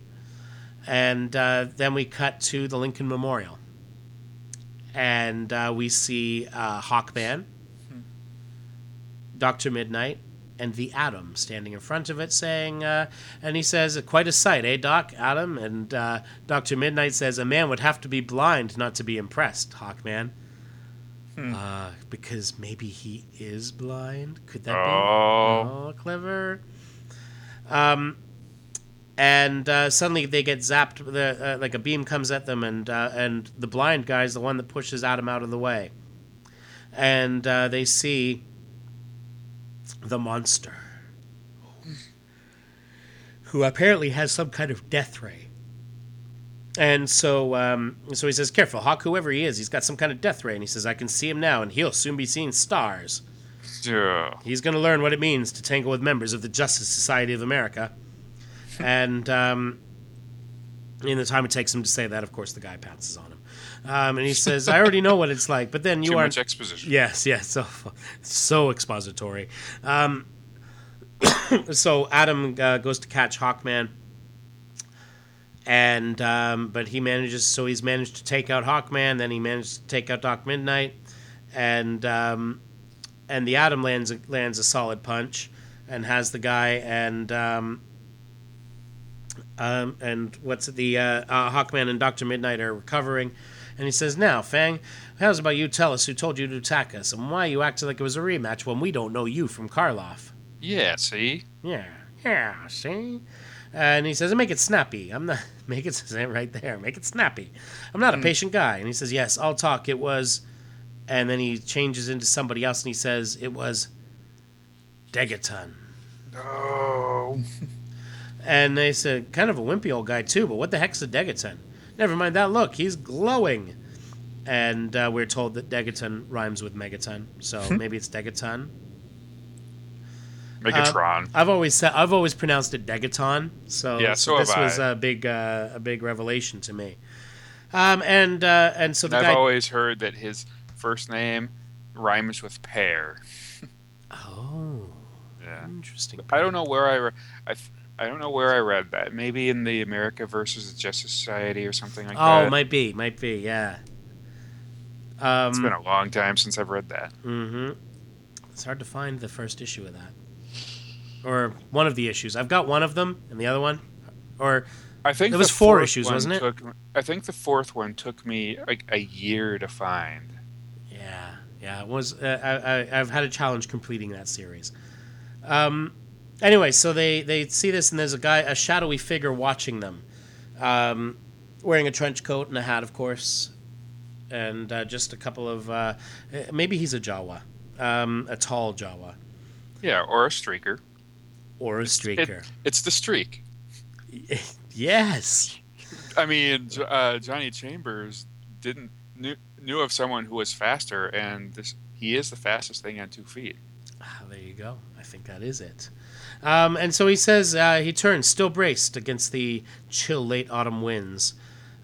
And 0.87 1.35
uh, 1.37 1.67
then 1.77 1.95
we 1.95 2.05
cut 2.05 2.41
to 2.41 2.67
the 2.67 2.79
Lincoln 2.79 3.09
Memorial. 3.09 3.59
And 4.95 5.53
uh, 5.53 5.73
we 5.75 5.89
see 5.89 6.49
uh, 6.53 6.81
Hawkman, 6.81 7.45
Dr. 9.39 9.71
Midnight, 9.71 10.19
and 10.61 10.75
the 10.75 10.93
Atom 10.93 11.35
standing 11.35 11.73
in 11.73 11.81
front 11.81 12.11
of 12.11 12.21
it, 12.21 12.33
saying, 12.33 12.85
uh, 12.85 13.11
and 13.43 13.57
he 13.57 13.63
says, 13.63 14.01
"Quite 14.07 14.29
a 14.29 14.33
sight, 14.33 14.65
eh, 14.65 14.77
Doc, 14.77 15.13
Atom?" 15.19 15.59
And 15.59 15.93
uh, 15.93 16.21
Doctor 16.47 16.77
Midnight 16.77 17.15
says, 17.15 17.39
"A 17.39 17.45
man 17.45 17.69
would 17.69 17.81
have 17.81 18.01
to 18.03 18.09
be 18.09 18.21
blind 18.21 18.77
not 18.79 18.95
to 18.97 19.03
be 19.05 19.17
impressed, 19.19 19.73
Hawkman." 19.73 20.31
Uh, 21.39 21.93
because 22.11 22.59
maybe 22.59 22.89
he 22.89 23.25
is 23.39 23.73
blind. 23.73 24.45
Could 24.47 24.65
that 24.65 24.77
Oh. 24.77 25.65
be? 25.65 25.71
Oh, 25.71 25.95
clever. 25.97 26.61
Um, 27.71 28.19
and 29.17 29.67
uh, 29.67 29.89
suddenly 29.89 30.27
they 30.27 30.43
get 30.43 30.59
zapped. 30.59 30.97
The, 31.11 31.55
uh, 31.55 31.59
like 31.59 31.73
a 31.75 31.79
beam 31.79 32.05
comes 32.05 32.31
at 32.31 32.45
them, 32.45 32.63
and 32.63 32.91
uh, 32.91 33.11
and 33.15 33.51
the 33.59 33.67
blind 33.67 34.05
guy 34.05 34.25
is 34.25 34.35
the 34.35 34.41
one 34.41 34.59
that 34.59 34.69
pushes 34.69 35.03
Atom 35.03 35.29
out 35.31 35.43
of 35.43 35.51
the 35.51 35.59
way. 35.59 35.91
And 36.93 37.47
uh, 37.47 37.69
they 37.69 37.85
see 37.87 38.43
the 40.01 40.19
monster, 40.19 40.75
who 43.45 43.65
apparently 43.65 44.11
has 44.11 44.33
some 44.33 44.51
kind 44.51 44.71
of 44.71 44.89
death 44.91 45.23
ray. 45.23 45.49
And 46.79 47.11
so, 47.11 47.57
um, 47.57 47.97
so 48.13 48.27
he 48.27 48.33
says, 48.33 48.51
"Careful, 48.51 48.81
Hawk. 48.81 49.03
Whoever 49.03 49.31
he 49.31 49.45
is, 49.45 49.59
he's 49.59 49.69
got 49.69 49.85
some 49.85 49.97
kind 49.97 50.13
of 50.13 50.21
death 50.21 50.45
ray." 50.45 50.55
And 50.55 50.63
he 50.63 50.67
says, 50.67 50.87
"I 50.87 50.95
can 50.95 51.09
see 51.09 51.29
him 51.29 51.41
now, 51.41 51.63
and 51.63 51.73
he'll 51.73 51.93
soon 51.93 52.17
be 52.17 52.27
seeing 52.27 52.53
stars." 52.53 53.23
Yeah. 53.83 54.35
He's 54.45 54.61
going 54.61 54.75
to 54.75 54.81
learn 54.81 55.03
what 55.03 55.13
it 55.13 55.21
means 55.21 55.53
to 55.53 55.63
tangle 55.63 55.91
with 55.91 56.03
members 56.03 56.33
of 56.33 56.43
the 56.43 56.49
Justice 56.49 56.89
Society 56.89 57.33
of 57.33 57.43
America. 57.43 57.93
and 58.79 59.29
um, 59.29 59.79
in 61.05 61.19
the 61.19 61.25
time 61.25 61.45
it 61.45 61.51
takes 61.51 61.75
him 61.75 61.83
to 61.83 61.89
say 61.89 62.07
that, 62.07 62.23
of 62.23 62.33
course, 62.33 62.53
the 62.53 62.61
guy 62.61 62.77
pounces 62.77 63.17
on 63.17 63.27
him. 63.33 63.40
Um, 63.85 64.19
and 64.19 64.27
he 64.27 64.35
says, 64.35 64.69
I 64.69 64.79
already 64.79 65.01
know 65.01 65.17
what 65.17 65.31
it's 65.31 65.49
like, 65.49 65.71
but 65.71 65.83
then 65.83 66.03
you 66.03 66.11
Too 66.11 66.19
aren't. 66.19 66.37
much 66.37 66.39
exposition. 66.39 66.91
Yes, 66.91 67.27
yes, 67.27 67.47
so 67.47 67.67
so 68.23 68.71
expository. 68.71 69.49
Um, 69.83 70.27
so 71.71 72.09
Atom 72.11 72.57
uh, 72.59 72.79
goes 72.79 72.99
to 73.01 73.09
catch 73.09 73.39
Hawkman, 73.39 73.89
and 75.67 76.21
um, 76.21 76.69
but 76.69 76.89
he 76.89 77.01
manages. 77.01 77.47
So 77.47 77.67
he's 77.67 77.83
managed 77.83 78.17
to 78.17 78.25
take 78.25 78.51
out 78.51 78.65
Hawkman. 78.65 79.19
Then 79.19 79.31
he 79.31 79.41
managed 79.41 79.77
to 79.77 79.87
take 79.87 80.11
out 80.11 80.23
Doc 80.23 80.47
Midnight, 80.47 80.95
and 81.55 82.05
um, 82.05 82.61
and 83.29 83.49
the 83.49 83.57
Atom 83.57 83.83
lands 83.83 84.11
a, 84.11 84.21
lands 84.29 84.59
a 84.59 84.65
solid 84.65 85.03
punch, 85.03 85.51
and 85.89 86.05
has 86.05 86.33
the 86.33 86.39
guy 86.39 86.69
and. 86.85 87.31
Um, 87.33 87.81
um, 89.59 89.99
and 90.01 90.35
what's 90.37 90.67
the 90.67 90.97
uh, 90.97 91.03
uh, 91.29 91.51
Hawkman 91.51 91.89
and 91.91 92.01
Doctor 92.01 92.25
Midnight 92.25 92.61
are 92.61 92.73
recovering, 92.73 93.33
and 93.81 93.87
he 93.87 93.91
says, 93.91 94.15
"Now, 94.15 94.43
Fang, 94.43 94.79
how's 95.19 95.39
about 95.39 95.57
you 95.57 95.67
tell 95.67 95.95
us 95.95 96.05
who 96.05 96.13
told 96.13 96.39
you 96.39 96.47
to 96.47 96.57
attack 96.59 96.95
us, 96.95 97.15
and 97.15 97.31
why 97.31 97.47
you 97.47 97.63
acted 97.63 97.87
like 97.87 97.99
it 97.99 98.03
was 98.03 98.15
a 98.15 98.21
rematch 98.21 98.67
when 98.67 98.79
we 98.79 98.93
don't 98.93 99.11
know 99.11 99.25
you 99.25 99.49
from 99.49 99.71
Karloff?" 99.71 100.33
Yeah, 100.61 100.97
see? 100.97 101.45
Yeah, 101.63 101.87
yeah, 102.23 102.67
see. 102.69 103.23
And 103.73 104.05
he 104.05 104.13
says, 104.13 104.35
"Make 104.35 104.51
it 104.51 104.59
snappy. 104.59 105.11
I'm 105.11 105.25
not 105.25 105.43
make 105.67 105.87
it 105.87 106.13
it 106.13 106.29
right 106.29 106.53
there. 106.53 106.79
Make 106.79 106.99
it 106.99 107.07
snappy. 107.07 107.51
I'm 107.95 108.01
not 108.03 108.13
a 108.13 108.19
hmm. 108.19 108.23
patient 108.23 108.53
guy." 108.53 108.77
And 108.77 108.87
he 108.87 108.93
says, 108.93 109.15
"Yes, 109.15 109.39
I'll 109.39 109.55
talk. 109.55 109.89
It 109.89 109.99
was," 109.99 110.43
and 111.09 111.31
then 111.31 111.39
he 111.39 111.57
changes 111.57 112.11
into 112.11 112.27
somebody 112.27 112.63
else, 112.63 112.83
and 112.83 112.91
he 112.91 112.95
says, 112.95 113.39
"It 113.41 113.55
was 113.55 113.89
Degaton." 115.11 115.73
No. 116.35 117.43
And 118.45 118.77
they 118.77 118.93
said, 118.93 119.33
kind 119.33 119.51
of 119.51 119.59
a 119.59 119.63
wimpy 119.63 119.93
old 119.93 120.07
guy 120.07 120.23
too, 120.23 120.47
but 120.47 120.55
what 120.55 120.71
the 120.71 120.79
heck's 120.79 121.03
a 121.03 121.09
Degaton? 121.09 121.59
Never 122.01 122.17
mind 122.17 122.35
that 122.35 122.51
look, 122.51 122.75
he's 122.75 122.97
glowing. 122.97 123.77
And 124.47 124.97
uh, 124.97 125.11
we're 125.13 125.27
told 125.27 125.55
that 125.55 125.69
Degaton 125.69 126.25
rhymes 126.29 126.63
with 126.63 126.75
Megaton, 126.75 127.27
so 127.41 127.63
maybe 127.71 127.97
it's 127.97 128.09
Degaton. 128.09 128.69
Megatron. 130.63 131.31
I've 131.35 131.49
always 131.49 131.75
said 131.75 131.93
I've 131.95 132.13
always 132.13 132.35
pronounced 132.35 132.75
it 132.75 132.85
Degaton, 132.87 133.51
so, 133.67 133.99
Yeah, 133.99 134.15
so 134.15 134.39
this 134.39 134.55
was 134.57 134.79
I. 134.79 134.91
a 134.91 134.95
big 134.95 135.25
uh, 135.25 135.71
a 135.75 135.81
big 135.81 136.03
revelation 136.03 136.61
to 136.63 136.73
me. 136.73 136.97
Um, 137.73 138.03
and 138.05 138.43
uh, 138.45 138.73
and 138.77 138.97
so 138.97 139.09
the 139.09 139.19
I've 139.19 139.23
guy. 139.25 139.35
always 139.35 139.69
heard 139.69 140.01
that 140.01 140.15
his 140.15 140.45
first 140.77 141.11
name 141.11 141.51
rhymes 141.95 142.43
with 142.43 142.61
pear. 142.63 143.23
oh, 144.11 144.87
Yeah. 145.43 145.65
interesting. 145.67 146.21
I 146.33 146.39
don't 146.41 146.53
know 146.53 146.65
where 146.65 146.89
I, 146.89 146.95
re- 146.97 147.11
I, 147.47 147.55
th- 147.55 147.71
I 148.01 148.07
don't 148.07 148.19
know 148.19 148.31
where 148.31 148.53
I 148.55 148.59
read 148.59 148.91
that. 148.93 149.13
Maybe 149.13 149.49
in 149.51 149.63
the 149.65 149.83
America 149.83 150.27
versus 150.27 150.73
the 150.73 150.79
Justice 150.79 151.13
Society 151.13 151.67
or 151.67 151.73
something 151.73 152.07
like 152.07 152.17
Oh, 152.17 152.21
that. 152.21 152.47
Oh, 152.47 152.51
might 152.51 152.71
be, 152.71 152.93
might 152.95 153.21
be, 153.21 153.37
yeah. 153.37 153.77
Um, 155.21 155.51
it's 155.51 155.61
been 155.61 155.73
a 155.73 155.83
long 155.83 156.11
time 156.11 156.37
since 156.39 156.57
I've 156.59 156.71
read 156.71 156.89
that. 156.89 157.13
Mm-hmm. 157.23 157.79
It's 158.53 158.65
hard 158.65 158.79
to 158.79 158.85
find 158.87 159.21
the 159.21 159.29
first 159.29 159.61
issue 159.61 159.85
of 159.87 159.93
that, 159.93 160.13
or 161.25 161.55
one 161.71 161.87
of 161.87 161.95
the 161.95 162.09
issues. 162.09 162.37
I've 162.37 162.49
got 162.49 162.67
one 162.67 162.83
of 162.83 162.95
them, 162.95 163.23
and 163.31 163.39
the 163.39 163.47
other 163.47 163.61
one, 163.61 163.81
or 164.39 164.65
I 165.05 165.13
think 165.13 165.35
It 165.35 165.37
was 165.37 165.51
four 165.51 165.83
issues, 165.83 166.11
wasn't 166.11 166.35
it? 166.35 166.39
Took, 166.41 166.63
I 166.95 167.03
think 167.03 167.25
the 167.25 167.33
fourth 167.33 167.75
one 167.75 167.95
took 167.95 168.25
me 168.27 168.59
like 168.67 168.85
a 168.89 168.99
year 168.99 169.59
to 169.59 169.69
find. 169.69 170.33
yeah, 170.91 171.37
yeah, 171.61 171.83
it 171.83 171.89
was. 171.89 172.15
Uh, 172.15 172.39
I, 172.43 172.97
I, 172.97 173.01
I've 173.01 173.11
had 173.11 173.25
a 173.25 173.29
challenge 173.29 173.69
completing 173.69 174.11
that 174.13 174.27
series. 174.29 174.73
Um, 175.45 175.93
anyway, 176.43 176.71
so 176.71 176.93
they 176.93 177.23
they 177.23 177.47
see 177.49 177.71
this, 177.71 177.91
and 177.91 177.99
there's 177.99 178.13
a 178.13 178.19
guy, 178.19 178.39
a 178.39 178.55
shadowy 178.55 178.99
figure, 178.99 179.33
watching 179.33 179.81
them, 179.81 180.03
um, 180.59 181.17
wearing 181.63 181.87
a 181.87 181.91
trench 181.91 182.23
coat 182.25 182.49
and 182.49 182.57
a 182.59 182.63
hat, 182.63 182.83
of 182.83 182.93
course, 182.93 183.51
and 184.31 184.73
uh, 184.73 184.85
just 184.85 185.13
a 185.13 185.17
couple 185.17 185.49
of 185.49 185.69
uh, 185.71 185.95
maybe 186.53 186.77
he's 186.79 186.95
a 186.95 187.01
Jawa, 187.01 187.41
um, 187.79 188.27
a 188.31 188.37
tall 188.37 188.73
Jawa, 188.75 189.15
Yeah, 189.83 190.03
or 190.03 190.27
a 190.27 190.31
streaker. 190.31 190.79
or 191.59 191.81
a 191.81 191.83
It- 191.83 191.87
streaker. 191.87 192.47
it's 192.65 192.83
the 192.83 192.91
streak. 192.91 193.43
yes. 194.73 195.59
I 196.17 196.27
mean, 196.27 196.69
uh, 196.89 197.19
Johnny 197.19 197.51
Chambers 197.51 198.27
didn't 198.61 198.91
knew, 199.17 199.37
knew 199.61 199.81
of 199.81 199.93
someone 199.93 200.25
who 200.25 200.35
was 200.37 200.53
faster, 200.53 201.07
and 201.09 201.53
this 201.55 201.75
he 201.95 202.17
is 202.17 202.31
the 202.31 202.37
fastest 202.37 202.83
thing 202.83 202.99
on 203.01 203.09
two 203.11 203.25
feet. 203.25 203.57
Ah, 204.01 204.23
there 204.31 204.39
you 204.39 204.55
go. 204.55 204.79
I 204.99 205.03
think 205.03 205.25
that 205.25 205.43
is 205.43 205.61
it. 205.61 205.91
Um, 206.43 206.77
and 206.77 206.95
so 206.95 207.07
he 207.07 207.17
says 207.17 207.55
uh, 207.55 207.81
he 207.81 207.93
turns, 207.93 208.27
still 208.27 208.49
braced 208.49 208.97
against 208.97 209.33
the 209.33 209.63
chill 209.89 210.27
late 210.27 210.51
autumn 210.51 210.83
winds, 210.83 211.35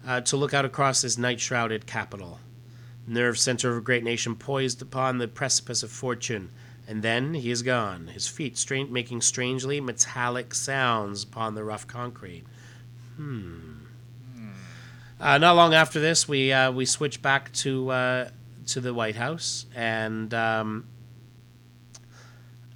uh, 0.05 0.21
to 0.21 0.37
look 0.37 0.53
out 0.53 0.65
across 0.65 1.01
his 1.01 1.17
night 1.17 1.39
shrouded 1.39 1.85
capital, 1.85 2.39
nerve 3.05 3.37
center 3.37 3.71
of 3.71 3.77
a 3.77 3.81
great 3.81 4.03
nation 4.03 4.35
poised 4.35 4.81
upon 4.81 5.17
the 5.17 5.27
precipice 5.27 5.83
of 5.83 5.91
fortune. 5.91 6.49
And 6.87 7.03
then 7.03 7.33
he 7.33 7.51
is 7.51 7.63
gone, 7.63 8.07
his 8.07 8.27
feet 8.27 8.57
stra- 8.57 8.85
making 8.85 9.21
strangely 9.21 9.81
metallic 9.81 10.53
sounds 10.53 11.23
upon 11.23 11.53
the 11.53 11.63
rough 11.63 11.85
concrete. 11.85 12.45
Hmm. 13.17 13.73
Uh, 15.19 15.37
not 15.37 15.55
long 15.55 15.73
after 15.73 15.99
this, 15.99 16.27
we 16.27 16.53
uh, 16.53 16.71
we 16.71 16.85
switch 16.85 17.21
back 17.21 17.51
to 17.53 17.89
uh, 17.89 18.29
to 18.67 18.79
the 18.79 18.93
White 18.93 19.15
House, 19.15 19.65
and 19.75 20.33
um, 20.33 20.85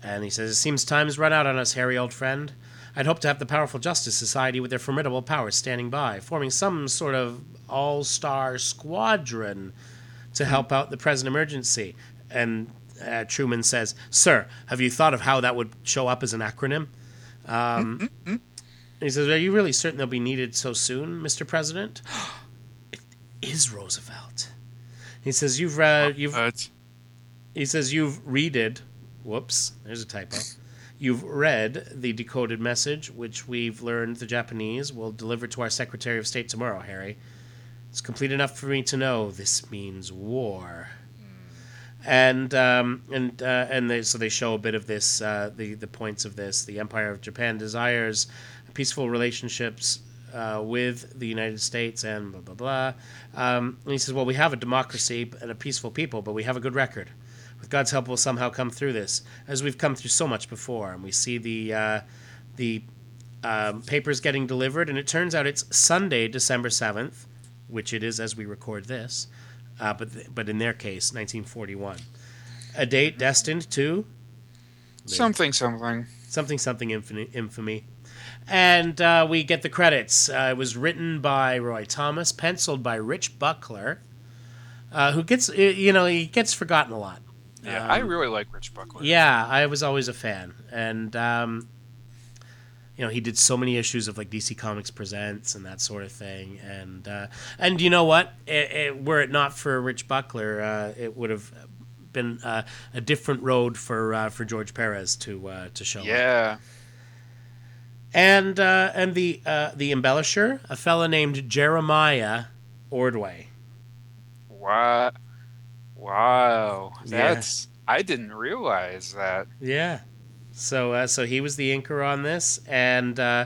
and 0.04 0.24
he 0.24 0.30
says, 0.30 0.52
It 0.52 0.56
seems 0.56 0.84
time's 0.84 1.20
run 1.20 1.34
out 1.34 1.48
on 1.48 1.58
us, 1.58 1.74
Harry, 1.74 1.98
old 1.98 2.14
friend. 2.14 2.52
I'd 2.96 3.06
hoped 3.06 3.22
to 3.22 3.28
have 3.28 3.40
the 3.40 3.46
powerful 3.46 3.80
Justice 3.80 4.16
Society 4.16 4.60
with 4.60 4.70
their 4.70 4.80
formidable 4.80 5.22
powers 5.22 5.56
standing 5.56 5.90
by, 5.90 6.20
forming 6.20 6.50
some 6.50 6.88
sort 6.88 7.16
of 7.16 7.42
all 7.70 8.04
star 8.04 8.58
squadron 8.58 9.74
to 10.34 10.46
help 10.46 10.72
out 10.72 10.90
the 10.90 10.98
present 10.98 11.28
emergency. 11.28 11.96
And 12.30 12.70
uh, 13.06 13.26
Truman 13.28 13.64
says, 13.64 13.96
Sir, 14.10 14.48
have 14.68 14.82
you 14.82 14.90
thought 14.90 15.14
of 15.14 15.22
how 15.22 15.40
that 15.42 15.56
would 15.56 15.72
show 15.84 16.08
up 16.08 16.24
as 16.24 16.34
an 16.34 16.42
acronym? 16.42 16.88
Um, 17.48 18.10
he 19.00 19.10
says, 19.10 19.28
Are 19.28 19.38
you 19.38 19.52
really 19.52 19.72
certain 19.72 19.98
they'll 19.98 20.08
be 20.08 20.20
needed 20.20 20.56
so 20.56 20.74
soon, 20.74 21.22
Mr. 21.22 21.48
President? 21.48 22.02
it 22.92 23.00
is 23.42 23.72
Roosevelt. 23.72 24.52
He 25.22 25.32
says, 25.32 25.60
You've 25.60 25.78
read, 25.78 26.18
you've 26.18 26.36
he 27.54 27.66
says 27.66 27.94
you've 27.94 28.26
readed. 28.26 28.82
Whoops, 29.24 29.74
there's 29.84 30.02
a 30.02 30.06
typo. 30.06 30.38
You've 30.98 31.24
read 31.24 31.88
the 31.94 32.14
decoded 32.14 32.60
message, 32.60 33.10
which 33.12 33.48
we've 33.48 33.82
learned 33.82 34.18
the 34.18 34.26
Japanese 34.26 34.94
will 34.94 35.12
deliver 35.12 35.48
to 35.48 35.62
our 35.62 35.70
Secretary 35.70 36.20
of 36.20 36.28
State 36.28 36.50
tomorrow, 36.50 36.80
Harry. 36.80 37.18
It's 37.90 38.02
complete 38.02 38.32
enough 38.32 38.58
for 38.58 38.68
me 38.68 38.84
to 38.84 38.98
know 38.98 39.32
this 39.32 39.70
means 39.72 40.12
war. 40.12 40.90
And 42.06 42.54
um, 42.56 43.04
and 43.12 43.42
uh, 43.44 43.68
and 43.70 43.90
they, 43.90 44.02
so 44.02 44.18
they 44.18 44.30
show 44.30 44.56
a 44.56 44.58
bit 44.58 44.74
of 44.74 44.88
this, 44.88 45.22
uh, 45.22 45.52
the 45.56 45.76
the 45.76 45.88
points 45.88 46.26
of 46.26 46.36
this. 46.36 46.66
The 46.66 46.80
Empire 46.80 47.12
of 47.12 47.22
Japan 47.22 47.58
desires 47.58 48.28
peaceful 48.74 49.10
relationships 49.10 50.00
uh, 50.34 50.62
with 50.64 51.20
the 51.20 51.28
United 51.28 51.62
States 51.62 52.04
and 52.04 52.32
blah 52.32 52.42
blah 52.42 52.56
blah. 52.56 52.94
Um, 53.36 53.78
and 53.84 53.92
he 53.92 53.98
says, 53.98 54.14
"Well, 54.14 54.26
we 54.26 54.34
have 54.34 54.54
a 54.54 54.56
democracy 54.56 55.32
and 55.42 55.52
a 55.52 55.56
peaceful 55.56 55.92
people, 55.92 56.22
but 56.22 56.34
we 56.34 56.44
have 56.44 56.58
a 56.58 56.60
good 56.60 56.76
record. 56.76 57.10
God's 57.72 57.90
help, 57.90 58.08
we'll 58.08 58.18
somehow 58.18 58.50
come 58.52 58.70
through 58.70 58.94
this, 58.94 59.24
as 59.48 59.64
we've 59.64 59.78
come 59.80 59.96
through 59.96 60.10
so 60.12 60.28
much 60.28 60.48
before." 60.50 60.94
And 60.94 61.02
we 61.04 61.12
see 61.12 61.40
the 61.40 61.74
uh, 61.74 62.02
the 62.58 62.84
um, 63.44 63.82
papers 63.82 64.20
getting 64.20 64.46
delivered, 64.46 64.88
and 64.90 64.98
it 65.00 65.08
turns 65.08 65.34
out 65.34 65.48
it's 65.48 65.66
Sunday, 65.76 66.28
December 66.28 66.70
seventh, 66.70 67.26
which 67.68 67.92
it 67.94 68.04
is 68.04 68.20
as 68.20 68.36
we 68.38 68.46
record 68.46 68.86
this, 68.86 69.26
uh, 69.80 69.94
but 69.96 70.14
th- 70.14 70.28
but 70.36 70.48
in 70.50 70.60
their 70.60 70.74
case, 70.74 71.12
1941, 71.12 71.98
a 72.78 72.86
date 72.86 73.18
destined 73.18 73.68
to 73.72 74.06
Something, 75.08 75.52
something. 75.52 76.06
something 76.28 76.60
something 76.60 76.92
infamy, 76.92 77.28
infamy. 77.34 77.86
and 78.48 79.02
uh, 79.02 79.26
we 79.28 79.44
get 79.44 79.64
the 79.64 79.70
credits 79.70 80.30
uh, 80.30 80.50
it 80.52 80.58
was 80.58 80.78
written 80.78 81.20
by 81.22 81.58
roy 81.58 81.84
thomas 81.84 82.32
penciled 82.32 82.84
by 82.84 82.94
rich 82.96 83.40
buckler 83.40 84.00
uh, 84.94 85.12
who 85.14 85.24
gets 85.24 85.50
you 85.50 85.92
know 85.92 86.06
he 86.06 86.28
gets 86.28 86.54
forgotten 86.54 86.94
a 86.94 87.00
lot 87.00 87.20
Yeah, 87.64 87.88
I 87.88 88.00
really 88.00 88.28
like 88.28 88.54
Rich 88.54 88.74
Buckler. 88.74 89.04
yeah 89.04 89.46
i 89.48 89.66
was 89.68 89.84
always 89.84 90.08
a 90.08 90.14
fan 90.14 90.54
and 90.72 91.16
um, 91.16 91.68
you 92.98 93.04
know 93.06 93.10
he 93.10 93.20
did 93.22 93.38
so 93.38 93.56
many 93.58 93.78
issues 93.78 94.08
of 94.08 94.18
like 94.18 94.30
dc 94.30 94.58
comics 94.58 94.90
presents 94.92 95.56
and 95.56 95.66
that 95.66 95.80
sort 95.82 96.04
of 96.04 96.12
thing 96.12 96.60
and 96.64 97.08
uh, 97.08 97.28
and 97.60 97.80
you 97.82 97.90
know 97.90 98.04
what 98.04 98.34
it, 98.48 98.72
it, 98.72 99.06
were 99.06 99.22
it 99.22 99.30
not 99.32 99.54
for 99.58 99.80
rich 99.82 100.08
buckler 100.08 100.62
uh, 100.62 100.94
it 101.00 101.16
would 101.16 101.30
have 101.30 101.52
been 102.14 102.40
uh, 102.44 102.64
a 102.94 103.00
different 103.02 103.42
road 103.44 103.78
for 103.78 104.14
uh, 104.14 104.30
for 104.30 104.44
george 104.46 104.74
perez 104.74 105.16
to 105.16 105.48
uh, 105.48 105.70
to 105.74 105.84
show 105.86 106.02
up 106.02 106.06
Yeah. 106.08 106.58
and 108.14 108.60
uh, 108.60 108.92
and 108.94 109.14
the 109.16 109.42
uh, 109.46 109.72
the 109.76 109.92
embellisher, 109.94 110.60
a 110.70 110.76
fella 110.76 111.08
named 111.08 111.48
Jeremiah 111.50 112.46
Ordway. 112.90 113.48
Wow. 116.02 116.10
Wow. 116.10 116.94
Yeah. 117.06 117.34
That's 117.36 117.68
I 117.88 118.02
didn't 118.02 118.34
realize 118.34 119.14
that. 119.14 119.48
Yeah. 119.60 120.02
So 120.52 120.94
uh, 120.94 121.08
so 121.08 121.26
he 121.26 121.42
was 121.42 121.56
the 121.56 121.76
inker 121.78 122.06
on 122.06 122.24
this, 122.24 122.60
and 122.68 123.20
uh, 123.20 123.46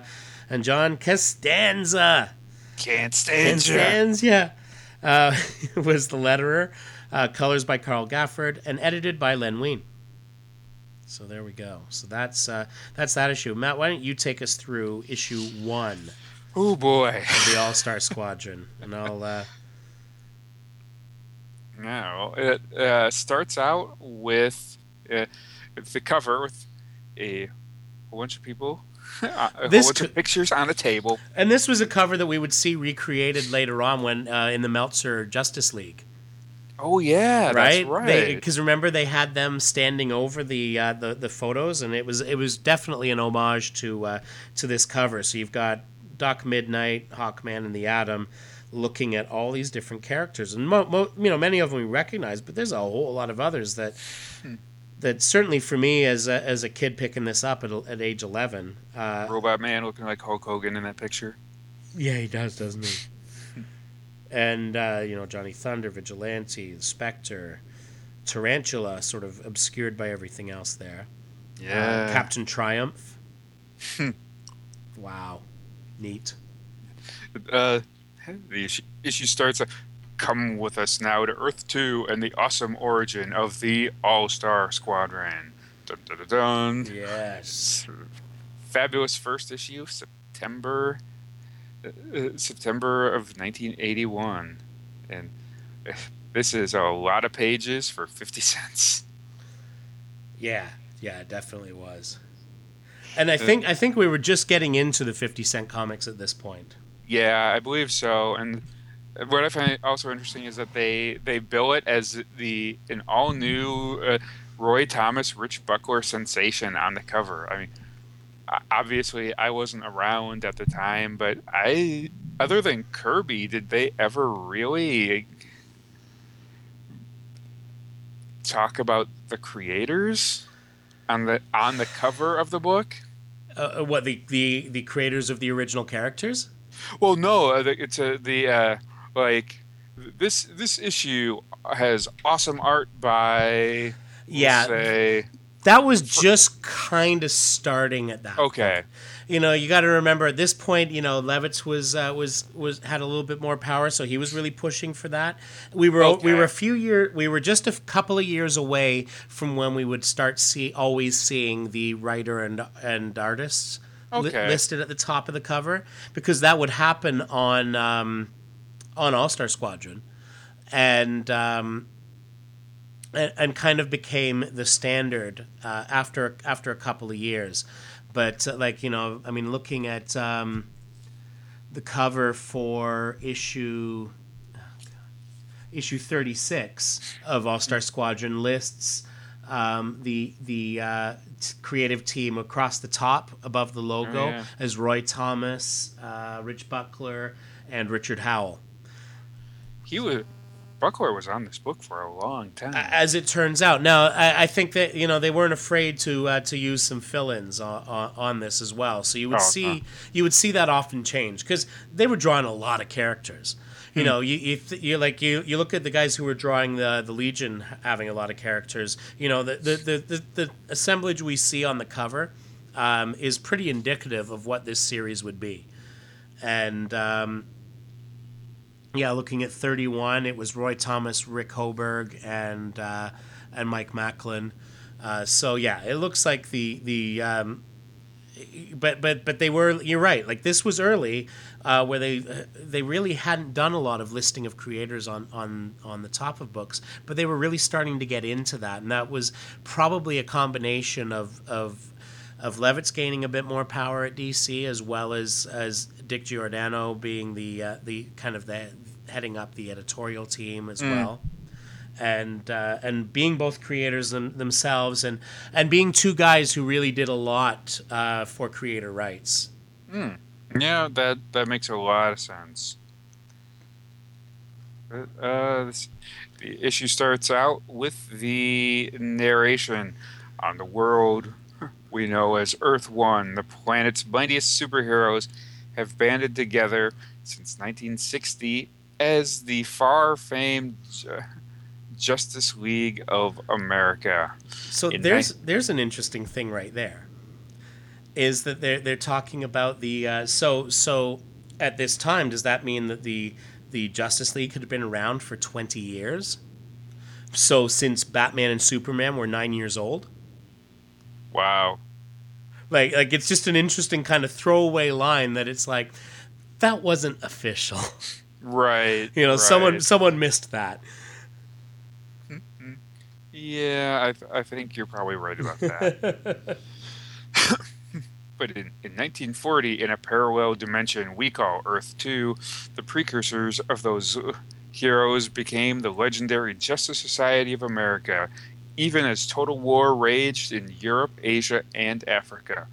and 0.50 0.64
John 0.64 0.98
Costanza 0.98 2.32
Can't 2.78 3.14
stand. 3.14 3.56
Costanza 3.58 4.54
uh, 5.04 5.36
was 5.76 6.08
the 6.08 6.18
letterer. 6.18 6.72
Uh, 7.12 7.28
colors 7.30 7.64
by 7.64 7.78
Carl 7.78 8.08
Gafford 8.08 8.60
and 8.66 8.80
edited 8.82 9.20
by 9.20 9.36
Len 9.36 9.60
Wein. 9.60 9.84
So 11.06 11.24
there 11.26 11.44
we 11.44 11.52
go. 11.52 11.82
So 11.90 12.08
that's 12.08 12.50
uh, 12.50 12.66
that's 12.96 13.14
that 13.14 13.30
issue. 13.30 13.54
Matt, 13.56 13.78
why 13.78 13.90
don't 13.90 14.02
you 14.02 14.16
take 14.16 14.42
us 14.42 14.56
through 14.56 15.04
issue 15.08 15.40
one 15.64 16.10
Oh 16.56 16.76
boy. 16.76 17.10
of 17.30 17.52
the 17.54 17.58
All 17.60 17.74
Star 17.74 18.00
Squadron, 18.00 18.68
and 18.82 18.96
I'll. 18.96 19.24
Uh, 19.24 19.44
No, 21.80 22.34
it 22.38 22.62
uh, 22.78 23.12
starts 23.12 23.58
out 23.58 23.98
with 24.00 24.78
uh, 25.12 25.26
the 25.92 26.00
cover 26.00 26.42
with 26.42 26.66
a 27.18 27.50
whole 28.10 28.20
bunch 28.20 28.38
of 28.38 28.42
people, 28.44 28.84
a 29.22 29.28
This 29.70 29.86
whole 29.86 29.90
bunch 29.90 29.98
could- 29.98 30.10
of 30.10 30.16
pictures 30.16 30.52
on 30.52 30.70
a 30.70 30.74
table. 30.74 31.20
And 31.36 31.52
this 31.52 31.68
was 31.68 31.82
a 31.82 31.86
cover 31.86 32.18
that 32.18 32.28
we 32.28 32.38
would 32.38 32.54
see 32.54 32.76
recreated 32.76 33.52
later 33.52 33.82
on 33.82 34.02
when 34.04 34.28
uh, 34.28 34.48
in 34.48 34.62
the 34.62 34.70
Meltzer 34.70 35.26
Justice 35.26 35.74
League, 35.74 36.04
Oh 36.78 37.00
yeah, 37.00 37.48
right? 37.52 37.54
that's 37.54 37.86
right. 37.86 38.36
Because 38.36 38.60
remember 38.60 38.92
they 38.92 39.06
had 39.06 39.34
them 39.34 39.60
standing 39.62 40.12
over 40.12 40.44
the, 40.44 40.78
uh, 40.78 40.94
the 40.94 41.16
the 41.16 41.30
photos, 41.30 41.82
and 41.82 41.96
it 41.96 42.06
was 42.06 42.20
it 42.20 42.36
was 42.36 42.58
definitely 42.58 43.12
an 43.12 43.20
homage 43.20 43.74
to 43.76 44.06
uh, 44.06 44.20
to 44.56 44.68
this 44.68 44.86
cover. 44.86 45.24
So 45.24 45.38
you've 45.38 45.54
got 45.54 45.86
Doc 46.18 46.46
Midnight, 46.46 47.10
Hawkman, 47.12 47.66
and 47.66 47.74
the 47.74 47.88
Atom 47.88 48.28
looking 48.76 49.16
at 49.16 49.30
all 49.32 49.52
these 49.52 49.72
different 49.72 50.04
characters, 50.04 50.54
and 50.54 50.68
mo- 50.68 50.86
mo- 50.86 51.12
you 51.18 51.30
know 51.30 51.38
many 51.38 51.60
of 51.60 51.70
them 51.72 51.80
we 51.80 51.86
recognize, 51.86 52.42
but 52.42 52.56
there's 52.56 52.72
a 52.72 52.80
whole 52.80 53.14
lot 53.14 53.30
of 53.30 53.40
others 53.40 53.76
that. 53.76 53.94
That 55.02 55.22
certainly 55.22 55.60
for 55.60 55.78
me 55.78 56.06
as 56.06 56.28
a, 56.28 56.42
as 56.44 56.64
a 56.64 56.70
kid 56.70 56.96
picking 56.98 57.26
this 57.26 57.44
up 57.44 57.64
at, 57.66 57.72
at 57.72 58.02
age 58.02 58.24
11, 58.24 58.78
uh, 58.96 59.28
Robot 59.30 59.60
Man 59.60 59.84
looking 59.86 60.06
like 60.06 60.20
Hulk 60.22 60.44
Hogan 60.46 60.76
in 60.78 60.84
that 60.84 60.96
picture. 60.96 61.36
Yeah, 61.96 62.18
he 62.18 62.28
does, 62.28 62.56
doesn't 62.56 62.86
he? 62.86 63.62
and 64.32 64.76
uh, 64.76 65.04
you 65.06 65.16
know 65.16 65.26
Johnny 65.26 65.52
Thunder, 65.52 65.90
Vigilante, 65.90 66.76
Spectre, 66.80 67.62
Tarantula, 68.26 69.02
sort 69.02 69.26
of 69.26 69.46
obscured 69.46 69.98
by 69.98 70.10
everything 70.10 70.50
else 70.50 70.74
there. 70.76 71.08
Uh, 71.62 72.12
Captain 72.12 72.46
Triumph. 72.46 73.18
wow, 74.98 75.42
neat. 76.00 76.34
uh, 77.52 77.82
the 78.50 78.66
issue, 78.66 78.84
issue 79.04 79.26
starts. 79.26 79.62
Uh, 79.62 79.66
Come 80.18 80.58
with 80.58 80.78
us 80.78 81.02
now 81.02 81.26
to 81.26 81.34
Earth 81.34 81.68
Two 81.68 82.08
and 82.10 82.24
the 82.24 82.34
awesome 82.38 82.78
origin 82.80 83.34
of 83.34 83.60
the 83.60 83.92
All 84.02 84.30
Star 84.30 84.72
Squadron. 84.72 85.52
Dun, 85.86 85.98
dun, 86.06 86.18
dun. 86.28 86.86
Yes. 86.94 87.86
fabulous 88.66 89.18
first 89.18 89.52
issue, 89.52 89.86
September, 89.86 91.00
uh, 91.84 91.90
uh, 92.18 92.30
September 92.38 93.08
of 93.08 93.38
1981, 93.38 94.60
and 95.10 95.30
uh, 95.88 95.92
this 96.32 96.54
is 96.54 96.74
a 96.74 96.82
lot 96.84 97.26
of 97.26 97.34
pages 97.34 97.90
for 97.90 98.08
50 98.08 98.40
cents. 98.42 99.04
Yeah, 100.40 100.70
yeah, 101.02 101.20
it 101.20 101.28
definitely 101.30 101.74
was. 101.74 102.20
And 103.18 103.30
I 103.30 103.38
think 103.38 103.66
I 103.66 103.74
think 103.74 103.96
we 103.96 104.08
were 104.08 104.18
just 104.18 104.48
getting 104.48 104.76
into 104.76 105.04
the 105.04 105.14
fifty 105.14 105.44
cent 105.44 105.70
comics 105.70 106.08
at 106.08 106.18
this 106.18 106.34
point. 106.34 106.76
Yeah, 107.08 107.54
I 107.56 107.60
believe 107.60 107.92
so. 107.92 108.36
And 108.36 108.62
what 109.30 109.44
I 109.44 109.50
find 109.50 109.80
also 109.84 110.12
interesting 110.12 110.46
is 110.46 110.56
that 110.58 110.74
they 110.74 111.20
they 111.24 111.40
bill 111.40 111.74
it 111.74 111.84
as 111.88 112.24
the 112.38 112.78
an 112.90 113.04
all 113.08 113.32
new 113.32 114.02
uh, 114.02 114.18
Roy 114.58 114.86
Thomas 114.86 115.36
Rich 115.36 115.66
Buckler 115.66 116.02
sensation 116.02 116.76
on 116.76 116.94
the 116.94 117.02
cover. 117.02 117.52
I 117.52 117.60
mean, 117.60 117.70
obviously 118.72 119.36
I 119.38 119.50
wasn't 119.50 119.86
around 119.86 120.46
at 120.46 120.56
the 120.58 120.66
time, 120.66 121.18
but 121.18 121.40
I 121.48 122.10
other 122.40 122.62
than 122.62 122.84
Kirby, 122.92 123.48
did 123.48 123.70
they 123.70 123.92
ever 123.98 124.30
really 124.32 125.28
talk 128.44 128.78
about 128.78 129.08
the 129.30 129.38
creators 129.38 130.48
on 131.10 131.26
the 131.26 131.42
on 131.54 131.78
the 131.78 131.86
cover 131.86 132.38
of 132.38 132.50
the 132.50 132.60
book? 132.60 132.98
Uh, 133.56 133.84
what 133.84 134.04
the, 134.04 134.22
the 134.28 134.68
the 134.70 134.82
creators 134.84 135.30
of 135.30 135.40
the 135.40 135.50
original 135.52 135.86
characters? 135.86 136.50
Well, 137.00 137.16
no, 137.16 137.52
uh, 137.54 137.64
it's 137.66 138.00
a, 138.00 138.18
the 138.18 138.48
uh, 138.48 138.78
like 139.16 139.60
this 139.98 140.44
this 140.44 140.80
issue 140.80 141.42
has 141.74 142.08
awesome 142.24 142.60
art 142.62 142.90
by 143.00 143.94
Yeah, 144.28 144.66
say 144.66 145.26
that 145.64 145.84
was 145.84 146.02
just 146.02 146.62
kind 146.62 147.24
of 147.24 147.32
starting 147.32 148.12
at 148.12 148.24
that. 148.24 148.38
okay 148.38 148.84
you 149.28 149.40
know, 149.40 149.54
you 149.54 149.68
got 149.68 149.82
to 149.82 149.88
remember 149.88 150.28
at 150.28 150.38
this 150.38 150.54
point, 150.54 150.92
you 150.92 151.02
know, 151.02 151.22
Levitz 151.22 151.66
was 151.66 151.96
uh, 151.96 152.14
was 152.16 152.46
was 152.54 152.80
had 152.80 153.02
a 153.02 153.06
little 153.06 153.24
bit 153.24 153.42
more 153.42 153.58
power, 153.58 153.90
so 153.90 154.06
he 154.06 154.18
was 154.18 154.34
really 154.34 154.52
pushing 154.52 154.94
for 154.94 155.10
that. 155.10 155.38
We 155.74 155.90
were 155.90 156.16
we 156.18 156.34
were 156.34 156.44
a 156.44 156.50
few 156.50 156.74
year 156.74 157.12
we 157.16 157.28
were 157.28 157.40
just 157.40 157.66
a 157.66 157.72
couple 157.72 158.20
of 158.20 158.26
years 158.26 158.56
away 158.56 159.04
from 159.28 159.56
when 159.56 159.74
we 159.74 159.84
would 159.84 160.04
start 160.04 160.40
see 160.40 160.74
always 160.74 161.20
seeing 161.20 161.72
the 161.72 161.96
writer 161.96 162.44
and 162.44 162.68
and 162.84 163.18
artists 163.18 163.80
li- 164.12 164.32
listed 164.32 164.80
at 164.80 164.88
the 164.88 164.96
top 164.96 165.28
of 165.28 165.34
the 165.34 165.42
cover 165.42 165.86
because 166.14 166.42
that 166.42 166.60
would 166.60 166.72
happen 166.72 167.22
on 167.22 167.76
um, 167.76 168.30
on 168.96 169.14
All 169.14 169.30
Star 169.30 169.48
Squadron, 169.48 170.02
and. 170.72 171.30
Um, 171.30 171.88
and, 173.14 173.32
and 173.38 173.56
kind 173.56 173.80
of 173.80 173.90
became 173.90 174.44
the 174.52 174.66
standard 174.66 175.48
uh, 175.64 175.86
after 175.90 176.36
after 176.44 176.70
a 176.70 176.76
couple 176.76 177.10
of 177.10 177.16
years. 177.16 177.64
But 178.12 178.46
uh, 178.46 178.58
like 178.58 178.84
you 178.84 178.90
know, 178.90 179.22
I 179.24 179.32
mean, 179.32 179.54
looking 179.54 179.88
at 179.88 180.18
um, 180.18 180.68
the 181.72 181.80
cover 181.80 182.34
for 182.34 183.18
issue 183.22 184.10
issue 185.72 185.98
thirty 185.98 186.34
six 186.34 187.00
of 187.26 187.48
All 187.48 187.62
Star 187.62 187.80
Squadron 187.80 188.44
lists 188.44 189.04
um, 189.48 190.00
the 190.02 190.34
the 190.42 190.82
uh, 190.82 191.14
creative 191.62 192.04
team 192.06 192.38
across 192.38 192.80
the 192.80 192.88
top 192.88 193.32
above 193.44 193.74
the 193.74 193.82
logo 193.82 194.26
Oh, 194.26 194.30
yeah. 194.30 194.46
as 194.60 194.78
Roy 194.78 195.02
Thomas, 195.02 195.96
uh, 196.02 196.42
Rich 196.44 196.70
Buckler, 196.70 197.36
and 197.70 197.90
Richard 197.90 198.20
Howell. 198.20 198.60
he 199.86 200.00
was 200.00 200.24
Buckler 200.78 201.14
was 201.14 201.28
on 201.28 201.46
this 201.46 201.58
book 201.58 201.82
for 201.82 202.02
a 202.02 202.14
long 202.14 202.52
time. 202.52 202.74
as 202.76 203.16
it 203.16 203.26
turns 203.26 203.62
out. 203.62 203.82
Now, 203.82 204.08
I, 204.10 204.44
I 204.44 204.46
think 204.48 204.74
that 204.74 204.94
you 204.94 205.08
know 205.08 205.20
they 205.20 205.32
weren't 205.32 205.54
afraid 205.54 205.98
to 206.00 206.28
uh, 206.28 206.40
to 206.42 206.58
use 206.58 206.84
some 206.84 207.00
fill-ins 207.00 207.62
on, 207.62 207.88
on, 207.88 208.12
on 208.18 208.40
this 208.42 208.62
as 208.62 208.74
well. 208.74 209.02
So 209.04 209.18
you 209.18 209.30
would 209.30 209.40
Oh, 209.40 209.44
see 209.44 209.84
you 210.12 210.24
would 210.24 210.34
see 210.34 210.52
that 210.52 210.68
often 210.68 211.04
change 211.06 211.44
because 211.44 211.66
they 211.94 212.08
were 212.08 212.18
drawing 212.18 212.46
a 212.46 212.52
lot 212.54 212.82
of 212.82 212.90
characters. 212.90 213.56
You 213.96 214.02
Hmm. 214.02 214.06
know, 214.08 214.20
you 214.20 214.36
you, 214.36 214.58
th- 214.58 214.82
you 214.84 214.98
like 214.98 215.22
you 215.22 215.42
you 215.46 215.58
look 215.58 215.74
at 215.74 215.84
the 215.84 215.90
guys 215.90 216.16
who 216.18 216.26
were 216.26 216.34
drawing 216.34 216.76
the 216.76 217.02
the 217.06 217.14
Legion 217.14 217.64
having 217.82 218.10
a 218.10 218.14
lot 218.14 218.30
of 218.30 218.38
characters. 218.38 218.98
You 219.18 219.30
know, 219.30 219.42
the 219.42 219.56
the 219.56 219.76
the, 219.78 219.98
the, 220.06 220.24
the 220.36 220.50
assemblage 220.70 221.22
we 221.22 221.36
see 221.38 221.64
on 221.64 221.78
the 221.78 221.86
cover 221.86 222.32
um, 222.76 223.16
is 223.18 223.38
pretty 223.38 223.70
indicative 223.70 224.30
of 224.32 224.46
what 224.46 224.66
this 224.66 224.80
series 224.82 225.24
would 225.24 225.40
be. 225.40 225.66
and 226.44 226.94
um, 226.94 227.46
yeah, 228.94 229.12
looking 229.12 229.44
at 229.44 229.52
31, 229.52 230.26
it 230.26 230.38
was 230.38 230.56
Roy 230.56 230.74
Thomas, 230.74 231.28
Rick 231.28 231.50
Hoberg, 231.50 232.18
and 232.26 232.78
uh, 232.80 233.10
and 233.54 233.68
Mike 233.70 233.94
Machlan. 233.94 234.54
Uh, 235.04 235.26
so 235.26 235.56
yeah, 235.56 235.84
it 235.84 235.96
looks 235.96 236.26
like 236.26 236.50
the 236.50 236.80
the 236.84 237.22
um, 237.22 237.64
but 238.74 239.02
but 239.02 239.26
but 239.26 239.40
they 239.40 239.50
were 239.50 239.82
you're 239.82 240.00
right. 240.00 240.28
Like 240.28 240.44
this 240.44 240.66
was 240.66 240.80
early 240.80 241.28
uh, 241.64 241.86
where 241.86 242.00
they 242.00 242.20
uh, 242.20 242.46
they 242.54 242.82
really 242.82 243.14
hadn't 243.14 243.54
done 243.54 243.74
a 243.74 243.80
lot 243.80 244.02
of 244.02 244.12
listing 244.12 244.46
of 244.46 244.58
creators 244.58 245.08
on 245.08 245.28
on 245.32 245.76
on 245.84 246.02
the 246.02 246.10
top 246.10 246.42
of 246.42 246.52
books 246.52 246.82
but 247.06 247.18
they 247.18 247.26
were 247.26 247.38
really 247.38 247.58
starting 247.58 248.00
to 248.00 248.06
get 248.06 248.26
into 248.26 248.58
that. 248.60 248.82
And 248.82 248.92
that 248.92 249.10
was 249.10 249.32
probably 249.64 250.20
a 250.20 250.24
combination 250.24 251.12
of 251.12 251.42
of 251.48 251.92
of 252.40 252.58
Levitz 252.58 252.94
gaining 252.94 253.24
a 253.24 253.30
bit 253.30 253.46
more 253.46 253.64
power 253.64 254.04
at 254.04 254.16
DC 254.16 254.66
as 254.66 254.82
well 254.82 255.14
as 255.14 255.46
as 255.46 255.86
Dick 255.86 256.26
Giordano 256.26 256.94
being 256.94 257.34
the 257.34 257.64
uh, 257.64 257.76
the 257.84 258.08
kind 258.16 258.36
of 258.36 258.46
the 258.46 258.70
heading 259.08 259.38
up 259.38 259.56
the 259.56 259.72
editorial 259.72 260.26
team 260.26 260.70
as 260.70 260.82
mm. 260.82 260.92
well 260.92 261.22
and 262.00 262.50
uh, 262.50 262.80
and 262.84 263.12
being 263.12 263.38
both 263.38 263.62
creators 263.62 264.12
them, 264.12 264.38
themselves 264.38 265.04
and 265.04 265.20
and 265.54 265.70
being 265.70 265.92
two 265.92 266.14
guys 266.14 266.54
who 266.54 266.64
really 266.64 266.92
did 266.92 267.08
a 267.08 267.14
lot 267.14 267.80
uh, 267.90 268.26
for 268.26 268.50
creator 268.50 268.92
rights. 268.92 269.50
Mm. 269.92 270.18
Yeah, 270.60 270.88
that 270.94 271.18
that 271.32 271.48
makes 271.48 271.70
a 271.70 271.76
lot 271.76 272.14
of 272.14 272.20
sense. 272.20 272.78
Uh, 275.22 275.66
this, 275.66 275.90
the 276.40 276.64
issue 276.64 276.88
starts 276.88 277.30
out 277.32 277.64
with 277.68 278.10
the 278.10 278.94
narration 279.00 279.96
on 280.40 280.58
the 280.58 280.66
world 280.66 281.34
we 281.96 282.08
know 282.08 282.36
as 282.36 282.56
Earth 282.62 282.90
One. 282.90 283.36
The 283.36 283.44
planet's 283.44 284.06
mightiest 284.06 284.62
superheroes 284.62 285.28
have 285.76 285.98
banded 285.98 286.36
together 286.36 286.92
since 287.24 287.58
1960 287.58 288.70
as 289.00 289.44
the 289.44 289.64
far 289.64 290.16
famed 290.16 290.78
uh, 291.10 291.22
Justice 291.98 292.56
League 292.56 293.04
of 293.08 293.40
America. 293.50 294.34
So 294.50 294.90
there's 294.90 295.30
there's 295.36 295.70
an 295.70 295.80
interesting 295.80 296.26
thing 296.26 296.52
right 296.52 296.74
there. 296.74 297.08
Is 298.16 298.44
that 298.44 298.62
they're 298.62 298.80
they're 298.80 298.96
talking 298.96 299.44
about 299.44 299.80
the 299.80 300.08
uh, 300.08 300.26
so 300.26 300.70
so 300.70 301.22
at 301.60 301.78
this 301.78 301.98
time 301.98 302.30
does 302.30 302.44
that 302.44 302.64
mean 302.64 302.88
that 302.88 303.04
the 303.04 303.34
the 303.72 303.88
Justice 303.90 304.36
League 304.36 304.54
had 304.54 304.68
been 304.70 304.84
around 304.84 305.20
for 305.20 305.36
20 305.36 305.80
years? 305.80 306.38
So 307.34 307.68
since 307.68 308.04
Batman 308.04 308.52
and 308.52 308.62
Superman 308.62 309.18
were 309.18 309.28
9 309.28 309.52
years 309.52 309.78
old? 309.78 310.08
Wow. 311.34 311.80
Like 312.70 312.94
like 312.94 313.14
it's 313.14 313.28
just 313.28 313.48
an 313.48 313.56
interesting 313.56 314.04
kind 314.04 314.24
of 314.24 314.32
throwaway 314.32 314.92
line 314.92 315.34
that 315.34 315.48
it's 315.48 315.68
like 315.68 315.92
that 316.60 316.82
wasn't 316.82 317.24
official. 317.24 317.80
Right. 318.48 319.10
you 319.16 319.26
know, 319.26 319.32
right. 319.32 319.40
someone 319.40 319.82
someone 319.82 320.20
missed 320.20 320.52
that. 320.52 320.80
Yeah, 323.46 324.00
I, 324.02 324.12
th- 324.14 324.32
I 324.34 324.42
think 324.42 324.76
you're 324.76 324.88
probably 324.88 325.16
right 325.16 325.40
about 325.40 325.60
that. 325.60 326.58
but 328.40 328.50
in, 328.50 328.72
in 328.82 328.94
1940, 328.96 329.84
in 329.84 329.92
a 329.92 329.98
parallel 329.98 330.56
dimension 330.56 331.16
we 331.16 331.30
call 331.30 331.62
Earth 331.64 331.96
2, 332.00 332.36
the 332.74 332.82
precursors 332.82 333.60
of 333.60 333.84
those 333.84 334.18
heroes 334.72 335.30
became 335.30 335.82
the 335.82 335.92
legendary 335.92 336.56
Justice 336.56 336.98
Society 336.98 337.54
of 337.54 337.62
America, 337.62 338.30
even 338.78 339.06
as 339.06 339.28
total 339.28 339.60
war 339.60 339.96
raged 339.96 340.52
in 340.52 340.74
Europe, 340.80 341.12
Asia, 341.22 341.62
and 341.76 342.08
Africa. 342.10 342.66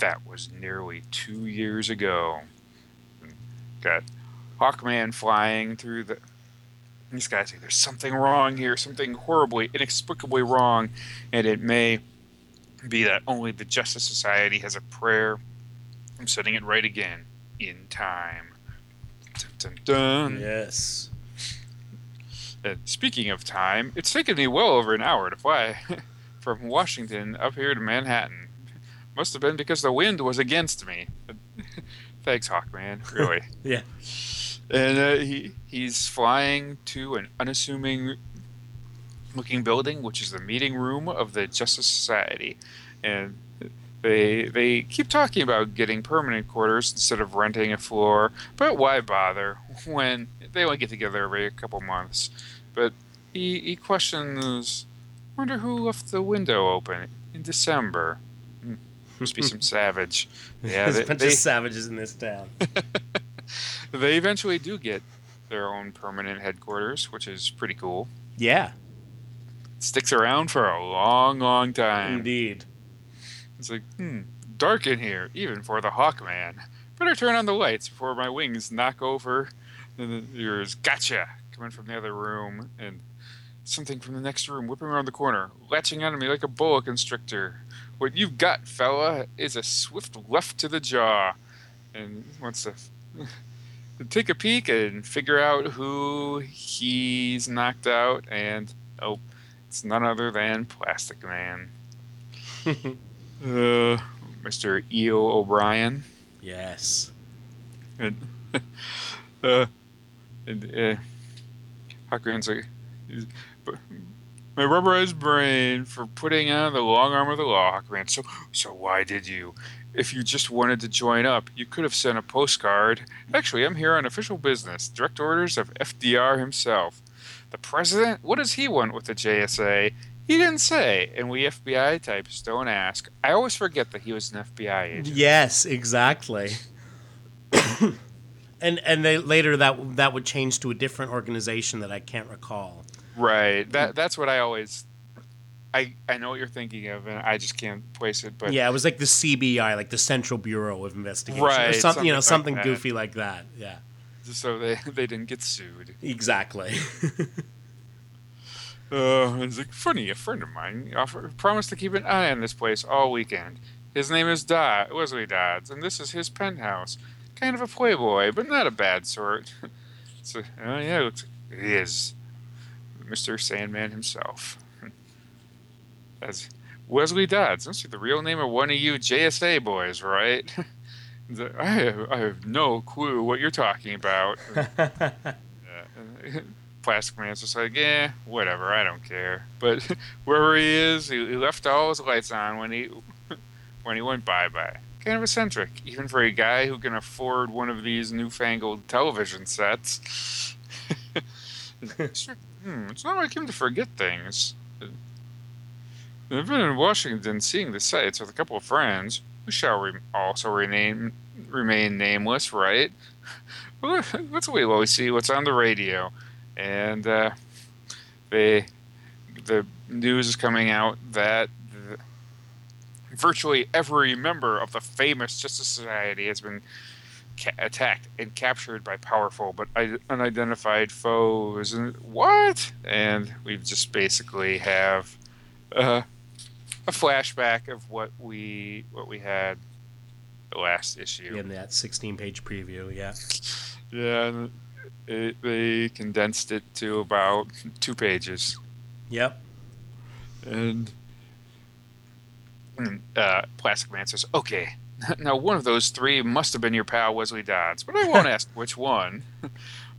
That 0.00 0.26
was 0.26 0.50
nearly 0.52 1.02
two 1.10 1.46
years 1.46 1.88
ago. 1.88 2.40
Got 3.80 4.02
Hawkman 4.60 5.14
flying 5.14 5.76
through 5.76 6.04
the 6.04 6.18
these 7.10 7.28
guys 7.28 7.50
say 7.50 7.56
there's 7.60 7.76
something 7.76 8.14
wrong 8.14 8.56
here, 8.56 8.76
something 8.76 9.14
horribly, 9.14 9.70
inexplicably 9.74 10.42
wrong, 10.42 10.90
and 11.32 11.46
it 11.46 11.60
may 11.60 11.98
be 12.88 13.02
that 13.04 13.22
only 13.26 13.52
the 13.52 13.64
Justice 13.64 14.04
Society 14.04 14.58
has 14.58 14.76
a 14.76 14.80
prayer. 14.80 15.38
I'm 16.18 16.26
setting 16.26 16.54
it 16.54 16.62
right 16.62 16.84
again 16.84 17.26
in 17.58 17.86
time. 17.90 18.54
Dun, 19.34 19.50
dun, 19.58 19.74
dun. 19.84 20.40
Yes. 20.40 21.10
And 22.62 22.78
speaking 22.84 23.30
of 23.30 23.42
time, 23.42 23.92
it's 23.96 24.12
taken 24.12 24.36
me 24.36 24.46
well 24.46 24.68
over 24.68 24.94
an 24.94 25.02
hour 25.02 25.30
to 25.30 25.36
fly 25.36 25.78
from 26.40 26.68
Washington 26.68 27.36
up 27.36 27.54
here 27.54 27.74
to 27.74 27.80
Manhattan. 27.80 28.48
Must 29.16 29.32
have 29.32 29.42
been 29.42 29.56
because 29.56 29.82
the 29.82 29.92
wind 29.92 30.20
was 30.20 30.38
against 30.38 30.86
me. 30.86 31.08
Thanks, 32.22 32.48
Hawkman. 32.48 33.10
Really. 33.12 33.40
yeah 33.64 33.80
and 34.70 34.98
uh, 34.98 35.16
he 35.16 35.52
he's 35.66 36.06
flying 36.06 36.78
to 36.86 37.16
an 37.16 37.28
unassuming 37.38 38.16
looking 39.34 39.62
building, 39.62 40.02
which 40.02 40.20
is 40.20 40.30
the 40.30 40.40
meeting 40.40 40.74
room 40.74 41.08
of 41.08 41.32
the 41.32 41.46
Justice 41.46 41.86
Society, 41.86 42.56
and 43.02 43.36
they 44.02 44.44
they 44.44 44.82
keep 44.82 45.08
talking 45.08 45.42
about 45.42 45.74
getting 45.74 46.02
permanent 46.02 46.48
quarters 46.48 46.92
instead 46.92 47.20
of 47.20 47.34
renting 47.34 47.72
a 47.72 47.78
floor. 47.78 48.32
But 48.56 48.76
why 48.76 49.00
bother 49.00 49.58
when 49.86 50.28
they 50.52 50.64
only 50.64 50.76
get 50.76 50.88
together 50.88 51.24
every 51.24 51.50
couple 51.50 51.80
months? 51.80 52.30
But 52.74 52.92
he 53.32 53.60
he 53.60 53.76
questions, 53.76 54.86
wonder 55.36 55.58
who 55.58 55.78
left 55.78 56.10
the 56.10 56.22
window 56.22 56.68
open 56.68 57.08
in 57.34 57.42
December. 57.42 58.18
Hmm, 58.62 58.74
must 59.18 59.34
be 59.34 59.42
some 59.42 59.60
savage. 59.60 60.28
Yeah, 60.62 60.84
there's 60.84 60.96
they, 60.96 61.02
a 61.04 61.06
bunch 61.06 61.20
they, 61.20 61.26
of 61.28 61.32
savages 61.32 61.86
in 61.86 61.96
this 61.96 62.12
town. 62.12 62.50
they 63.92 64.16
eventually 64.16 64.58
do 64.58 64.78
get 64.78 65.02
their 65.48 65.68
own 65.68 65.92
permanent 65.92 66.40
headquarters, 66.40 67.10
which 67.10 67.26
is 67.26 67.50
pretty 67.50 67.74
cool. 67.74 68.08
Yeah. 68.36 68.72
It 69.76 69.82
sticks 69.82 70.12
around 70.12 70.50
for 70.50 70.68
a 70.68 70.84
long, 70.84 71.40
long 71.40 71.72
time. 71.72 72.18
Indeed. 72.18 72.64
It's 73.58 73.70
like, 73.70 73.82
hmm, 73.96 74.20
dark 74.56 74.86
in 74.86 75.00
here, 75.00 75.30
even 75.34 75.62
for 75.62 75.80
the 75.80 75.90
Hawkman. 75.90 76.54
Better 76.98 77.14
turn 77.14 77.34
on 77.34 77.46
the 77.46 77.54
lights 77.54 77.88
before 77.88 78.14
my 78.14 78.28
wings 78.28 78.70
knock 78.70 79.02
over. 79.02 79.50
And 79.98 80.12
then 80.12 80.28
there's 80.32 80.74
gotcha 80.74 81.28
coming 81.52 81.70
from 81.70 81.86
the 81.86 81.96
other 81.96 82.14
room, 82.14 82.70
and 82.78 83.00
something 83.64 84.00
from 84.00 84.14
the 84.14 84.20
next 84.20 84.48
room 84.48 84.66
whipping 84.66 84.88
around 84.88 85.04
the 85.04 85.12
corner, 85.12 85.50
latching 85.70 86.02
onto 86.02 86.16
me 86.16 86.28
like 86.28 86.42
a 86.42 86.48
boa 86.48 86.80
constrictor. 86.80 87.60
What 87.98 88.16
you've 88.16 88.38
got, 88.38 88.66
fella, 88.66 89.26
is 89.36 89.56
a 89.56 89.62
swift 89.62 90.16
left 90.28 90.56
to 90.58 90.68
the 90.68 90.80
jaw. 90.80 91.34
And 91.92 92.24
wants 92.40 92.62
to 92.62 92.72
take 94.08 94.28
a 94.28 94.34
peek 94.34 94.68
and 94.68 95.06
figure 95.06 95.38
out 95.38 95.66
who 95.66 96.38
he's 96.38 97.48
knocked 97.48 97.86
out, 97.86 98.24
and 98.30 98.72
oh, 99.00 99.18
it's 99.68 99.84
none 99.84 100.04
other 100.04 100.30
than 100.30 100.64
Plastic 100.64 101.22
Man. 101.22 101.70
uh, 102.66 103.98
Mr. 104.42 104.82
Eel 104.92 105.18
O'Brien. 105.18 106.04
Yes. 106.40 107.10
And, 107.98 108.16
uh, 109.42 109.66
and 110.46 110.74
uh, 110.74 110.96
Hawkman's 112.10 112.48
like, 112.48 112.66
my 114.56 114.64
rubberized 114.64 115.18
brain 115.18 115.84
for 115.84 116.06
putting 116.06 116.50
on 116.50 116.72
the 116.72 116.80
long 116.80 117.12
arm 117.12 117.30
of 117.30 117.38
the 117.38 117.44
law, 117.44 117.80
Hawkman. 117.80 118.10
So, 118.10 118.22
so 118.52 118.72
why 118.72 119.04
did 119.04 119.26
you? 119.26 119.54
if 119.94 120.14
you 120.14 120.22
just 120.22 120.50
wanted 120.50 120.80
to 120.80 120.88
join 120.88 121.26
up, 121.26 121.50
you 121.56 121.66
could 121.66 121.84
have 121.84 121.94
sent 121.94 122.18
a 122.18 122.22
postcard. 122.22 123.02
Actually, 123.34 123.64
I'm 123.64 123.76
here 123.76 123.94
on 123.94 124.06
official 124.06 124.38
business. 124.38 124.88
Direct 124.88 125.18
orders 125.18 125.58
of 125.58 125.74
FDR 125.74 126.38
himself. 126.38 127.02
The 127.50 127.58
president? 127.58 128.22
What 128.22 128.38
does 128.38 128.52
he 128.52 128.68
want 128.68 128.94
with 128.94 129.04
the 129.04 129.14
JSA? 129.14 129.92
He 130.26 130.36
didn't 130.36 130.58
say, 130.58 131.12
and 131.16 131.28
we 131.28 131.42
FBI 131.42 132.00
types 132.02 132.40
don't 132.40 132.68
ask. 132.68 133.10
I 133.24 133.32
always 133.32 133.56
forget 133.56 133.90
that 133.90 134.02
he 134.02 134.12
was 134.12 134.32
an 134.32 134.44
FBI 134.44 134.98
agent. 134.98 135.16
Yes, 135.16 135.66
exactly. 135.66 136.50
and 138.60 138.78
and 138.78 139.04
they, 139.04 139.18
later 139.18 139.56
that 139.56 139.96
that 139.96 140.12
would 140.12 140.24
change 140.24 140.60
to 140.60 140.70
a 140.70 140.74
different 140.74 141.10
organization 141.10 141.80
that 141.80 141.90
I 141.90 141.98
can't 141.98 142.28
recall. 142.28 142.84
Right. 143.20 143.70
That 143.70 143.94
that's 143.94 144.16
what 144.16 144.28
I 144.28 144.38
always 144.40 144.84
I, 145.72 145.94
I 146.08 146.18
know 146.18 146.30
what 146.30 146.38
you're 146.38 146.48
thinking 146.48 146.88
of, 146.88 147.06
and 147.06 147.18
I 147.18 147.38
just 147.38 147.56
can't 147.56 147.92
place 147.92 148.24
it. 148.24 148.36
But 148.36 148.52
yeah, 148.52 148.68
it 148.68 148.72
was 148.72 148.84
like 148.84 148.98
the 148.98 149.04
CBI, 149.04 149.76
like 149.76 149.90
the 149.90 149.98
Central 149.98 150.38
Bureau 150.38 150.84
of 150.84 150.94
Investigation, 150.94 151.44
right? 151.44 151.68
Or 151.68 151.72
something, 151.72 151.80
something 151.80 152.06
you 152.06 152.12
know, 152.12 152.20
something 152.20 152.54
like 152.56 152.64
goofy 152.64 152.92
like 152.92 153.14
that. 153.14 153.44
Yeah. 153.56 153.76
Just 154.24 154.40
so 154.40 154.58
they 154.58 154.74
they 154.86 155.06
didn't 155.06 155.26
get 155.26 155.42
sued. 155.42 155.94
Exactly. 156.02 156.70
uh, 158.92 159.36
it's 159.40 159.58
like 159.58 159.72
funny. 159.72 160.10
A 160.10 160.14
friend 160.14 160.42
of 160.42 160.48
mine 160.50 160.92
offered, 160.96 161.36
promised 161.36 161.68
to 161.70 161.76
keep 161.76 161.94
an 161.94 162.04
eye 162.04 162.30
on 162.30 162.40
this 162.40 162.52
place 162.52 162.82
all 162.84 163.12
weekend. 163.12 163.60
His 163.94 164.10
name 164.10 164.28
is 164.28 164.44
Dodd, 164.44 164.92
Wesley 164.92 165.26
Dodds, 165.26 165.70
and 165.70 165.82
this 165.82 166.00
is 166.00 166.12
his 166.12 166.28
penthouse. 166.28 166.98
Kind 167.36 167.54
of 167.54 167.62
a 167.62 167.66
playboy, 167.66 168.32
but 168.32 168.48
not 168.48 168.66
a 168.66 168.70
bad 168.70 169.06
sort. 169.06 169.54
so, 170.22 170.42
oh 170.62 170.78
yeah, 170.78 171.00
it, 171.00 171.04
looks, 171.04 171.26
it 171.50 171.58
is. 171.58 172.14
Mr. 173.10 173.40
Sandman 173.40 173.90
himself. 173.90 174.58
As 176.22 176.48
Wesley 176.90 177.26
Dodds. 177.26 177.64
That's 177.64 177.82
the 177.84 177.98
real 177.98 178.20
name 178.20 178.40
of 178.40 178.50
one 178.50 178.70
of 178.70 178.76
you 178.76 178.94
JSA 178.94 179.64
boys, 179.64 180.02
right? 180.02 180.52
I 181.58 181.64
have, 181.64 182.10
I 182.10 182.16
have 182.18 182.44
no 182.44 182.80
clue 182.80 183.22
what 183.22 183.38
you're 183.38 183.52
talking 183.52 183.94
about. 183.94 184.38
uh, 184.56 185.10
Plastic 186.82 187.18
Man's 187.18 187.40
just 187.40 187.54
like, 187.54 187.76
yeah, 187.76 188.12
whatever, 188.24 188.72
I 188.72 188.82
don't 188.82 189.04
care. 189.04 189.46
But 189.60 189.86
wherever 190.24 190.56
he 190.56 190.66
is, 190.66 191.08
he, 191.08 191.18
he 191.26 191.36
left 191.36 191.66
all 191.66 191.90
his 191.90 192.00
lights 192.00 192.32
on 192.32 192.58
when 192.58 192.72
he 192.72 192.90
when 193.84 193.96
he 193.96 194.02
went 194.02 194.24
bye 194.24 194.48
bye. 194.48 194.78
Kind 195.04 195.16
of 195.16 195.22
eccentric, 195.22 195.70
even 195.86 196.08
for 196.08 196.20
a 196.20 196.30
guy 196.30 196.66
who 196.66 196.78
can 196.78 196.94
afford 196.94 197.50
one 197.50 197.70
of 197.70 197.84
these 197.84 198.12
newfangled 198.12 198.86
television 198.88 199.46
sets. 199.46 200.56
Hmm, 202.64 202.86
it's 202.90 203.04
not 203.04 203.16
like 203.16 203.34
him 203.34 203.46
to 203.46 203.52
forget 203.52 203.88
things. 203.96 204.54
I've 206.30 206.46
been 206.46 206.60
in 206.60 206.76
Washington 206.76 207.40
seeing 207.40 207.72
the 207.72 207.80
sights 207.80 208.20
with 208.20 208.30
a 208.30 208.32
couple 208.32 208.56
of 208.56 208.62
friends. 208.62 209.20
We 209.46 209.52
shall 209.52 209.80
re- 209.80 209.98
also 210.14 210.50
remain 210.50 211.12
remain 211.48 211.98
nameless, 211.98 212.52
right? 212.52 212.92
Let's 213.82 214.48
wait 214.48 214.64
while 214.66 214.78
we 214.78 214.86
see 214.86 215.10
what's 215.10 215.30
on 215.30 215.44
the 215.44 215.52
radio. 215.52 216.12
And 216.56 217.06
uh, 217.06 217.30
they, 218.28 218.66
the 219.44 219.66
news 219.88 220.28
is 220.28 220.36
coming 220.36 220.70
out 220.70 220.98
that 221.12 221.48
virtually 223.20 223.66
every 223.74 224.14
member 224.14 224.58
of 224.58 224.72
the 224.72 224.80
famous 224.80 225.38
Justice 225.38 225.68
Society 225.68 226.26
has 226.26 226.40
been 226.40 226.62
ca- 227.40 227.52
attacked 227.58 228.08
and 228.18 228.34
captured 228.34 228.84
by 228.84 228.96
powerful 228.96 229.52
but 229.52 229.68
unidentified 230.08 230.92
foes. 230.92 231.72
And 231.72 231.96
what? 231.96 232.72
And 232.84 233.34
we 233.44 233.56
just 233.56 233.92
basically 233.92 234.58
have 234.58 235.16
uh, 235.74 236.02
a 236.86 236.92
flashback 236.92 237.68
of 237.72 237.90
what 237.90 238.10
we 238.18 238.84
what 238.92 239.08
we 239.08 239.18
had 239.20 239.58
the 240.52 240.58
last 240.58 240.98
issue 240.98 241.36
in 241.36 241.48
that 241.48 241.72
16 241.72 242.16
page 242.16 242.44
preview. 242.44 242.94
Yeah. 242.94 243.14
Yeah, 243.92 244.46
it, 245.06 245.40
they 245.42 245.88
condensed 245.88 246.52
it 246.52 246.62
to 246.76 247.00
about 247.00 247.48
two 247.80 247.94
pages. 247.94 248.58
Yep. 249.08 249.40
And 250.46 250.92
uh, 253.16 253.42
Plastic 253.56 253.92
Man 253.92 254.06
says, 254.06 254.24
"Okay, 254.32 254.76
now 255.18 255.36
one 255.36 255.56
of 255.56 255.64
those 255.64 255.88
three 255.88 256.22
must 256.22 256.52
have 256.52 256.62
been 256.62 256.74
your 256.74 256.84
pal 256.84 257.14
Wesley 257.14 257.42
Dodds, 257.42 257.82
but 257.82 257.96
I 257.96 258.08
won't 258.08 258.26
ask 258.26 258.48
which 258.54 258.76
one. 258.76 259.22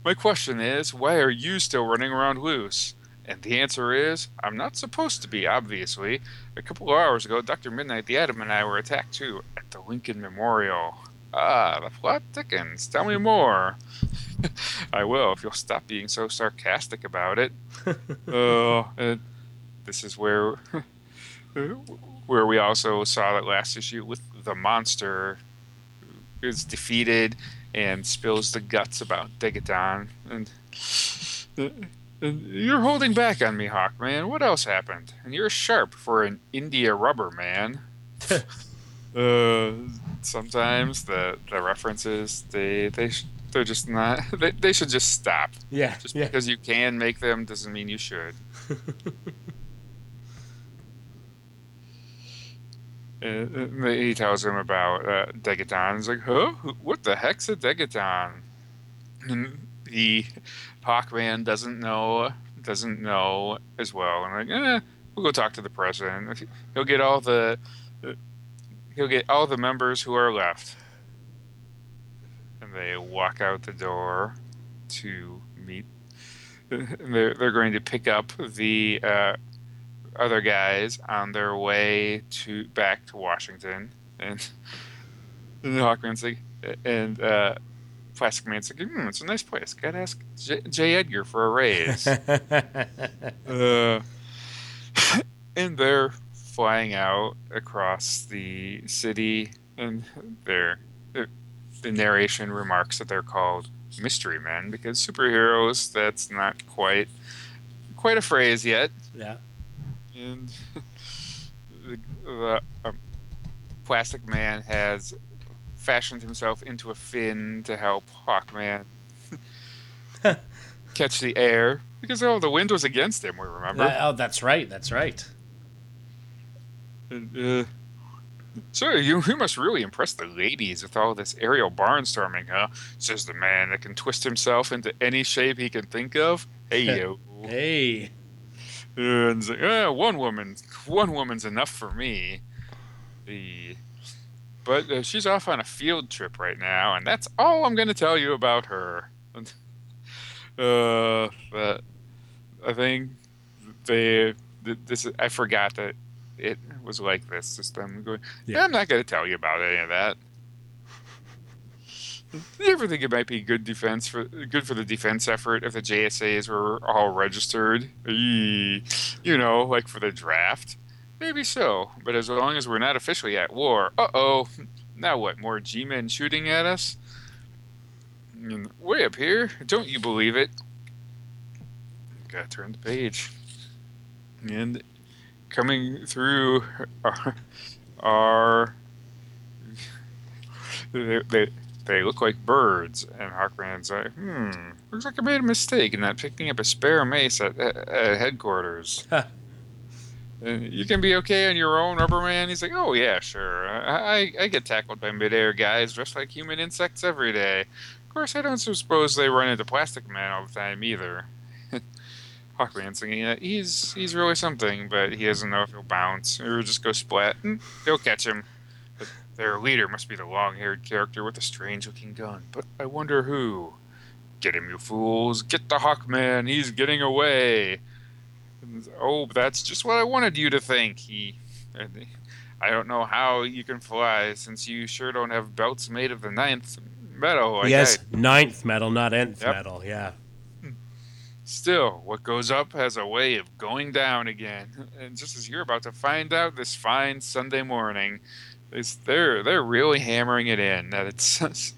My 0.04 0.14
question 0.14 0.60
is, 0.60 0.92
why 0.92 1.16
are 1.16 1.30
you 1.30 1.58
still 1.58 1.86
running 1.86 2.12
around 2.12 2.40
loose?" 2.40 2.94
And 3.24 3.40
the 3.42 3.60
answer 3.60 3.92
is, 3.92 4.28
I'm 4.42 4.56
not 4.56 4.76
supposed 4.76 5.22
to 5.22 5.28
be, 5.28 5.46
obviously. 5.46 6.20
A 6.56 6.62
couple 6.62 6.88
of 6.88 6.98
hours 6.98 7.24
ago, 7.24 7.40
Dr. 7.40 7.70
Midnight 7.70 8.06
the 8.06 8.18
Atom 8.18 8.40
and 8.40 8.52
I 8.52 8.64
were 8.64 8.78
attacked 8.78 9.14
too 9.14 9.42
at 9.56 9.70
the 9.70 9.80
Lincoln 9.80 10.20
Memorial. 10.20 10.96
Ah, 11.32 11.80
the 11.80 11.90
plot 11.90 12.22
thickens. 12.32 12.86
Tell 12.86 13.04
me 13.04 13.16
more. 13.16 13.76
I 14.92 15.04
will 15.04 15.32
if 15.32 15.42
you'll 15.42 15.52
stop 15.52 15.86
being 15.86 16.08
so 16.08 16.28
sarcastic 16.28 17.04
about 17.04 17.38
it. 17.38 17.52
Oh, 18.26 18.88
uh, 18.98 19.16
this 19.84 20.04
is 20.04 20.18
where 20.18 20.56
where 22.26 22.46
we 22.46 22.58
also 22.58 23.04
saw 23.04 23.34
that 23.34 23.44
last 23.44 23.76
issue 23.76 24.04
with 24.04 24.20
the 24.44 24.54
monster 24.54 25.38
is 26.42 26.64
defeated 26.64 27.36
and 27.74 28.06
spills 28.06 28.52
the 28.52 28.60
guts 28.60 29.00
about 29.00 29.30
Degaton 29.38 30.08
and. 30.30 30.50
Uh, 31.58 31.68
you're 32.22 32.80
holding 32.80 33.14
back 33.14 33.42
on 33.42 33.56
me, 33.56 33.68
Hawkman. 33.68 34.28
What 34.28 34.42
else 34.42 34.64
happened? 34.64 35.12
And 35.24 35.34
you're 35.34 35.50
sharp 35.50 35.92
for 35.92 36.22
an 36.22 36.40
India 36.52 36.94
rubber 36.94 37.32
man. 37.32 37.80
uh, 39.16 39.72
sometimes 40.22 41.04
the 41.04 41.38
the 41.50 41.60
references 41.60 42.44
they 42.50 42.88
they 42.88 43.10
they're 43.50 43.64
just 43.64 43.88
not 43.88 44.20
they, 44.38 44.52
they 44.52 44.72
should 44.72 44.88
just 44.88 45.12
stop. 45.12 45.50
Yeah. 45.70 45.96
Just 45.98 46.14
yeah. 46.14 46.26
because 46.26 46.48
you 46.48 46.56
can 46.56 46.96
make 46.96 47.18
them 47.20 47.44
doesn't 47.44 47.72
mean 47.72 47.88
you 47.88 47.98
should. 47.98 48.34
Uh, 53.22 53.86
he 53.86 54.14
tells 54.14 54.44
him 54.44 54.56
about 54.56 55.08
uh, 55.08 55.26
Degaton. 55.32 55.96
He's 55.96 56.08
like, 56.08 56.20
huh? 56.20 56.52
What 56.82 57.04
the 57.04 57.14
heck's 57.14 57.48
a 57.48 57.54
Degaton? 57.54 58.32
And 59.28 59.68
he 59.88 60.26
Hawkman 60.84 61.44
doesn't 61.44 61.78
know 61.78 62.32
doesn't 62.60 63.00
know 63.00 63.58
as 63.78 63.94
well. 63.94 64.24
And 64.24 64.48
like, 64.48 64.56
eh, 64.56 64.80
we'll 65.14 65.24
go 65.24 65.30
talk 65.30 65.52
to 65.54 65.62
the 65.62 65.70
president. 65.70 66.44
He'll 66.74 66.84
get 66.84 67.00
all 67.00 67.20
the 67.20 67.58
he'll 68.94 69.08
get 69.08 69.24
all 69.28 69.46
the 69.46 69.56
members 69.56 70.02
who 70.02 70.14
are 70.14 70.32
left. 70.32 70.76
And 72.60 72.74
they 72.74 72.96
walk 72.96 73.40
out 73.40 73.62
the 73.62 73.72
door 73.72 74.34
to 74.88 75.40
meet. 75.56 75.84
They're 76.68 77.34
they're 77.34 77.52
going 77.52 77.74
to 77.74 77.80
pick 77.80 78.08
up 78.08 78.32
the 78.38 78.98
uh, 79.02 79.36
other 80.16 80.40
guys 80.40 80.98
on 81.08 81.32
their 81.32 81.56
way 81.56 82.22
to 82.30 82.66
back 82.68 83.06
to 83.06 83.16
Washington, 83.16 83.92
and, 84.18 84.48
and 85.62 85.74
Hawkman's 85.74 86.22
like, 86.22 86.38
and 86.84 87.20
uh, 87.20 87.54
Plastic 88.14 88.46
Man's 88.46 88.72
like, 88.72 88.88
hmm, 88.88 89.08
it's 89.08 89.20
a 89.20 89.26
nice 89.26 89.42
place. 89.42 89.74
Gotta 89.74 89.98
ask 89.98 90.22
J, 90.36 90.60
J. 90.68 90.94
Edgar 90.94 91.24
for 91.24 91.46
a 91.46 91.50
raise. 91.50 92.06
uh, 93.48 94.00
and 95.56 95.76
they're 95.76 96.12
flying 96.32 96.94
out 96.94 97.36
across 97.50 98.24
the 98.24 98.86
city, 98.86 99.50
and 99.78 100.04
they're, 100.44 100.78
they're, 101.12 101.28
the 101.82 101.90
narration 101.90 102.52
remarks 102.52 102.98
that 102.98 103.08
they're 103.08 103.22
called 103.22 103.68
mystery 104.00 104.38
men 104.38 104.70
because 104.70 105.04
superheroes 105.04 105.92
that's 105.92 106.30
not 106.30 106.66
quite 106.66 107.08
quite 107.96 108.16
a 108.16 108.22
phrase 108.22 108.64
yet. 108.64 108.90
Yeah. 109.14 109.36
And 110.22 110.52
the, 111.86 111.98
the 112.24 112.60
um, 112.84 112.98
Plastic 113.84 114.26
Man 114.26 114.62
has 114.62 115.14
fashioned 115.74 116.22
himself 116.22 116.62
into 116.62 116.90
a 116.90 116.94
fin 116.94 117.62
to 117.64 117.76
help 117.76 118.04
Hawkman 118.26 118.84
catch 120.94 121.20
the 121.20 121.36
air 121.36 121.80
because 122.00 122.22
oh 122.22 122.38
the 122.38 122.50
wind 122.50 122.70
was 122.70 122.84
against 122.84 123.24
him. 123.24 123.36
We 123.36 123.46
remember. 123.46 123.84
Uh, 123.84 123.96
oh, 124.00 124.12
that's 124.12 124.42
right. 124.42 124.68
That's 124.68 124.92
right. 124.92 125.24
And, 127.10 127.36
uh, 127.36 127.64
so 128.70 128.90
you, 128.90 129.22
you 129.26 129.36
must 129.36 129.56
really 129.56 129.82
impress 129.82 130.12
the 130.12 130.26
ladies 130.26 130.82
with 130.82 130.96
all 130.96 131.14
this 131.14 131.34
aerial 131.40 131.70
barnstorming, 131.70 132.48
huh? 132.48 132.68
Says 132.98 133.24
the 133.24 133.34
man 133.34 133.70
that 133.70 133.80
can 133.80 133.94
twist 133.94 134.24
himself 134.24 134.72
into 134.72 134.92
any 135.00 135.22
shape 135.22 135.58
he 135.58 135.68
can 135.68 135.86
think 135.86 136.16
of. 136.16 136.46
Hey 136.72 136.84
yo. 136.84 137.18
hey. 137.42 138.10
And 138.96 139.48
like, 139.48 139.60
eh, 139.60 139.86
one 139.88 140.18
woman, 140.18 140.56
one 140.86 141.12
woman's 141.12 141.44
enough 141.44 141.70
for 141.70 141.90
me. 141.90 142.40
The 143.26 143.76
but 144.64 144.90
uh, 144.90 145.02
she's 145.02 145.26
off 145.26 145.48
on 145.48 145.60
a 145.60 145.64
field 145.64 146.10
trip 146.10 146.38
right 146.38 146.58
now, 146.58 146.94
and 146.94 147.06
that's 147.06 147.28
all 147.38 147.64
I'm 147.64 147.74
going 147.74 147.88
to 147.88 147.94
tell 147.94 148.16
you 148.16 148.32
about 148.32 148.66
her. 148.66 149.10
uh, 150.58 151.28
but 151.50 151.82
I 152.66 152.72
think 152.72 153.10
they 153.84 154.34
this 154.62 155.06
I 155.18 155.28
forgot 155.28 155.74
that 155.74 155.94
it 156.38 156.58
was 156.84 157.00
like 157.00 157.28
this. 157.28 157.56
Just 157.56 157.78
I'm 157.78 158.02
going. 158.02 158.20
Yeah 158.46 158.64
I'm 158.64 158.70
not 158.70 158.88
going 158.88 159.02
to 159.02 159.08
tell 159.08 159.26
you 159.26 159.34
about 159.34 159.62
any 159.62 159.78
of 159.78 159.88
that. 159.88 160.16
Do 162.32 162.64
you 162.64 162.72
ever 162.72 162.88
think 162.88 163.02
it 163.02 163.10
might 163.10 163.26
be 163.26 163.42
good 163.42 163.64
defense 163.64 164.08
for 164.08 164.24
good 164.24 164.66
for 164.66 164.74
the 164.74 164.84
defense 164.84 165.28
effort 165.28 165.64
if 165.64 165.74
the 165.74 165.82
JSAs 165.82 166.48
were 166.48 166.78
all 166.82 167.10
registered? 167.10 167.90
You 168.06 168.82
know, 169.38 169.62
like 169.62 169.86
for 169.86 170.00
the 170.00 170.10
draft. 170.10 170.76
Maybe 171.20 171.44
so, 171.44 171.90
but 172.02 172.14
as 172.16 172.28
long 172.28 172.56
as 172.56 172.66
we're 172.66 172.78
not 172.78 172.96
officially 172.96 173.36
at 173.36 173.52
war, 173.52 173.92
uh 173.98 174.08
oh. 174.14 174.48
Now 174.96 175.18
what? 175.18 175.38
More 175.38 175.60
G 175.60 175.84
men 175.84 176.08
shooting 176.08 176.48
at 176.48 176.66
us? 176.66 176.96
Mean, 178.34 178.66
way 178.80 179.04
up 179.04 179.14
here? 179.16 179.50
Don't 179.66 179.86
you 179.86 180.00
believe 180.00 180.36
it? 180.36 180.50
Gotta 182.28 182.48
turn 182.48 182.72
the 182.72 182.78
page. 182.78 183.30
And 184.48 184.82
coming 185.48 186.06
through 186.06 186.64
they, 190.92 191.20
they, 191.28 191.48
they 191.84 192.02
look 192.02 192.20
like 192.20 192.44
birds. 192.44 193.06
And 193.18 193.32
Hawkman's 193.32 193.90
like, 193.90 194.12
hmm, 194.12 194.50
looks 194.90 195.04
like 195.04 195.14
I 195.18 195.22
made 195.22 195.40
a 195.40 195.44
mistake 195.44 195.94
in 195.94 196.00
not 196.00 196.18
picking 196.18 196.50
up 196.50 196.60
a 196.60 196.64
spare 196.64 197.04
mace 197.04 197.40
at, 197.40 197.58
at 197.58 198.18
headquarters 198.18 199.06
you 200.42 200.84
can 200.84 201.00
be 201.00 201.14
okay 201.16 201.48
on 201.48 201.56
your 201.56 201.78
own, 201.78 201.98
Rubberman. 201.98 202.48
He's 202.48 202.62
like, 202.62 202.72
oh 202.74 202.94
yeah, 202.94 203.20
sure. 203.20 203.68
I, 203.68 204.32
I 204.38 204.48
get 204.48 204.64
tackled 204.64 205.00
by 205.00 205.12
midair 205.12 205.52
guys 205.52 205.92
dressed 205.92 206.16
like 206.16 206.30
human 206.30 206.58
insects 206.58 207.04
every 207.04 207.32
day. 207.32 207.60
Of 207.60 208.08
course, 208.14 208.34
I 208.34 208.42
don't 208.42 208.58
suppose 208.58 209.14
they 209.14 209.28
run 209.28 209.48
into 209.48 209.64
Plastic 209.64 210.08
Man 210.08 210.32
all 210.32 210.46
the 210.46 210.52
time 210.52 210.82
either. 210.82 211.26
Hawkman's 212.58 213.00
thinking, 213.00 213.20
yeah, 213.20 213.36
he's 213.36 213.92
he's 213.94 214.14
really 214.14 214.34
something, 214.34 214.88
but 214.88 215.12
he 215.12 215.26
doesn't 215.26 215.48
know 215.48 215.62
if 215.62 215.70
he'll 215.70 215.82
bounce 215.82 216.40
or 216.40 216.62
just 216.62 216.82
go 216.82 216.92
splat. 216.92 217.36
He'll 217.84 217.98
catch 217.98 218.26
him. 218.26 218.44
Their 219.36 219.58
leader 219.58 219.88
must 219.88 220.08
be 220.08 220.16
the 220.16 220.26
long 220.26 220.56
haired 220.56 220.82
character 220.84 221.24
with 221.24 221.34
the 221.36 221.40
strange 221.40 221.86
looking 221.86 222.12
gun, 222.14 222.44
but 222.52 222.64
I 222.78 222.86
wonder 222.86 223.22
who. 223.22 223.74
Get 224.40 224.54
him, 224.56 224.68
you 224.68 224.76
fools! 224.78 225.42
Get 225.42 225.68
the 225.68 225.76
Hawkman! 225.78 226.48
He's 226.48 226.70
getting 226.72 227.00
away! 227.00 227.78
And, 228.60 228.86
oh, 229.00 229.26
that's 229.32 229.62
just 229.62 229.84
what 229.84 229.96
I 229.96 230.02
wanted 230.04 230.36
you 230.36 230.50
to 230.50 230.60
think. 230.60 230.98
He. 230.98 231.38
I 232.60 232.70
don't 232.70 232.86
know 232.86 233.04
how 233.04 233.42
you 233.42 233.64
can 233.64 233.80
fly 233.80 234.34
since 234.34 234.68
you 234.68 234.86
sure 234.86 235.10
don't 235.12 235.30
have 235.30 235.56
belts 235.56 235.88
made 235.88 236.12
of 236.12 236.20
the 236.20 236.30
ninth 236.30 236.76
metal. 237.14 237.52
Like 237.58 237.70
yes, 237.70 237.98
I- 238.12 238.16
ninth 238.16 238.64
metal, 238.64 238.90
not 238.90 239.12
nth 239.14 239.40
Yep. 239.42 239.54
metal. 239.54 239.82
Yeah. 239.84 240.12
Still, 241.44 242.02
what 242.04 242.22
goes 242.22 242.50
up 242.52 242.72
has 242.72 242.96
a 242.96 243.04
way 243.06 243.36
of 243.36 243.58
going 243.58 243.90
down 243.90 244.28
again. 244.28 244.88
And 244.98 245.16
just 245.16 245.36
as 245.36 245.48
you're 245.48 245.60
about 245.62 245.82
to 245.82 245.92
find 245.92 246.32
out 246.32 246.54
this 246.54 246.74
fine 246.74 247.20
Sunday 247.20 247.62
morning, 247.62 248.20
it's, 248.72 248.94
they're 248.94 249.42
they're 249.42 249.62
really 249.62 249.98
hammering 249.98 250.46
it 250.46 250.58
in 250.58 250.90
that 250.90 251.06
it's 251.06 251.40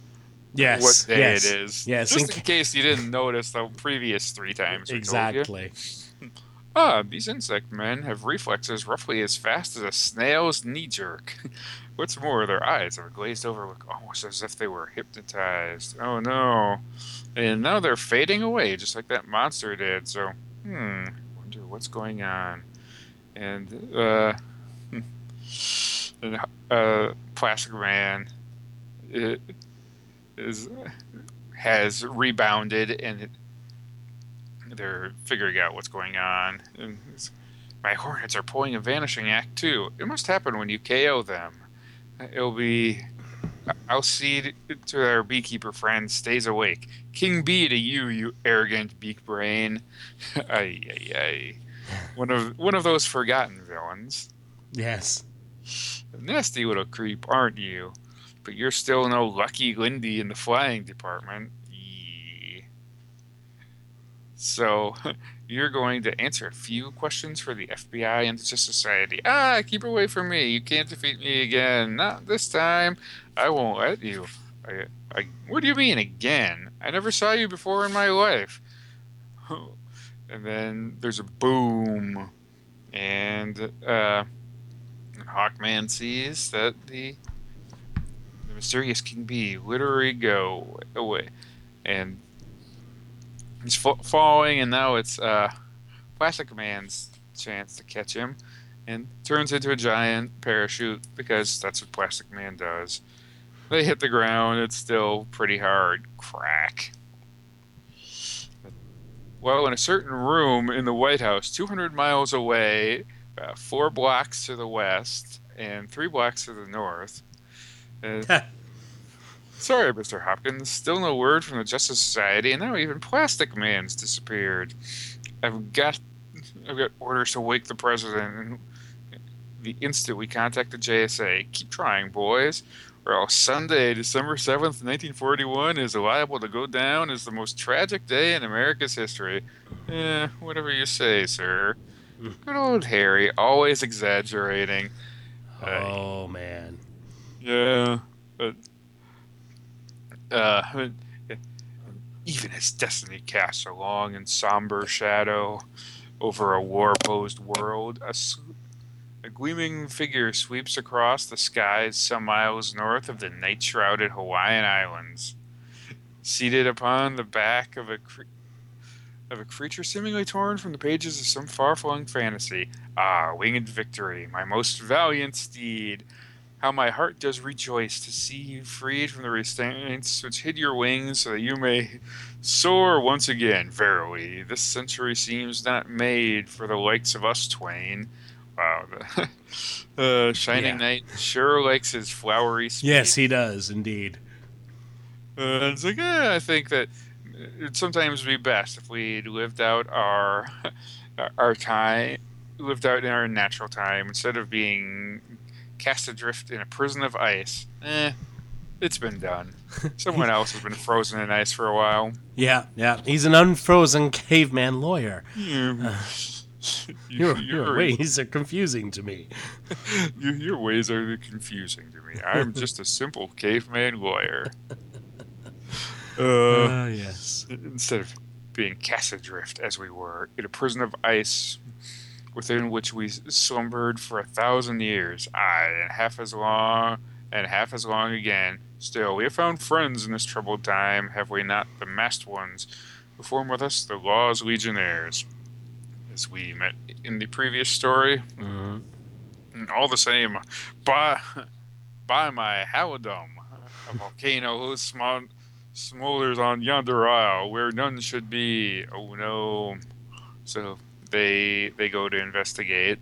Yes. 0.56 0.82
what 0.82 1.04
day 1.08 1.18
yes. 1.18 1.44
it 1.44 1.60
is. 1.60 1.86
Yes, 1.86 2.10
Just 2.10 2.30
in 2.30 2.36
in 2.36 2.42
case 2.42 2.74
you 2.74 2.82
didn't 2.82 3.10
notice 3.10 3.50
the 3.50 3.68
previous 3.76 4.30
three 4.30 4.54
times 4.54 4.90
we 4.90 5.00
told 5.00 5.34
you. 5.34 5.40
Exactly. 5.40 5.72
Ah, 6.76 7.04
these 7.08 7.28
insect 7.28 7.70
men 7.70 8.02
have 8.02 8.24
reflexes 8.24 8.84
roughly 8.84 9.22
as 9.22 9.36
fast 9.36 9.76
as 9.76 9.82
a 9.82 9.92
snail's 9.92 10.64
knee 10.64 10.88
jerk. 10.88 11.36
What's 11.94 12.20
more, 12.20 12.46
their 12.46 12.64
eyes 12.64 12.96
have 12.96 13.06
a 13.06 13.10
glazed 13.10 13.46
over 13.46 13.64
look, 13.68 13.84
almost 13.88 14.24
as 14.24 14.42
if 14.42 14.56
they 14.56 14.66
were 14.66 14.86
hypnotized. 14.86 15.96
Oh 16.00 16.18
no. 16.18 16.78
And 17.36 17.62
now 17.62 17.78
they're 17.78 17.94
fading 17.94 18.42
away, 18.42 18.74
just 18.74 18.96
like 18.96 19.06
that 19.06 19.28
monster 19.28 19.76
did. 19.76 20.08
So, 20.08 20.30
hmm, 20.64 21.04
wonder 21.36 21.64
what's 21.64 21.86
going 21.86 22.22
on. 22.22 22.64
And, 23.36 23.94
uh, 23.94 24.32
hmm. 24.90 25.00
Uh, 26.70 27.12
Plastic 27.34 27.72
Man 27.72 28.28
it 29.10 29.40
is, 30.36 30.68
has 31.56 32.04
rebounded 32.04 33.00
and 33.00 33.28
they're 34.76 35.12
figuring 35.24 35.58
out 35.58 35.74
what's 35.74 35.88
going 35.88 36.16
on. 36.16 36.62
And 36.78 36.98
my 37.82 37.94
hornets 37.94 38.34
are 38.34 38.42
pulling 38.42 38.74
a 38.74 38.80
vanishing 38.80 39.30
act 39.30 39.56
too. 39.56 39.90
It 39.98 40.06
must 40.06 40.26
happen 40.26 40.58
when 40.58 40.68
you 40.68 40.78
KO 40.78 41.22
them. 41.22 41.52
It'll 42.32 42.52
be. 42.52 43.00
I'll 43.88 44.02
see 44.02 44.52
to 44.86 45.02
our 45.02 45.22
beekeeper 45.22 45.72
friend 45.72 46.10
stays 46.10 46.46
awake. 46.46 46.88
King 47.14 47.42
bee 47.42 47.66
to 47.68 47.76
you, 47.76 48.08
you 48.08 48.34
arrogant 48.44 48.98
beak 49.00 49.24
brain. 49.24 49.80
ay, 50.36 50.80
ay, 50.90 51.12
ay. 51.14 51.56
One 52.14 52.30
of 52.30 52.58
one 52.58 52.74
of 52.74 52.82
those 52.82 53.06
forgotten 53.06 53.62
villains. 53.64 54.28
Yes. 54.72 55.24
Nasty 56.20 56.64
little 56.64 56.84
creep, 56.84 57.26
aren't 57.28 57.58
you? 57.58 57.92
But 58.42 58.54
you're 58.54 58.70
still 58.70 59.08
no 59.08 59.26
lucky 59.26 59.74
Lindy 59.74 60.20
in 60.20 60.28
the 60.28 60.34
flying 60.34 60.84
department. 60.84 61.50
Yee. 61.70 62.66
So, 64.36 64.94
you're 65.48 65.70
going 65.70 66.02
to 66.02 66.20
answer 66.20 66.46
a 66.46 66.52
few 66.52 66.90
questions 66.92 67.40
for 67.40 67.54
the 67.54 67.66
FBI 67.66 68.28
and 68.28 68.38
the 68.38 68.44
Society. 68.44 69.20
Ah, 69.24 69.60
keep 69.66 69.84
away 69.84 70.06
from 70.06 70.28
me. 70.28 70.48
You 70.48 70.60
can't 70.60 70.88
defeat 70.88 71.18
me 71.18 71.42
again. 71.42 71.96
Not 71.96 72.26
this 72.26 72.48
time. 72.48 72.96
I 73.36 73.48
won't 73.48 73.78
let 73.78 74.02
you. 74.02 74.26
I, 74.66 74.84
I, 75.14 75.28
what 75.48 75.60
do 75.60 75.68
you 75.68 75.74
mean 75.74 75.98
again? 75.98 76.70
I 76.80 76.90
never 76.90 77.10
saw 77.10 77.32
you 77.32 77.48
before 77.48 77.86
in 77.86 77.92
my 77.92 78.08
life. 78.08 78.60
And 80.30 80.44
then 80.44 80.96
there's 81.00 81.20
a 81.20 81.24
boom. 81.24 82.30
And, 82.92 83.70
uh, 83.86 84.24
Hawkman 85.34 85.90
sees 85.90 86.50
that 86.50 86.74
the 86.86 87.16
the 88.48 88.54
mysterious 88.54 89.00
King 89.00 89.24
Bee 89.24 89.58
literally 89.58 90.12
go 90.12 90.78
away, 90.94 91.28
and 91.84 92.20
he's 93.62 93.74
fa- 93.74 93.96
falling, 94.02 94.60
and 94.60 94.70
now 94.70 94.94
it's 94.94 95.18
uh, 95.18 95.50
Plastic 96.18 96.54
Man's 96.54 97.10
chance 97.36 97.74
to 97.76 97.84
catch 97.84 98.14
him, 98.14 98.36
and 98.86 99.08
turns 99.24 99.52
into 99.52 99.70
a 99.70 99.76
giant 99.76 100.40
parachute 100.40 101.02
because 101.16 101.60
that's 101.60 101.82
what 101.82 101.90
Plastic 101.90 102.30
Man 102.30 102.56
does. 102.56 103.00
They 103.70 103.82
hit 103.82 104.00
the 104.00 104.08
ground; 104.08 104.60
it's 104.60 104.76
still 104.76 105.26
pretty 105.30 105.58
hard. 105.58 106.06
Crack. 106.16 106.92
Well, 109.40 109.66
in 109.66 109.74
a 109.74 109.78
certain 109.78 110.12
room 110.12 110.70
in 110.70 110.86
the 110.86 110.94
White 110.94 111.20
House, 111.20 111.50
200 111.50 111.92
miles 111.92 112.32
away, 112.32 113.04
uh, 113.38 113.54
four 113.56 113.90
blocks 113.90 114.46
to 114.46 114.56
the 114.56 114.68
west 114.68 115.40
and 115.56 115.90
three 115.90 116.08
blocks 116.08 116.44
to 116.46 116.52
the 116.52 116.66
north. 116.66 117.22
Uh, 118.02 118.40
sorry, 119.58 119.92
Mr. 119.92 120.22
Hopkins. 120.22 120.68
Still 120.68 121.00
no 121.00 121.16
word 121.16 121.44
from 121.44 121.58
the 121.58 121.64
Justice 121.64 121.98
Society, 121.98 122.52
and 122.52 122.60
now 122.62 122.76
even 122.76 123.00
Plastic 123.00 123.56
Man's 123.56 123.96
disappeared. 123.96 124.74
I've 125.42 125.72
got, 125.72 125.98
I've 126.68 126.76
got 126.76 126.90
orders 127.00 127.32
to 127.32 127.40
wake 127.40 127.64
the 127.64 127.74
president. 127.74 128.60
The 129.62 129.76
instant 129.80 130.18
we 130.18 130.26
contact 130.26 130.72
the 130.72 130.76
JSA, 130.76 131.50
keep 131.52 131.70
trying, 131.70 132.10
boys, 132.10 132.62
or 133.06 133.14
else 133.14 133.32
Sunday, 133.32 133.94
December 133.94 134.36
seventh, 134.36 134.82
nineteen 134.84 135.14
forty-one, 135.14 135.78
is 135.78 135.94
liable 135.94 136.38
to 136.40 136.48
go 136.48 136.66
down 136.66 137.10
as 137.10 137.24
the 137.24 137.30
most 137.30 137.56
tragic 137.58 138.06
day 138.06 138.34
in 138.34 138.44
America's 138.44 138.94
history. 138.94 139.42
Eh, 139.88 140.28
whatever 140.40 140.70
you 140.70 140.84
say, 140.84 141.24
sir. 141.24 141.76
Good 142.46 142.56
old 142.56 142.84
Harry, 142.86 143.30
always 143.36 143.82
exaggerating. 143.82 144.90
Uh, 145.62 145.66
Oh 145.66 146.28
man. 146.28 146.78
Yeah, 147.40 147.98
but 148.38 148.54
uh, 150.30 150.88
even 152.24 152.52
as 152.52 152.70
destiny 152.72 153.20
casts 153.24 153.66
a 153.66 153.72
long 153.72 154.14
and 154.14 154.26
somber 154.28 154.86
shadow 154.86 155.60
over 156.20 156.54
a 156.54 156.62
war-posed 156.62 157.38
world, 157.40 158.00
a 158.02 159.30
gleaming 159.30 159.88
figure 159.88 160.32
sweeps 160.32 160.76
across 160.78 161.26
the 161.26 161.36
skies 161.36 161.96
some 161.96 162.24
miles 162.24 162.74
north 162.74 163.08
of 163.08 163.20
the 163.20 163.28
night-shrouded 163.28 164.12
Hawaiian 164.12 164.64
Islands. 164.64 165.36
Seated 166.22 166.66
upon 166.66 167.16
the 167.16 167.24
back 167.24 167.76
of 167.76 167.90
a 167.90 167.98
cre- 167.98 168.22
of 169.30 169.40
a 169.40 169.44
creature 169.44 169.82
seemingly 169.84 170.24
torn 170.24 170.58
from 170.58 170.72
the 170.72 170.78
pages 170.78 171.20
of 171.20 171.26
some 171.26 171.46
far-flung 171.46 172.06
fantasy. 172.06 172.68
Ah, 172.96 173.34
winged 173.34 173.68
victory, 173.68 174.28
my 174.30 174.44
most 174.44 174.80
valiant 174.80 175.34
steed. 175.36 176.04
How 176.58 176.72
my 176.72 176.90
heart 176.90 177.18
does 177.18 177.40
rejoice 177.40 178.00
to 178.04 178.10
see 178.12 178.36
you 178.38 178.64
freed 178.64 179.10
from 179.10 179.22
the 179.22 179.30
restraints 179.30 180.22
which 180.22 180.42
hid 180.42 180.56
your 180.56 180.74
wings, 180.74 181.20
so 181.20 181.32
that 181.32 181.40
you 181.40 181.56
may 181.56 182.00
soar 182.40 183.00
once 183.00 183.28
again. 183.28 183.70
Verily, 183.70 184.42
this 184.42 184.62
century 184.62 185.14
seems 185.14 185.64
not 185.64 185.90
made 185.90 186.48
for 186.48 186.66
the 186.66 186.76
likes 186.76 187.14
of 187.14 187.24
us 187.24 187.46
twain. 187.48 188.08
Wow, 188.56 188.86
the 189.96 190.28
uh, 190.30 190.32
Shining 190.32 190.64
Yeah. 190.64 190.76
Knight 190.76 191.04
sure 191.18 191.60
likes 191.62 191.92
his 191.92 192.08
flowery 192.08 192.70
speech. 192.70 192.88
Yes, 192.88 193.14
he 193.14 193.26
does 193.26 193.68
indeed. 193.68 194.18
Uh, 195.36 195.70
it's 195.72 195.84
like, 195.84 195.98
eh, 195.98 196.34
I 196.34 196.38
think 196.38 196.68
that 196.68 196.88
it'd 197.58 197.76
sometimes 197.76 198.22
be 198.22 198.36
best 198.36 198.78
if 198.78 198.88
we'd 198.88 199.26
lived 199.26 199.60
out 199.60 199.88
our 199.90 200.46
our 201.38 201.54
time, 201.54 202.18
lived 202.58 202.86
out 202.86 203.04
in 203.04 203.10
our 203.10 203.28
natural 203.28 203.68
time 203.68 204.08
instead 204.08 204.36
of 204.36 204.50
being 204.50 205.20
cast 205.78 206.08
adrift 206.08 206.50
in 206.50 206.60
a 206.60 206.66
prison 206.66 207.02
of 207.02 207.14
ice. 207.16 207.66
Eh, 207.82 208.12
it's 208.80 208.98
been 208.98 209.18
done. 209.18 209.54
Someone 209.96 210.30
else 210.30 210.52
has 210.52 210.62
been 210.62 210.72
frozen 210.74 211.20
in 211.20 211.30
ice 211.30 211.52
for 211.52 211.66
a 211.66 211.74
while. 211.74 212.12
Yeah, 212.36 212.66
yeah. 212.76 213.00
He's 213.04 213.24
an 213.24 213.34
unfrozen 213.34 214.10
caveman 214.10 214.80
lawyer. 214.80 215.24
Yeah. 215.36 215.98
Your, 217.10 217.36
your 217.36 217.76
ways 217.76 218.18
are 218.18 218.24
confusing 218.24 218.90
to 218.92 219.02
me. 219.02 219.28
your, 220.18 220.34
your 220.34 220.58
ways 220.58 220.90
are 220.90 221.18
confusing 221.18 221.92
to 221.92 222.00
me. 222.00 222.20
I'm 222.26 222.54
just 222.54 222.80
a 222.80 222.86
simple 222.86 223.28
caveman 223.36 224.00
lawyer. 224.00 224.46
Uh, 226.18 226.66
Ah, 226.68 226.86
yes. 226.86 227.46
instead 227.50 228.00
of 228.00 228.14
being 228.52 228.76
cast 228.76 229.12
adrift 229.12 229.58
as 229.58 229.78
we 229.78 229.90
were 229.90 230.28
in 230.38 230.44
a 230.44 230.48
prison 230.48 230.80
of 230.82 230.94
ice 231.02 231.58
within 232.34 232.70
which 232.70 232.92
we 232.92 233.08
slumbered 233.08 233.98
for 234.00 234.18
a 234.20 234.24
thousand 234.24 234.80
years 234.80 235.28
aye 235.34 235.70
and 235.82 235.92
half 235.92 236.18
as 236.20 236.32
long 236.34 236.98
and 237.32 237.46
half 237.46 237.72
as 237.72 237.84
long 237.84 238.12
again 238.12 238.58
still 238.78 239.16
we 239.16 239.24
have 239.24 239.32
found 239.32 239.60
friends 239.60 240.04
in 240.06 240.12
this 240.12 240.24
troubled 240.24 240.62
time 240.62 241.08
have 241.10 241.30
we 241.30 241.42
not 241.42 241.66
the 241.80 241.86
masked 241.86 242.26
ones 242.26 242.66
who 243.16 243.22
form 243.24 243.48
with 243.48 243.62
us 243.62 243.84
the 243.84 243.96
law's 243.96 244.42
legionnaires 244.42 245.24
as 246.12 246.28
we 246.30 246.52
met 246.52 246.74
in 247.02 247.18
the 247.18 247.26
previous 247.26 247.68
story 247.68 248.22
Mhm. 248.36 248.82
and 249.52 249.70
all 249.70 249.88
the 249.88 249.96
same, 249.96 250.38
by 250.84 251.20
by 252.06 252.30
my 252.30 252.64
halidom, 252.72 253.30
a 253.90 253.94
volcano 253.96 254.58
whose 254.58 254.80
small 254.80 255.22
smolders 255.74 256.38
on 256.38 256.62
yonder 256.62 257.08
isle 257.08 257.50
where 257.50 257.70
none 257.72 258.00
should 258.00 258.30
be. 258.30 258.84
Oh 258.92 259.14
no! 259.14 259.76
So 260.44 260.78
they 261.10 261.70
they 261.76 261.88
go 261.88 262.08
to 262.08 262.16
investigate, 262.16 262.98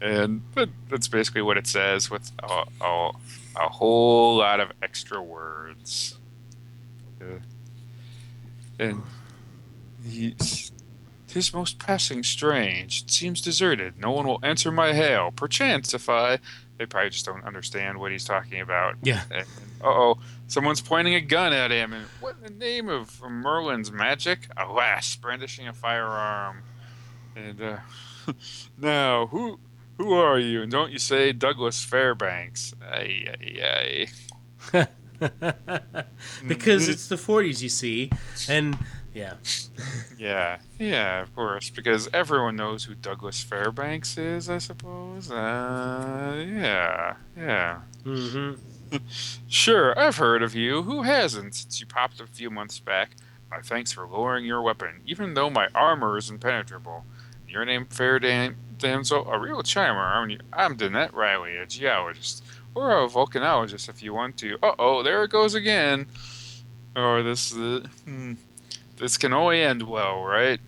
and 0.00 0.42
that, 0.54 0.68
that's 0.90 1.08
basically 1.08 1.42
what 1.42 1.56
it 1.56 1.66
says. 1.66 2.10
With 2.10 2.32
all, 2.42 2.68
all 2.80 3.20
a 3.56 3.68
whole 3.68 4.36
lot 4.38 4.60
of 4.60 4.72
extra 4.82 5.22
words. 5.22 6.18
Uh, 7.20 7.38
and 8.78 9.02
he, 10.04 10.34
tis 11.28 11.54
most 11.54 11.78
passing 11.78 12.22
strange. 12.22 13.02
It 13.02 13.10
seems 13.10 13.40
deserted. 13.40 13.98
No 13.98 14.10
one 14.10 14.26
will 14.26 14.40
answer 14.42 14.72
my 14.72 14.92
hail. 14.92 15.30
Perchance 15.30 15.94
if 15.94 16.08
I. 16.08 16.38
They 16.78 16.86
probably 16.86 17.10
just 17.10 17.26
don't 17.26 17.44
understand 17.44 17.98
what 17.98 18.12
he's 18.12 18.24
talking 18.24 18.60
about. 18.60 18.96
Yeah. 19.02 19.22
Uh 19.32 19.44
oh, 19.84 20.18
someone's 20.46 20.80
pointing 20.80 21.14
a 21.14 21.20
gun 21.20 21.52
at 21.52 21.70
him. 21.70 21.92
And 21.92 22.06
what 22.20 22.36
in 22.36 22.42
the 22.42 22.64
name 22.64 22.88
of 22.88 23.20
Merlin's 23.22 23.92
magic? 23.92 24.48
Alas, 24.56 25.16
brandishing 25.16 25.68
a 25.68 25.72
firearm. 25.72 26.62
And 27.36 27.60
uh, 27.60 27.76
now, 28.78 29.26
who 29.26 29.58
who 29.98 30.12
are 30.12 30.38
you? 30.38 30.62
And 30.62 30.72
don't 30.72 30.92
you 30.92 30.98
say 30.98 31.32
Douglas 31.32 31.84
Fairbanks? 31.84 32.74
Ay, 32.82 33.26
ay, 33.28 34.08
ay. 34.72 34.86
because 36.46 36.88
it's 36.88 37.08
the 37.08 37.16
40s, 37.16 37.62
you 37.62 37.68
see, 37.68 38.10
and 38.48 38.76
yeah, 39.14 39.34
Yeah, 40.18 40.58
yeah, 40.78 41.22
of 41.22 41.34
course, 41.34 41.70
because 41.70 42.08
everyone 42.12 42.56
knows 42.56 42.84
who 42.84 42.94
Douglas 42.94 43.42
Fairbanks 43.42 44.16
is, 44.16 44.48
I 44.48 44.58
suppose. 44.58 45.30
Uh, 45.30 46.44
yeah, 46.48 47.14
yeah. 47.36 47.80
hmm 48.04 48.52
Sure, 49.48 49.98
I've 49.98 50.16
heard 50.16 50.42
of 50.42 50.54
you. 50.54 50.82
Who 50.82 51.02
hasn't 51.02 51.54
since 51.54 51.80
you 51.80 51.86
popped 51.86 52.20
a 52.20 52.26
few 52.26 52.50
months 52.50 52.78
back? 52.78 53.12
My 53.50 53.60
thanks 53.60 53.92
for 53.92 54.06
lowering 54.06 54.44
your 54.44 54.62
weapon, 54.62 55.00
even 55.06 55.34
though 55.34 55.50
my 55.50 55.68
armor 55.74 56.16
is 56.18 56.30
impenetrable. 56.30 57.04
Your 57.48 57.64
name, 57.64 57.86
fair 57.86 58.18
dam- 58.18 58.56
damsel, 58.78 59.30
a 59.30 59.38
real 59.38 59.62
charmer, 59.62 60.00
aren't 60.00 60.32
you? 60.32 60.40
I'm 60.52 60.76
Danette 60.76 61.12
Reilly, 61.12 61.56
a 61.56 61.66
geologist, 61.66 62.42
or 62.74 62.90
a 63.02 63.08
volcanologist 63.08 63.88
if 63.88 64.02
you 64.02 64.14
want 64.14 64.36
to. 64.38 64.58
Uh 64.62 64.74
oh, 64.78 65.02
there 65.02 65.24
it 65.24 65.30
goes 65.30 65.54
again. 65.54 66.06
Or 66.96 67.22
this, 67.22 67.54
uh, 67.54 67.86
hmm, 68.04 68.34
this 69.02 69.18
can 69.18 69.32
only 69.32 69.60
end 69.60 69.82
well, 69.82 70.22
right? 70.22 70.60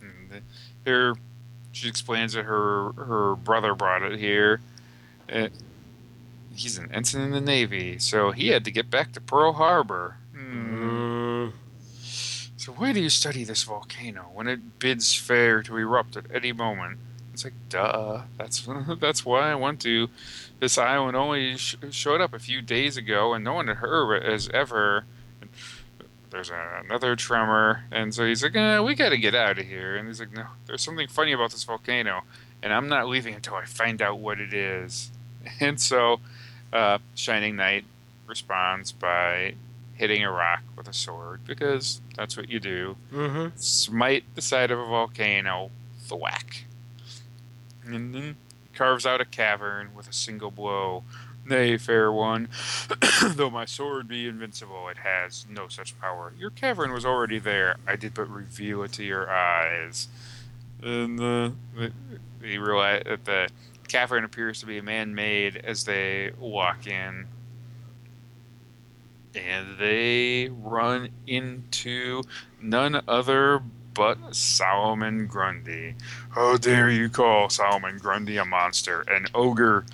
And 0.00 0.42
here, 0.84 1.14
she 1.72 1.88
explains 1.88 2.32
that 2.34 2.44
her 2.44 2.92
her 2.92 3.36
brother 3.36 3.74
brought 3.74 4.02
it 4.02 4.18
here. 4.18 4.60
Uh, 5.32 5.48
he's 6.54 6.76
an 6.76 6.90
ensign 6.92 7.22
in 7.22 7.30
the 7.30 7.40
Navy, 7.40 7.98
so 7.98 8.32
he 8.32 8.48
had 8.48 8.64
to 8.64 8.70
get 8.70 8.90
back 8.90 9.12
to 9.12 9.20
Pearl 9.20 9.54
Harbor. 9.54 10.16
Mm, 10.36 11.52
So 12.56 12.72
why 12.72 12.92
do 12.92 13.00
you 13.00 13.08
study 13.10 13.44
this 13.44 13.62
volcano 13.62 14.30
when 14.34 14.48
it 14.48 14.78
bids 14.78 15.14
fair 15.14 15.62
to 15.62 15.76
erupt 15.76 16.16
at 16.16 16.26
any 16.34 16.52
moment? 16.52 16.98
It's 17.32 17.44
like, 17.44 17.54
duh. 17.68 18.22
That's 18.36 18.68
that's 19.00 19.24
why 19.24 19.50
I 19.52 19.54
went 19.54 19.80
to 19.82 20.08
this 20.60 20.76
island. 20.76 21.16
Only 21.16 21.56
sh- 21.56 21.76
showed 21.90 22.20
up 22.20 22.34
a 22.34 22.38
few 22.38 22.60
days 22.60 22.96
ago, 22.96 23.32
and 23.34 23.42
no 23.44 23.54
one 23.54 23.68
had 23.68 23.78
heard 23.78 24.22
has 24.24 24.48
ever. 24.50 25.04
There's 26.32 26.50
another 26.50 27.14
tremor, 27.14 27.84
and 27.92 28.12
so 28.14 28.24
he's 28.26 28.42
like, 28.42 28.56
eh, 28.56 28.80
"We 28.80 28.94
got 28.94 29.10
to 29.10 29.18
get 29.18 29.34
out 29.34 29.58
of 29.58 29.66
here." 29.66 29.96
And 29.96 30.08
he's 30.08 30.18
like, 30.18 30.32
"No, 30.32 30.46
there's 30.66 30.82
something 30.82 31.06
funny 31.06 31.32
about 31.32 31.50
this 31.52 31.62
volcano, 31.62 32.22
and 32.62 32.72
I'm 32.72 32.88
not 32.88 33.06
leaving 33.06 33.34
until 33.34 33.54
I 33.54 33.66
find 33.66 34.00
out 34.02 34.18
what 34.18 34.40
it 34.40 34.52
is." 34.52 35.10
And 35.60 35.80
so, 35.80 36.20
uh, 36.72 36.98
Shining 37.14 37.56
Knight 37.56 37.84
responds 38.26 38.92
by 38.92 39.54
hitting 39.94 40.24
a 40.24 40.30
rock 40.30 40.62
with 40.76 40.88
a 40.88 40.92
sword 40.92 41.40
because 41.46 42.00
that's 42.16 42.36
what 42.36 42.48
you 42.48 42.58
do. 42.58 42.96
hmm 43.10 43.48
Smite 43.56 44.24
the 44.34 44.40
side 44.40 44.70
of 44.70 44.78
a 44.78 44.86
volcano, 44.86 45.70
thwack. 46.00 46.64
And 47.84 48.14
then 48.14 48.36
carves 48.74 49.04
out 49.04 49.20
a 49.20 49.24
cavern 49.24 49.90
with 49.94 50.08
a 50.08 50.12
single 50.12 50.50
blow. 50.50 51.02
Nay, 51.44 51.76
fair 51.76 52.12
one, 52.12 52.48
though 53.34 53.50
my 53.50 53.64
sword 53.64 54.06
be 54.06 54.28
invincible, 54.28 54.88
it 54.88 54.98
has 54.98 55.44
no 55.50 55.68
such 55.68 55.98
power. 56.00 56.32
Your 56.38 56.50
cavern 56.50 56.92
was 56.92 57.04
already 57.04 57.38
there. 57.38 57.76
I 57.86 57.96
did 57.96 58.14
but 58.14 58.28
reveal 58.30 58.82
it 58.84 58.92
to 58.92 59.04
your 59.04 59.28
eyes. 59.28 60.08
And 60.82 61.18
they 61.18 62.58
realize 62.58 63.02
that 63.06 63.24
the 63.24 63.48
cavern 63.88 64.24
appears 64.24 64.60
to 64.60 64.66
be 64.66 64.80
man-made 64.80 65.56
as 65.56 65.84
they 65.84 66.32
walk 66.38 66.86
in 66.86 67.26
and 69.34 69.78
they 69.78 70.48
run 70.48 71.08
into 71.26 72.22
none 72.60 73.02
other 73.08 73.62
but 73.94 74.34
Solomon 74.34 75.26
Grundy. 75.26 75.94
How 76.30 76.56
dare 76.56 76.90
you 76.90 77.08
call 77.08 77.50
Solomon 77.50 77.98
Grundy 77.98 78.38
a 78.38 78.44
monster, 78.44 79.02
an 79.02 79.26
ogre? 79.34 79.84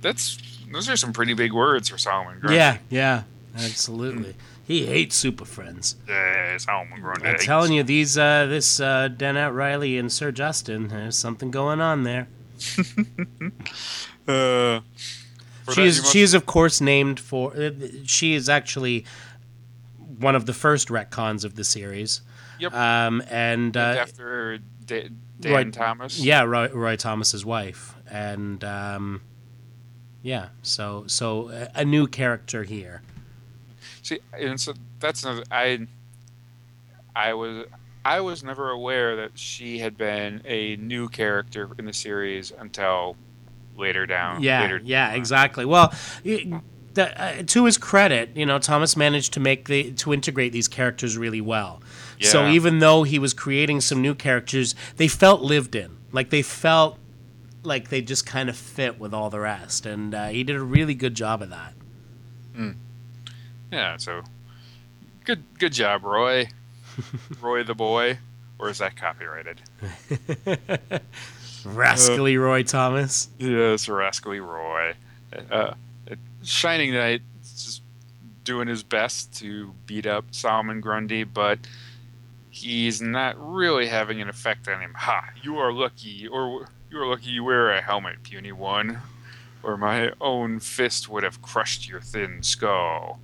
That's 0.00 0.38
those 0.72 0.88
are 0.88 0.96
some 0.96 1.12
pretty 1.12 1.34
big 1.34 1.52
words 1.52 1.88
for 1.88 1.98
Solomon 1.98 2.40
Grundy. 2.40 2.56
yeah, 2.56 2.78
yeah, 2.90 3.22
absolutely. 3.54 4.34
He 4.66 4.86
hates 4.86 5.14
Super 5.16 5.44
Friends. 5.44 5.96
yeah 6.08 6.56
Solomon 6.56 7.00
Grundy. 7.00 7.26
I'm 7.28 7.38
telling 7.38 7.72
you, 7.72 7.82
these 7.82 8.16
uh, 8.16 8.46
this 8.46 8.80
uh, 8.80 9.08
Danette 9.14 9.54
Reilly 9.54 9.98
and 9.98 10.10
Sir 10.10 10.32
Justin, 10.32 10.88
there's 10.88 11.16
something 11.18 11.50
going 11.50 11.80
on 11.80 12.02
there. 12.04 12.28
Uh, 14.26 14.80
She 15.74 15.82
is 15.84 16.00
must- 16.00 16.12
she 16.12 16.22
is 16.22 16.34
of 16.34 16.46
course 16.46 16.80
named 16.80 17.20
for. 17.20 17.54
Uh, 17.56 17.70
she 18.04 18.34
is 18.34 18.48
actually 18.48 19.04
one 19.98 20.34
of 20.34 20.46
the 20.46 20.52
first 20.54 20.88
retcons 20.88 21.44
of 21.44 21.56
the 21.56 21.64
series. 21.64 22.22
Yep. 22.58 22.72
Um, 22.72 23.22
and 23.30 23.76
uh, 23.76 23.80
after 23.80 24.58
Da- 24.86 25.08
Dan 25.40 25.52
Roy- 25.52 25.70
Thomas. 25.70 26.18
yeah, 26.20 26.42
Roy, 26.42 26.68
Roy 26.68 26.96
Thomas's 26.96 27.44
wife, 27.44 27.94
and 28.10 28.62
um, 28.64 29.20
yeah, 30.24 30.48
so 30.62 31.04
so 31.06 31.50
a, 31.50 31.68
a 31.82 31.84
new 31.84 32.06
character 32.06 32.64
here. 32.64 33.02
See, 34.02 34.20
and 34.32 34.58
so 34.58 34.72
that's 34.98 35.22
another. 35.22 35.44
I, 35.50 35.86
I 37.14 37.34
was, 37.34 37.66
I 38.06 38.20
was 38.20 38.42
never 38.42 38.70
aware 38.70 39.16
that 39.16 39.38
she 39.38 39.78
had 39.78 39.98
been 39.98 40.40
a 40.46 40.76
new 40.76 41.10
character 41.10 41.68
in 41.78 41.84
the 41.84 41.92
series 41.92 42.54
until 42.58 43.16
later 43.76 44.06
down. 44.06 44.42
Yeah, 44.42 44.62
later 44.62 44.80
yeah, 44.82 45.12
exactly. 45.12 45.66
Well, 45.66 45.92
the, 46.22 47.22
uh, 47.22 47.42
to 47.42 47.66
his 47.66 47.76
credit, 47.76 48.30
you 48.34 48.46
know, 48.46 48.58
Thomas 48.58 48.96
managed 48.96 49.34
to 49.34 49.40
make 49.40 49.68
the 49.68 49.92
to 49.92 50.14
integrate 50.14 50.52
these 50.52 50.68
characters 50.68 51.18
really 51.18 51.42
well. 51.42 51.82
Yeah. 52.18 52.28
So 52.28 52.48
even 52.48 52.78
though 52.78 53.02
he 53.02 53.18
was 53.18 53.34
creating 53.34 53.82
some 53.82 54.00
new 54.00 54.14
characters, 54.14 54.74
they 54.96 55.08
felt 55.08 55.42
lived 55.42 55.74
in. 55.74 55.98
Like 56.12 56.30
they 56.30 56.40
felt 56.42 56.98
like 57.64 57.88
they 57.88 58.02
just 58.02 58.26
kind 58.26 58.48
of 58.48 58.56
fit 58.56 58.98
with 58.98 59.12
all 59.14 59.30
the 59.30 59.40
rest, 59.40 59.86
and 59.86 60.14
uh, 60.14 60.28
he 60.28 60.44
did 60.44 60.56
a 60.56 60.62
really 60.62 60.94
good 60.94 61.14
job 61.14 61.42
of 61.42 61.50
that. 61.50 61.74
Yeah. 63.72 63.96
So, 63.96 64.22
good, 65.24 65.42
good 65.58 65.72
job, 65.72 66.04
Roy. 66.04 66.48
Roy 67.40 67.64
the 67.64 67.74
boy, 67.74 68.18
or 68.58 68.70
is 68.70 68.78
that 68.78 68.96
copyrighted? 68.96 69.60
Rascally 71.64 72.36
Roy 72.36 72.62
Thomas. 72.62 73.28
Yes, 73.38 73.88
rascally 73.88 74.38
Roy. 74.38 74.94
Uh, 75.50 75.74
Shining 76.42 76.92
Knight 76.92 77.22
is 77.42 77.64
just 77.64 77.82
doing 78.44 78.68
his 78.68 78.82
best 78.82 79.34
to 79.38 79.74
beat 79.86 80.06
up 80.06 80.26
Solomon 80.30 80.80
Grundy, 80.80 81.24
but 81.24 81.58
he's 82.50 83.00
not 83.00 83.34
really 83.38 83.88
having 83.88 84.20
an 84.20 84.28
effect 84.28 84.68
on 84.68 84.80
him. 84.80 84.94
Ha! 84.94 85.30
You 85.42 85.56
are 85.58 85.72
lucky, 85.72 86.28
or 86.28 86.68
you 86.94 87.00
are 87.00 87.06
lucky 87.08 87.30
you 87.30 87.42
wear 87.42 87.72
a 87.72 87.82
helmet, 87.82 88.22
puny 88.22 88.52
one, 88.52 89.00
or 89.64 89.76
my 89.76 90.12
own 90.20 90.60
fist 90.60 91.08
would 91.08 91.24
have 91.24 91.42
crushed 91.42 91.88
your 91.88 92.00
thin 92.00 92.40
skull. 92.42 93.18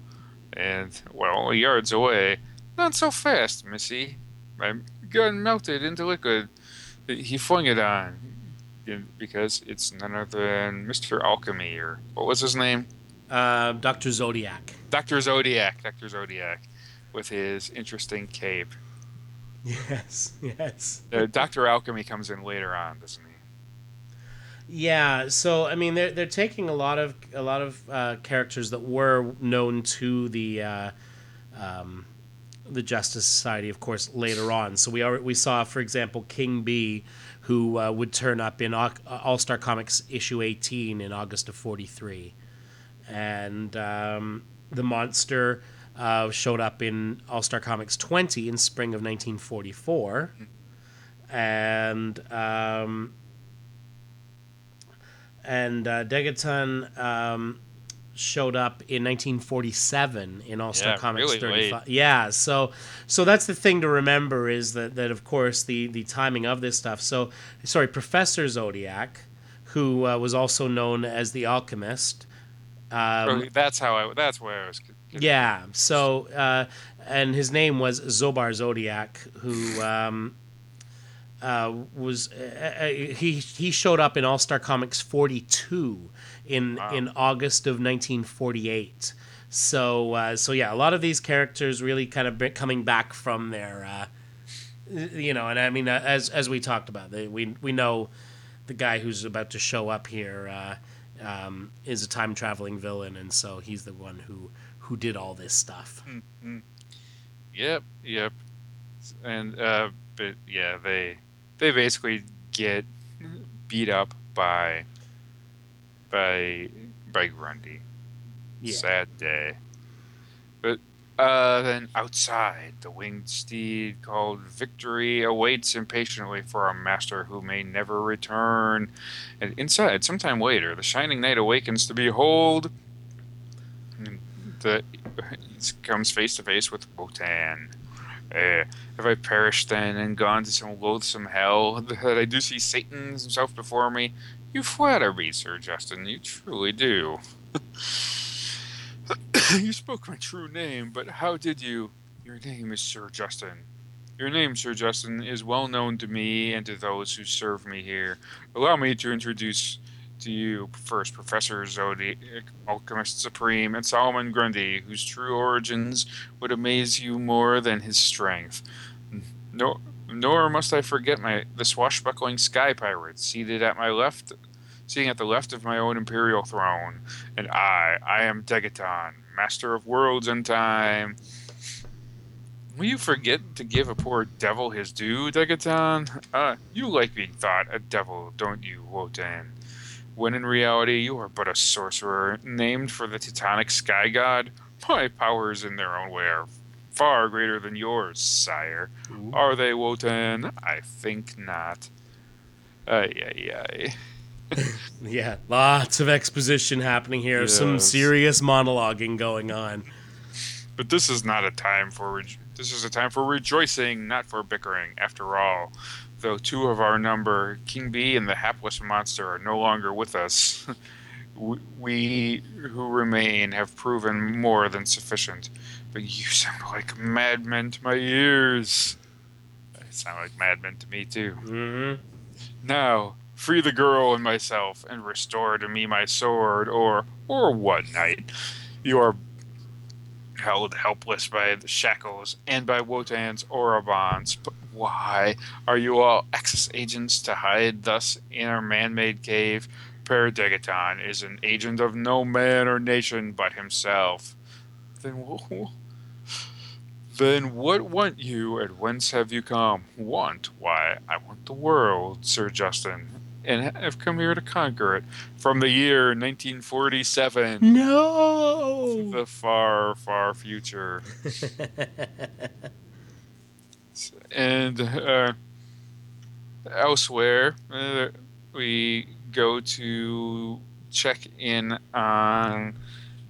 And 0.52 1.00
well, 1.12 1.54
yards 1.54 1.92
away, 1.92 2.38
not 2.76 2.96
so 2.96 3.12
fast, 3.12 3.64
Missy. 3.64 4.16
My 4.58 4.74
gun 5.08 5.42
melted 5.42 5.84
into 5.84 6.04
liquid. 6.04 6.48
He 7.06 7.38
flung 7.38 7.66
it 7.66 7.78
on 7.78 8.18
because 9.16 9.62
it's 9.68 9.92
none 9.92 10.16
other 10.16 10.40
than 10.40 10.84
Mr. 10.86 11.22
Alchemy, 11.22 11.76
or 11.76 12.00
what 12.14 12.26
was 12.26 12.40
his 12.40 12.56
name? 12.56 12.86
Uh, 13.30 13.72
Doctor 13.72 14.10
Zodiac. 14.10 14.74
Dr. 14.90 15.20
Zodiac. 15.20 15.84
Dr. 15.84 16.08
Zodiac, 16.08 16.64
with 17.12 17.28
his 17.28 17.70
interesting 17.70 18.26
cape. 18.26 18.74
Yes, 19.62 20.32
yes. 20.40 21.02
Uh, 21.12 21.26
Dr. 21.26 21.66
Alchemy 21.66 22.02
comes 22.02 22.30
in 22.30 22.42
later 22.42 22.74
on, 22.74 22.98
doesn't 22.98 23.22
he? 23.22 23.29
Yeah, 24.72 25.26
so 25.28 25.66
I 25.66 25.74
mean, 25.74 25.94
they're 25.94 26.12
they're 26.12 26.26
taking 26.26 26.68
a 26.68 26.72
lot 26.72 26.98
of 26.98 27.16
a 27.34 27.42
lot 27.42 27.60
of 27.60 27.82
uh, 27.90 28.16
characters 28.22 28.70
that 28.70 28.78
were 28.78 29.34
known 29.40 29.82
to 29.82 30.28
the 30.28 30.62
uh, 30.62 30.90
um, 31.58 32.06
the 32.64 32.80
Justice 32.80 33.24
Society, 33.26 33.68
of 33.68 33.80
course, 33.80 34.14
later 34.14 34.52
on. 34.52 34.76
So 34.76 34.92
we 34.92 35.02
are 35.02 35.20
we 35.20 35.34
saw, 35.34 35.64
for 35.64 35.80
example, 35.80 36.24
King 36.28 36.62
Bee, 36.62 37.04
who 37.42 37.80
uh, 37.80 37.90
would 37.90 38.12
turn 38.12 38.40
up 38.40 38.62
in 38.62 38.72
All 38.72 39.38
Star 39.38 39.58
Comics 39.58 40.04
issue 40.08 40.40
eighteen 40.40 41.00
in 41.00 41.12
August 41.12 41.48
of 41.48 41.56
forty 41.56 41.86
three, 41.86 42.34
and 43.08 43.76
um, 43.76 44.44
the 44.70 44.84
monster 44.84 45.64
uh, 45.98 46.30
showed 46.30 46.60
up 46.60 46.80
in 46.80 47.22
All 47.28 47.42
Star 47.42 47.58
Comics 47.58 47.96
twenty 47.96 48.48
in 48.48 48.56
spring 48.56 48.94
of 48.94 49.02
nineteen 49.02 49.36
forty 49.36 49.72
four, 49.72 50.32
and. 51.28 52.20
Um, 52.32 53.14
and 55.44 55.86
uh, 55.86 56.04
Degaton 56.04 56.96
um, 56.98 57.60
showed 58.14 58.56
up 58.56 58.82
in 58.88 59.04
1947 59.04 60.42
in 60.46 60.60
All 60.60 60.72
Star 60.72 60.92
Yeah, 60.92 60.96
Comics 60.98 61.40
really 61.40 61.70
35. 61.70 61.88
Yeah, 61.88 62.30
so 62.30 62.72
so 63.06 63.24
that's 63.24 63.46
the 63.46 63.54
thing 63.54 63.80
to 63.80 63.88
remember 63.88 64.48
is 64.48 64.72
that 64.74 64.94
that 64.96 65.10
of 65.10 65.24
course 65.24 65.62
the 65.62 65.86
the 65.88 66.04
timing 66.04 66.46
of 66.46 66.60
this 66.60 66.76
stuff. 66.78 67.00
So 67.00 67.30
sorry, 67.64 67.88
Professor 67.88 68.46
Zodiac, 68.48 69.20
who 69.64 70.06
uh, 70.06 70.18
was 70.18 70.34
also 70.34 70.68
known 70.68 71.04
as 71.04 71.32
the 71.32 71.46
Alchemist. 71.46 72.26
Um, 72.90 73.48
that's 73.52 73.78
how 73.78 73.96
I. 73.96 74.12
That's 74.14 74.40
where 74.40 74.64
I 74.64 74.66
was. 74.66 74.80
yeah. 75.10 75.62
So, 75.72 76.26
uh, 76.28 76.64
and 77.06 77.34
his 77.36 77.52
name 77.52 77.78
was 77.78 78.00
Zobar 78.00 78.52
Zodiac, 78.52 79.18
who 79.38 79.80
um, 79.80 80.34
uh, 81.42 81.72
was 81.94 82.30
uh, 82.32 82.76
uh, 82.82 82.86
he 82.88 83.32
he 83.34 83.70
showed 83.70 84.00
up 84.00 84.16
in 84.16 84.24
All 84.24 84.38
Star 84.38 84.58
Comics 84.58 85.00
42 85.00 86.10
in 86.46 86.76
Wow. 86.76 86.94
in 86.94 87.08
August 87.16 87.66
of 87.66 87.74
1948. 87.74 89.14
So 89.48 90.14
uh, 90.14 90.36
so 90.36 90.52
yeah, 90.52 90.72
a 90.72 90.76
lot 90.76 90.94
of 90.94 91.00
these 91.00 91.20
characters 91.20 91.82
really 91.82 92.06
kind 92.06 92.28
of 92.28 92.54
coming 92.54 92.84
back 92.84 93.12
from 93.12 93.50
their. 93.50 93.84
Uh, 93.84 94.06
you 95.14 95.32
know, 95.34 95.46
and 95.48 95.58
I 95.58 95.70
mean, 95.70 95.88
uh, 95.88 96.02
as 96.04 96.28
as 96.30 96.48
we 96.48 96.58
talked 96.60 96.88
about, 96.88 97.10
they, 97.10 97.28
we 97.28 97.54
we 97.62 97.70
know 97.72 98.10
the 98.66 98.74
guy 98.74 98.98
who's 98.98 99.24
about 99.24 99.50
to 99.50 99.58
show 99.58 99.88
up 99.88 100.08
here 100.08 100.48
uh, 100.48 100.74
um, 101.24 101.70
is 101.84 102.02
a 102.02 102.08
time 102.08 102.34
traveling 102.34 102.78
villain, 102.78 103.16
and 103.16 103.32
so 103.32 103.58
he's 103.60 103.84
the 103.84 103.94
one 103.94 104.18
who 104.26 104.50
who 104.78 104.96
did 104.96 105.16
all 105.16 105.34
this 105.34 105.52
stuff. 105.54 106.02
Yep, 107.54 107.82
yep. 108.04 108.32
And 109.24 109.58
uh, 109.60 109.90
but 110.16 110.34
yeah, 110.46 110.76
they 110.82 111.18
they 111.60 111.70
basically 111.70 112.24
get 112.50 112.84
beat 113.68 113.88
up 113.88 114.14
by 114.34 114.84
by 116.10 116.68
by 117.12 117.28
Grundy. 117.28 117.80
Yeah. 118.60 118.74
Sad 118.74 119.16
day. 119.16 119.56
But 120.60 120.80
uh, 121.18 121.62
then 121.62 121.88
outside, 121.94 122.74
the 122.80 122.90
winged 122.90 123.28
steed 123.28 124.02
called 124.02 124.40
Victory 124.40 125.22
awaits 125.22 125.74
impatiently 125.74 126.42
for 126.42 126.68
a 126.68 126.74
master 126.74 127.24
who 127.24 127.40
may 127.40 127.62
never 127.62 128.02
return. 128.02 128.90
And 129.40 129.54
inside, 129.58 130.02
sometime 130.02 130.40
later, 130.40 130.74
the 130.74 130.82
Shining 130.82 131.20
Knight 131.20 131.38
awakens 131.38 131.86
to 131.86 131.94
behold. 131.94 132.70
and 133.98 134.18
The 134.60 134.82
comes 135.82 136.10
face 136.10 136.36
to 136.36 136.42
face 136.42 136.72
with 136.72 136.86
Wotan. 136.98 137.70
Uh, 138.34 138.64
have 139.00 139.06
I 139.06 139.14
perished 139.14 139.70
then 139.70 139.96
and 139.96 140.14
gone 140.14 140.44
to 140.44 140.52
some 140.52 140.78
loathsome 140.78 141.24
hell 141.26 141.80
that 141.80 142.18
I 142.18 142.26
do 142.26 142.40
see 142.40 142.58
Satan 142.58 143.08
himself 143.08 143.54
before 143.54 143.90
me? 143.90 144.12
You 144.52 144.62
flatter 144.62 145.12
me, 145.12 145.32
Sir 145.32 145.58
Justin. 145.58 146.04
You 146.04 146.18
truly 146.18 146.72
do. 146.72 147.18
you 149.58 149.72
spoke 149.72 150.06
my 150.06 150.16
true 150.16 150.48
name, 150.48 150.90
but 150.90 151.08
how 151.08 151.38
did 151.38 151.62
you? 151.62 151.92
Your 152.24 152.38
name 152.40 152.72
is 152.72 152.80
Sir 152.80 153.08
Justin. 153.10 153.64
Your 154.18 154.28
name, 154.28 154.54
Sir 154.54 154.74
Justin, 154.74 155.22
is 155.22 155.42
well 155.42 155.66
known 155.66 155.96
to 155.98 156.06
me 156.06 156.52
and 156.52 156.66
to 156.66 156.76
those 156.76 157.16
who 157.16 157.24
serve 157.24 157.66
me 157.66 157.82
here. 157.82 158.18
Allow 158.54 158.76
me 158.76 158.94
to 158.96 159.12
introduce 159.12 159.78
to 160.20 160.30
you 160.30 160.68
first 160.72 161.14
Professor 161.14 161.64
Zodiac, 161.64 162.18
Alchemist 162.68 163.20
Supreme, 163.20 163.74
and 163.74 163.84
Solomon 163.84 164.30
Grundy, 164.30 164.82
whose 164.82 165.04
true 165.04 165.34
origins 165.34 166.06
would 166.38 166.52
amaze 166.52 167.00
you 167.00 167.18
more 167.18 167.60
than 167.60 167.80
his 167.80 167.96
strength. 167.96 168.62
No, 169.60 169.78
nor 170.10 170.48
must 170.48 170.72
I 170.72 170.80
forget 170.80 171.20
my 171.20 171.44
the 171.54 171.64
swashbuckling 171.66 172.38
sky 172.38 172.72
pirate 172.72 173.18
seated 173.18 173.62
at 173.62 173.76
my 173.76 173.90
left, 173.90 174.32
sitting 174.86 175.10
at 175.10 175.18
the 175.18 175.26
left 175.26 175.52
of 175.52 175.62
my 175.62 175.76
own 175.76 175.98
imperial 175.98 176.42
throne. 176.44 177.00
And 177.36 177.48
I, 177.48 177.98
I 178.04 178.24
am 178.24 178.42
Degaton, 178.42 179.12
master 179.36 179.74
of 179.74 179.86
worlds 179.86 180.28
and 180.28 180.44
time. 180.44 181.16
Will 182.76 182.86
you 182.86 182.98
forget 182.98 183.56
to 183.56 183.64
give 183.64 183.90
a 183.90 183.94
poor 183.94 184.24
devil 184.24 184.70
his 184.70 184.92
due, 184.92 185.30
Degaton? 185.30 186.24
Uh, 186.32 186.56
you 186.72 186.88
like 186.88 187.14
being 187.14 187.34
thought 187.34 187.66
a 187.70 187.78
devil, 187.78 188.32
don't 188.38 188.64
you, 188.64 188.82
Wotan? 188.84 189.52
When 190.14 190.32
in 190.32 190.46
reality 190.46 191.00
you 191.00 191.18
are 191.18 191.28
but 191.28 191.48
a 191.48 191.54
sorcerer 191.54 192.38
named 192.42 192.90
for 192.90 193.06
the 193.06 193.18
Teutonic 193.18 193.70
sky 193.70 194.08
god. 194.08 194.50
My 194.88 195.08
powers 195.08 195.62
in 195.62 195.76
their 195.76 195.98
own 195.98 196.10
way 196.10 196.24
are 196.24 196.46
far 197.00 197.30
greater 197.30 197.58
than 197.58 197.74
yours, 197.74 198.20
sire. 198.20 198.90
Are 199.32 199.56
they, 199.56 199.72
Wotan? 199.72 200.52
I 200.62 200.80
think 200.84 201.38
not. 201.38 201.88
Ay, 202.86 203.10
ay, 203.16 203.50
ay. 203.54 203.94
Yeah, 205.02 205.36
lots 205.48 206.00
of 206.00 206.10
exposition 206.10 206.80
happening 206.80 207.22
here. 207.22 207.46
Some 207.48 207.78
serious 207.78 208.42
monologuing 208.42 209.16
going 209.16 209.50
on. 209.50 209.84
But 210.76 210.90
this 210.90 211.08
is 211.08 211.24
not 211.24 211.42
a 211.44 211.50
time 211.50 211.90
for 211.90 212.12
re- 212.12 212.36
this 212.54 212.70
is 212.70 212.84
a 212.84 212.90
time 212.90 213.08
for 213.08 213.24
rejoicing, 213.24 214.06
not 214.06 214.26
for 214.26 214.42
bickering. 214.42 214.90
After 214.98 215.38
all, 215.38 215.72
though 216.18 216.36
two 216.36 216.68
of 216.68 216.80
our 216.80 216.98
number, 216.98 217.60
King 217.64 217.90
Bee 217.90 218.14
and 218.14 218.28
the 218.28 218.34
hapless 218.34 218.82
monster, 218.82 219.26
are 219.32 219.38
no 219.38 219.58
longer 219.58 219.94
with 219.94 220.14
us, 220.14 220.66
we 221.78 222.42
who 222.72 222.88
remain 222.88 223.52
have 223.52 223.74
proven 223.74 224.38
more 224.38 224.68
than 224.68 224.84
sufficient. 224.84 225.48
But 225.92 226.02
you 226.02 226.24
sound 226.24 226.62
like 226.70 226.96
madmen 226.98 227.70
to 227.72 227.82
my 227.84 227.94
ears. 227.94 228.96
They 229.74 229.82
sound 229.90 230.18
like 230.20 230.38
madmen 230.38 230.76
to 230.76 230.88
me 230.88 231.04
too. 231.04 231.32
hmm 231.32 231.94
Now, 232.62 233.16
free 233.34 233.60
the 233.60 233.72
girl 233.72 234.14
and 234.14 234.22
myself, 234.22 234.84
and 234.88 235.04
restore 235.04 235.58
to 235.58 235.68
me 235.68 235.86
my 235.86 236.04
sword, 236.04 236.68
or 236.68 237.06
or 237.26 237.52
what, 237.54 237.92
knight? 237.92 238.30
You 238.84 238.98
are 239.00 239.16
held 240.38 240.74
helpless 240.74 241.28
by 241.28 241.54
the 241.54 241.68
shackles 241.68 242.36
and 242.46 242.64
by 242.64 242.80
Wotan's 242.80 243.44
aura 243.50 243.82
bonds. 243.82 244.36
But 244.36 244.54
why 244.72 245.36
are 245.68 245.76
you 245.76 245.98
all 246.00 246.26
Axis 246.32 246.70
agents 246.72 247.20
to 247.22 247.34
hide 247.34 247.82
thus 247.82 248.18
in 248.30 248.46
our 248.48 248.62
man-made 248.62 249.22
cave? 249.22 249.68
Per 250.04 250.30
Degaton 250.30 251.06
is 251.06 251.22
an 251.22 251.38
agent 251.42 251.78
of 251.78 251.94
no 251.94 252.24
man 252.24 252.68
or 252.68 252.78
nation 252.78 253.32
but 253.32 253.52
himself. 253.52 254.34
Then, 255.02 255.12
wh- 255.12 255.70
then 257.20 257.54
what 257.54 257.82
want 257.82 258.18
you, 258.18 258.58
and 258.58 258.78
whence 258.78 259.10
have 259.10 259.30
you 259.30 259.42
come? 259.42 259.84
Want? 259.98 260.48
Why, 260.58 260.96
I 261.06 261.18
want 261.18 261.44
the 261.44 261.52
world, 261.52 262.24
Sir 262.24 262.48
Justin, 262.48 263.08
and 263.44 263.76
have 263.76 263.98
come 263.98 264.18
here 264.18 264.34
to 264.34 264.40
conquer 264.40 264.96
it. 264.96 265.04
From 265.36 265.60
the 265.60 265.68
year 265.68 266.08
1947, 266.08 267.58
No. 267.74 269.10
the 269.10 269.26
far, 269.26 269.94
far 269.94 270.32
future. 270.34 271.02
And 274.32 274.80
uh, 274.80 275.32
elsewhere, 276.70 277.56
uh, 277.70 278.08
we 278.54 279.08
go 279.32 279.60
to 279.60 280.60
check 280.90 281.18
in 281.38 281.76
on 281.92 282.76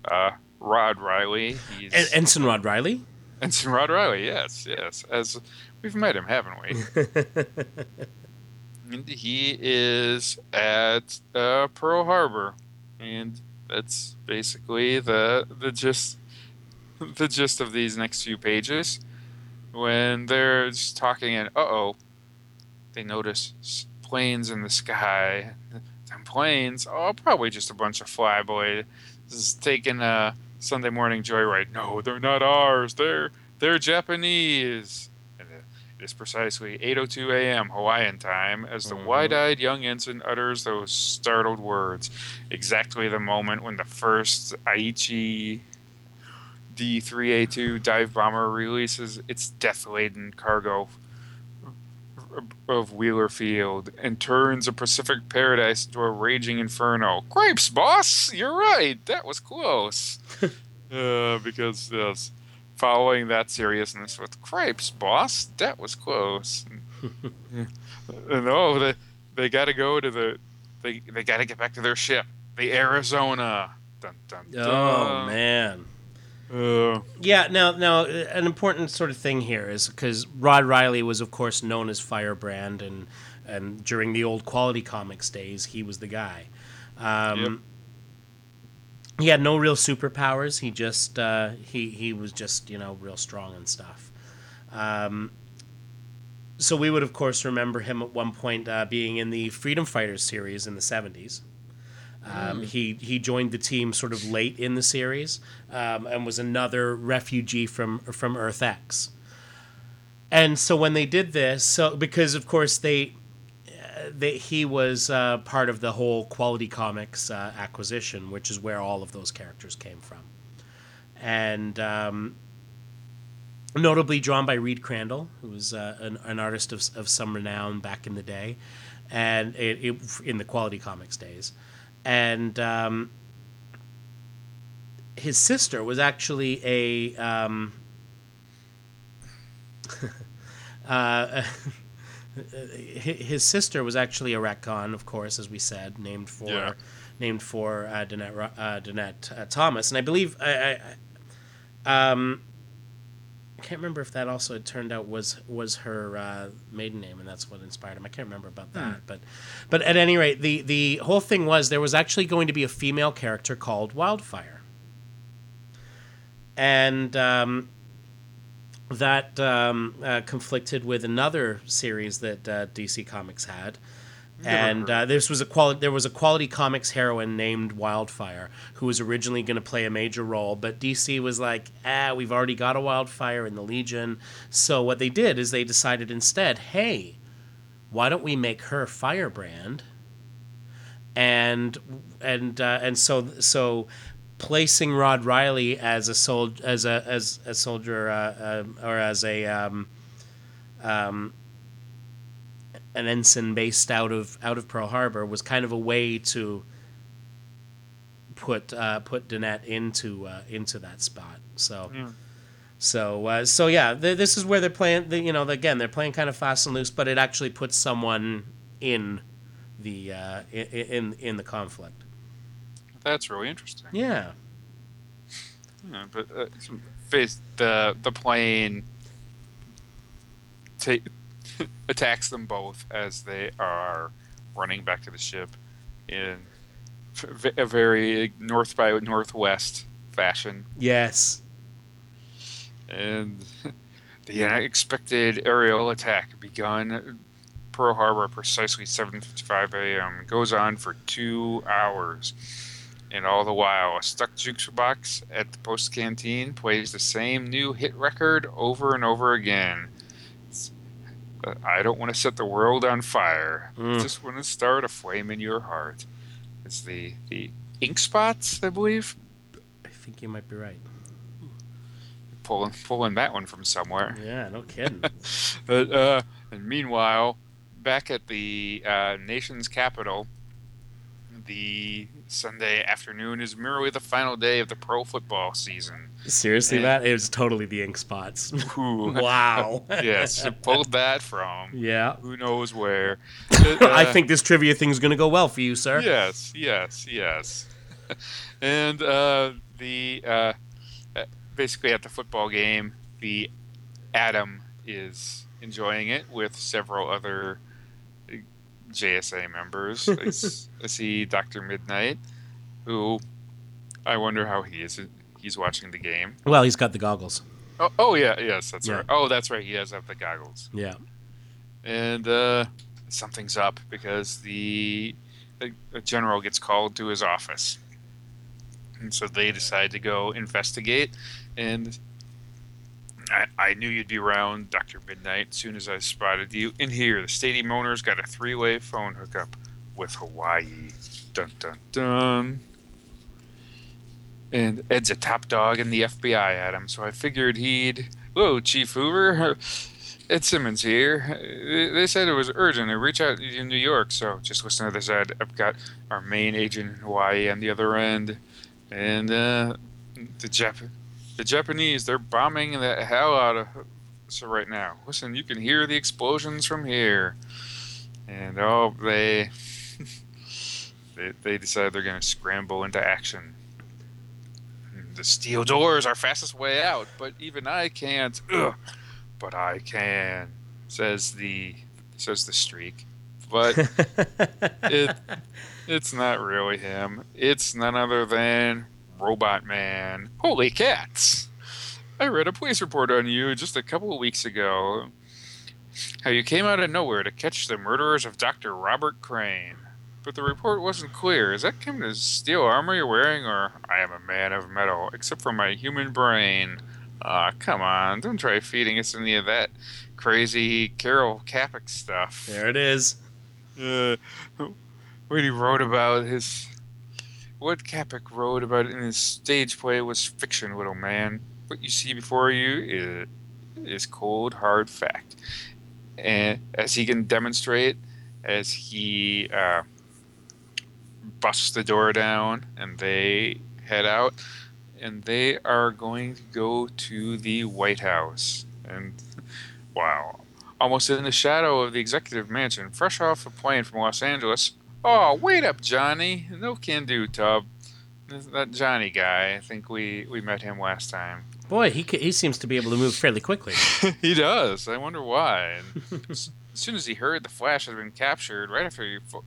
uh, 0.04 0.30
Rod 0.60 0.98
Reilly. 1.00 1.56
He's 1.78 1.92
En- 1.92 2.06
Ensign 2.12 2.44
Rod 2.44 2.64
Reilly. 2.64 3.00
Ensign 3.42 3.72
Rod 3.72 3.90
Reilly, 3.90 4.26
yes, 4.26 4.66
yes. 4.68 5.04
As 5.10 5.40
we've 5.82 5.94
met 5.94 6.16
him, 6.16 6.24
haven't 6.24 6.60
we? 6.60 7.04
and 8.92 9.08
he 9.08 9.56
is 9.60 10.38
at 10.52 11.20
uh, 11.34 11.68
Pearl 11.68 12.04
Harbor, 12.04 12.54
and 12.98 13.40
that's 13.68 14.16
basically 14.26 14.98
the 14.98 15.46
the 15.58 15.72
gist 15.72 16.18
the 17.16 17.28
gist 17.28 17.60
of 17.60 17.72
these 17.72 17.96
next 17.96 18.22
few 18.24 18.36
pages. 18.36 19.00
When 19.72 20.26
they're 20.26 20.70
just 20.70 20.96
talking, 20.96 21.34
and 21.34 21.48
uh 21.56 21.60
oh, 21.60 21.96
they 22.92 23.04
notice 23.04 23.86
planes 24.02 24.50
in 24.50 24.62
the 24.62 24.70
sky. 24.70 25.54
Them 26.08 26.24
planes, 26.24 26.86
oh, 26.90 27.12
probably 27.14 27.50
just 27.50 27.70
a 27.70 27.74
bunch 27.74 28.00
of 28.00 28.08
flyboys 28.08 28.84
taking 29.60 30.00
a 30.00 30.34
Sunday 30.60 30.90
morning 30.90 31.22
joyride. 31.22 31.72
No, 31.72 32.00
they're 32.00 32.20
not 32.20 32.42
ours. 32.42 32.94
They're 32.94 33.30
they're 33.58 33.78
Japanese. 33.78 35.08
And 35.38 35.48
it 35.50 36.04
is 36.04 36.12
precisely 36.12 36.78
8:02 36.78 37.32
a.m. 37.32 37.70
Hawaiian 37.70 38.18
time 38.18 38.64
as 38.64 38.84
the 38.84 38.94
Mhm. 38.94 39.04
wide-eyed 39.04 39.58
young 39.58 39.84
ensign 39.84 40.22
utters 40.24 40.64
those 40.64 40.92
startled 40.92 41.58
words. 41.60 42.10
Exactly 42.50 43.08
the 43.08 43.18
moment 43.18 43.62
when 43.62 43.76
the 43.76 43.84
first 43.84 44.54
Aichi 44.66 45.60
D3A2 46.76 47.78
dive 47.82 48.14
bomber 48.14 48.50
releases 48.50 49.20
its 49.28 49.50
death-laden 49.50 50.32
cargo 50.36 50.88
of 52.68 52.92
Wheeler 52.92 53.28
Field 53.28 53.90
and 53.98 54.20
turns 54.20 54.68
a 54.68 54.72
Pacific 54.72 55.28
paradise 55.28 55.86
into 55.86 56.00
a 56.00 56.10
raging 56.10 56.58
inferno. 56.58 57.22
Grapes, 57.28 57.68
boss! 57.68 58.32
You're 58.32 58.56
right. 58.56 59.04
That 59.06 59.24
was 59.24 59.40
close. 59.40 60.18
uh, 60.92 61.38
because 61.38 61.90
yes, 61.92 62.30
following 62.76 63.28
that 63.28 63.50
seriousness 63.50 64.18
with 64.18 64.40
grapes, 64.40 64.90
boss, 64.90 65.44
that 65.58 65.78
was 65.78 65.94
close. 65.94 66.64
and 67.52 68.48
oh, 68.48 68.78
they 68.78 68.94
they 69.34 69.48
got 69.48 69.66
to 69.66 69.74
go 69.74 70.00
to 70.00 70.10
the 70.10 70.38
they 70.82 71.00
they 71.12 71.24
got 71.24 71.38
to 71.38 71.44
get 71.44 71.58
back 71.58 71.74
to 71.74 71.80
their 71.80 71.96
ship, 71.96 72.26
the 72.56 72.72
Arizona. 72.72 73.70
Dun, 74.00 74.14
dun, 74.28 74.46
dun. 74.50 74.66
Oh 74.66 75.26
man. 75.26 75.84
Uh, 76.52 77.00
Yeah, 77.20 77.46
now 77.50 77.72
now 77.72 78.00
uh, 78.00 78.26
an 78.32 78.46
important 78.46 78.90
sort 78.90 79.10
of 79.10 79.16
thing 79.16 79.42
here 79.42 79.68
is 79.68 79.88
because 79.88 80.26
Rod 80.26 80.64
Reilly 80.64 81.02
was 81.02 81.20
of 81.20 81.30
course 81.30 81.62
known 81.62 81.88
as 81.88 82.00
Firebrand, 82.00 82.82
and 82.82 83.06
and 83.46 83.84
during 83.84 84.12
the 84.12 84.24
old 84.24 84.44
Quality 84.44 84.82
Comics 84.82 85.30
days, 85.30 85.66
he 85.66 85.82
was 85.82 85.98
the 85.98 86.06
guy. 86.06 86.46
Um, 86.98 87.62
He 89.18 89.28
had 89.28 89.42
no 89.42 89.56
real 89.58 89.76
superpowers. 89.76 90.60
He 90.60 90.70
just 90.70 91.18
uh, 91.18 91.50
he 91.62 91.90
he 91.90 92.12
was 92.12 92.32
just 92.32 92.70
you 92.70 92.78
know 92.78 92.94
real 93.00 93.16
strong 93.16 93.54
and 93.54 93.68
stuff. 93.68 94.10
Um, 94.72 95.32
so 96.58 96.76
we 96.76 96.90
would 96.90 97.02
of 97.02 97.12
course 97.12 97.44
remember 97.44 97.80
him 97.80 98.02
at 98.02 98.12
one 98.14 98.32
point 98.32 98.68
uh, 98.68 98.84
being 98.84 99.16
in 99.16 99.30
the 99.30 99.48
Freedom 99.50 99.84
Fighters 99.84 100.22
series 100.22 100.66
in 100.66 100.74
the 100.74 100.80
seventies. 100.80 101.42
Um, 102.24 102.62
He 102.62 102.98
he 103.00 103.18
joined 103.18 103.50
the 103.50 103.58
team 103.58 103.92
sort 103.92 104.12
of 104.12 104.24
late 104.24 104.58
in 104.58 104.74
the 104.74 104.82
series, 104.82 105.40
um, 105.70 106.06
and 106.06 106.26
was 106.26 106.38
another 106.38 106.94
refugee 106.94 107.66
from 107.66 108.00
from 108.00 108.36
Earth 108.36 108.62
X. 108.62 109.10
And 110.30 110.58
so 110.58 110.76
when 110.76 110.92
they 110.92 111.06
did 111.06 111.32
this, 111.32 111.64
so 111.64 111.96
because 111.96 112.34
of 112.34 112.46
course 112.46 112.78
they, 112.78 113.14
uh, 113.66 114.10
they 114.16 114.38
he 114.38 114.64
was 114.64 115.10
uh, 115.10 115.38
part 115.38 115.68
of 115.68 115.80
the 115.80 115.92
whole 115.92 116.26
Quality 116.26 116.68
Comics 116.68 117.30
uh, 117.30 117.52
acquisition, 117.58 118.30
which 118.30 118.50
is 118.50 118.60
where 118.60 118.80
all 118.80 119.02
of 119.02 119.12
those 119.12 119.30
characters 119.32 119.74
came 119.76 120.00
from, 120.00 120.22
and. 121.20 121.78
Um, 121.78 122.36
Notably 123.76 124.18
drawn 124.18 124.46
by 124.46 124.54
Reed 124.54 124.82
Crandall, 124.82 125.28
who 125.40 125.50
was 125.50 125.72
uh, 125.72 125.96
an, 126.00 126.18
an 126.24 126.40
artist 126.40 126.72
of, 126.72 126.80
of 126.96 127.08
some 127.08 127.36
renown 127.36 127.78
back 127.78 128.04
in 128.04 128.16
the 128.16 128.22
day, 128.22 128.56
and 129.12 129.54
it, 129.54 129.78
it, 129.80 130.20
in 130.24 130.38
the 130.38 130.44
Quality 130.44 130.80
Comics 130.80 131.16
days 131.16 131.52
and 132.04 132.58
um, 132.58 133.10
his 135.16 135.36
sister 135.38 135.82
was 135.84 135.98
actually 135.98 136.60
a 136.64 137.16
um, 137.16 137.72
uh, 140.88 141.42
his 142.52 143.42
sister 143.44 143.82
was 143.84 143.96
actually 143.96 144.34
a 144.34 144.38
retcon, 144.38 144.94
of 144.94 145.04
course, 145.04 145.38
as 145.38 145.48
we 145.50 145.58
said, 145.58 145.98
named 145.98 146.28
for 146.30 146.48
Yeah. 146.48 146.72
named 147.18 147.42
for 147.42 147.86
uh, 147.86 148.04
Danette, 148.06 148.50
uh, 148.56 148.80
Danette 148.80 149.38
uh, 149.38 149.44
Thomas, 149.46 149.90
and 149.90 149.98
I 149.98 150.00
believe 150.00 150.36
I, 150.40 150.78
I, 151.84 152.10
um, 152.12 152.42
can't 153.60 153.80
remember 153.80 154.00
if 154.00 154.10
that 154.12 154.28
also 154.28 154.54
it 154.54 154.64
turned 154.64 154.92
out 154.92 155.08
was 155.08 155.40
was 155.46 155.76
her 155.76 156.16
uh, 156.16 156.48
maiden 156.70 157.00
name, 157.00 157.18
and 157.20 157.28
that's 157.28 157.50
what 157.50 157.60
inspired 157.62 157.96
him. 157.96 158.04
I 158.04 158.08
can't 158.08 158.26
remember 158.26 158.48
about 158.48 158.72
that, 158.72 159.06
but 159.06 159.20
but 159.68 159.82
at 159.82 159.96
any 159.96 160.16
rate, 160.16 160.40
the 160.40 160.62
the 160.62 160.96
whole 160.96 161.20
thing 161.20 161.46
was 161.46 161.68
there 161.68 161.80
was 161.80 161.94
actually 161.94 162.26
going 162.26 162.46
to 162.46 162.52
be 162.52 162.62
a 162.62 162.68
female 162.68 163.12
character 163.12 163.56
called 163.56 163.92
Wildfire, 163.92 164.60
and 166.56 167.16
um, 167.16 167.68
that 168.90 169.38
um, 169.38 169.94
uh, 170.02 170.20
conflicted 170.22 170.84
with 170.84 171.04
another 171.04 171.60
series 171.64 172.18
that 172.18 172.48
uh, 172.48 172.66
DC 172.66 173.06
Comics 173.06 173.44
had. 173.44 173.78
And 174.44 174.88
uh, 174.88 175.04
this 175.04 175.28
was 175.28 175.40
a 175.40 175.46
quality. 175.46 175.80
There 175.80 175.92
was 175.92 176.06
a 176.06 176.10
quality 176.10 176.46
comics 176.46 176.90
heroine 176.92 177.36
named 177.36 177.72
Wildfire 177.72 178.50
who 178.74 178.86
was 178.86 179.00
originally 179.00 179.42
going 179.42 179.56
to 179.56 179.60
play 179.60 179.84
a 179.84 179.90
major 179.90 180.24
role, 180.24 180.56
but 180.56 180.78
DC 180.78 181.20
was 181.20 181.38
like, 181.38 181.70
"Ah, 181.84 182.14
we've 182.14 182.32
already 182.32 182.54
got 182.54 182.74
a 182.76 182.80
Wildfire 182.80 183.46
in 183.46 183.54
the 183.54 183.62
Legion." 183.62 184.18
So 184.48 184.82
what 184.82 184.98
they 184.98 185.10
did 185.10 185.38
is 185.38 185.50
they 185.50 185.64
decided 185.64 186.10
instead, 186.10 186.58
"Hey, 186.58 187.18
why 187.90 188.08
don't 188.08 188.22
we 188.22 188.34
make 188.34 188.62
her 188.62 188.86
Firebrand?" 188.86 189.82
And 191.14 191.76
and 192.20 192.60
uh, 192.60 192.78
and 192.80 192.98
so 192.98 193.26
so 193.40 193.88
placing 194.38 194.92
Rod 194.94 195.26
Reilly 195.26 195.78
as 195.78 196.08
a 196.08 196.14
sol- 196.14 196.54
as 196.64 196.86
a 196.86 197.04
as 197.06 197.40
a 197.44 197.54
soldier 197.54 198.08
uh, 198.08 198.14
uh, 198.14 198.64
or 198.82 198.96
as 198.96 199.22
a 199.22 199.44
um, 199.44 199.86
um, 200.82 201.34
an 202.94 203.06
ensign 203.06 203.54
based 203.54 203.90
out 203.90 204.12
of 204.12 204.38
out 204.42 204.58
of 204.58 204.68
Pearl 204.68 204.88
Harbor 204.88 205.24
was 205.24 205.42
kind 205.42 205.64
of 205.64 205.72
a 205.72 205.78
way 205.78 206.18
to 206.18 206.64
put 208.34 208.72
uh, 208.72 209.00
put 209.00 209.28
Danette 209.28 209.64
into 209.64 210.26
uh, 210.26 210.42
into 210.48 210.78
that 210.80 211.00
spot. 211.00 211.38
So. 211.56 211.90
Yeah. 211.94 212.10
So, 212.82 213.26
uh, 213.26 213.44
so 213.44 213.66
yeah, 213.66 213.92
th- 213.92 214.16
this 214.16 214.38
is 214.38 214.44
where 214.46 214.58
they're 214.58 214.70
playing. 214.70 215.10
The, 215.10 215.20
you 215.20 215.34
know, 215.34 215.42
again, 215.42 215.76
they're 215.76 215.86
playing 215.86 216.12
kind 216.12 216.30
of 216.30 216.36
fast 216.36 216.64
and 216.64 216.74
loose, 216.74 216.88
but 216.88 217.08
it 217.08 217.18
actually 217.18 217.50
puts 217.50 217.76
someone 217.76 218.46
in 218.80 219.20
the 219.78 220.14
uh, 220.14 220.40
in, 220.50 220.66
in 220.66 221.12
in 221.18 221.36
the 221.36 221.42
conflict. 221.42 222.04
that's 223.04 223.28
really 223.28 223.50
interesting. 223.50 223.88
Yeah, 223.92 224.30
Yeah, 225.92 226.06
but 226.10 226.26
uh, 226.34 226.46
face 227.08 227.40
the 227.58 227.94
the 228.02 228.12
plane 228.12 228.84
ta- 230.78 231.04
attacks 231.88 232.28
them 232.28 232.46
both 232.46 232.86
as 232.90 233.22
they 233.22 233.50
are 233.58 234.12
running 234.54 234.84
back 234.84 235.02
to 235.02 235.10
the 235.10 235.18
ship 235.18 235.50
in 236.08 236.38
a 237.56 237.66
very 237.66 238.32
north 238.38 238.76
by 238.76 238.98
northwest 238.98 239.86
fashion, 240.12 240.66
yes, 240.78 241.42
and 242.88 243.44
the 244.26 244.44
unexpected 244.44 245.42
aerial 245.46 245.90
attack 245.90 246.38
begun 246.40 247.18
Pearl 247.72 247.94
Harbor 247.94 248.24
at 248.24 248.32
precisely 248.32 248.84
7:55 248.84 249.74
a.m. 249.74 250.24
goes 250.26 250.52
on 250.52 250.76
for 250.76 250.94
two 251.06 251.62
hours. 251.66 252.34
And 253.12 253.26
all 253.26 253.44
the 253.44 253.54
while, 253.54 253.96
a 253.96 254.02
stuck 254.02 254.36
jukebox 254.36 255.22
at 255.32 255.50
the 255.50 255.58
post 255.58 255.92
canteen 255.92 256.52
plays 256.52 256.92
the 256.92 256.98
same 256.98 257.48
new 257.48 257.72
hit 257.72 257.94
record 257.94 258.46
over 258.54 258.94
and 258.94 259.02
over 259.02 259.32
again. 259.32 259.88
I 261.64 261.82
don't 261.82 261.98
want 261.98 262.12
to 262.14 262.20
set 262.20 262.36
the 262.36 262.44
world 262.44 262.84
on 262.84 263.00
fire. 263.02 263.72
I 263.76 263.80
Mm. 263.80 264.02
just 264.02 264.22
want 264.22 264.36
to 264.36 264.42
start 264.44 264.84
a 264.84 264.88
flame 264.88 265.30
in 265.30 265.40
your 265.40 265.60
heart. 265.60 266.06
It's 266.64 266.80
the 266.82 267.14
the 267.28 267.50
ink 267.80 267.98
spots, 267.98 268.62
I 268.62 268.70
believe. 268.70 269.16
I 269.84 269.88
think 269.88 270.22
you 270.22 270.28
might 270.28 270.48
be 270.48 270.56
right. 270.56 270.78
Pulling 272.42 272.72
pulling 272.84 273.14
that 273.14 273.32
one 273.32 273.46
from 273.46 273.64
somewhere. 273.64 274.16
Yeah, 274.22 274.48
no 274.48 274.62
kidding. 274.62 275.02
But 275.66 275.92
uh, 275.92 276.22
and 276.50 276.64
meanwhile, 276.66 277.36
back 277.78 278.10
at 278.10 278.26
the 278.26 278.82
uh, 278.86 279.16
nation's 279.24 279.68
capital, 279.68 280.26
the 281.46 282.08
Sunday 282.32 282.84
afternoon 282.84 283.40
is 283.40 283.56
merely 283.56 283.90
the 283.90 283.98
final 284.00 284.36
day 284.36 284.60
of 284.60 284.68
the 284.68 284.76
pro 284.76 285.02
football 285.02 285.52
season. 285.52 286.10
Seriously, 286.26 286.76
Yeah. 286.78 286.98
Matt, 286.98 287.06
it 287.06 287.12
was 287.12 287.28
totally 287.28 287.66
the 287.66 287.82
ink 287.82 287.96
spots. 287.96 288.52
Ooh. 288.78 289.12
wow. 289.20 289.84
yes, 289.90 290.46
pulled 290.62 290.92
that 290.92 291.22
from 291.22 291.70
Yeah. 291.74 292.16
who 292.16 292.36
knows 292.36 292.72
where. 292.72 293.18
I 293.50 294.04
Uh, 294.08 294.12
think 294.12 294.28
this 294.28 294.42
trivia 294.42 294.74
thing 294.74 294.90
is 294.90 295.00
going 295.00 295.10
to 295.10 295.16
go 295.16 295.26
well 295.28 295.48
for 295.48 295.60
you, 295.60 295.74
sir. 295.74 296.00
Yes, 296.00 296.52
yes, 296.54 297.06
yes. 297.10 297.66
and 298.60 299.02
uh, 299.02 299.52
the 299.78 300.22
uh, 300.24 300.52
uh, 301.16 301.24
basically 301.56 301.92
at 301.92 302.02
the 302.02 302.08
football 302.08 302.48
game, 302.48 302.94
the 303.20 303.50
Atom 304.14 304.62
is 304.86 305.46
enjoying 305.62 306.08
it 306.08 306.30
with 306.30 306.54
several 306.56 307.10
other 307.10 307.58
JSA 308.92 309.50
members. 309.52 310.08
I, 310.82 310.86
see 310.86 311.24
Doctor 311.24 311.62
Midnight, 311.62 312.18
who 312.84 313.18
I 314.06 314.16
wonder 314.16 314.46
how 314.46 314.62
he 314.62 314.82
is. 314.82 315.00
He's 315.38 315.56
watching 315.56 315.90
the 315.90 315.98
game. 315.98 316.36
Well, 316.44 316.62
he's 316.62 316.76
got 316.76 316.92
the 316.92 316.98
goggles. 316.98 317.42
Oh, 317.78 317.90
oh 317.98 318.14
yeah, 318.14 318.38
yes, 318.38 318.70
that's 318.70 318.86
Yeah. 318.86 318.96
right. 318.96 319.04
Oh, 319.08 319.28
that's 319.28 319.50
right. 319.50 319.64
He 319.64 319.72
does 319.72 319.90
have 319.92 320.06
the 320.06 320.14
goggles 320.14 320.68
Yeah. 320.72 320.94
and 321.84 322.26
uh, 322.28 322.66
something's 323.08 323.56
up 323.56 323.80
because 323.88 324.38
the, 324.42 325.14
the 325.60 325.72
the 325.90 326.00
general 326.02 326.40
gets 326.42 326.58
called 326.58 326.94
to 326.96 327.06
his 327.06 327.22
office, 327.22 327.78
and 329.00 329.12
so 329.14 329.26
they 329.26 329.50
decide 329.50 329.90
to 329.92 329.98
go 329.98 330.30
investigate. 330.32 331.10
And 331.56 331.98
I, 333.30 333.46
I 333.58 333.74
knew 333.74 333.88
you'd 333.88 334.08
be 334.08 334.18
around, 334.18 334.70
Doctor 334.70 335.00
Midnight, 335.06 335.48
as 335.50 335.56
soon 335.56 335.76
as 335.76 335.88
I 335.88 335.98
spotted 335.98 336.52
you. 336.52 336.72
In 336.78 336.90
here, 336.90 337.22
the 337.22 337.28
stadium 337.28 337.70
owner's 337.70 338.02
got 338.02 338.18
a 338.18 338.24
three-way 338.24 338.78
phone 338.78 339.14
hookup 339.14 339.56
with 339.96 340.14
Hawaii. 340.16 340.90
Dun 341.32 341.52
dun 341.58 341.78
dun. 341.92 342.60
And 344.52 344.82
Ed's 344.90 345.10
a 345.10 345.16
top 345.16 345.46
dog 345.46 345.78
in 345.78 345.90
the 345.90 346.02
FBI, 346.02 346.34
Atom. 346.56 346.88
So 346.88 347.04
I 347.04 347.12
figured 347.12 347.56
he'd. 347.56 348.08
Whoa, 348.32 348.60
Chief 348.60 348.92
Hoover. 348.92 349.56
Ed 350.30 350.44
Simmons 350.44 350.82
here. 350.82 351.90
They 351.92 352.06
said 352.06 352.28
it 352.28 352.32
was 352.32 352.52
urgent 352.54 352.88
to 352.88 352.96
reach 352.96 353.20
out 353.20 353.40
in 353.40 353.66
New 353.66 353.76
York, 353.76 354.12
so 354.12 354.38
just 354.42 354.62
listen 354.62 354.86
to 354.86 354.92
this. 354.92 355.10
I've 355.10 355.56
got 355.56 355.74
our 356.08 356.20
main 356.20 356.54
agent 356.54 356.90
in 356.90 356.96
Hawaii 357.00 357.50
on 357.50 357.58
the 357.58 357.68
other 357.68 357.96
end, 357.96 358.38
and 358.92 359.28
uh, 359.28 359.74
the 360.14 360.48
Jap- 360.48 360.88
the 361.40 361.44
Japanese, 361.44 362.04
they're 362.04 362.18
bombing 362.18 362.72
the 362.72 363.02
hell 363.02 363.34
out 363.34 363.56
of 363.56 363.66
us 364.28 364.42
right 364.42 364.68
now. 364.68 364.96
Listen, 365.06 365.34
you 365.34 365.42
can 365.42 365.58
hear 365.58 365.86
the 365.86 365.96
explosions 365.96 366.66
from 366.66 366.84
here. 366.84 367.34
And 368.28 368.58
oh, 368.58 368.94
they. 369.02 369.48
they, 371.16 371.32
they 371.42 371.56
decide 371.56 371.94
they're 371.94 372.02
going 372.02 372.20
to 372.20 372.26
scramble 372.26 372.84
into 372.84 373.02
action. 373.02 373.54
The 375.14 375.24
steel 375.24 375.64
doors 375.64 376.04
are 376.04 376.14
fastest 376.14 376.52
way 376.52 376.82
out, 376.82 377.08
but 377.16 377.32
even 377.38 377.66
I 377.66 377.88
can't. 377.88 378.38
Ugh. 378.52 378.74
But 379.38 379.54
I 379.54 379.78
can, 379.78 380.52
says 380.88 381.32
the 381.32 381.74
says 382.18 382.44
the 382.44 382.52
streak. 382.52 383.06
But 383.50 383.78
it 384.82 385.16
it's 385.88 386.12
not 386.12 386.38
really 386.38 386.76
him. 386.76 387.24
It's 387.34 387.74
none 387.74 387.96
other 387.96 388.26
than 388.26 388.84
Robot 389.20 389.64
Man. 389.64 390.30
Holy 390.38 390.70
cats! 390.70 391.48
I 392.18 392.26
read 392.26 392.48
a 392.48 392.52
police 392.52 392.80
report 392.80 393.10
on 393.10 393.26
you 393.26 393.54
just 393.54 393.76
a 393.76 393.82
couple 393.82 394.12
of 394.12 394.20
weeks 394.20 394.44
ago. 394.44 395.06
How 396.22 396.30
you 396.30 396.42
came 396.42 396.66
out 396.66 396.80
of 396.80 396.90
nowhere 396.90 397.22
to 397.22 397.30
catch 397.30 397.66
the 397.66 397.76
murderers 397.76 398.24
of 398.24 398.36
Dr. 398.36 398.74
Robert 398.74 399.20
Crane. 399.20 399.76
But 400.22 400.34
the 400.34 400.42
report 400.42 400.82
wasn't 400.82 401.12
clear. 401.12 401.52
Is 401.52 401.62
that 401.62 401.80
kind 401.80 402.04
of 402.04 402.16
steel 402.16 402.62
armor 402.62 402.94
you're 402.94 403.06
wearing, 403.06 403.46
or 403.46 403.72
I 403.88 404.00
am 404.00 404.12
a 404.12 404.18
man 404.18 404.52
of 404.52 404.68
metal, 404.68 405.10
except 405.12 405.40
for 405.40 405.52
my 405.52 405.72
human 405.72 406.12
brain? 406.12 406.80
Aw, 407.22 407.48
oh, 407.48 407.56
come 407.58 407.80
on. 407.80 408.20
Don't 408.20 408.38
try 408.38 408.60
feeding 408.60 408.98
us 408.98 409.14
any 409.14 409.34
of 409.34 409.46
that 409.46 409.70
crazy 410.16 410.88
Karel 410.88 411.42
Čapek 411.46 411.88
stuff. 411.88 412.46
There 412.46 412.68
it 412.68 412.76
is. 412.76 413.16
Uh, 413.80 414.16
what 415.28 415.40
he 415.40 415.50
wrote 415.50 415.80
about 415.80 416.24
his. 416.24 416.66
What 417.60 417.84
Čapek 417.84 418.34
wrote 418.34 418.62
about 418.62 418.86
in 418.86 419.02
his 419.02 419.18
stage 419.18 419.78
play 419.78 420.00
was 420.00 420.24
fiction, 420.24 420.78
little 420.78 420.94
man. 420.94 421.40
What 421.66 421.82
you 421.82 421.90
see 421.90 422.14
before 422.14 422.50
you 422.50 423.26
is, 423.76 423.86
is 423.86 424.06
cold, 424.06 424.54
hard 424.54 424.88
fact. 424.88 425.36
And 426.16 426.60
as 426.72 426.94
he 426.94 427.04
can 427.04 427.24
demonstrate, 427.24 427.98
as 428.42 428.72
he 428.72 429.50
uh, 429.52 429.82
busts 431.40 431.72
the 431.72 431.84
door 431.84 432.14
down 432.14 432.64
and 432.78 432.96
they 432.96 433.60
head 433.84 434.06
out, 434.06 434.32
and 434.98 435.24
they 435.24 435.58
are 435.58 435.90
going 435.90 436.36
to 436.36 436.42
go 436.52 436.86
to 436.86 437.36
the 437.36 437.64
White 437.64 438.00
House. 438.00 438.64
And 438.88 439.12
wow, 439.92 440.40
almost 440.80 441.10
in 441.10 441.24
the 441.24 441.30
shadow 441.30 441.82
of 441.82 441.92
the 441.92 442.00
executive 442.00 442.48
mansion, 442.48 442.88
fresh 442.88 443.20
off 443.20 443.44
a 443.44 443.50
plane 443.50 443.84
from 443.84 444.00
Los 444.00 444.22
Angeles. 444.22 444.72
Oh, 445.04 445.34
wait 445.34 445.64
up, 445.64 445.80
Johnny. 445.80 446.46
No 446.50 446.74
can 446.74 447.06
do, 447.06 447.26
Tub. 447.26 447.64
That 448.28 448.70
Johnny 448.70 449.10
guy, 449.10 449.54
I 449.56 449.60
think 449.60 449.88
we, 449.88 450.26
we 450.30 450.40
met 450.40 450.62
him 450.62 450.78
last 450.78 451.10
time. 451.10 451.46
Boy, 451.68 451.90
he, 451.90 452.02
he 452.02 452.32
seems 452.32 452.58
to 452.58 452.66
be 452.66 452.76
able 452.76 452.90
to 452.90 452.96
move 452.96 453.14
fairly 453.14 453.40
quickly. 453.40 453.74
he 454.20 454.34
does. 454.34 454.86
I 454.86 454.98
wonder 454.98 455.22
why. 455.22 455.80
as 456.30 456.50
soon 456.74 456.94
as 456.94 457.06
he 457.06 457.14
heard 457.14 457.42
the 457.42 457.48
Flash 457.48 457.86
had 457.86 457.96
been 457.96 458.10
captured, 458.12 458.70
right 458.70 458.86
after 458.86 459.04
he 459.04 459.18
ph- 459.18 459.42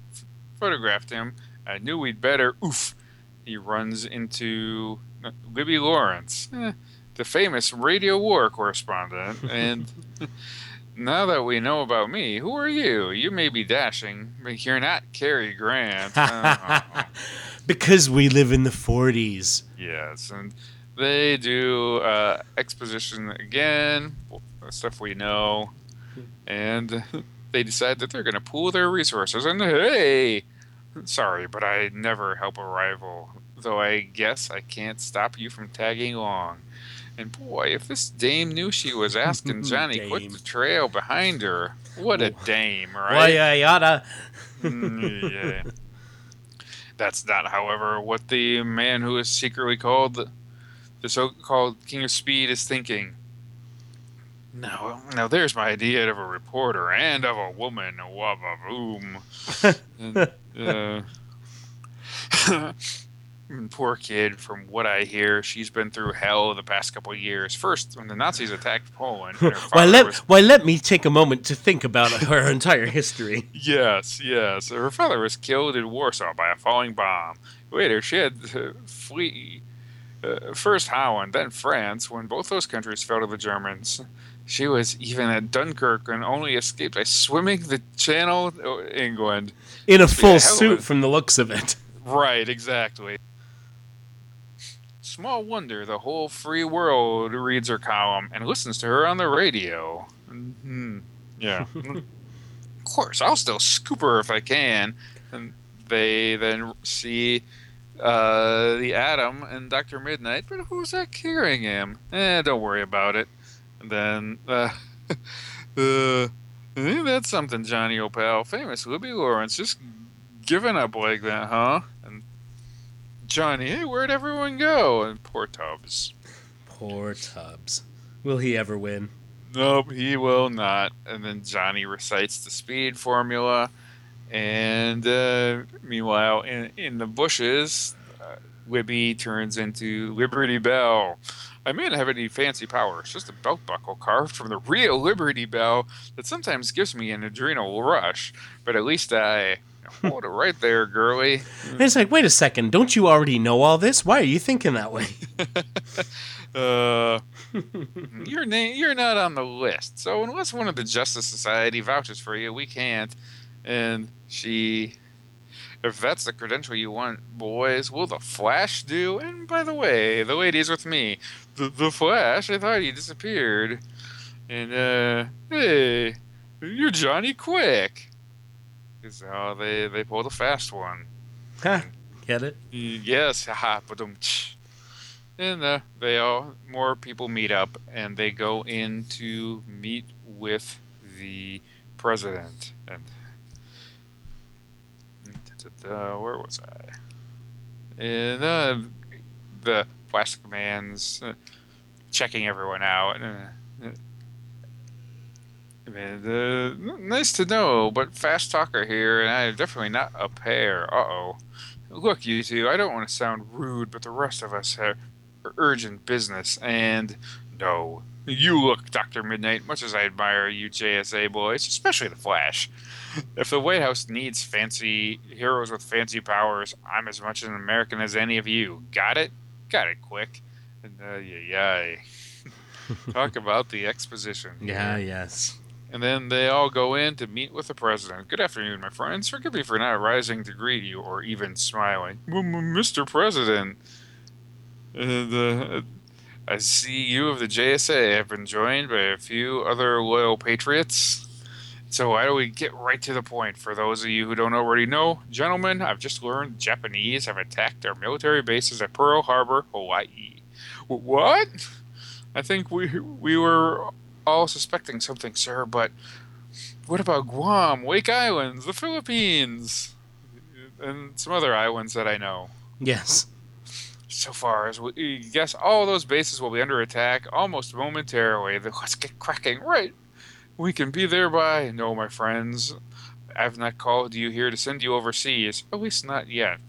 photographed 0.60 1.12
him, 1.12 1.36
I 1.66 1.78
knew 1.78 1.98
we'd 1.98 2.20
better. 2.20 2.56
Oof! 2.64 2.96
He 3.46 3.58
runs 3.58 4.06
into 4.06 5.00
Libby 5.54 5.78
Lawrence, 5.80 6.50
eh, 6.54 6.74
the 7.16 7.26
famous 7.26 7.74
radio 7.74 8.18
war 8.18 8.50
correspondent, 8.50 9.44
and 9.50 9.86
now 10.96 11.26
that 11.28 11.44
we 11.44 11.60
know 11.60 11.82
about 11.82 12.10
me, 12.10 12.40
who 12.40 12.56
are 12.56 12.68
you? 12.68 13.12
You 13.12 13.32
may 13.32 13.50
be 13.50 13.64
dashing, 13.64 14.36
but 14.44 14.66
you're 14.66 14.80
not 14.80 15.04
Cary 15.14 15.54
Grant. 15.54 16.14
because 17.68 18.10
we 18.10 18.30
live 18.30 18.52
in 18.52 18.64
the 18.64 18.70
40s. 18.70 19.64
Yes, 19.78 20.30
and 20.30 20.54
they 20.98 21.38
do 21.38 21.98
uh, 21.98 22.42
exposition 22.58 23.32
again, 23.32 24.16
stuff 24.70 25.00
we 25.02 25.14
know, 25.14 25.72
and 26.46 27.04
they 27.52 27.64
decide 27.64 28.00
that 28.00 28.12
they're 28.12 28.24
going 28.24 28.34
to 28.34 28.42
pool 28.42 28.72
their 28.72 28.90
resources. 28.90 29.46
And 29.46 29.62
hey, 29.62 30.44
sorry, 31.06 31.48
but 31.48 31.64
I 31.64 31.90
never 31.94 32.36
help 32.36 32.58
a 32.58 32.66
rival, 32.66 33.30
though 33.58 33.80
I 33.80 34.02
guess 34.02 34.52
I 34.52 34.62
can't 34.62 35.00
stop 35.00 35.40
you 35.40 35.50
from 35.50 35.70
tagging 35.70 36.14
along. 36.16 36.58
And 37.18 37.32
boy, 37.32 37.68
if 37.68 37.88
this 37.88 38.10
dame 38.10 38.52
knew 38.52 38.72
she 38.72 38.94
was 38.94 39.16
asking 39.16 39.64
Johnny 39.64 40.08
quit 40.08 40.32
the 40.32 40.40
trail 40.40 40.88
behind 40.88 41.42
her, 41.42 41.76
what 41.98 42.22
a 42.22 42.32
dame, 42.32 42.96
right? 42.96 43.34
Well, 43.36 43.56
yada. 43.56 44.04
Mm, 44.62 45.32
yeah. 45.32 45.64
That's 46.98 47.26
not, 47.26 47.48
however, 47.48 48.00
what 48.00 48.28
the 48.30 48.64
man 48.64 49.02
who 49.02 49.18
is 49.18 49.30
secretly 49.30 49.78
called 49.78 50.30
the 51.02 51.10
so-called 51.10 51.86
King 51.86 52.04
of 52.04 52.12
Speed 52.12 52.50
is 52.50 52.64
thinking. 52.64 53.16
Now, 54.54 55.02
now 55.16 55.28
there's 55.28 55.56
my 55.56 55.68
idea 55.68 56.10
of 56.10 56.18
a 56.18 56.26
reporter 56.26 56.92
and 56.92 57.26
of 57.26 57.36
a 57.36 57.52
woman. 57.52 57.98
Wabba 57.98 58.58
boom. 58.68 59.18
and, 60.56 61.04
uh, 62.48 62.74
poor 63.70 63.96
kid, 63.96 64.40
from 64.40 64.68
what 64.68 64.86
I 64.86 65.04
hear, 65.04 65.44
she's 65.44 65.70
been 65.70 65.92
through 65.92 66.14
hell 66.14 66.54
the 66.54 66.64
past 66.64 66.94
couple 66.94 67.12
of 67.12 67.20
years. 67.20 67.54
First, 67.56 67.98
when 67.98 68.08
the 68.08 68.16
Nazis 68.16 68.52
attacked 68.52 68.94
Poland. 68.94 69.38
why 69.72 69.86
let 69.86 70.08
was... 70.08 70.20
why 70.20 70.40
let 70.40 70.66
me 70.66 70.80
take 70.80 71.06
a 71.06 71.10
moment 71.10 71.46
to 71.46 71.56
think 71.56 71.84
about 71.84 72.12
her 72.12 72.50
entire 72.52 72.86
history. 72.86 73.50
yes, 73.54 74.22
yes. 74.24 74.70
Her 74.70 74.92
father 74.92 75.20
was 75.20 75.38
killed 75.38 75.76
in 75.76 75.90
Warsaw 75.90 76.34
by 76.34 76.52
a 76.52 76.56
falling 76.56 76.94
bomb. 76.94 77.38
Later, 77.72 78.02
she 78.02 78.18
had 78.18 78.44
to 78.48 78.76
flee. 78.86 79.62
Uh, 80.24 80.54
first 80.54 80.88
Holland, 80.88 81.34
then 81.34 81.50
France, 81.50 82.10
when 82.10 82.28
both 82.28 82.48
those 82.48 82.66
countries 82.66 83.04
fell 83.04 83.20
to 83.20 83.28
the 83.28 83.38
Germans. 83.38 84.02
She 84.46 84.68
was 84.68 84.98
even 85.00 85.30
at 85.30 85.52
Dunkirk 85.52 86.08
and 86.08 86.24
only 86.24 86.56
escaped 86.56 86.96
by 86.96 87.04
swimming 87.04 87.62
the 87.64 87.82
Channel, 87.98 88.54
uh, 88.64 88.86
England. 88.86 89.52
In 89.86 90.00
a 90.00 90.08
full 90.08 90.40
suit, 90.40 90.82
from 90.82 91.02
the 91.02 91.10
looks 91.10 91.38
of 91.38 91.52
it. 91.52 91.76
Right, 92.06 92.48
exactly 92.48 93.18
small 95.14 95.44
wonder 95.44 95.86
the 95.86 96.00
whole 96.00 96.28
free 96.28 96.64
world 96.64 97.34
reads 97.34 97.70
her 97.70 97.78
column 97.78 98.30
and 98.34 98.48
listens 98.48 98.80
to 98.80 98.88
her 98.88 99.06
on 99.06 99.18
the 99.18 99.28
radio. 99.28 100.08
Mm-hmm. 100.28 101.00
Yeah. 101.40 101.66
of 101.76 102.04
course, 102.84 103.22
I'll 103.22 103.36
still 103.36 103.60
scoop 103.60 104.02
her 104.02 104.20
if 104.20 104.32
I 104.32 104.40
can. 104.40 104.96
And 105.32 105.54
they 105.88 106.36
then 106.36 106.74
see 106.82 107.44
uh, 108.00 108.76
the 108.78 108.96
Atom 108.96 109.44
and 109.44 109.70
Dr. 109.70 110.00
Midnight, 110.00 110.46
but 110.50 110.62
who's 110.62 110.92
that 110.92 111.12
carrying 111.12 111.62
him? 111.62 112.00
Eh, 112.12 112.42
don't 112.42 112.62
worry 112.62 112.82
about 112.82 113.16
it. 113.16 113.28
And 113.82 113.92
then, 113.92 114.40
uh, 114.48 114.70
uh, 115.78 116.28
that's 116.76 117.30
something, 117.30 117.64
Johnny 117.64 118.00
Opal. 118.00 118.46
Famous 118.46 118.88
Libby 118.88 119.14
Lawrence 119.14 119.58
just 119.58 119.78
giving 120.44 120.76
up 120.76 120.96
like 120.96 121.22
that, 121.22 121.50
huh? 121.50 121.82
Johnny, 123.26 123.70
hey, 123.70 123.86
where'd 123.86 124.12
everyone 124.12 124.58
go? 124.58 125.04
And 125.04 125.22
poor 125.24 125.48
Tubbs. 125.48 126.14
Poor 126.66 127.14
Tubbs. 127.14 127.84
Will 128.24 128.38
he 128.38 128.58
ever 128.58 128.78
win? 128.78 129.10
Nope, 129.56 129.92
he 129.92 130.18
will 130.18 130.50
not. 130.50 130.92
And 131.06 131.24
then 131.24 131.44
Johnny 131.44 131.86
recites 131.86 132.44
the 132.44 132.50
speed 132.50 132.98
formula. 132.98 133.70
And 134.32 135.06
uh, 135.06 135.64
meanwhile, 135.84 136.42
in, 136.42 136.72
in 136.76 136.98
the 136.98 137.06
bushes, 137.06 137.96
uh, 138.20 138.38
Libby 138.68 139.14
turns 139.14 139.58
into 139.58 140.14
Liberty 140.16 140.58
Bell. 140.58 141.20
I 141.66 141.72
may 141.72 141.84
not 141.84 141.94
have 141.94 142.10
any 142.10 142.28
fancy 142.28 142.66
powers, 142.66 143.14
just 143.14 143.30
a 143.30 143.34
belt 143.34 143.62
buckle 143.66 143.96
carved 143.96 144.36
from 144.36 144.50
the 144.50 144.58
real 144.58 145.00
Liberty 145.00 145.46
Bell 145.46 145.88
that 146.16 146.26
sometimes 146.26 146.72
gives 146.72 146.94
me 146.94 147.12
an 147.12 147.24
adrenal 147.24 147.82
rush. 147.84 148.34
But 148.66 148.76
at 148.76 148.84
least 148.84 149.14
I 149.14 149.58
Hold 150.02 150.26
it 150.26 150.28
right 150.28 150.60
there, 150.60 150.86
girly. 150.86 151.42
And 151.70 151.82
it's 151.82 151.96
like, 151.96 152.12
wait 152.12 152.26
a 152.26 152.30
second, 152.30 152.72
don't 152.72 152.96
you 152.96 153.08
already 153.08 153.40
know 153.40 153.62
all 153.62 153.78
this? 153.78 154.06
Why 154.06 154.20
are 154.20 154.24
you 154.24 154.40
thinking 154.40 154.74
that 154.74 154.92
way? 154.92 155.08
uh, 156.56 157.20
you're 158.26 158.46
na- 158.46 158.74
you're 158.74 158.96
not 158.96 159.18
on 159.18 159.36
the 159.36 159.46
list, 159.46 160.00
so 160.00 160.24
unless 160.24 160.54
one 160.54 160.68
of 160.68 160.76
the 160.76 160.84
Justice 160.84 161.26
Society 161.26 161.80
vouches 161.82 162.20
for 162.20 162.36
you, 162.36 162.54
we 162.54 162.66
can't. 162.66 163.16
And 163.64 164.10
she, 164.28 164.96
if 165.84 166.00
that's 166.00 166.26
the 166.26 166.34
credential 166.34 166.76
you 166.76 166.92
want, 166.92 167.20
boys, 167.38 167.90
will 167.90 168.08
the 168.08 168.20
Flash 168.20 168.84
do? 168.84 169.20
And 169.20 169.48
by 169.48 169.64
the 169.64 169.74
way, 169.74 170.24
the 170.24 170.36
lady's 170.36 170.70
with 170.70 170.86
me. 170.86 171.20
The 171.56 171.70
the 171.70 171.92
Flash. 171.92 172.50
I 172.50 172.58
thought 172.58 172.82
he 172.82 172.92
disappeared. 172.92 173.80
And 174.50 174.74
uh, 174.74 175.26
hey, 175.50 176.16
you're 176.62 176.92
Johnny 176.92 177.34
Quick. 177.34 178.10
Because 179.04 179.22
uh, 179.22 179.54
they 179.60 179.90
they 179.90 180.06
pulled 180.06 180.28
a 180.28 180.30
fast 180.30 180.72
one. 180.72 181.08
Get 182.26 182.42
it? 182.42 182.56
Yes, 182.72 183.46
haha, 183.48 183.82
and 185.38 185.62
uh, 185.62 185.80
they 186.00 186.18
all 186.18 186.56
more 186.70 186.96
people 186.96 187.28
meet 187.28 187.52
up, 187.52 187.78
and 187.92 188.16
they 188.16 188.32
go 188.32 188.62
in 188.62 189.04
to 189.10 189.62
meet 189.68 190.06
with 190.26 190.80
the 191.20 191.62
president. 191.98 192.72
And 192.88 193.04
uh, 195.86 196.14
where 196.18 196.38
was 196.38 196.62
I? 196.62 198.02
And 198.02 198.42
uh, 198.42 198.78
the 199.64 199.86
plastic 200.10 200.50
man's 200.50 201.22
uh, 201.22 201.34
checking 202.10 202.48
everyone 202.48 202.84
out. 202.84 203.18
And, 205.86 206.26
uh, 206.26 206.96
nice 206.98 207.34
to 207.34 207.46
know, 207.46 207.92
but 207.92 208.16
fast 208.16 208.52
talker 208.52 208.86
here, 208.86 209.22
and 209.22 209.30
I'm 209.30 209.56
definitely 209.56 209.90
not 209.90 210.12
a 210.18 210.30
pair. 210.30 210.92
Uh 210.94 211.04
oh. 211.04 211.38
Look, 211.90 212.26
you 212.26 212.42
two, 212.42 212.70
I 212.70 212.78
don't 212.78 212.94
want 212.94 213.08
to 213.08 213.14
sound 213.14 213.44
rude, 213.52 213.92
but 213.92 214.02
the 214.02 214.10
rest 214.10 214.42
of 214.42 214.54
us 214.54 214.76
have 214.76 214.98
urgent 215.58 216.06
business, 216.06 216.58
and 216.58 217.18
no. 217.60 218.04
You 218.26 218.60
look, 218.62 218.90
Dr. 218.90 219.22
Midnight, 219.22 219.68
much 219.68 219.84
as 219.84 219.94
I 219.94 220.06
admire 220.06 220.48
you 220.48 220.70
JSA 220.70 221.30
boys, 221.32 221.68
especially 221.68 222.08
the 222.08 222.16
Flash. 222.16 222.70
If 223.36 223.50
the 223.50 223.60
White 223.60 223.82
House 223.82 224.10
needs 224.10 224.42
fancy 224.42 225.20
heroes 225.28 225.70
with 225.70 225.84
fancy 225.84 226.22
powers, 226.22 226.74
I'm 226.90 227.10
as 227.10 227.22
much 227.22 227.44
an 227.44 227.54
American 227.54 228.00
as 228.00 228.16
any 228.16 228.38
of 228.38 228.48
you. 228.48 228.86
Got 228.92 229.18
it? 229.18 229.32
Got 229.70 229.88
it 229.88 230.02
quick. 230.02 230.42
And, 230.84 230.98
uh, 231.02 231.18
yeah, 231.18 231.84
yeah. 231.86 231.96
Talk 233.12 233.36
about 233.36 233.70
the 233.70 233.86
exposition. 233.86 234.52
Yeah, 234.62 234.96
yes. 234.98 235.60
And 235.94 236.02
then 236.02 236.30
they 236.30 236.48
all 236.48 236.72
go 236.72 236.96
in 236.96 237.16
to 237.18 237.28
meet 237.28 237.54
with 237.54 237.68
the 237.68 237.76
president. 237.76 238.28
Good 238.28 238.42
afternoon, 238.42 238.82
my 238.82 238.90
friends. 238.90 239.30
Forgive 239.30 239.54
me 239.54 239.62
for 239.62 239.78
not 239.78 240.02
rising 240.02 240.44
to 240.46 240.52
greet 240.52 240.84
you 240.84 241.00
or 241.00 241.22
even 241.22 241.56
smiling. 241.56 242.18
Mr. 242.28 243.08
President, 243.08 243.78
uh, 244.98 245.06
the, 245.06 245.86
I 246.48 246.58
see 246.58 247.04
you 247.04 247.28
of 247.30 247.38
the 247.38 247.46
JSA 247.46 248.18
have 248.18 248.28
been 248.28 248.48
joined 248.48 248.90
by 248.90 249.02
a 249.02 249.18
few 249.20 249.62
other 249.62 250.02
loyal 250.02 250.36
patriots. 250.36 251.28
So 251.92 252.10
why 252.10 252.26
don't 252.26 252.38
we 252.38 252.50
get 252.50 252.74
right 252.74 253.00
to 253.04 253.14
the 253.14 253.22
point? 253.22 253.60
For 253.60 253.76
those 253.76 254.04
of 254.04 254.10
you 254.10 254.26
who 254.26 254.34
don't 254.34 254.56
already 254.56 254.88
know, 254.88 255.22
gentlemen, 255.30 255.84
I've 255.84 256.00
just 256.00 256.24
learned 256.24 256.58
Japanese 256.58 257.28
have 257.28 257.38
attacked 257.38 257.86
our 257.86 257.94
military 257.94 258.42
bases 258.42 258.82
at 258.82 258.94
Pearl 258.94 259.22
Harbor, 259.22 259.66
Hawaii. 259.72 260.42
What? 260.88 261.68
I 262.34 262.42
think 262.42 262.72
we 262.72 263.00
we 263.00 263.38
were 263.38 263.92
all 264.26 264.48
suspecting 264.48 265.00
something, 265.00 265.36
sir, 265.36 265.66
but 265.66 265.92
what 266.86 267.00
about 267.00 267.28
Guam, 267.28 267.84
Wake 267.84 268.10
Islands, 268.10 268.66
the 268.66 268.74
Philippines, 268.74 269.96
and 270.80 271.20
some 271.20 271.34
other 271.34 271.56
islands 271.56 271.94
that 271.94 272.08
I 272.08 272.18
know? 272.18 272.50
Yes. 272.80 273.28
So 274.08 274.32
far 274.32 274.68
as 274.68 274.80
we 274.80 275.20
guess, 275.20 275.56
all 275.56 275.86
those 275.86 276.06
bases 276.06 276.42
will 276.42 276.52
be 276.52 276.62
under 276.62 276.82
attack 276.82 277.26
almost 277.32 277.74
momentarily. 277.74 278.60
Let's 278.60 278.96
get 278.96 279.18
cracking, 279.18 279.60
right? 279.62 279.94
We 280.58 280.72
can 280.72 280.92
be 280.92 281.06
there 281.08 281.30
by. 281.30 281.72
No, 281.72 281.96
my 281.96 282.10
friends, 282.10 282.76
I've 283.36 283.58
not 283.58 283.78
called 283.78 284.14
you 284.14 284.30
here 284.30 284.52
to 284.52 284.58
send 284.58 284.84
you 284.84 284.94
overseas, 284.94 285.64
at 285.74 285.82
least 285.82 286.06
not 286.06 286.28
yet. 286.28 286.60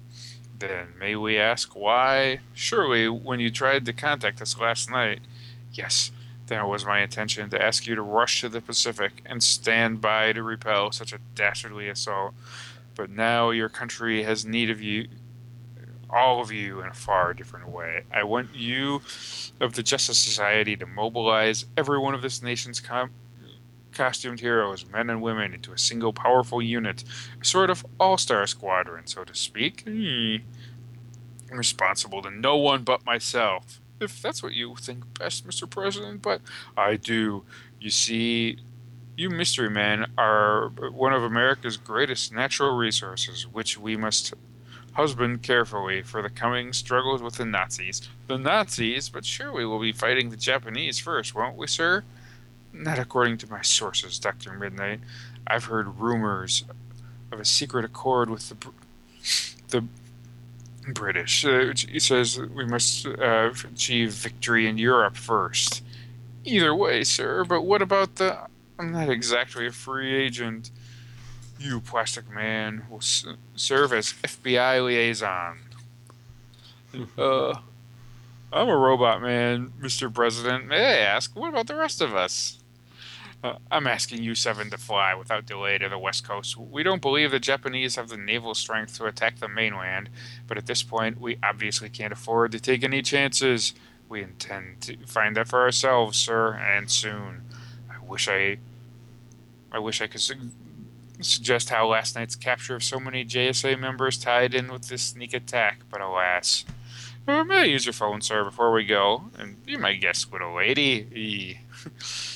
Then 0.59 0.95
may 0.99 1.17
we 1.17 1.37
ask 1.37 1.77
why? 1.77 2.41
Surely, 2.55 3.09
when 3.09 3.41
you 3.41 3.51
tried 3.51 3.85
to 3.87 3.93
contact 3.93 4.41
us 4.41 4.59
last 4.59 4.91
night, 4.91 5.21
yes, 5.73 6.13
then 6.47 6.61
it 6.61 6.69
was 6.69 6.85
my 6.85 7.01
intention 7.01 7.49
to 7.51 7.63
ask 7.63 7.87
you 7.87 7.95
to 7.95 8.03
rush 8.03 8.41
to 8.43 8.49
the 8.49 8.61
Pacific 8.61 9.23
and 9.25 9.43
stand 9.43 10.01
by 10.01 10.33
to 10.33 10.43
repel 10.43 10.93
such 10.93 11.13
a 11.13 11.19
dastardly 11.35 11.89
assault. 11.89 12.35
But 12.95 13.11
now 13.11 13.51
your 13.51 13.69
country 13.69 14.23
has 14.25 14.45
need 14.45 14.71
of 14.71 14.81
you, 14.81 15.09
all 16.11 16.41
of 16.41 16.53
you, 16.53 16.81
in 16.81 16.89
a 16.89 16.95
far 16.95 17.35
different 17.35 17.69
way. 17.69 18.05
I 18.13 18.25
want 18.25 18.55
you 18.55 19.01
of 19.61 19.75
the 19.75 19.83
Justice 19.83 20.19
Society 20.19 20.77
to 20.77 20.87
mobilize 20.87 21.67
every 21.77 21.99
one 21.99 22.15
of 22.15 22.23
this 22.23 22.43
nation's 22.43 22.79
com- 22.81 23.11
costumed 23.93 24.41
heroes, 24.41 24.87
men 24.91 25.09
and 25.09 25.23
women, 25.23 25.55
into 25.55 25.73
a 25.73 25.79
single 25.79 26.13
powerful 26.13 26.61
unit, 26.61 27.05
a 27.41 27.45
sort 27.45 27.71
of 27.71 27.87
all 27.99 28.19
star 28.19 28.47
squadron, 28.47 29.07
so 29.07 29.25
to 29.25 29.35
speak. 29.35 29.83
I'm 31.51 31.59
responsible 31.59 32.21
to 32.23 32.31
no 32.31 32.57
one 32.57 32.83
but 32.83 33.05
myself 33.05 33.81
if 34.01 34.21
that's 34.21 34.43
what 34.43 34.53
you 34.53 34.75
think 34.77 35.19
best, 35.19 35.47
Mr. 35.47 35.69
President, 35.69 36.23
but 36.23 36.41
I 36.77 36.97
do. 36.97 37.45
You 37.81 37.91
see, 37.91 38.59
you 39.17 39.31
mystery 39.31 39.71
men 39.71 40.07
are 40.19 40.69
one 40.69 41.13
of 41.13 41.23
America's 41.23 41.77
greatest 41.77 42.33
natural 42.33 42.77
resources, 42.77 43.47
which 43.47 43.79
we 43.79 43.97
must 43.97 44.35
husband 44.95 45.43
carefully 45.43 46.03
for 46.03 46.23
the 46.23 46.31
coming 46.31 46.73
struggles 46.73 47.21
with 47.21 47.35
the 47.35 47.45
Nazis. 47.45 48.09
The 48.29 48.39
Nazis, 48.39 49.09
but 49.09 49.25
surely 49.25 49.65
we'll 49.65 49.81
be 49.81 49.93
fighting 49.93 50.31
the 50.31 50.37
Japanese 50.37 50.99
first, 50.99 51.35
won't 51.35 51.57
we, 51.57 51.67
sir? 51.67 52.05
Not 52.73 52.99
according 52.99 53.39
to 53.39 53.51
my 53.51 53.63
sources, 53.63 54.19
Dr. 54.19 54.53
Midnight. 54.53 55.01
I've 55.47 55.65
heard 55.65 56.01
rumors 56.01 56.65
of 57.31 57.41
a 57.41 57.45
secret 57.45 57.85
accord 57.85 58.31
with 58.31 58.49
the 58.49 58.57
the 59.69 59.85
British. 60.93 61.45
Uh, 61.45 61.73
he 61.89 61.99
says 61.99 62.39
we 62.39 62.65
must 62.65 63.07
uh, 63.07 63.51
achieve 63.73 64.13
victory 64.13 64.67
in 64.69 64.77
Europe 64.79 65.17
first. 65.17 65.83
Either 66.45 66.75
way, 66.75 67.05
sir, 67.05 67.45
but 67.45 67.63
what 67.63 67.81
about 67.81 68.17
the. 68.17 68.39
I'm 68.79 68.93
not 68.93 69.09
exactly 69.09 69.67
a 69.67 69.73
free 69.73 70.15
agent. 70.15 70.71
You, 71.59 71.81
plastic 71.81 72.29
man, 72.29 72.85
will 72.91 72.99
s- 72.99 73.25
serve 73.55 73.93
as 73.93 74.13
FBI 74.13 74.85
liaison. 74.85 75.59
uh, 77.19 77.55
I'm 78.53 78.69
a 78.69 78.77
robot 78.77 79.23
man, 79.23 79.73
Mr. 79.81 80.13
President. 80.13 80.67
May 80.67 80.85
I 80.85 80.97
ask, 80.99 81.35
what 81.37 81.49
about 81.49 81.67
the 81.69 81.77
rest 81.77 82.01
of 82.01 82.15
us? 82.15 82.59
Uh, 83.45 83.59
I'm 83.71 83.87
asking 83.87 84.23
U 84.23 84.35
7 84.35 84.71
to 84.71 84.79
fly 84.79 85.15
without 85.15 85.45
delay 85.45 85.77
to 85.77 85.91
the 85.91 85.99
west 85.99 86.27
coast. 86.27 86.57
We 86.57 86.83
don't 86.83 87.03
believe 87.03 87.31
the 87.31 87.39
Japanese 87.39 87.97
have 87.97 88.09
the 88.09 88.17
naval 88.17 88.55
strength 88.55 88.97
to 88.97 89.05
attack 89.05 89.39
the 89.39 89.49
mainland, 89.49 90.09
but 90.47 90.57
at 90.57 90.65
this 90.65 90.83
point, 90.83 91.21
we 91.21 91.37
obviously 91.43 91.91
can't 91.91 92.15
afford 92.15 92.53
to 92.53 92.59
take 92.61 92.83
any 92.83 93.03
chances. 93.03 93.75
We 94.09 94.23
intend 94.23 94.81
to 94.83 94.97
find 95.07 95.37
that 95.37 95.49
for 95.49 95.61
ourselves, 95.61 96.19
sir, 96.19 96.55
and 96.55 96.91
soon. 96.91 97.43
I 97.91 98.03
wish 98.03 98.29
I, 98.29 98.57
I 99.71 99.79
wish 99.79 100.01
I 100.01 100.07
could 100.07 100.23
su- 100.23 100.51
suggest 101.21 101.69
how 101.69 101.87
last 101.89 102.17
night's 102.17 102.37
capture 102.37 102.77
of 102.77 102.83
so 102.83 102.99
many 102.99 103.27
JSA 103.27 103.79
members 103.79 104.17
tied 104.17 104.55
in 104.55 104.73
with 104.73 104.89
this 104.89 105.03
sneak 105.03 105.35
attack, 105.35 105.81
but 105.91 106.01
alas. 106.01 106.65
May 107.27 107.43
I 107.51 107.65
use 107.65 107.85
your 107.85 107.93
phone, 107.93 108.23
sir, 108.23 108.43
before 108.43 108.73
we 108.73 108.87
go? 108.87 109.25
And 109.39 109.63
be 109.67 109.77
my 109.77 109.97
guest, 109.97 110.33
little 110.33 110.55
lady. 110.55 111.61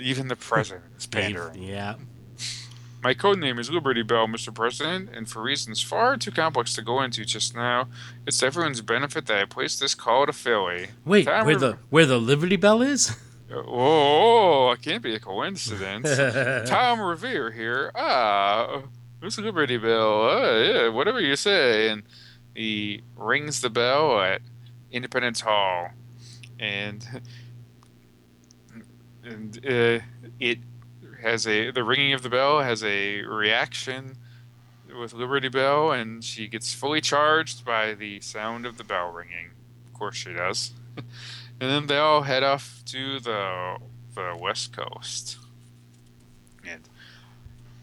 Even 0.00 0.28
the 0.28 0.36
president 0.36 0.84
is 0.96 1.06
pandering. 1.06 1.62
Yeah. 1.62 1.94
My 3.02 3.14
code 3.14 3.38
name 3.38 3.58
is 3.58 3.70
Liberty 3.70 4.02
Belle, 4.02 4.26
Mr. 4.26 4.54
President, 4.54 5.08
and 5.14 5.26
for 5.26 5.40
reasons 5.40 5.80
far 5.82 6.18
too 6.18 6.30
complex 6.30 6.74
to 6.74 6.82
go 6.82 7.00
into 7.00 7.24
just 7.24 7.54
now, 7.54 7.88
it's 8.26 8.38
to 8.40 8.46
everyone's 8.46 8.82
benefit 8.82 9.24
that 9.26 9.38
I 9.40 9.44
place 9.46 9.78
this 9.78 9.94
call 9.94 10.26
to 10.26 10.34
Philly. 10.34 10.88
Wait, 11.06 11.24
Time 11.24 11.46
where 11.46 11.56
the 11.56 11.78
where 11.88 12.04
the 12.04 12.18
Liberty 12.18 12.56
Bell 12.56 12.82
is? 12.82 13.16
Oh, 13.52 14.70
it 14.72 14.82
can't 14.82 15.02
be 15.02 15.14
a 15.14 15.18
coincidence. 15.18 16.08
Tom 16.70 17.00
Revere 17.00 17.50
here. 17.50 17.90
Ah, 17.94 18.82
Mr. 19.20 19.42
Liberty 19.42 19.78
Bell. 19.78 20.22
Ah, 20.22 20.56
yeah, 20.58 20.88
whatever 20.88 21.20
you 21.20 21.36
say. 21.36 21.88
And 21.88 22.02
he 22.54 23.02
rings 23.16 23.60
the 23.62 23.70
bell 23.70 24.20
at 24.20 24.42
Independence 24.92 25.40
Hall, 25.40 25.88
and 26.58 27.22
and 29.24 29.58
uh, 29.66 30.04
it 30.38 30.58
has 31.22 31.46
a 31.46 31.70
the 31.70 31.84
ringing 31.84 32.12
of 32.12 32.22
the 32.22 32.30
bell 32.30 32.60
has 32.60 32.82
a 32.82 33.22
reaction 33.22 34.16
with 34.98 35.12
Liberty 35.12 35.48
Belle, 35.48 35.92
and 35.92 36.24
she 36.24 36.48
gets 36.48 36.72
fully 36.72 37.00
charged 37.00 37.64
by 37.64 37.94
the 37.94 38.20
sound 38.20 38.66
of 38.66 38.76
the 38.76 38.84
bell 38.84 39.10
ringing. 39.12 39.50
Of 39.86 39.98
course, 39.98 40.16
she 40.16 40.32
does. 40.32 40.72
and 40.96 41.06
then 41.58 41.86
they 41.86 41.98
all 41.98 42.22
head 42.22 42.42
off 42.42 42.82
to 42.86 43.20
the 43.20 43.76
the 44.14 44.36
west 44.38 44.76
coast. 44.76 45.38
And 46.68 46.88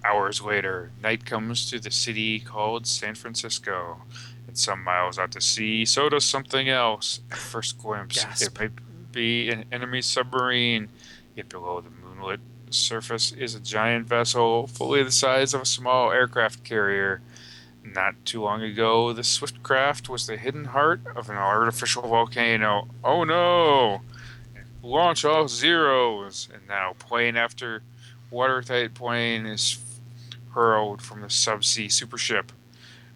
hours 0.03 0.41
later, 0.41 0.91
night 1.01 1.26
comes 1.26 1.69
to 1.69 1.80
the 1.80 1.91
city 1.91 2.39
called 2.39 2.85
San 2.85 3.15
Francisco. 3.15 4.01
And 4.47 4.57
some 4.57 4.81
miles 4.84 5.19
out 5.19 5.31
to 5.31 5.41
sea, 5.41 5.84
so 5.84 6.07
does 6.07 6.23
something 6.23 6.69
else. 6.69 7.19
At 7.31 7.38
first 7.38 7.77
glimpse, 7.77 8.23
Gasp. 8.23 8.43
it 8.43 8.59
might 8.59 9.11
be 9.11 9.49
an 9.49 9.65
enemy 9.73 10.01
submarine. 10.01 10.88
Below 11.43 11.81
the 11.81 11.91
moonlit 11.91 12.39
surface 12.72 13.31
is 13.31 13.53
a 13.53 13.59
giant 13.59 14.07
vessel, 14.07 14.65
fully 14.65 15.03
the 15.03 15.11
size 15.11 15.53
of 15.53 15.61
a 15.61 15.65
small 15.65 16.11
aircraft 16.11 16.64
carrier. 16.64 17.22
Not 17.84 18.15
too 18.26 18.41
long 18.41 18.64
ago, 18.64 19.14
the 19.14 19.23
swift 19.23 19.61
craft 19.61 20.09
was 20.09 20.26
the 20.26 20.35
hidden 20.35 20.65
heart 20.65 21.01
of 21.15 21.30
an 21.30 21.38
artificial 21.38 22.01
volcano. 22.01 22.88
Oh 23.03 23.23
no! 23.23 24.01
Launch 24.81 25.23
all 25.23 25.47
zeros, 25.47 26.49
and 26.51 26.68
now 26.68 26.93
plane 26.97 27.38
after 27.38 27.84
watertight 28.31 28.95
plane 28.95 29.45
is 29.45 29.77
hurled 30.53 31.03
from 31.03 31.22
the 31.22 31.27
subsea 31.27 31.88
supership, 31.88 32.49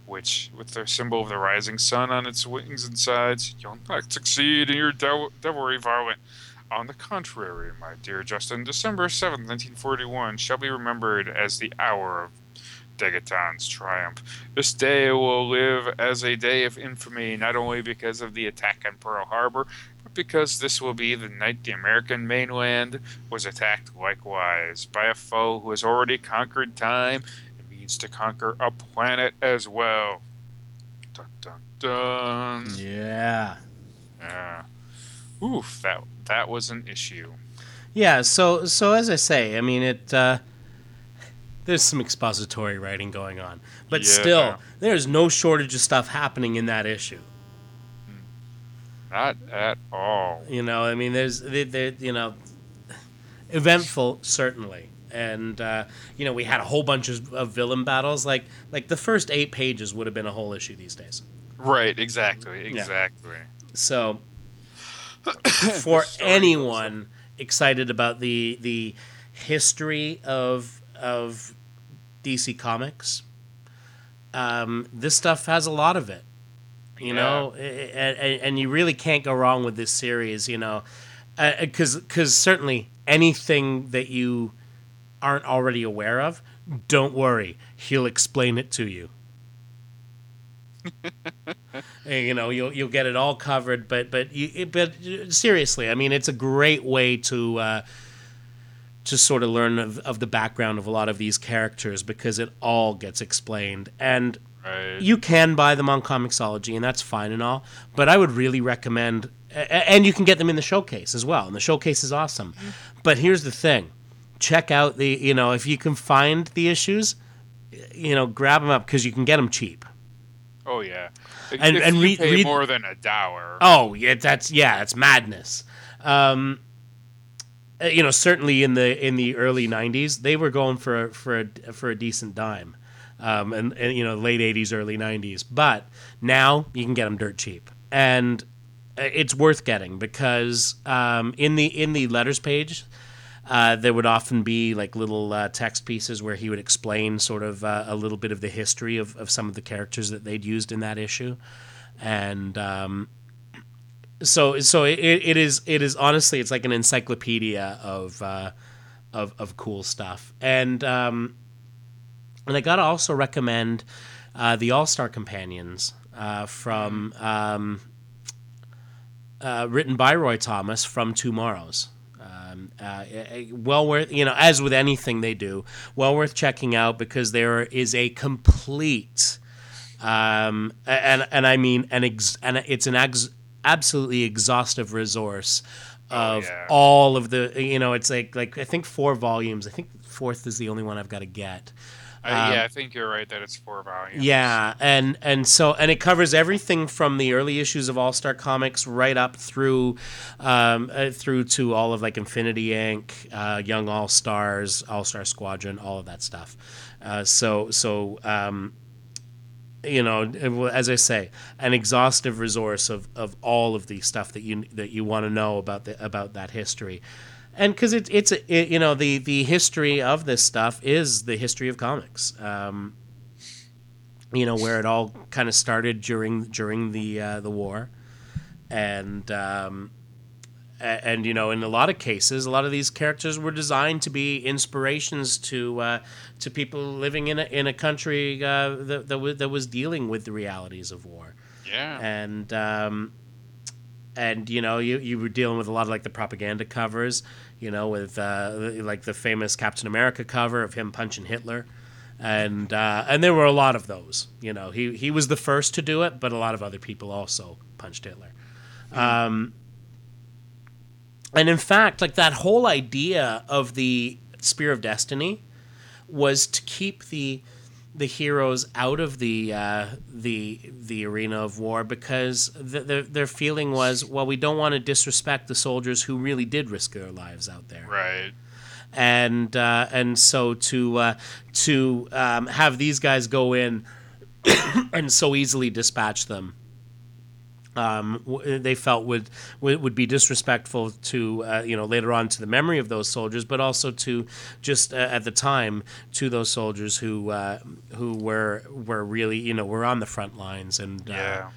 which, 0.06 0.52
with 0.56 0.70
the 0.72 0.86
symbol 0.86 1.22
of 1.22 1.30
the 1.30 1.38
rising 1.38 1.80
sun 1.80 2.12
on 2.12 2.28
its 2.28 2.46
wings 2.46 2.86
and 2.86 2.98
sides, 2.98 3.56
you'll 3.60 3.80
not 3.90 4.14
succeed 4.14 4.70
in 4.70 4.78
your 4.78 4.92
dev- 4.92 5.32
devilry, 5.42 5.80
varlet. 5.80 6.18
On 6.72 6.88
the 6.88 6.94
contrary, 6.94 7.72
my 7.80 7.96
dear 8.02 8.24
Justin, 8.24 8.64
December 8.64 9.10
7th, 9.10 9.46
1941 9.46 10.38
shall 10.38 10.58
be 10.58 10.70
remembered 10.70 11.28
as 11.28 11.60
the 11.60 11.74
hour 11.78 12.24
of 12.24 12.32
Degaton's 12.98 13.68
triumph. 13.68 14.24
This 14.56 14.74
day 14.74 15.12
will 15.12 15.50
live 15.50 15.94
as 16.00 16.24
a 16.24 16.38
day 16.38 16.64
of 16.64 16.78
infamy, 16.78 17.36
not 17.36 17.58
only 17.58 17.82
because 17.82 18.22
of 18.22 18.36
the 18.36 18.46
attack 18.46 18.84
on 18.86 18.96
Pearl 19.00 19.26
Harbor, 19.26 19.68
but 20.02 20.14
because 20.14 20.60
this 20.60 20.82
will 20.82 20.94
be 20.94 21.14
the 21.14 21.28
night 21.28 21.62
the 21.66 21.74
American 21.74 22.26
mainland 22.26 23.02
was 23.30 23.46
attacked 23.46 23.94
likewise 23.94 24.86
by 24.86 25.08
a 25.08 25.14
foe 25.14 25.60
who 25.60 25.72
has 25.72 25.84
already 25.84 26.18
conquered 26.18 26.78
time 26.78 27.22
and 27.60 27.70
means 27.70 27.98
to 27.98 28.08
conquer 28.08 28.56
a 28.62 28.72
planet 28.72 29.34
as 29.42 29.68
well. 29.68 30.22
Dun 31.14 31.26
dun 31.42 31.62
dun. 31.80 32.68
Yeah. 32.78 33.58
Yeah. 34.22 34.64
Oof, 35.44 35.82
that 35.82 36.04
that 36.26 36.50
was 36.50 36.70
an 36.70 36.86
issue. 36.88 37.34
Yeah, 37.94 38.22
so 38.22 38.66
so 38.66 38.94
as 38.94 39.10
I 39.10 39.16
say, 39.18 39.58
I 39.58 39.62
mean 39.62 39.82
it 39.84 40.14
uh 40.14 40.40
there's 41.66 41.84
some 41.84 42.02
expository 42.02 42.78
writing 42.80 43.12
going 43.12 43.40
on. 43.40 43.62
But 43.90 44.02
Yeah. 44.02 44.08
still, 44.08 44.60
there's 44.80 45.06
no 45.06 45.30
shortage 45.30 45.76
of 45.76 45.82
stuff 45.82 46.08
happening 46.08 46.56
in 46.56 46.66
that 46.66 46.86
issue. 46.86 47.20
Not 49.12 49.38
at 49.52 49.78
all. 49.92 50.44
You 50.50 50.64
know, 50.64 50.84
I 50.84 50.96
mean, 50.96 51.14
there's, 51.14 51.42
there, 51.42 51.66
there, 51.66 51.94
you 52.00 52.14
know, 52.14 52.34
eventful 53.50 54.20
certainly, 54.22 54.90
and 55.12 55.60
uh, 55.60 55.84
you 56.18 56.26
know, 56.26 56.34
we 56.34 56.46
had 56.46 56.62
a 56.62 56.64
whole 56.64 56.84
bunch 56.84 57.10
of, 57.10 57.34
of 57.34 57.50
villain 57.52 57.84
battles. 57.84 58.26
Like, 58.26 58.46
like 58.72 58.88
the 58.88 58.98
first 58.98 59.30
eight 59.30 59.52
pages 59.52 59.94
would 59.94 60.08
have 60.08 60.14
been 60.14 60.26
a 60.28 60.32
whole 60.32 60.54
issue 60.54 60.76
these 60.76 60.96
days. 60.96 61.22
Right, 61.58 61.98
exactly, 62.00 62.66
exactly. 62.66 63.36
So, 63.74 64.20
for 65.82 66.04
anyone 66.20 67.08
excited 67.38 67.90
about 67.90 68.20
the 68.20 68.58
the 68.62 68.96
history 69.32 70.20
of 70.24 70.82
of 70.96 71.54
DC 72.24 72.58
Comics, 72.58 73.24
um, 74.34 74.88
this 74.94 75.16
stuff 75.16 75.46
has 75.46 75.66
a 75.66 75.72
lot 75.72 75.98
of 75.98 76.10
it. 76.10 76.24
You 77.00 77.08
Yeah. 77.08 77.14
know, 77.14 77.54
and, 77.54 78.18
and 78.42 78.60
you 78.60 78.70
really 78.70 78.94
can't 78.94 79.24
go 79.24 79.34
wrong 79.34 79.64
with 79.64 79.76
this 79.76 79.92
series. 79.92 80.48
You 80.48 80.58
know, 80.58 80.84
because 81.60 81.96
because 81.96 82.36
certainly 82.36 82.90
anything 83.08 83.90
that 83.90 84.10
you 84.10 84.52
aren't 85.22 85.46
already 85.46 85.84
aware 85.84 86.22
of, 86.22 86.42
don't 86.88 87.14
worry, 87.14 87.58
he'll 87.76 88.06
explain 88.06 88.58
it 88.58 88.72
to 88.72 88.88
you. 88.88 89.10
And, 92.06 92.26
you 92.28 92.34
know 92.34 92.50
you'll 92.50 92.74
you'll 92.74 92.90
get 92.90 93.06
it 93.06 93.16
all 93.16 93.36
covered 93.36 93.88
but 93.88 94.12
but 94.12 94.34
you 94.34 94.66
but 94.66 94.94
seriously 95.30 95.90
i 95.90 95.96
mean 95.96 96.12
it's 96.12 96.28
a 96.28 96.34
great 96.34 96.84
way 96.84 97.16
to 97.18 97.58
uh 97.60 97.82
to 99.06 99.18
sort 99.18 99.42
of 99.44 99.50
learn 99.50 99.80
of, 99.80 99.98
of 100.00 100.20
the 100.20 100.28
background 100.28 100.78
of 100.80 100.86
a 100.88 100.92
lot 100.92 101.08
of 101.10 101.18
these 101.18 101.38
characters 101.38 102.04
because 102.04 102.40
it 102.40 102.50
all 102.62 102.94
gets 102.96 103.22
explained 103.22 103.90
and 104.00 104.38
Right. 104.64 105.02
you 105.02 105.18
can 105.18 105.56
buy 105.56 105.74
them 105.74 105.90
on 105.90 106.04
Comixology, 106.04 106.76
and 106.76 106.84
that's 106.84 107.02
fine 107.02 107.32
and 107.32 107.42
all. 107.42 107.64
But 107.96 108.08
I 108.10 108.16
would 108.16 108.30
really 108.30 108.62
recommend, 108.62 109.28
a- 109.56 109.58
a- 109.62 109.90
and 109.90 110.06
you 110.06 110.14
can 110.14 110.24
get 110.24 110.38
them 110.38 110.52
in 110.52 110.56
the 110.56 110.62
showcase 110.62 111.16
as 111.16 111.26
well. 111.26 111.48
And 111.48 111.56
the 111.56 111.60
showcase 111.60 112.04
is 112.04 112.12
awesome. 112.14 112.54
But 113.02 113.18
here's 113.18 113.42
the 113.42 113.50
thing: 113.52 113.90
check 114.38 114.70
out 114.70 114.98
the, 114.98 115.08
you 115.20 115.34
know, 115.34 115.54
if 115.54 115.66
you 115.66 115.80
can 115.80 115.96
find 115.96 116.46
the 116.54 116.70
issues, 116.70 117.16
you 117.96 118.14
know, 118.14 118.28
grab 118.28 118.62
them 118.62 118.70
up 118.70 118.86
because 118.86 119.04
you 119.04 119.12
can 119.12 119.26
get 119.26 119.38
them 119.38 119.50
cheap. 119.50 119.84
Oh 120.66 120.82
yeah. 120.82 121.10
And- 121.60 121.78
if 121.78 121.84
and 121.84 121.98
read- 122.02 122.20
pay 122.20 122.32
read- 122.32 122.46
more 122.46 122.66
than 122.66 122.84
a 122.86 122.96
dower. 122.96 123.58
Oh, 123.62 123.94
yeah, 123.94 124.16
that's 124.16 124.52
yeah, 124.52 124.82
it's 124.82 124.96
madness. 124.96 125.64
Um, 126.04 126.60
uh, 127.82 127.88
you 127.88 128.04
know, 128.04 128.12
certainly 128.12 128.64
in 128.64 128.74
the 128.76 129.06
in 129.06 129.16
the 129.16 129.36
early 129.36 129.68
'90s, 129.68 130.22
they 130.22 130.36
were 130.36 130.50
going 130.50 130.78
for 130.78 131.06
a, 131.06 131.14
for 131.14 131.40
a, 131.40 131.74
for 131.74 131.90
a 131.90 131.96
decent 131.96 132.36
dime, 132.36 132.76
um, 133.20 133.54
and, 133.54 133.74
and 133.78 133.98
you 133.98 134.04
know, 134.04 134.16
late 134.16 134.40
'80s, 134.40 134.72
early 134.74 134.98
'90s. 134.98 135.44
But 135.50 135.88
now 136.22 136.68
you 136.74 136.84
can 136.86 136.94
get 136.94 137.06
them 137.06 137.18
dirt 137.18 137.38
cheap, 137.38 137.72
and 137.92 138.44
uh, 138.98 139.04
it's 139.14 139.34
worth 139.34 139.66
getting 139.66 139.98
because 139.98 140.76
um, 140.86 141.34
in 141.38 141.56
the 141.56 141.66
in 141.66 141.94
the 141.94 142.08
letters 142.08 142.40
page. 142.40 142.86
Uh, 143.50 143.76
there 143.76 143.94
would 143.94 144.06
often 144.06 144.44
be 144.44 144.76
like 144.76 144.96
little 144.96 145.34
uh, 145.34 145.50
text 145.50 145.86
pieces 145.86 146.22
where 146.22 146.36
he 146.36 146.50
would 146.50 146.60
explain 146.60 147.18
sort 147.18 147.42
of 147.42 147.64
uh, 147.64 147.86
a 147.88 147.96
little 147.96 148.18
bit 148.18 148.32
of 148.32 148.40
the 148.40 148.48
history 148.48 148.98
of, 148.98 149.16
of 149.16 149.30
some 149.32 149.48
of 149.50 149.56
the 149.56 149.62
characters 149.62 150.12
that 150.12 150.24
they'd 150.24 150.46
used 150.46 150.72
in 150.72 150.80
that 150.82 150.98
issue, 150.98 151.36
and 152.00 152.58
um, 152.58 153.10
so 154.22 154.60
so 154.60 154.84
it, 154.84 155.00
it 155.00 155.38
is 155.38 155.62
it 155.66 155.82
is 155.82 155.96
honestly 155.96 156.40
it's 156.40 156.52
like 156.52 156.66
an 156.66 156.72
encyclopedia 156.72 157.80
of 157.82 158.22
uh, 158.22 158.52
of 159.12 159.34
of 159.40 159.58
cool 159.58 159.82
stuff 159.82 160.34
and 160.40 160.84
um, 160.84 161.36
and 162.46 162.56
I 162.56 162.62
gotta 162.62 162.84
also 162.84 163.14
recommend 163.14 163.84
uh, 164.36 164.56
the 164.56 164.70
All 164.70 164.86
Star 164.86 165.10
Companions 165.10 165.94
uh, 166.16 166.46
from 166.46 167.14
um, 167.20 167.82
written 169.42 169.96
by 169.96 170.14
Roy 170.14 170.38
Thomas 170.38 170.86
from 170.86 171.16
TwoMorrows. 171.16 171.88
Um, 172.52 172.72
uh, 172.80 173.06
eh, 173.12 173.46
well 173.52 173.88
worth 173.88 174.12
you 174.12 174.26
know 174.26 174.34
as 174.38 174.62
with 174.62 174.74
anything 174.74 175.22
they 175.22 175.34
do, 175.34 175.66
well 175.96 176.16
worth 176.16 176.34
checking 176.34 176.76
out 176.76 176.98
because 176.98 177.32
there 177.32 177.64
is 177.64 177.96
a 177.96 178.10
complete 178.10 179.40
um, 180.02 180.74
and 180.86 181.28
and 181.32 181.46
I 181.46 181.58
mean 181.58 181.88
an 181.92 182.04
ex, 182.04 182.38
and 182.42 182.58
it's 182.68 182.88
an 182.88 182.96
ex, 182.96 183.30
absolutely 183.64 184.24
exhaustive 184.24 184.94
resource 184.94 185.62
of 186.10 186.44
yeah. 186.44 186.66
all 186.70 187.16
of 187.16 187.30
the 187.30 187.54
you 187.56 187.80
know 187.80 187.94
it's 187.94 188.10
like 188.10 188.36
like 188.36 188.58
I 188.58 188.64
think 188.64 188.86
four 188.86 189.16
volumes. 189.16 189.68
I 189.68 189.70
think 189.70 190.04
fourth 190.04 190.46
is 190.48 190.58
the 190.58 190.70
only 190.70 190.84
one 190.84 190.98
I've 190.98 191.10
got 191.10 191.20
to 191.20 191.26
get. 191.26 191.72
I, 192.24 192.54
yeah, 192.54 192.64
I 192.64 192.68
think 192.68 192.94
you're 192.94 193.10
right 193.10 193.28
that 193.30 193.42
it's 193.42 193.56
four 193.56 193.82
volumes. 193.84 194.18
Um, 194.18 194.22
Yeah, 194.22 194.74
and 194.80 195.18
and 195.22 195.48
so 195.48 195.74
and 195.74 195.90
it 195.90 196.00
covers 196.00 196.34
everything 196.34 196.88
from 196.88 197.18
the 197.18 197.34
early 197.34 197.60
issues 197.60 197.90
of 197.90 197.98
All 197.98 198.14
Star 198.14 198.34
Comics 198.34 198.86
right 198.86 199.18
up 199.18 199.36
through 199.36 199.98
um, 200.40 200.92
uh, 200.94 201.12
through 201.12 201.46
to 201.46 201.74
all 201.74 201.94
of 201.94 202.02
like 202.02 202.18
Infinity 202.18 202.70
Inc., 202.70 203.12
uh, 203.32 203.62
Young 203.64 203.90
All 203.90 204.08
Stars, 204.08 204.84
All 204.84 205.04
Star 205.04 205.26
Squadron, 205.26 205.80
all 205.80 206.00
of 206.00 206.06
that 206.06 206.22
stuff. 206.22 206.56
Uh, 207.02 207.24
so 207.24 207.72
so 207.72 208.20
um, 208.24 208.74
you 209.84 210.04
know, 210.04 210.68
as 210.68 210.90
I 210.90 210.96
say, 210.96 211.32
an 211.58 211.74
exhaustive 211.74 212.40
resource 212.40 212.90
of, 212.90 213.08
of 213.16 213.36
all 213.42 213.76
of 213.76 213.88
the 213.88 214.02
stuff 214.02 214.32
that 214.34 214.42
you 214.42 214.64
that 214.74 214.92
you 214.92 215.04
want 215.04 215.26
to 215.26 215.30
know 215.30 215.58
about 215.58 215.86
the 215.86 216.04
about 216.04 216.34
that 216.34 216.52
history, 216.52 217.02
and 217.56 217.74
because 217.76 217.94
it, 217.94 218.08
it's 218.12 218.32
a, 218.32 218.54
it, 218.54 218.70
you 218.70 218.80
know 218.80 218.94
the 218.96 219.18
the 219.18 219.44
history 219.44 220.02
of 220.02 220.26
this 220.26 220.44
stuff 220.44 220.80
is 220.84 221.24
the 221.26 221.36
history 221.38 221.68
of 221.70 221.78
comics. 221.78 222.34
Um, 222.40 222.96
you 224.34 224.46
know 224.46 224.56
where 224.56 224.80
it 224.80 224.86
all 224.86 225.14
kind 225.30 225.50
of 225.50 225.56
started 225.56 226.02
during 226.02 226.44
during 226.46 226.92
the 226.92 227.20
uh, 227.22 227.40
the 227.42 227.52
war, 227.52 227.90
and 228.70 229.30
um, 229.32 229.92
and 230.80 231.26
you 231.26 231.34
know 231.34 231.52
in 231.52 231.62
a 231.64 231.68
lot 231.68 231.90
of 231.90 232.00
cases, 232.00 232.46
a 232.46 232.50
lot 232.52 232.64
of 232.66 232.72
these 232.72 232.90
characters 232.90 233.38
were 233.38 233.52
designed 233.52 234.02
to 234.04 234.10
be 234.10 234.38
inspirations 234.38 235.38
to 235.38 235.80
uh, 235.82 236.00
to 236.40 236.50
people 236.50 236.82
living 236.94 237.28
in 237.28 237.40
a 237.40 237.44
in 237.44 237.68
a 237.68 237.74
country 237.74 238.44
uh, 238.44 238.70
that 238.70 239.08
that, 239.08 239.16
w- 239.16 239.34
that 239.34 239.50
was 239.50 239.68
dealing 239.68 240.08
with 240.08 240.24
the 240.26 240.32
realities 240.32 240.92
of 240.92 241.06
war 241.06 241.36
Yeah. 241.70 242.00
and 242.02 242.52
um, 242.54 243.12
and 244.16 244.50
you 244.50 244.62
know 244.62 244.78
you, 244.78 244.98
you 244.98 245.18
were 245.18 245.30
dealing 245.30 245.58
with 245.58 245.68
a 245.68 245.72
lot 245.72 245.84
of 245.84 245.90
like 245.90 246.04
the 246.04 246.10
propaganda 246.10 246.66
covers 246.66 247.24
you 247.60 247.72
know 247.72 247.88
with 247.88 248.18
uh, 248.18 248.52
like 248.82 249.04
the 249.04 249.14
famous 249.14 249.56
captain 249.56 249.88
america 249.88 250.24
cover 250.24 250.64
of 250.64 250.74
him 250.74 250.92
punching 250.92 251.26
hitler. 251.26 251.66
And 252.24 252.72
uh, 252.72 253.04
and 253.08 253.24
there 253.24 253.34
were 253.34 253.46
a 253.46 253.52
lot 253.52 253.76
of 253.76 253.88
those 253.88 254.28
you 254.42 254.54
know. 254.54 254.70
He, 254.70 254.96
he 254.96 255.10
was 255.10 255.28
the 255.28 255.36
first 255.36 255.74
to 255.74 255.82
do 255.82 256.04
it 256.04 256.20
but 256.20 256.32
a 256.32 256.38
lot 256.38 256.54
of 256.54 256.62
other 256.62 256.78
people 256.78 257.12
also 257.12 257.58
punched 257.80 258.06
hitler. 258.06 258.32
Um, 258.92 259.54
and 261.34 261.50
in 261.50 261.58
fact 261.58 262.00
like 262.00 262.14
that 262.16 262.34
whole 262.34 262.68
idea 262.68 263.44
of 263.50 263.74
the 263.74 264.20
spear 264.40 264.72
of 264.72 264.82
destiny 264.82 265.44
was 266.08 266.46
to 266.46 266.62
keep 266.64 267.06
the 267.06 267.42
the 267.94 268.06
heroes 268.06 268.68
out 268.76 269.00
of 269.00 269.20
the 269.20 269.54
uh, 269.54 269.86
the 270.08 270.60
the 270.66 271.06
arena 271.06 271.38
of 271.44 271.60
war 271.60 271.84
because 271.84 272.50
th- 272.56 272.86
their 272.86 273.02
their 273.02 273.28
feeling 273.28 273.72
was 273.72 274.06
well 274.06 274.26
we 274.26 274.36
don't 274.38 274.58
want 274.58 274.74
to 274.74 274.80
disrespect 274.80 275.48
the 275.48 275.56
soldiers 275.56 276.04
who 276.04 276.18
really 276.18 276.46
did 276.46 276.70
risk 276.70 276.94
their 276.94 277.12
lives 277.12 277.50
out 277.50 277.68
there 277.68 277.86
Right. 277.90 278.32
and 278.94 279.56
uh, 279.58 279.88
and 279.92 280.18
so 280.18 280.54
to 280.54 280.98
uh, 280.98 281.14
to 281.54 282.08
um, 282.12 282.48
have 282.48 282.78
these 282.78 283.00
guys 283.00 283.28
go 283.28 283.54
in 283.54 283.86
and 284.94 285.12
so 285.12 285.36
easily 285.36 285.70
dispatch 285.70 286.28
them. 286.28 286.56
Um, 287.74 288.22
they 288.46 288.76
felt 288.76 289.06
would 289.06 289.30
would 289.62 289.96
be 289.96 290.06
disrespectful 290.06 290.92
to 290.92 291.44
uh, 291.46 291.64
you 291.66 291.78
know 291.78 291.86
later 291.86 292.12
on 292.12 292.28
to 292.30 292.40
the 292.42 292.46
memory 292.46 292.80
of 292.80 292.90
those 292.90 293.08
soldiers, 293.08 293.46
but 293.46 293.62
also 293.62 293.92
to 293.92 294.28
just 294.62 294.94
uh, 294.94 294.98
at 294.98 295.24
the 295.24 295.32
time 295.32 295.84
to 296.14 296.30
those 296.30 296.50
soldiers 296.50 296.98
who 296.98 297.30
uh, 297.30 297.60
who 297.96 298.14
were 298.18 298.64
were 298.70 299.06
really 299.06 299.38
you 299.38 299.54
know 299.54 299.66
were 299.66 299.86
on 299.86 300.00
the 300.02 300.06
front 300.06 300.38
lines 300.38 300.80
and 300.80 301.10
uh, 301.10 301.14
Yeah. 301.14 301.50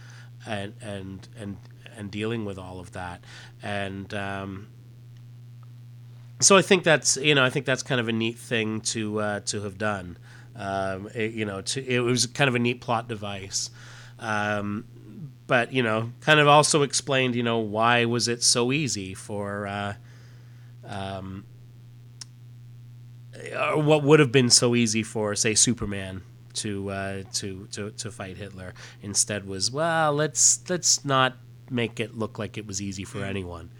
and 0.46 0.74
and 0.80 1.28
and 1.36 1.56
and 1.96 2.10
dealing 2.12 2.44
with 2.44 2.58
all 2.58 2.78
of 2.78 2.92
that 2.92 3.22
and 3.62 4.12
um, 4.14 4.68
so 6.40 6.56
I 6.56 6.62
think 6.62 6.84
that's 6.84 7.16
you 7.16 7.34
know 7.34 7.44
I 7.44 7.50
think 7.50 7.66
that's 7.66 7.82
kind 7.82 8.00
of 8.00 8.08
a 8.08 8.12
neat 8.12 8.38
thing 8.38 8.80
to 8.82 9.20
uh, 9.20 9.40
to 9.46 9.62
have 9.62 9.78
done. 9.78 10.16
Um, 10.56 11.08
it, 11.14 11.32
you 11.32 11.44
know, 11.44 11.62
to, 11.62 11.84
it 11.84 11.98
was 12.00 12.26
kind 12.26 12.46
of 12.48 12.54
a 12.54 12.58
neat 12.60 12.80
plot 12.80 13.08
device. 13.08 13.70
Um, 14.20 14.84
but 15.46 15.72
you 15.72 15.82
know, 15.82 16.12
kind 16.20 16.40
of 16.40 16.48
also 16.48 16.82
explained, 16.82 17.34
you 17.34 17.42
know, 17.42 17.58
why 17.58 18.04
was 18.04 18.28
it 18.28 18.42
so 18.42 18.72
easy 18.72 19.14
for, 19.14 19.66
uh, 19.66 19.94
um, 20.86 21.44
or 23.54 23.82
what 23.82 24.02
would 24.02 24.20
have 24.20 24.32
been 24.32 24.50
so 24.50 24.74
easy 24.74 25.02
for, 25.02 25.34
say, 25.34 25.54
Superman 25.54 26.22
to 26.54 26.90
uh, 26.90 27.22
to 27.34 27.66
to 27.72 27.90
to 27.90 28.10
fight 28.10 28.36
Hitler. 28.36 28.74
Instead, 29.02 29.46
was 29.46 29.70
well, 29.70 30.12
let's 30.12 30.62
let's 30.68 31.04
not 31.04 31.36
make 31.70 32.00
it 32.00 32.16
look 32.16 32.38
like 32.38 32.56
it 32.56 32.66
was 32.66 32.80
easy 32.80 33.04
for 33.04 33.24
anyone, 33.24 33.70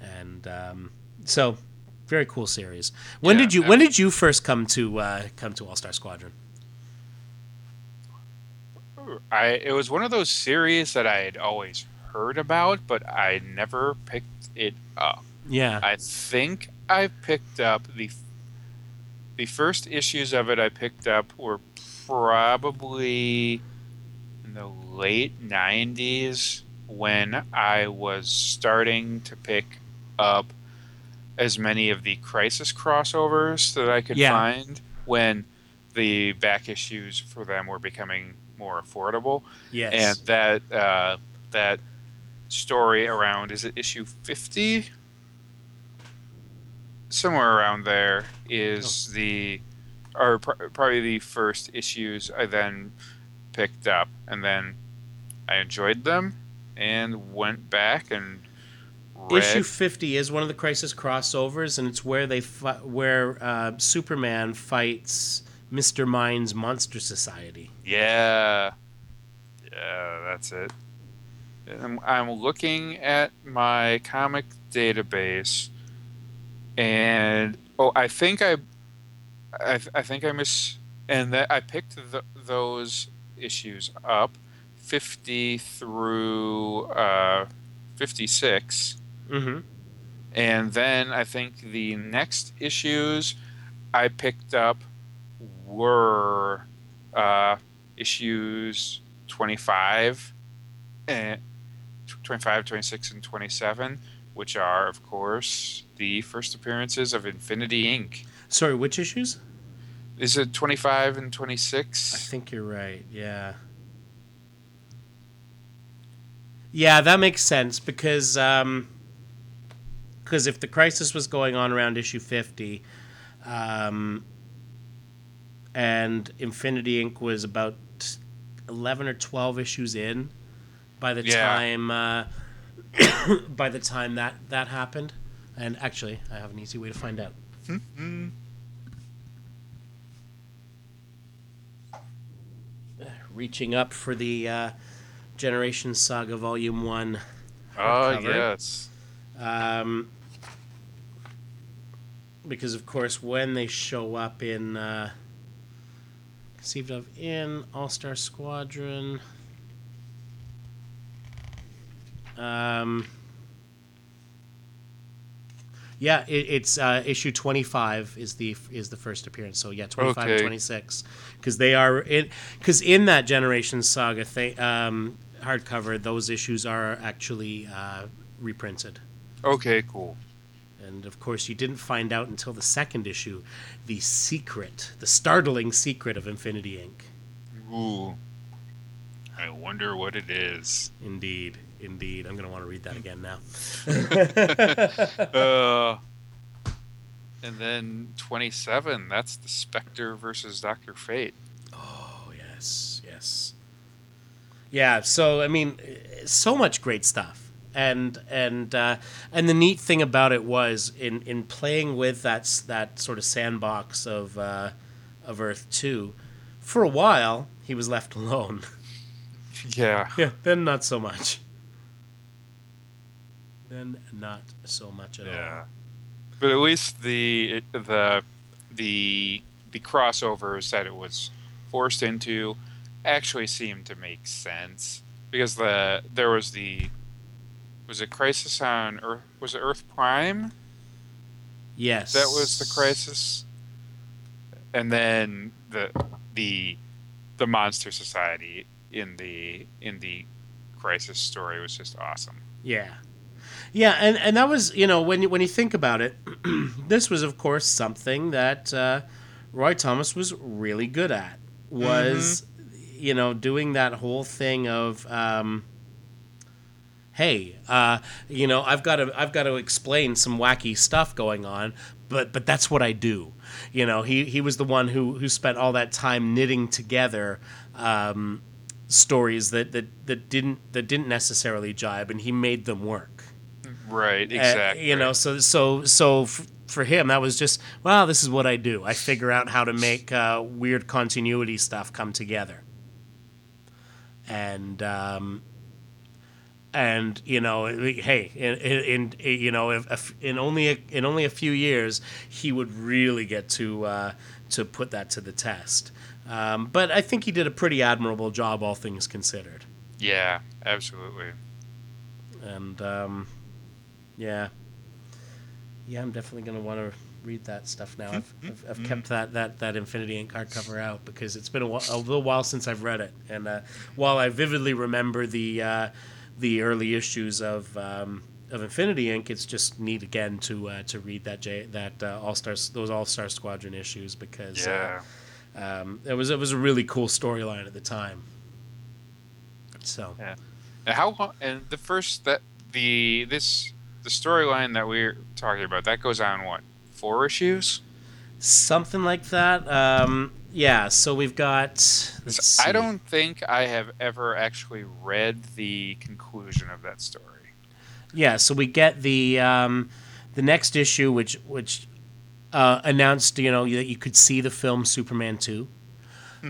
and 0.00 0.46
um, 0.46 0.90
so 1.24 1.56
very 2.06 2.26
cool 2.26 2.46
series. 2.46 2.92
When 3.20 3.38
Yeah, 3.38 3.44
did 3.44 3.54
you 3.54 3.62
when 3.62 3.78
did 3.78 3.98
you 3.98 4.10
first 4.10 4.44
come 4.44 4.66
to 4.68 4.98
uh, 4.98 5.22
come 5.36 5.52
to 5.54 5.66
All 5.66 5.76
Star 5.76 5.92
Squadron? 5.92 6.32
I 9.30 9.46
it 9.48 9.72
was 9.72 9.90
one 9.90 10.02
of 10.02 10.10
those 10.10 10.28
series 10.30 10.92
that 10.94 11.06
I 11.06 11.18
had 11.20 11.36
always 11.36 11.86
heard 12.12 12.38
about, 12.38 12.86
but 12.86 13.06
I 13.06 13.40
never 13.44 13.94
picked 14.06 14.48
it 14.54 14.74
up. 14.96 15.24
Yeah, 15.48 15.80
I 15.82 15.96
think 15.96 16.68
I 16.88 17.08
picked 17.08 17.60
up 17.60 17.86
the 17.94 18.10
the 19.36 19.46
first 19.46 19.86
issues 19.86 20.32
of 20.32 20.48
it. 20.50 20.58
I 20.58 20.68
picked 20.70 21.06
up 21.06 21.32
were 21.38 21.60
probably 22.06 23.60
in 24.44 24.54
the 24.54 24.66
late 24.66 25.40
'90s 25.46 26.62
when 26.86 27.44
I 27.52 27.88
was 27.88 28.28
starting 28.28 29.20
to 29.22 29.36
pick 29.36 29.78
up 30.18 30.52
as 31.36 31.58
many 31.58 31.90
of 31.90 32.02
the 32.02 32.16
Crisis 32.16 32.72
crossovers 32.72 33.74
that 33.74 33.90
I 33.90 34.00
could 34.00 34.16
Yeah. 34.16 34.30
find 34.30 34.80
when 35.04 35.44
the 35.94 36.32
back 36.32 36.68
issues 36.68 37.18
for 37.18 37.44
them 37.44 37.66
were 37.66 37.78
becoming 37.78 38.34
more 38.58 38.80
affordable. 38.80 39.42
Yes, 39.72 39.92
and 39.92 40.26
that 40.26 40.72
uh, 40.72 41.16
that 41.50 41.80
story 42.48 43.08
around 43.08 43.50
is 43.50 43.64
it 43.64 43.72
issue 43.76 44.04
50 44.04 44.88
somewhere 47.08 47.56
around 47.56 47.84
there 47.84 48.24
is 48.48 49.12
the 49.12 49.60
or 50.14 50.38
pr- 50.38 50.68
probably 50.72 51.00
the 51.00 51.18
first 51.18 51.70
issues 51.72 52.30
i 52.36 52.46
then 52.46 52.92
picked 53.52 53.88
up 53.88 54.08
and 54.28 54.44
then 54.44 54.76
i 55.48 55.56
enjoyed 55.56 56.04
them 56.04 56.34
and 56.76 57.34
went 57.34 57.68
back 57.70 58.10
and 58.10 58.40
read 59.30 59.42
Issue 59.42 59.62
fifty 59.62 60.16
is 60.16 60.30
one 60.30 60.42
of 60.42 60.48
the 60.48 60.54
Crisis 60.54 60.92
crossovers, 60.92 61.78
and 61.78 61.88
it's 61.88 62.04
where 62.04 62.26
they 62.26 62.40
fi- 62.40 62.74
where 62.74 63.42
uh, 63.42 63.72
Superman 63.78 64.52
fights 64.52 65.42
Mister 65.70 66.06
Mind's 66.06 66.54
Monster 66.54 67.00
Society. 67.00 67.70
Yeah. 67.84 68.72
Yeah, 69.72 70.20
that's 70.24 70.52
it. 70.52 70.72
I'm, 71.80 71.98
I'm 72.06 72.30
looking 72.30 72.96
at 72.98 73.32
my 73.44 74.00
comic 74.04 74.44
database, 74.70 75.68
and 76.78 77.58
oh, 77.78 77.90
I 77.96 78.06
think 78.08 78.40
I, 78.40 78.56
I, 79.52 79.80
I 79.92 80.02
think 80.02 80.24
I 80.24 80.32
miss, 80.32 80.78
and 81.08 81.32
that 81.32 81.50
I 81.50 81.60
picked 81.60 81.96
th 81.96 82.22
those 82.34 83.08
issues 83.36 83.90
up, 84.04 84.38
fifty 84.76 85.58
through 85.58 86.84
uh, 86.86 87.46
fifty 87.96 88.28
six, 88.28 88.96
Mm-hmm. 89.28 89.58
and 90.34 90.72
then 90.72 91.10
I 91.10 91.24
think 91.24 91.60
the 91.60 91.96
next 91.96 92.52
issues 92.60 93.34
I 93.92 94.06
picked 94.06 94.54
up 94.54 94.78
were 95.66 96.66
uh, 97.12 97.56
issues 97.96 99.00
25 99.26 100.32
and 101.08 101.40
25, 102.22 102.64
26, 102.64 103.10
and 103.12 103.22
27, 103.22 103.98
which 104.34 104.56
are, 104.56 104.88
of 104.88 105.02
course, 105.04 105.84
the 105.96 106.22
first 106.22 106.54
appearances 106.54 107.12
of 107.12 107.26
Infinity 107.26 107.84
Inc. 107.84 108.24
Sorry, 108.48 108.74
which 108.74 108.98
issues? 108.98 109.38
Is 110.18 110.36
it 110.38 110.52
25 110.52 111.18
and 111.18 111.32
26? 111.32 112.14
I 112.14 112.18
think 112.18 112.52
you're 112.52 112.62
right. 112.62 113.04
Yeah. 113.10 113.54
Yeah, 116.72 117.00
that 117.00 117.18
makes 117.20 117.42
sense 117.42 117.80
because 117.80 118.36
um, 118.36 118.88
because 120.22 120.46
if 120.46 120.60
the 120.60 120.66
crisis 120.66 121.14
was 121.14 121.26
going 121.26 121.56
on 121.56 121.72
around 121.72 121.96
issue 121.96 122.18
fifty, 122.18 122.82
um, 123.46 124.26
and 125.76 126.32
Infinity 126.38 127.04
Inc. 127.04 127.20
was 127.20 127.44
about 127.44 127.76
eleven 128.68 129.06
or 129.06 129.12
twelve 129.14 129.58
issues 129.58 129.94
in 129.94 130.30
by 130.98 131.12
the 131.12 131.22
Yeah. 131.22 131.46
time 131.46 131.90
uh, 131.90 132.24
by 133.48 133.68
the 133.68 133.78
time 133.78 134.14
that 134.14 134.34
that 134.48 134.68
happened. 134.68 135.12
And 135.56 135.76
actually, 135.82 136.20
I 136.32 136.36
have 136.38 136.50
an 136.50 136.58
easy 136.58 136.78
way 136.78 136.88
to 136.88 136.98
find 136.98 137.20
out. 137.20 137.32
Reaching 143.34 143.74
up 143.74 143.92
for 143.92 144.14
the 144.14 144.48
uh, 144.48 144.70
Generation 145.36 145.94
Saga 145.94 146.36
Volume 146.36 146.84
One. 146.84 147.20
Oh, 147.78 148.18
yes. 148.18 148.88
Um, 149.38 150.08
because 152.48 152.74
of 152.74 152.86
course, 152.86 153.22
when 153.22 153.52
they 153.52 153.66
show 153.66 154.14
up 154.14 154.42
in 154.42 154.78
uh, 154.78 155.10
conceived 156.66 156.90
of 156.90 157.06
in 157.16 157.62
All 157.72 157.88
Star 157.88 158.16
Squadron, 158.16 159.20
um, 162.36 163.06
yeah, 166.00 166.24
it, 166.26 166.32
it's 166.32 166.76
uh, 166.76 167.04
issue 167.06 167.30
twenty 167.30 167.62
five 167.62 168.12
is 168.18 168.34
the 168.34 168.56
is 168.72 168.88
the 168.88 168.96
first 168.96 169.28
appearance. 169.28 169.60
So 169.60 169.70
yeah, 169.70 169.86
25 169.86 170.24
and 170.24 170.32
Okay. 170.32 170.42
26 170.42 171.04
because 171.36 171.56
they 171.58 171.76
are 171.76 172.00
in 172.00 172.30
because 172.58 172.82
in 172.82 173.04
that 173.04 173.28
Generation 173.28 173.80
Saga 173.84 174.24
th- 174.24 174.58
um, 174.58 175.18
hardcover, 175.42 176.02
those 176.02 176.30
issues 176.30 176.66
are 176.66 176.98
actually 177.00 177.68
uh, 177.72 178.06
reprinted. 178.40 178.98
Okay, 179.44 179.82
cool. 179.82 180.16
And 180.86 181.04
of 181.04 181.18
course, 181.18 181.48
you 181.48 181.54
didn't 181.54 181.76
find 181.76 182.12
out 182.12 182.28
until 182.28 182.52
the 182.52 182.62
second 182.62 183.06
issue 183.06 183.42
the 183.86 184.00
secret, 184.00 184.92
the 185.00 185.06
startling 185.06 185.72
secret 185.72 186.16
of 186.16 186.26
Infinity 186.26 186.76
Inc. 186.78 187.74
Ooh. 187.74 188.14
I 189.38 189.50
wonder 189.50 189.96
what 189.96 190.16
it 190.16 190.30
is. 190.30 190.90
Indeed, 191.04 191.58
indeed. 191.80 192.26
I'm 192.26 192.32
going 192.32 192.44
to 192.44 192.50
want 192.50 192.64
to 192.64 192.68
read 192.68 192.84
that 192.84 192.96
again 192.96 193.20
now. 193.20 193.38
uh, 195.38 195.98
and 197.42 197.58
then 197.58 198.14
27, 198.16 199.08
that's 199.08 199.36
the 199.36 199.48
Spectre 199.48 200.14
versus 200.14 200.60
Dr. 200.60 200.94
Fate. 200.94 201.34
Oh, 201.72 202.32
yes, 202.36 203.02
yes. 203.04 203.52
Yeah, 204.70 205.02
so, 205.02 205.42
I 205.42 205.48
mean, 205.48 205.78
so 206.24 206.56
much 206.56 206.80
great 206.80 207.04
stuff. 207.04 207.45
And 207.76 208.18
and 208.30 208.74
uh, 208.74 208.96
and 209.32 209.48
the 209.48 209.54
neat 209.54 209.78
thing 209.78 210.00
about 210.00 210.32
it 210.32 210.44
was 210.44 210.92
in, 210.98 211.20
in 211.22 211.42
playing 211.42 211.98
with 211.98 212.22
that 212.22 212.62
that 212.66 212.98
sort 212.98 213.18
of 213.18 213.24
sandbox 213.24 214.06
of 214.06 214.38
uh, 214.38 214.70
of 215.26 215.42
Earth 215.42 215.66
two, 215.70 216.14
for 216.58 216.82
a 216.82 216.88
while 216.88 217.48
he 217.64 217.74
was 217.74 217.88
left 217.88 218.14
alone. 218.14 218.62
Yeah. 219.74 220.08
Yeah, 220.18 220.30
then 220.42 220.64
not 220.64 220.84
so 220.84 221.00
much. 221.00 221.40
Then 223.68 223.98
not 224.12 224.42
so 224.64 224.90
much 224.90 225.18
at 225.18 225.26
all. 225.26 225.32
Yeah. 225.32 225.64
But 226.38 226.50
at 226.50 226.58
least 226.58 227.02
the 227.02 227.62
the 227.72 228.22
the 228.70 229.42
the 229.72 229.80
crossovers 229.80 230.70
that 230.70 230.86
it 230.86 230.94
was 230.94 231.30
forced 231.70 232.02
into 232.02 232.56
actually 233.04 233.46
seemed 233.46 233.86
to 233.86 233.96
make 233.96 234.26
sense 234.26 235.02
because 235.30 235.56
the 235.56 236.02
there 236.12 236.30
was 236.30 236.52
the 236.52 236.90
was 237.86 238.00
it 238.00 238.10
Crisis 238.10 238.60
on 238.60 239.00
Earth 239.02 239.22
was 239.40 239.54
it 239.54 239.58
Earth 239.58 239.84
Prime. 239.94 240.52
Yes. 241.76 242.12
that 242.14 242.26
was 242.26 242.58
the 242.58 242.64
crisis 242.74 243.44
and 244.72 244.90
then 244.90 245.52
the 245.70 245.90
the 246.34 246.76
the 247.36 247.46
monster 247.46 247.90
society 247.90 248.66
in 248.92 249.16
the 249.18 249.66
in 249.80 250.00
the 250.00 250.24
crisis 250.78 251.18
story 251.18 251.60
was 251.60 251.76
just 251.76 251.98
awesome 251.98 252.40
Yeah. 252.62 252.88
Yeah, 253.72 253.96
and, 254.00 254.16
and 254.18 254.36
that 254.36 254.48
was, 254.48 254.74
you 254.74 254.86
know, 254.86 255.02
when 255.02 255.20
you, 255.22 255.28
when 255.28 255.40
you 255.42 255.48
think 255.48 255.74
about 255.74 256.00
it, 256.00 256.16
this 256.88 257.10
was, 257.10 257.22
of 257.22 257.36
course, 257.36 257.66
something 257.66 258.30
that 258.30 258.72
uh, 258.72 259.02
Roy 259.52 259.74
Thomas 259.74 260.16
was 260.16 260.32
really 260.32 260.86
good 260.86 261.10
at. 261.10 261.38
Was, 261.68 262.46
you 262.94 263.12
know, 263.12 263.34
doing 263.34 263.74
that 263.74 263.92
whole 263.94 264.24
thing 264.24 264.66
of, 264.66 265.06
um, 265.10 265.64
hey, 267.16 267.56
uh, 267.68 267.98
you 268.28 268.46
know, 268.46 268.62
I've 268.62 268.82
got 268.82 268.96
to 268.96 269.10
I've 269.14 269.32
got 269.32 269.44
to 269.44 269.56
explain 269.56 270.14
some 270.16 270.38
wacky 270.38 270.76
stuff 270.76 271.14
going 271.14 271.44
on, 271.44 271.72
but 272.08 272.32
but 272.32 272.46
that's 272.46 272.70
what 272.70 272.82
I 272.82 272.92
do. 272.92 273.32
You 273.72 273.86
know, 273.86 274.02
he 274.02 274.24
he 274.24 274.40
was 274.40 274.56
the 274.58 274.64
one 274.64 274.88
who 274.88 275.18
who 275.18 275.28
spent 275.28 275.58
all 275.58 275.72
that 275.72 275.92
time 275.92 276.34
knitting 276.34 276.68
together. 276.68 277.40
Um, 277.74 278.42
stories 278.88 279.50
that, 279.50 279.72
that, 279.72 280.06
that 280.06 280.28
didn't 280.28 280.60
that 280.72 280.82
didn't 280.86 281.08
necessarily 281.08 281.72
jibe, 281.72 282.08
and 282.08 282.20
he 282.20 282.30
made 282.30 282.66
them 282.66 282.84
work. 282.84 283.24
Right, 283.88 284.30
Uh, 284.30 284.34
exactly. 284.36 284.88
you 284.88 284.94
know, 284.94 285.12
so 285.12 285.40
so 285.40 285.82
so 285.82 286.22
f- 286.22 286.46
for 286.68 286.84
him, 286.84 287.08
that 287.08 287.20
was 287.20 287.36
just 287.36 287.60
well, 287.82 288.06
this 288.06 288.22
is 288.22 288.30
what 288.30 288.46
I 288.46 288.54
do. 288.56 288.84
I 288.84 288.92
figure 288.94 289.32
out 289.32 289.48
how 289.48 289.64
to 289.64 289.72
make 289.72 290.12
uh, 290.12 290.40
weird 290.46 290.86
continuity 290.86 291.56
stuff 291.58 291.92
come 291.92 292.12
together, 292.12 292.62
and 294.28 294.82
um, 294.82 295.42
and 296.76 297.20
you 297.24 297.40
know, 297.40 297.66
hey, 297.66 298.30
in, 298.34 298.54
in, 298.54 299.12
in 299.18 299.40
you 299.40 299.50
know, 299.50 299.70
if, 299.70 299.90
if 299.90 300.14
in 300.20 300.38
only 300.38 300.68
a, 300.68 300.78
in 300.90 301.04
only 301.04 301.24
a 301.24 301.30
few 301.30 301.52
years, 301.52 302.00
he 302.28 302.52
would 302.52 302.72
really 302.76 303.24
get 303.24 303.48
to 303.50 303.84
uh, 303.86 304.12
to 304.50 304.64
put 304.64 304.90
that 304.90 305.10
to 305.10 305.20
the 305.20 305.32
test. 305.32 305.90
Um, 306.28 306.66
but 306.66 306.90
I 306.90 307.00
think 307.00 307.24
he 307.24 307.32
did 307.32 307.46
a 307.46 307.50
pretty 307.50 307.82
admirable 307.82 308.30
job, 308.30 308.62
all 308.62 308.74
things 308.74 309.06
considered. 309.06 309.64
yeah, 309.98 310.40
absolutely. 310.64 311.32
and 312.42 312.80
um, 312.82 313.26
yeah, 314.16 314.48
yeah, 315.86 316.02
I'm 316.02 316.12
definitely 316.12 316.42
gonna 316.42 316.60
want 316.60 316.80
to 316.80 316.92
read 317.24 317.44
that 317.44 317.66
stuff 317.66 317.96
now. 317.98 318.10
I've, 318.12 318.34
I've, 318.44 318.64
I've 318.70 318.84
kept 318.84 319.08
that, 319.08 319.32
that 319.34 319.58
that 319.60 319.76
Infinity 319.76 320.22
Inc 320.24 320.32
hardcover 320.32 320.80
out 320.80 321.04
because 321.04 321.36
it's 321.36 321.48
been 321.48 321.62
a, 321.62 321.66
wh- 321.78 321.90
a 321.90 321.96
little 321.96 322.22
while 322.22 322.44
since 322.44 322.68
I've 322.68 322.82
read 322.82 323.00
it, 323.00 323.12
and 323.28 323.46
uh, 323.48 323.60
while 323.94 324.18
I 324.18 324.28
vividly 324.28 324.74
remember 324.74 325.26
the 325.26 325.62
uh, 325.62 325.88
the 326.38 326.62
early 326.62 326.94
issues 326.94 327.40
of 327.40 327.76
um, 327.76 328.22
of 328.50 328.62
Infinity 328.62 329.06
Inc. 329.06 329.30
it's 329.30 329.44
just 329.46 329.80
neat 329.80 330.02
again 330.02 330.38
to 330.40 330.68
uh, 330.68 330.82
to 330.84 331.00
read 331.00 331.24
that 331.24 331.40
J- 331.40 331.66
that 331.72 332.02
uh, 332.02 332.20
All 332.22 332.34
Stars 332.34 332.68
those 332.70 332.90
All 332.90 333.04
Star 333.04 333.28
Squadron 333.28 333.74
issues 333.74 334.14
because 334.14 334.66
Yeah. 334.66 335.00
uh, 335.56 335.60
um, 335.82 336.00
it 336.04 336.14
was 336.14 336.30
it 336.30 336.38
was 336.38 336.52
a 336.52 336.56
really 336.58 336.84
cool 336.84 337.08
storyline 337.08 337.66
at 337.66 337.72
the 337.74 337.80
time. 337.80 338.22
So. 339.82 340.16
Yeah. 340.18 340.34
How 340.86 341.16
long? 341.18 341.32
And 341.40 341.62
the 341.70 341.76
first 341.76 342.24
that 342.24 342.42
the 342.72 343.26
this 343.28 343.72
the 344.04 344.10
storyline 344.10 344.74
that 344.74 344.86
we're 344.86 345.16
talking 345.34 345.64
about 345.64 345.84
that 345.84 346.00
goes 346.00 346.20
on 346.20 346.44
what 346.44 346.60
four 346.92 347.26
issues? 347.26 347.80
Something 348.38 349.02
like 349.04 349.24
that. 349.26 349.68
Um, 349.70 350.32
yeah. 350.52 350.88
So 350.88 351.14
we've 351.14 351.34
got. 351.34 351.74
Let's 352.24 352.60
I 352.60 352.72
don't 352.72 352.98
think 352.98 353.42
I 353.48 353.66
have 353.66 353.90
ever 354.00 354.36
actually 354.36 354.84
read 355.02 355.42
the 355.54 355.96
conclusion 355.96 356.70
of 356.70 356.82
that 356.82 357.00
story. 357.00 357.24
Yeah. 358.14 358.36
So 358.36 358.54
we 358.54 358.66
get 358.66 359.02
the 359.02 359.40
um, 359.40 359.90
the 360.34 360.42
next 360.42 360.76
issue, 360.76 361.12
which 361.12 361.38
which 361.46 361.88
uh, 362.52 362.80
announced 362.84 363.38
you 363.38 363.50
know 363.50 363.64
that 363.64 363.86
you 363.86 363.96
could 363.96 364.16
see 364.16 364.40
the 364.40 364.50
film 364.50 364.84
Superman 364.84 365.38
two. 365.38 365.68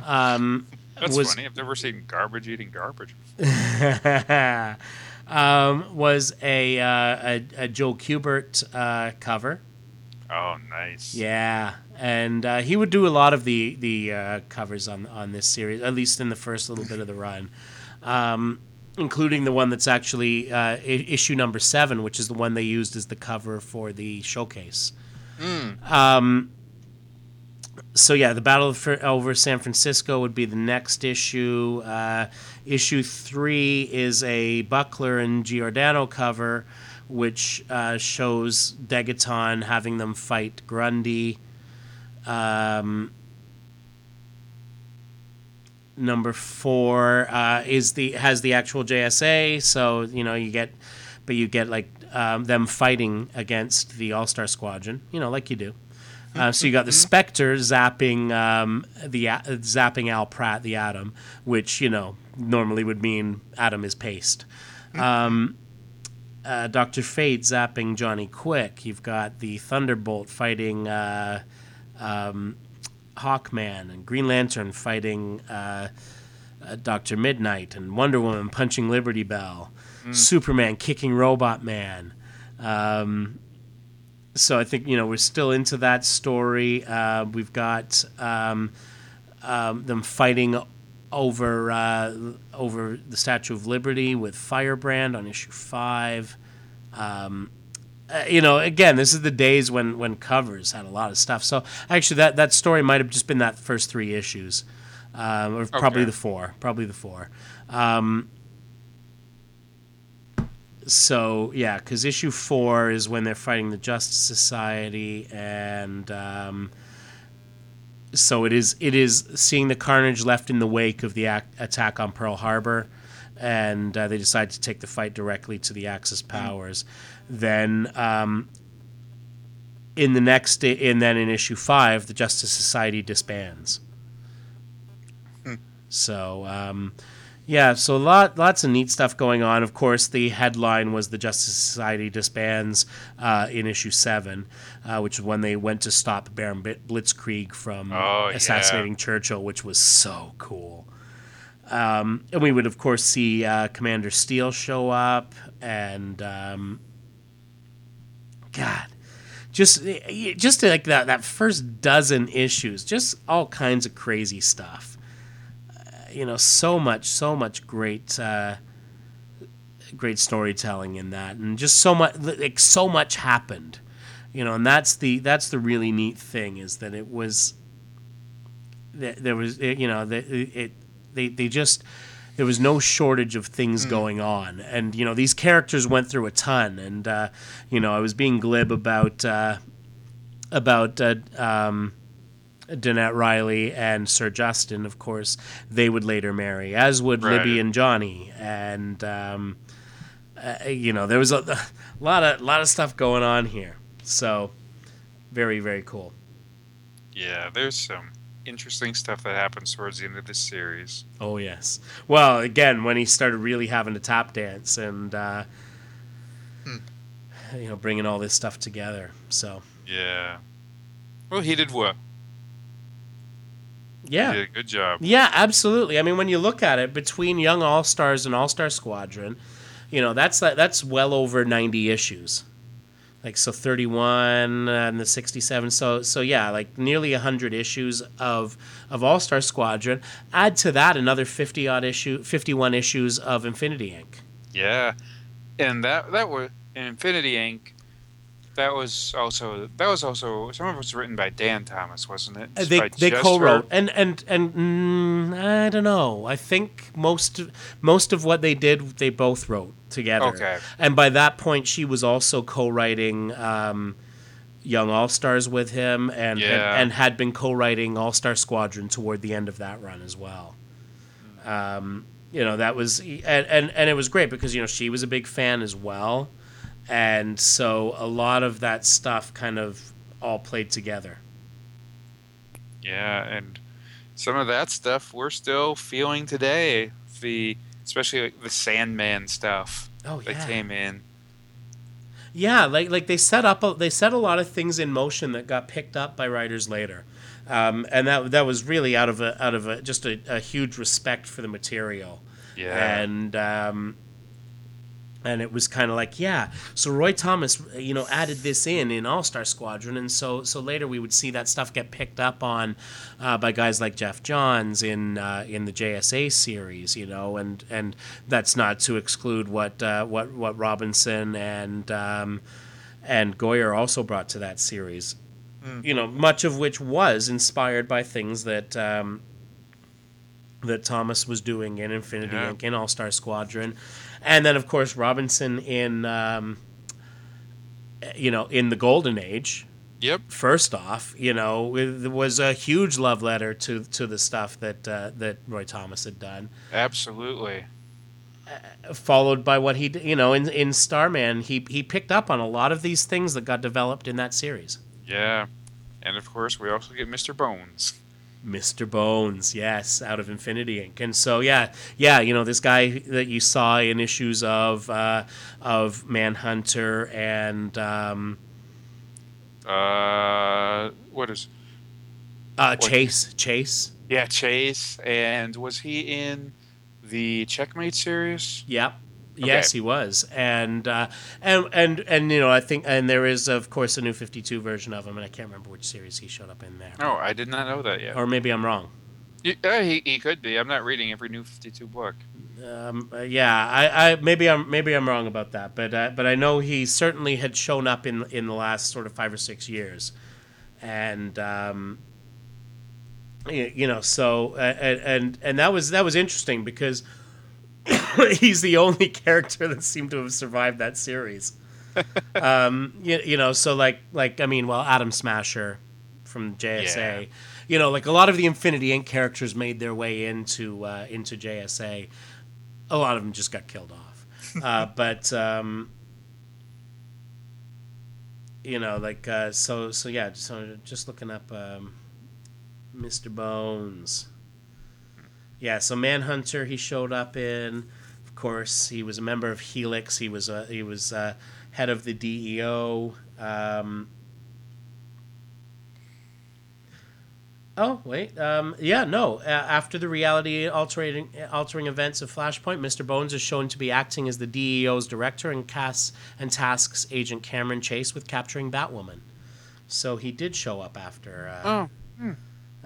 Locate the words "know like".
55.20-55.51, 417.79-418.07, 428.79-429.27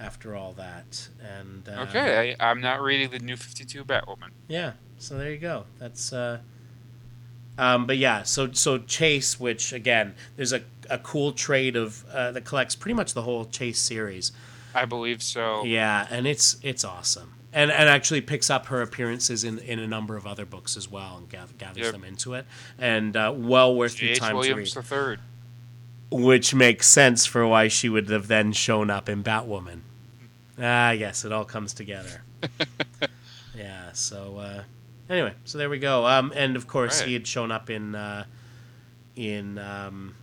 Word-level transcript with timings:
After 0.01 0.35
all 0.35 0.53
that, 0.55 1.09
and 1.23 1.69
uh, 1.69 1.83
okay. 1.89 2.35
I, 2.41 2.51
I'm 2.51 2.61
not 2.63 2.81
reading 2.81 3.11
the 3.11 3.19
new 3.19 3.37
52 3.37 3.85
Batwoman. 3.85 4.31
yeah, 4.49 4.73
so 4.99 5.19
there 5.19 5.31
you 5.31 5.37
go. 5.39 5.65
That's 5.79 6.13
uh 6.13 6.39
um 7.59 7.87
but 7.87 7.99
yeah, 7.99 8.23
so 8.23 8.51
so 8.53 8.79
Chase, 8.79 9.39
which 9.39 9.73
again, 9.75 10.15
there's 10.37 10.53
a, 10.55 10.63
a 10.89 10.99
cool 10.99 11.33
trade 11.33 11.77
of 11.77 12.05
uh, 12.13 12.33
that 12.33 12.45
collects 12.47 12.75
pretty 12.75 12.95
much 12.95 13.13
the 13.15 13.23
whole 13.23 13.45
Chase 13.45 13.79
series. 13.79 14.33
I 14.75 14.85
believe 14.87 15.23
so. 15.23 15.65
Yeah, 15.65 16.07
and 16.11 16.27
it's 16.27 16.57
it's 16.63 16.85
awesome. 16.85 17.35
And 17.53 17.71
and 17.71 17.89
actually 17.89 18.21
picks 18.23 18.49
up 18.49 18.67
her 18.67 18.81
appearances 18.81 19.43
in, 19.45 19.59
in 19.59 19.79
a 19.81 19.87
number 19.87 20.17
of 20.17 20.27
other 20.27 20.47
books 20.47 20.77
as 20.77 20.89
well 20.89 21.17
and 21.19 21.29
gath- 21.29 21.59
gathers 21.59 21.83
Yep. 21.83 21.93
them 21.93 22.05
into 22.05 22.35
it. 22.35 22.47
And 22.79 23.17
uh, 23.17 23.35
well 23.37 23.75
worth 23.75 24.01
your 24.01 24.15
time 24.17 24.37
Williams 24.37 24.73
to 24.73 24.79
read. 24.79 24.85
the 24.85 24.89
third. 24.89 25.21
Which 26.13 26.55
makes 26.55 26.89
sense 26.89 27.27
for 27.27 27.47
why 27.47 27.69
she 27.69 27.89
would 27.89 28.09
have 28.09 28.29
then 28.29 28.53
shown 28.53 28.89
up 28.91 29.09
in 29.09 29.23
Batwoman. 29.23 29.81
Ah, 30.61 30.91
yes, 30.91 31.25
it 31.25 31.33
all 31.33 31.45
comes 31.45 31.73
together. 31.73 32.23
yeah. 33.57 33.93
So 33.93 34.37
uh, 34.39 34.63
anyway, 35.09 35.35
so 35.45 35.59
there 35.59 35.71
we 35.71 35.79
go. 35.79 36.07
Um, 36.07 36.33
and 36.37 36.57
of 36.57 36.67
course, 36.67 37.01
Right. 37.01 37.09
he 37.09 37.15
had 37.15 37.27
shown 37.27 37.51
up 37.51 37.71
in 37.71 37.95
uh, 37.95 38.25
in 39.17 39.59
um, 39.59 40.15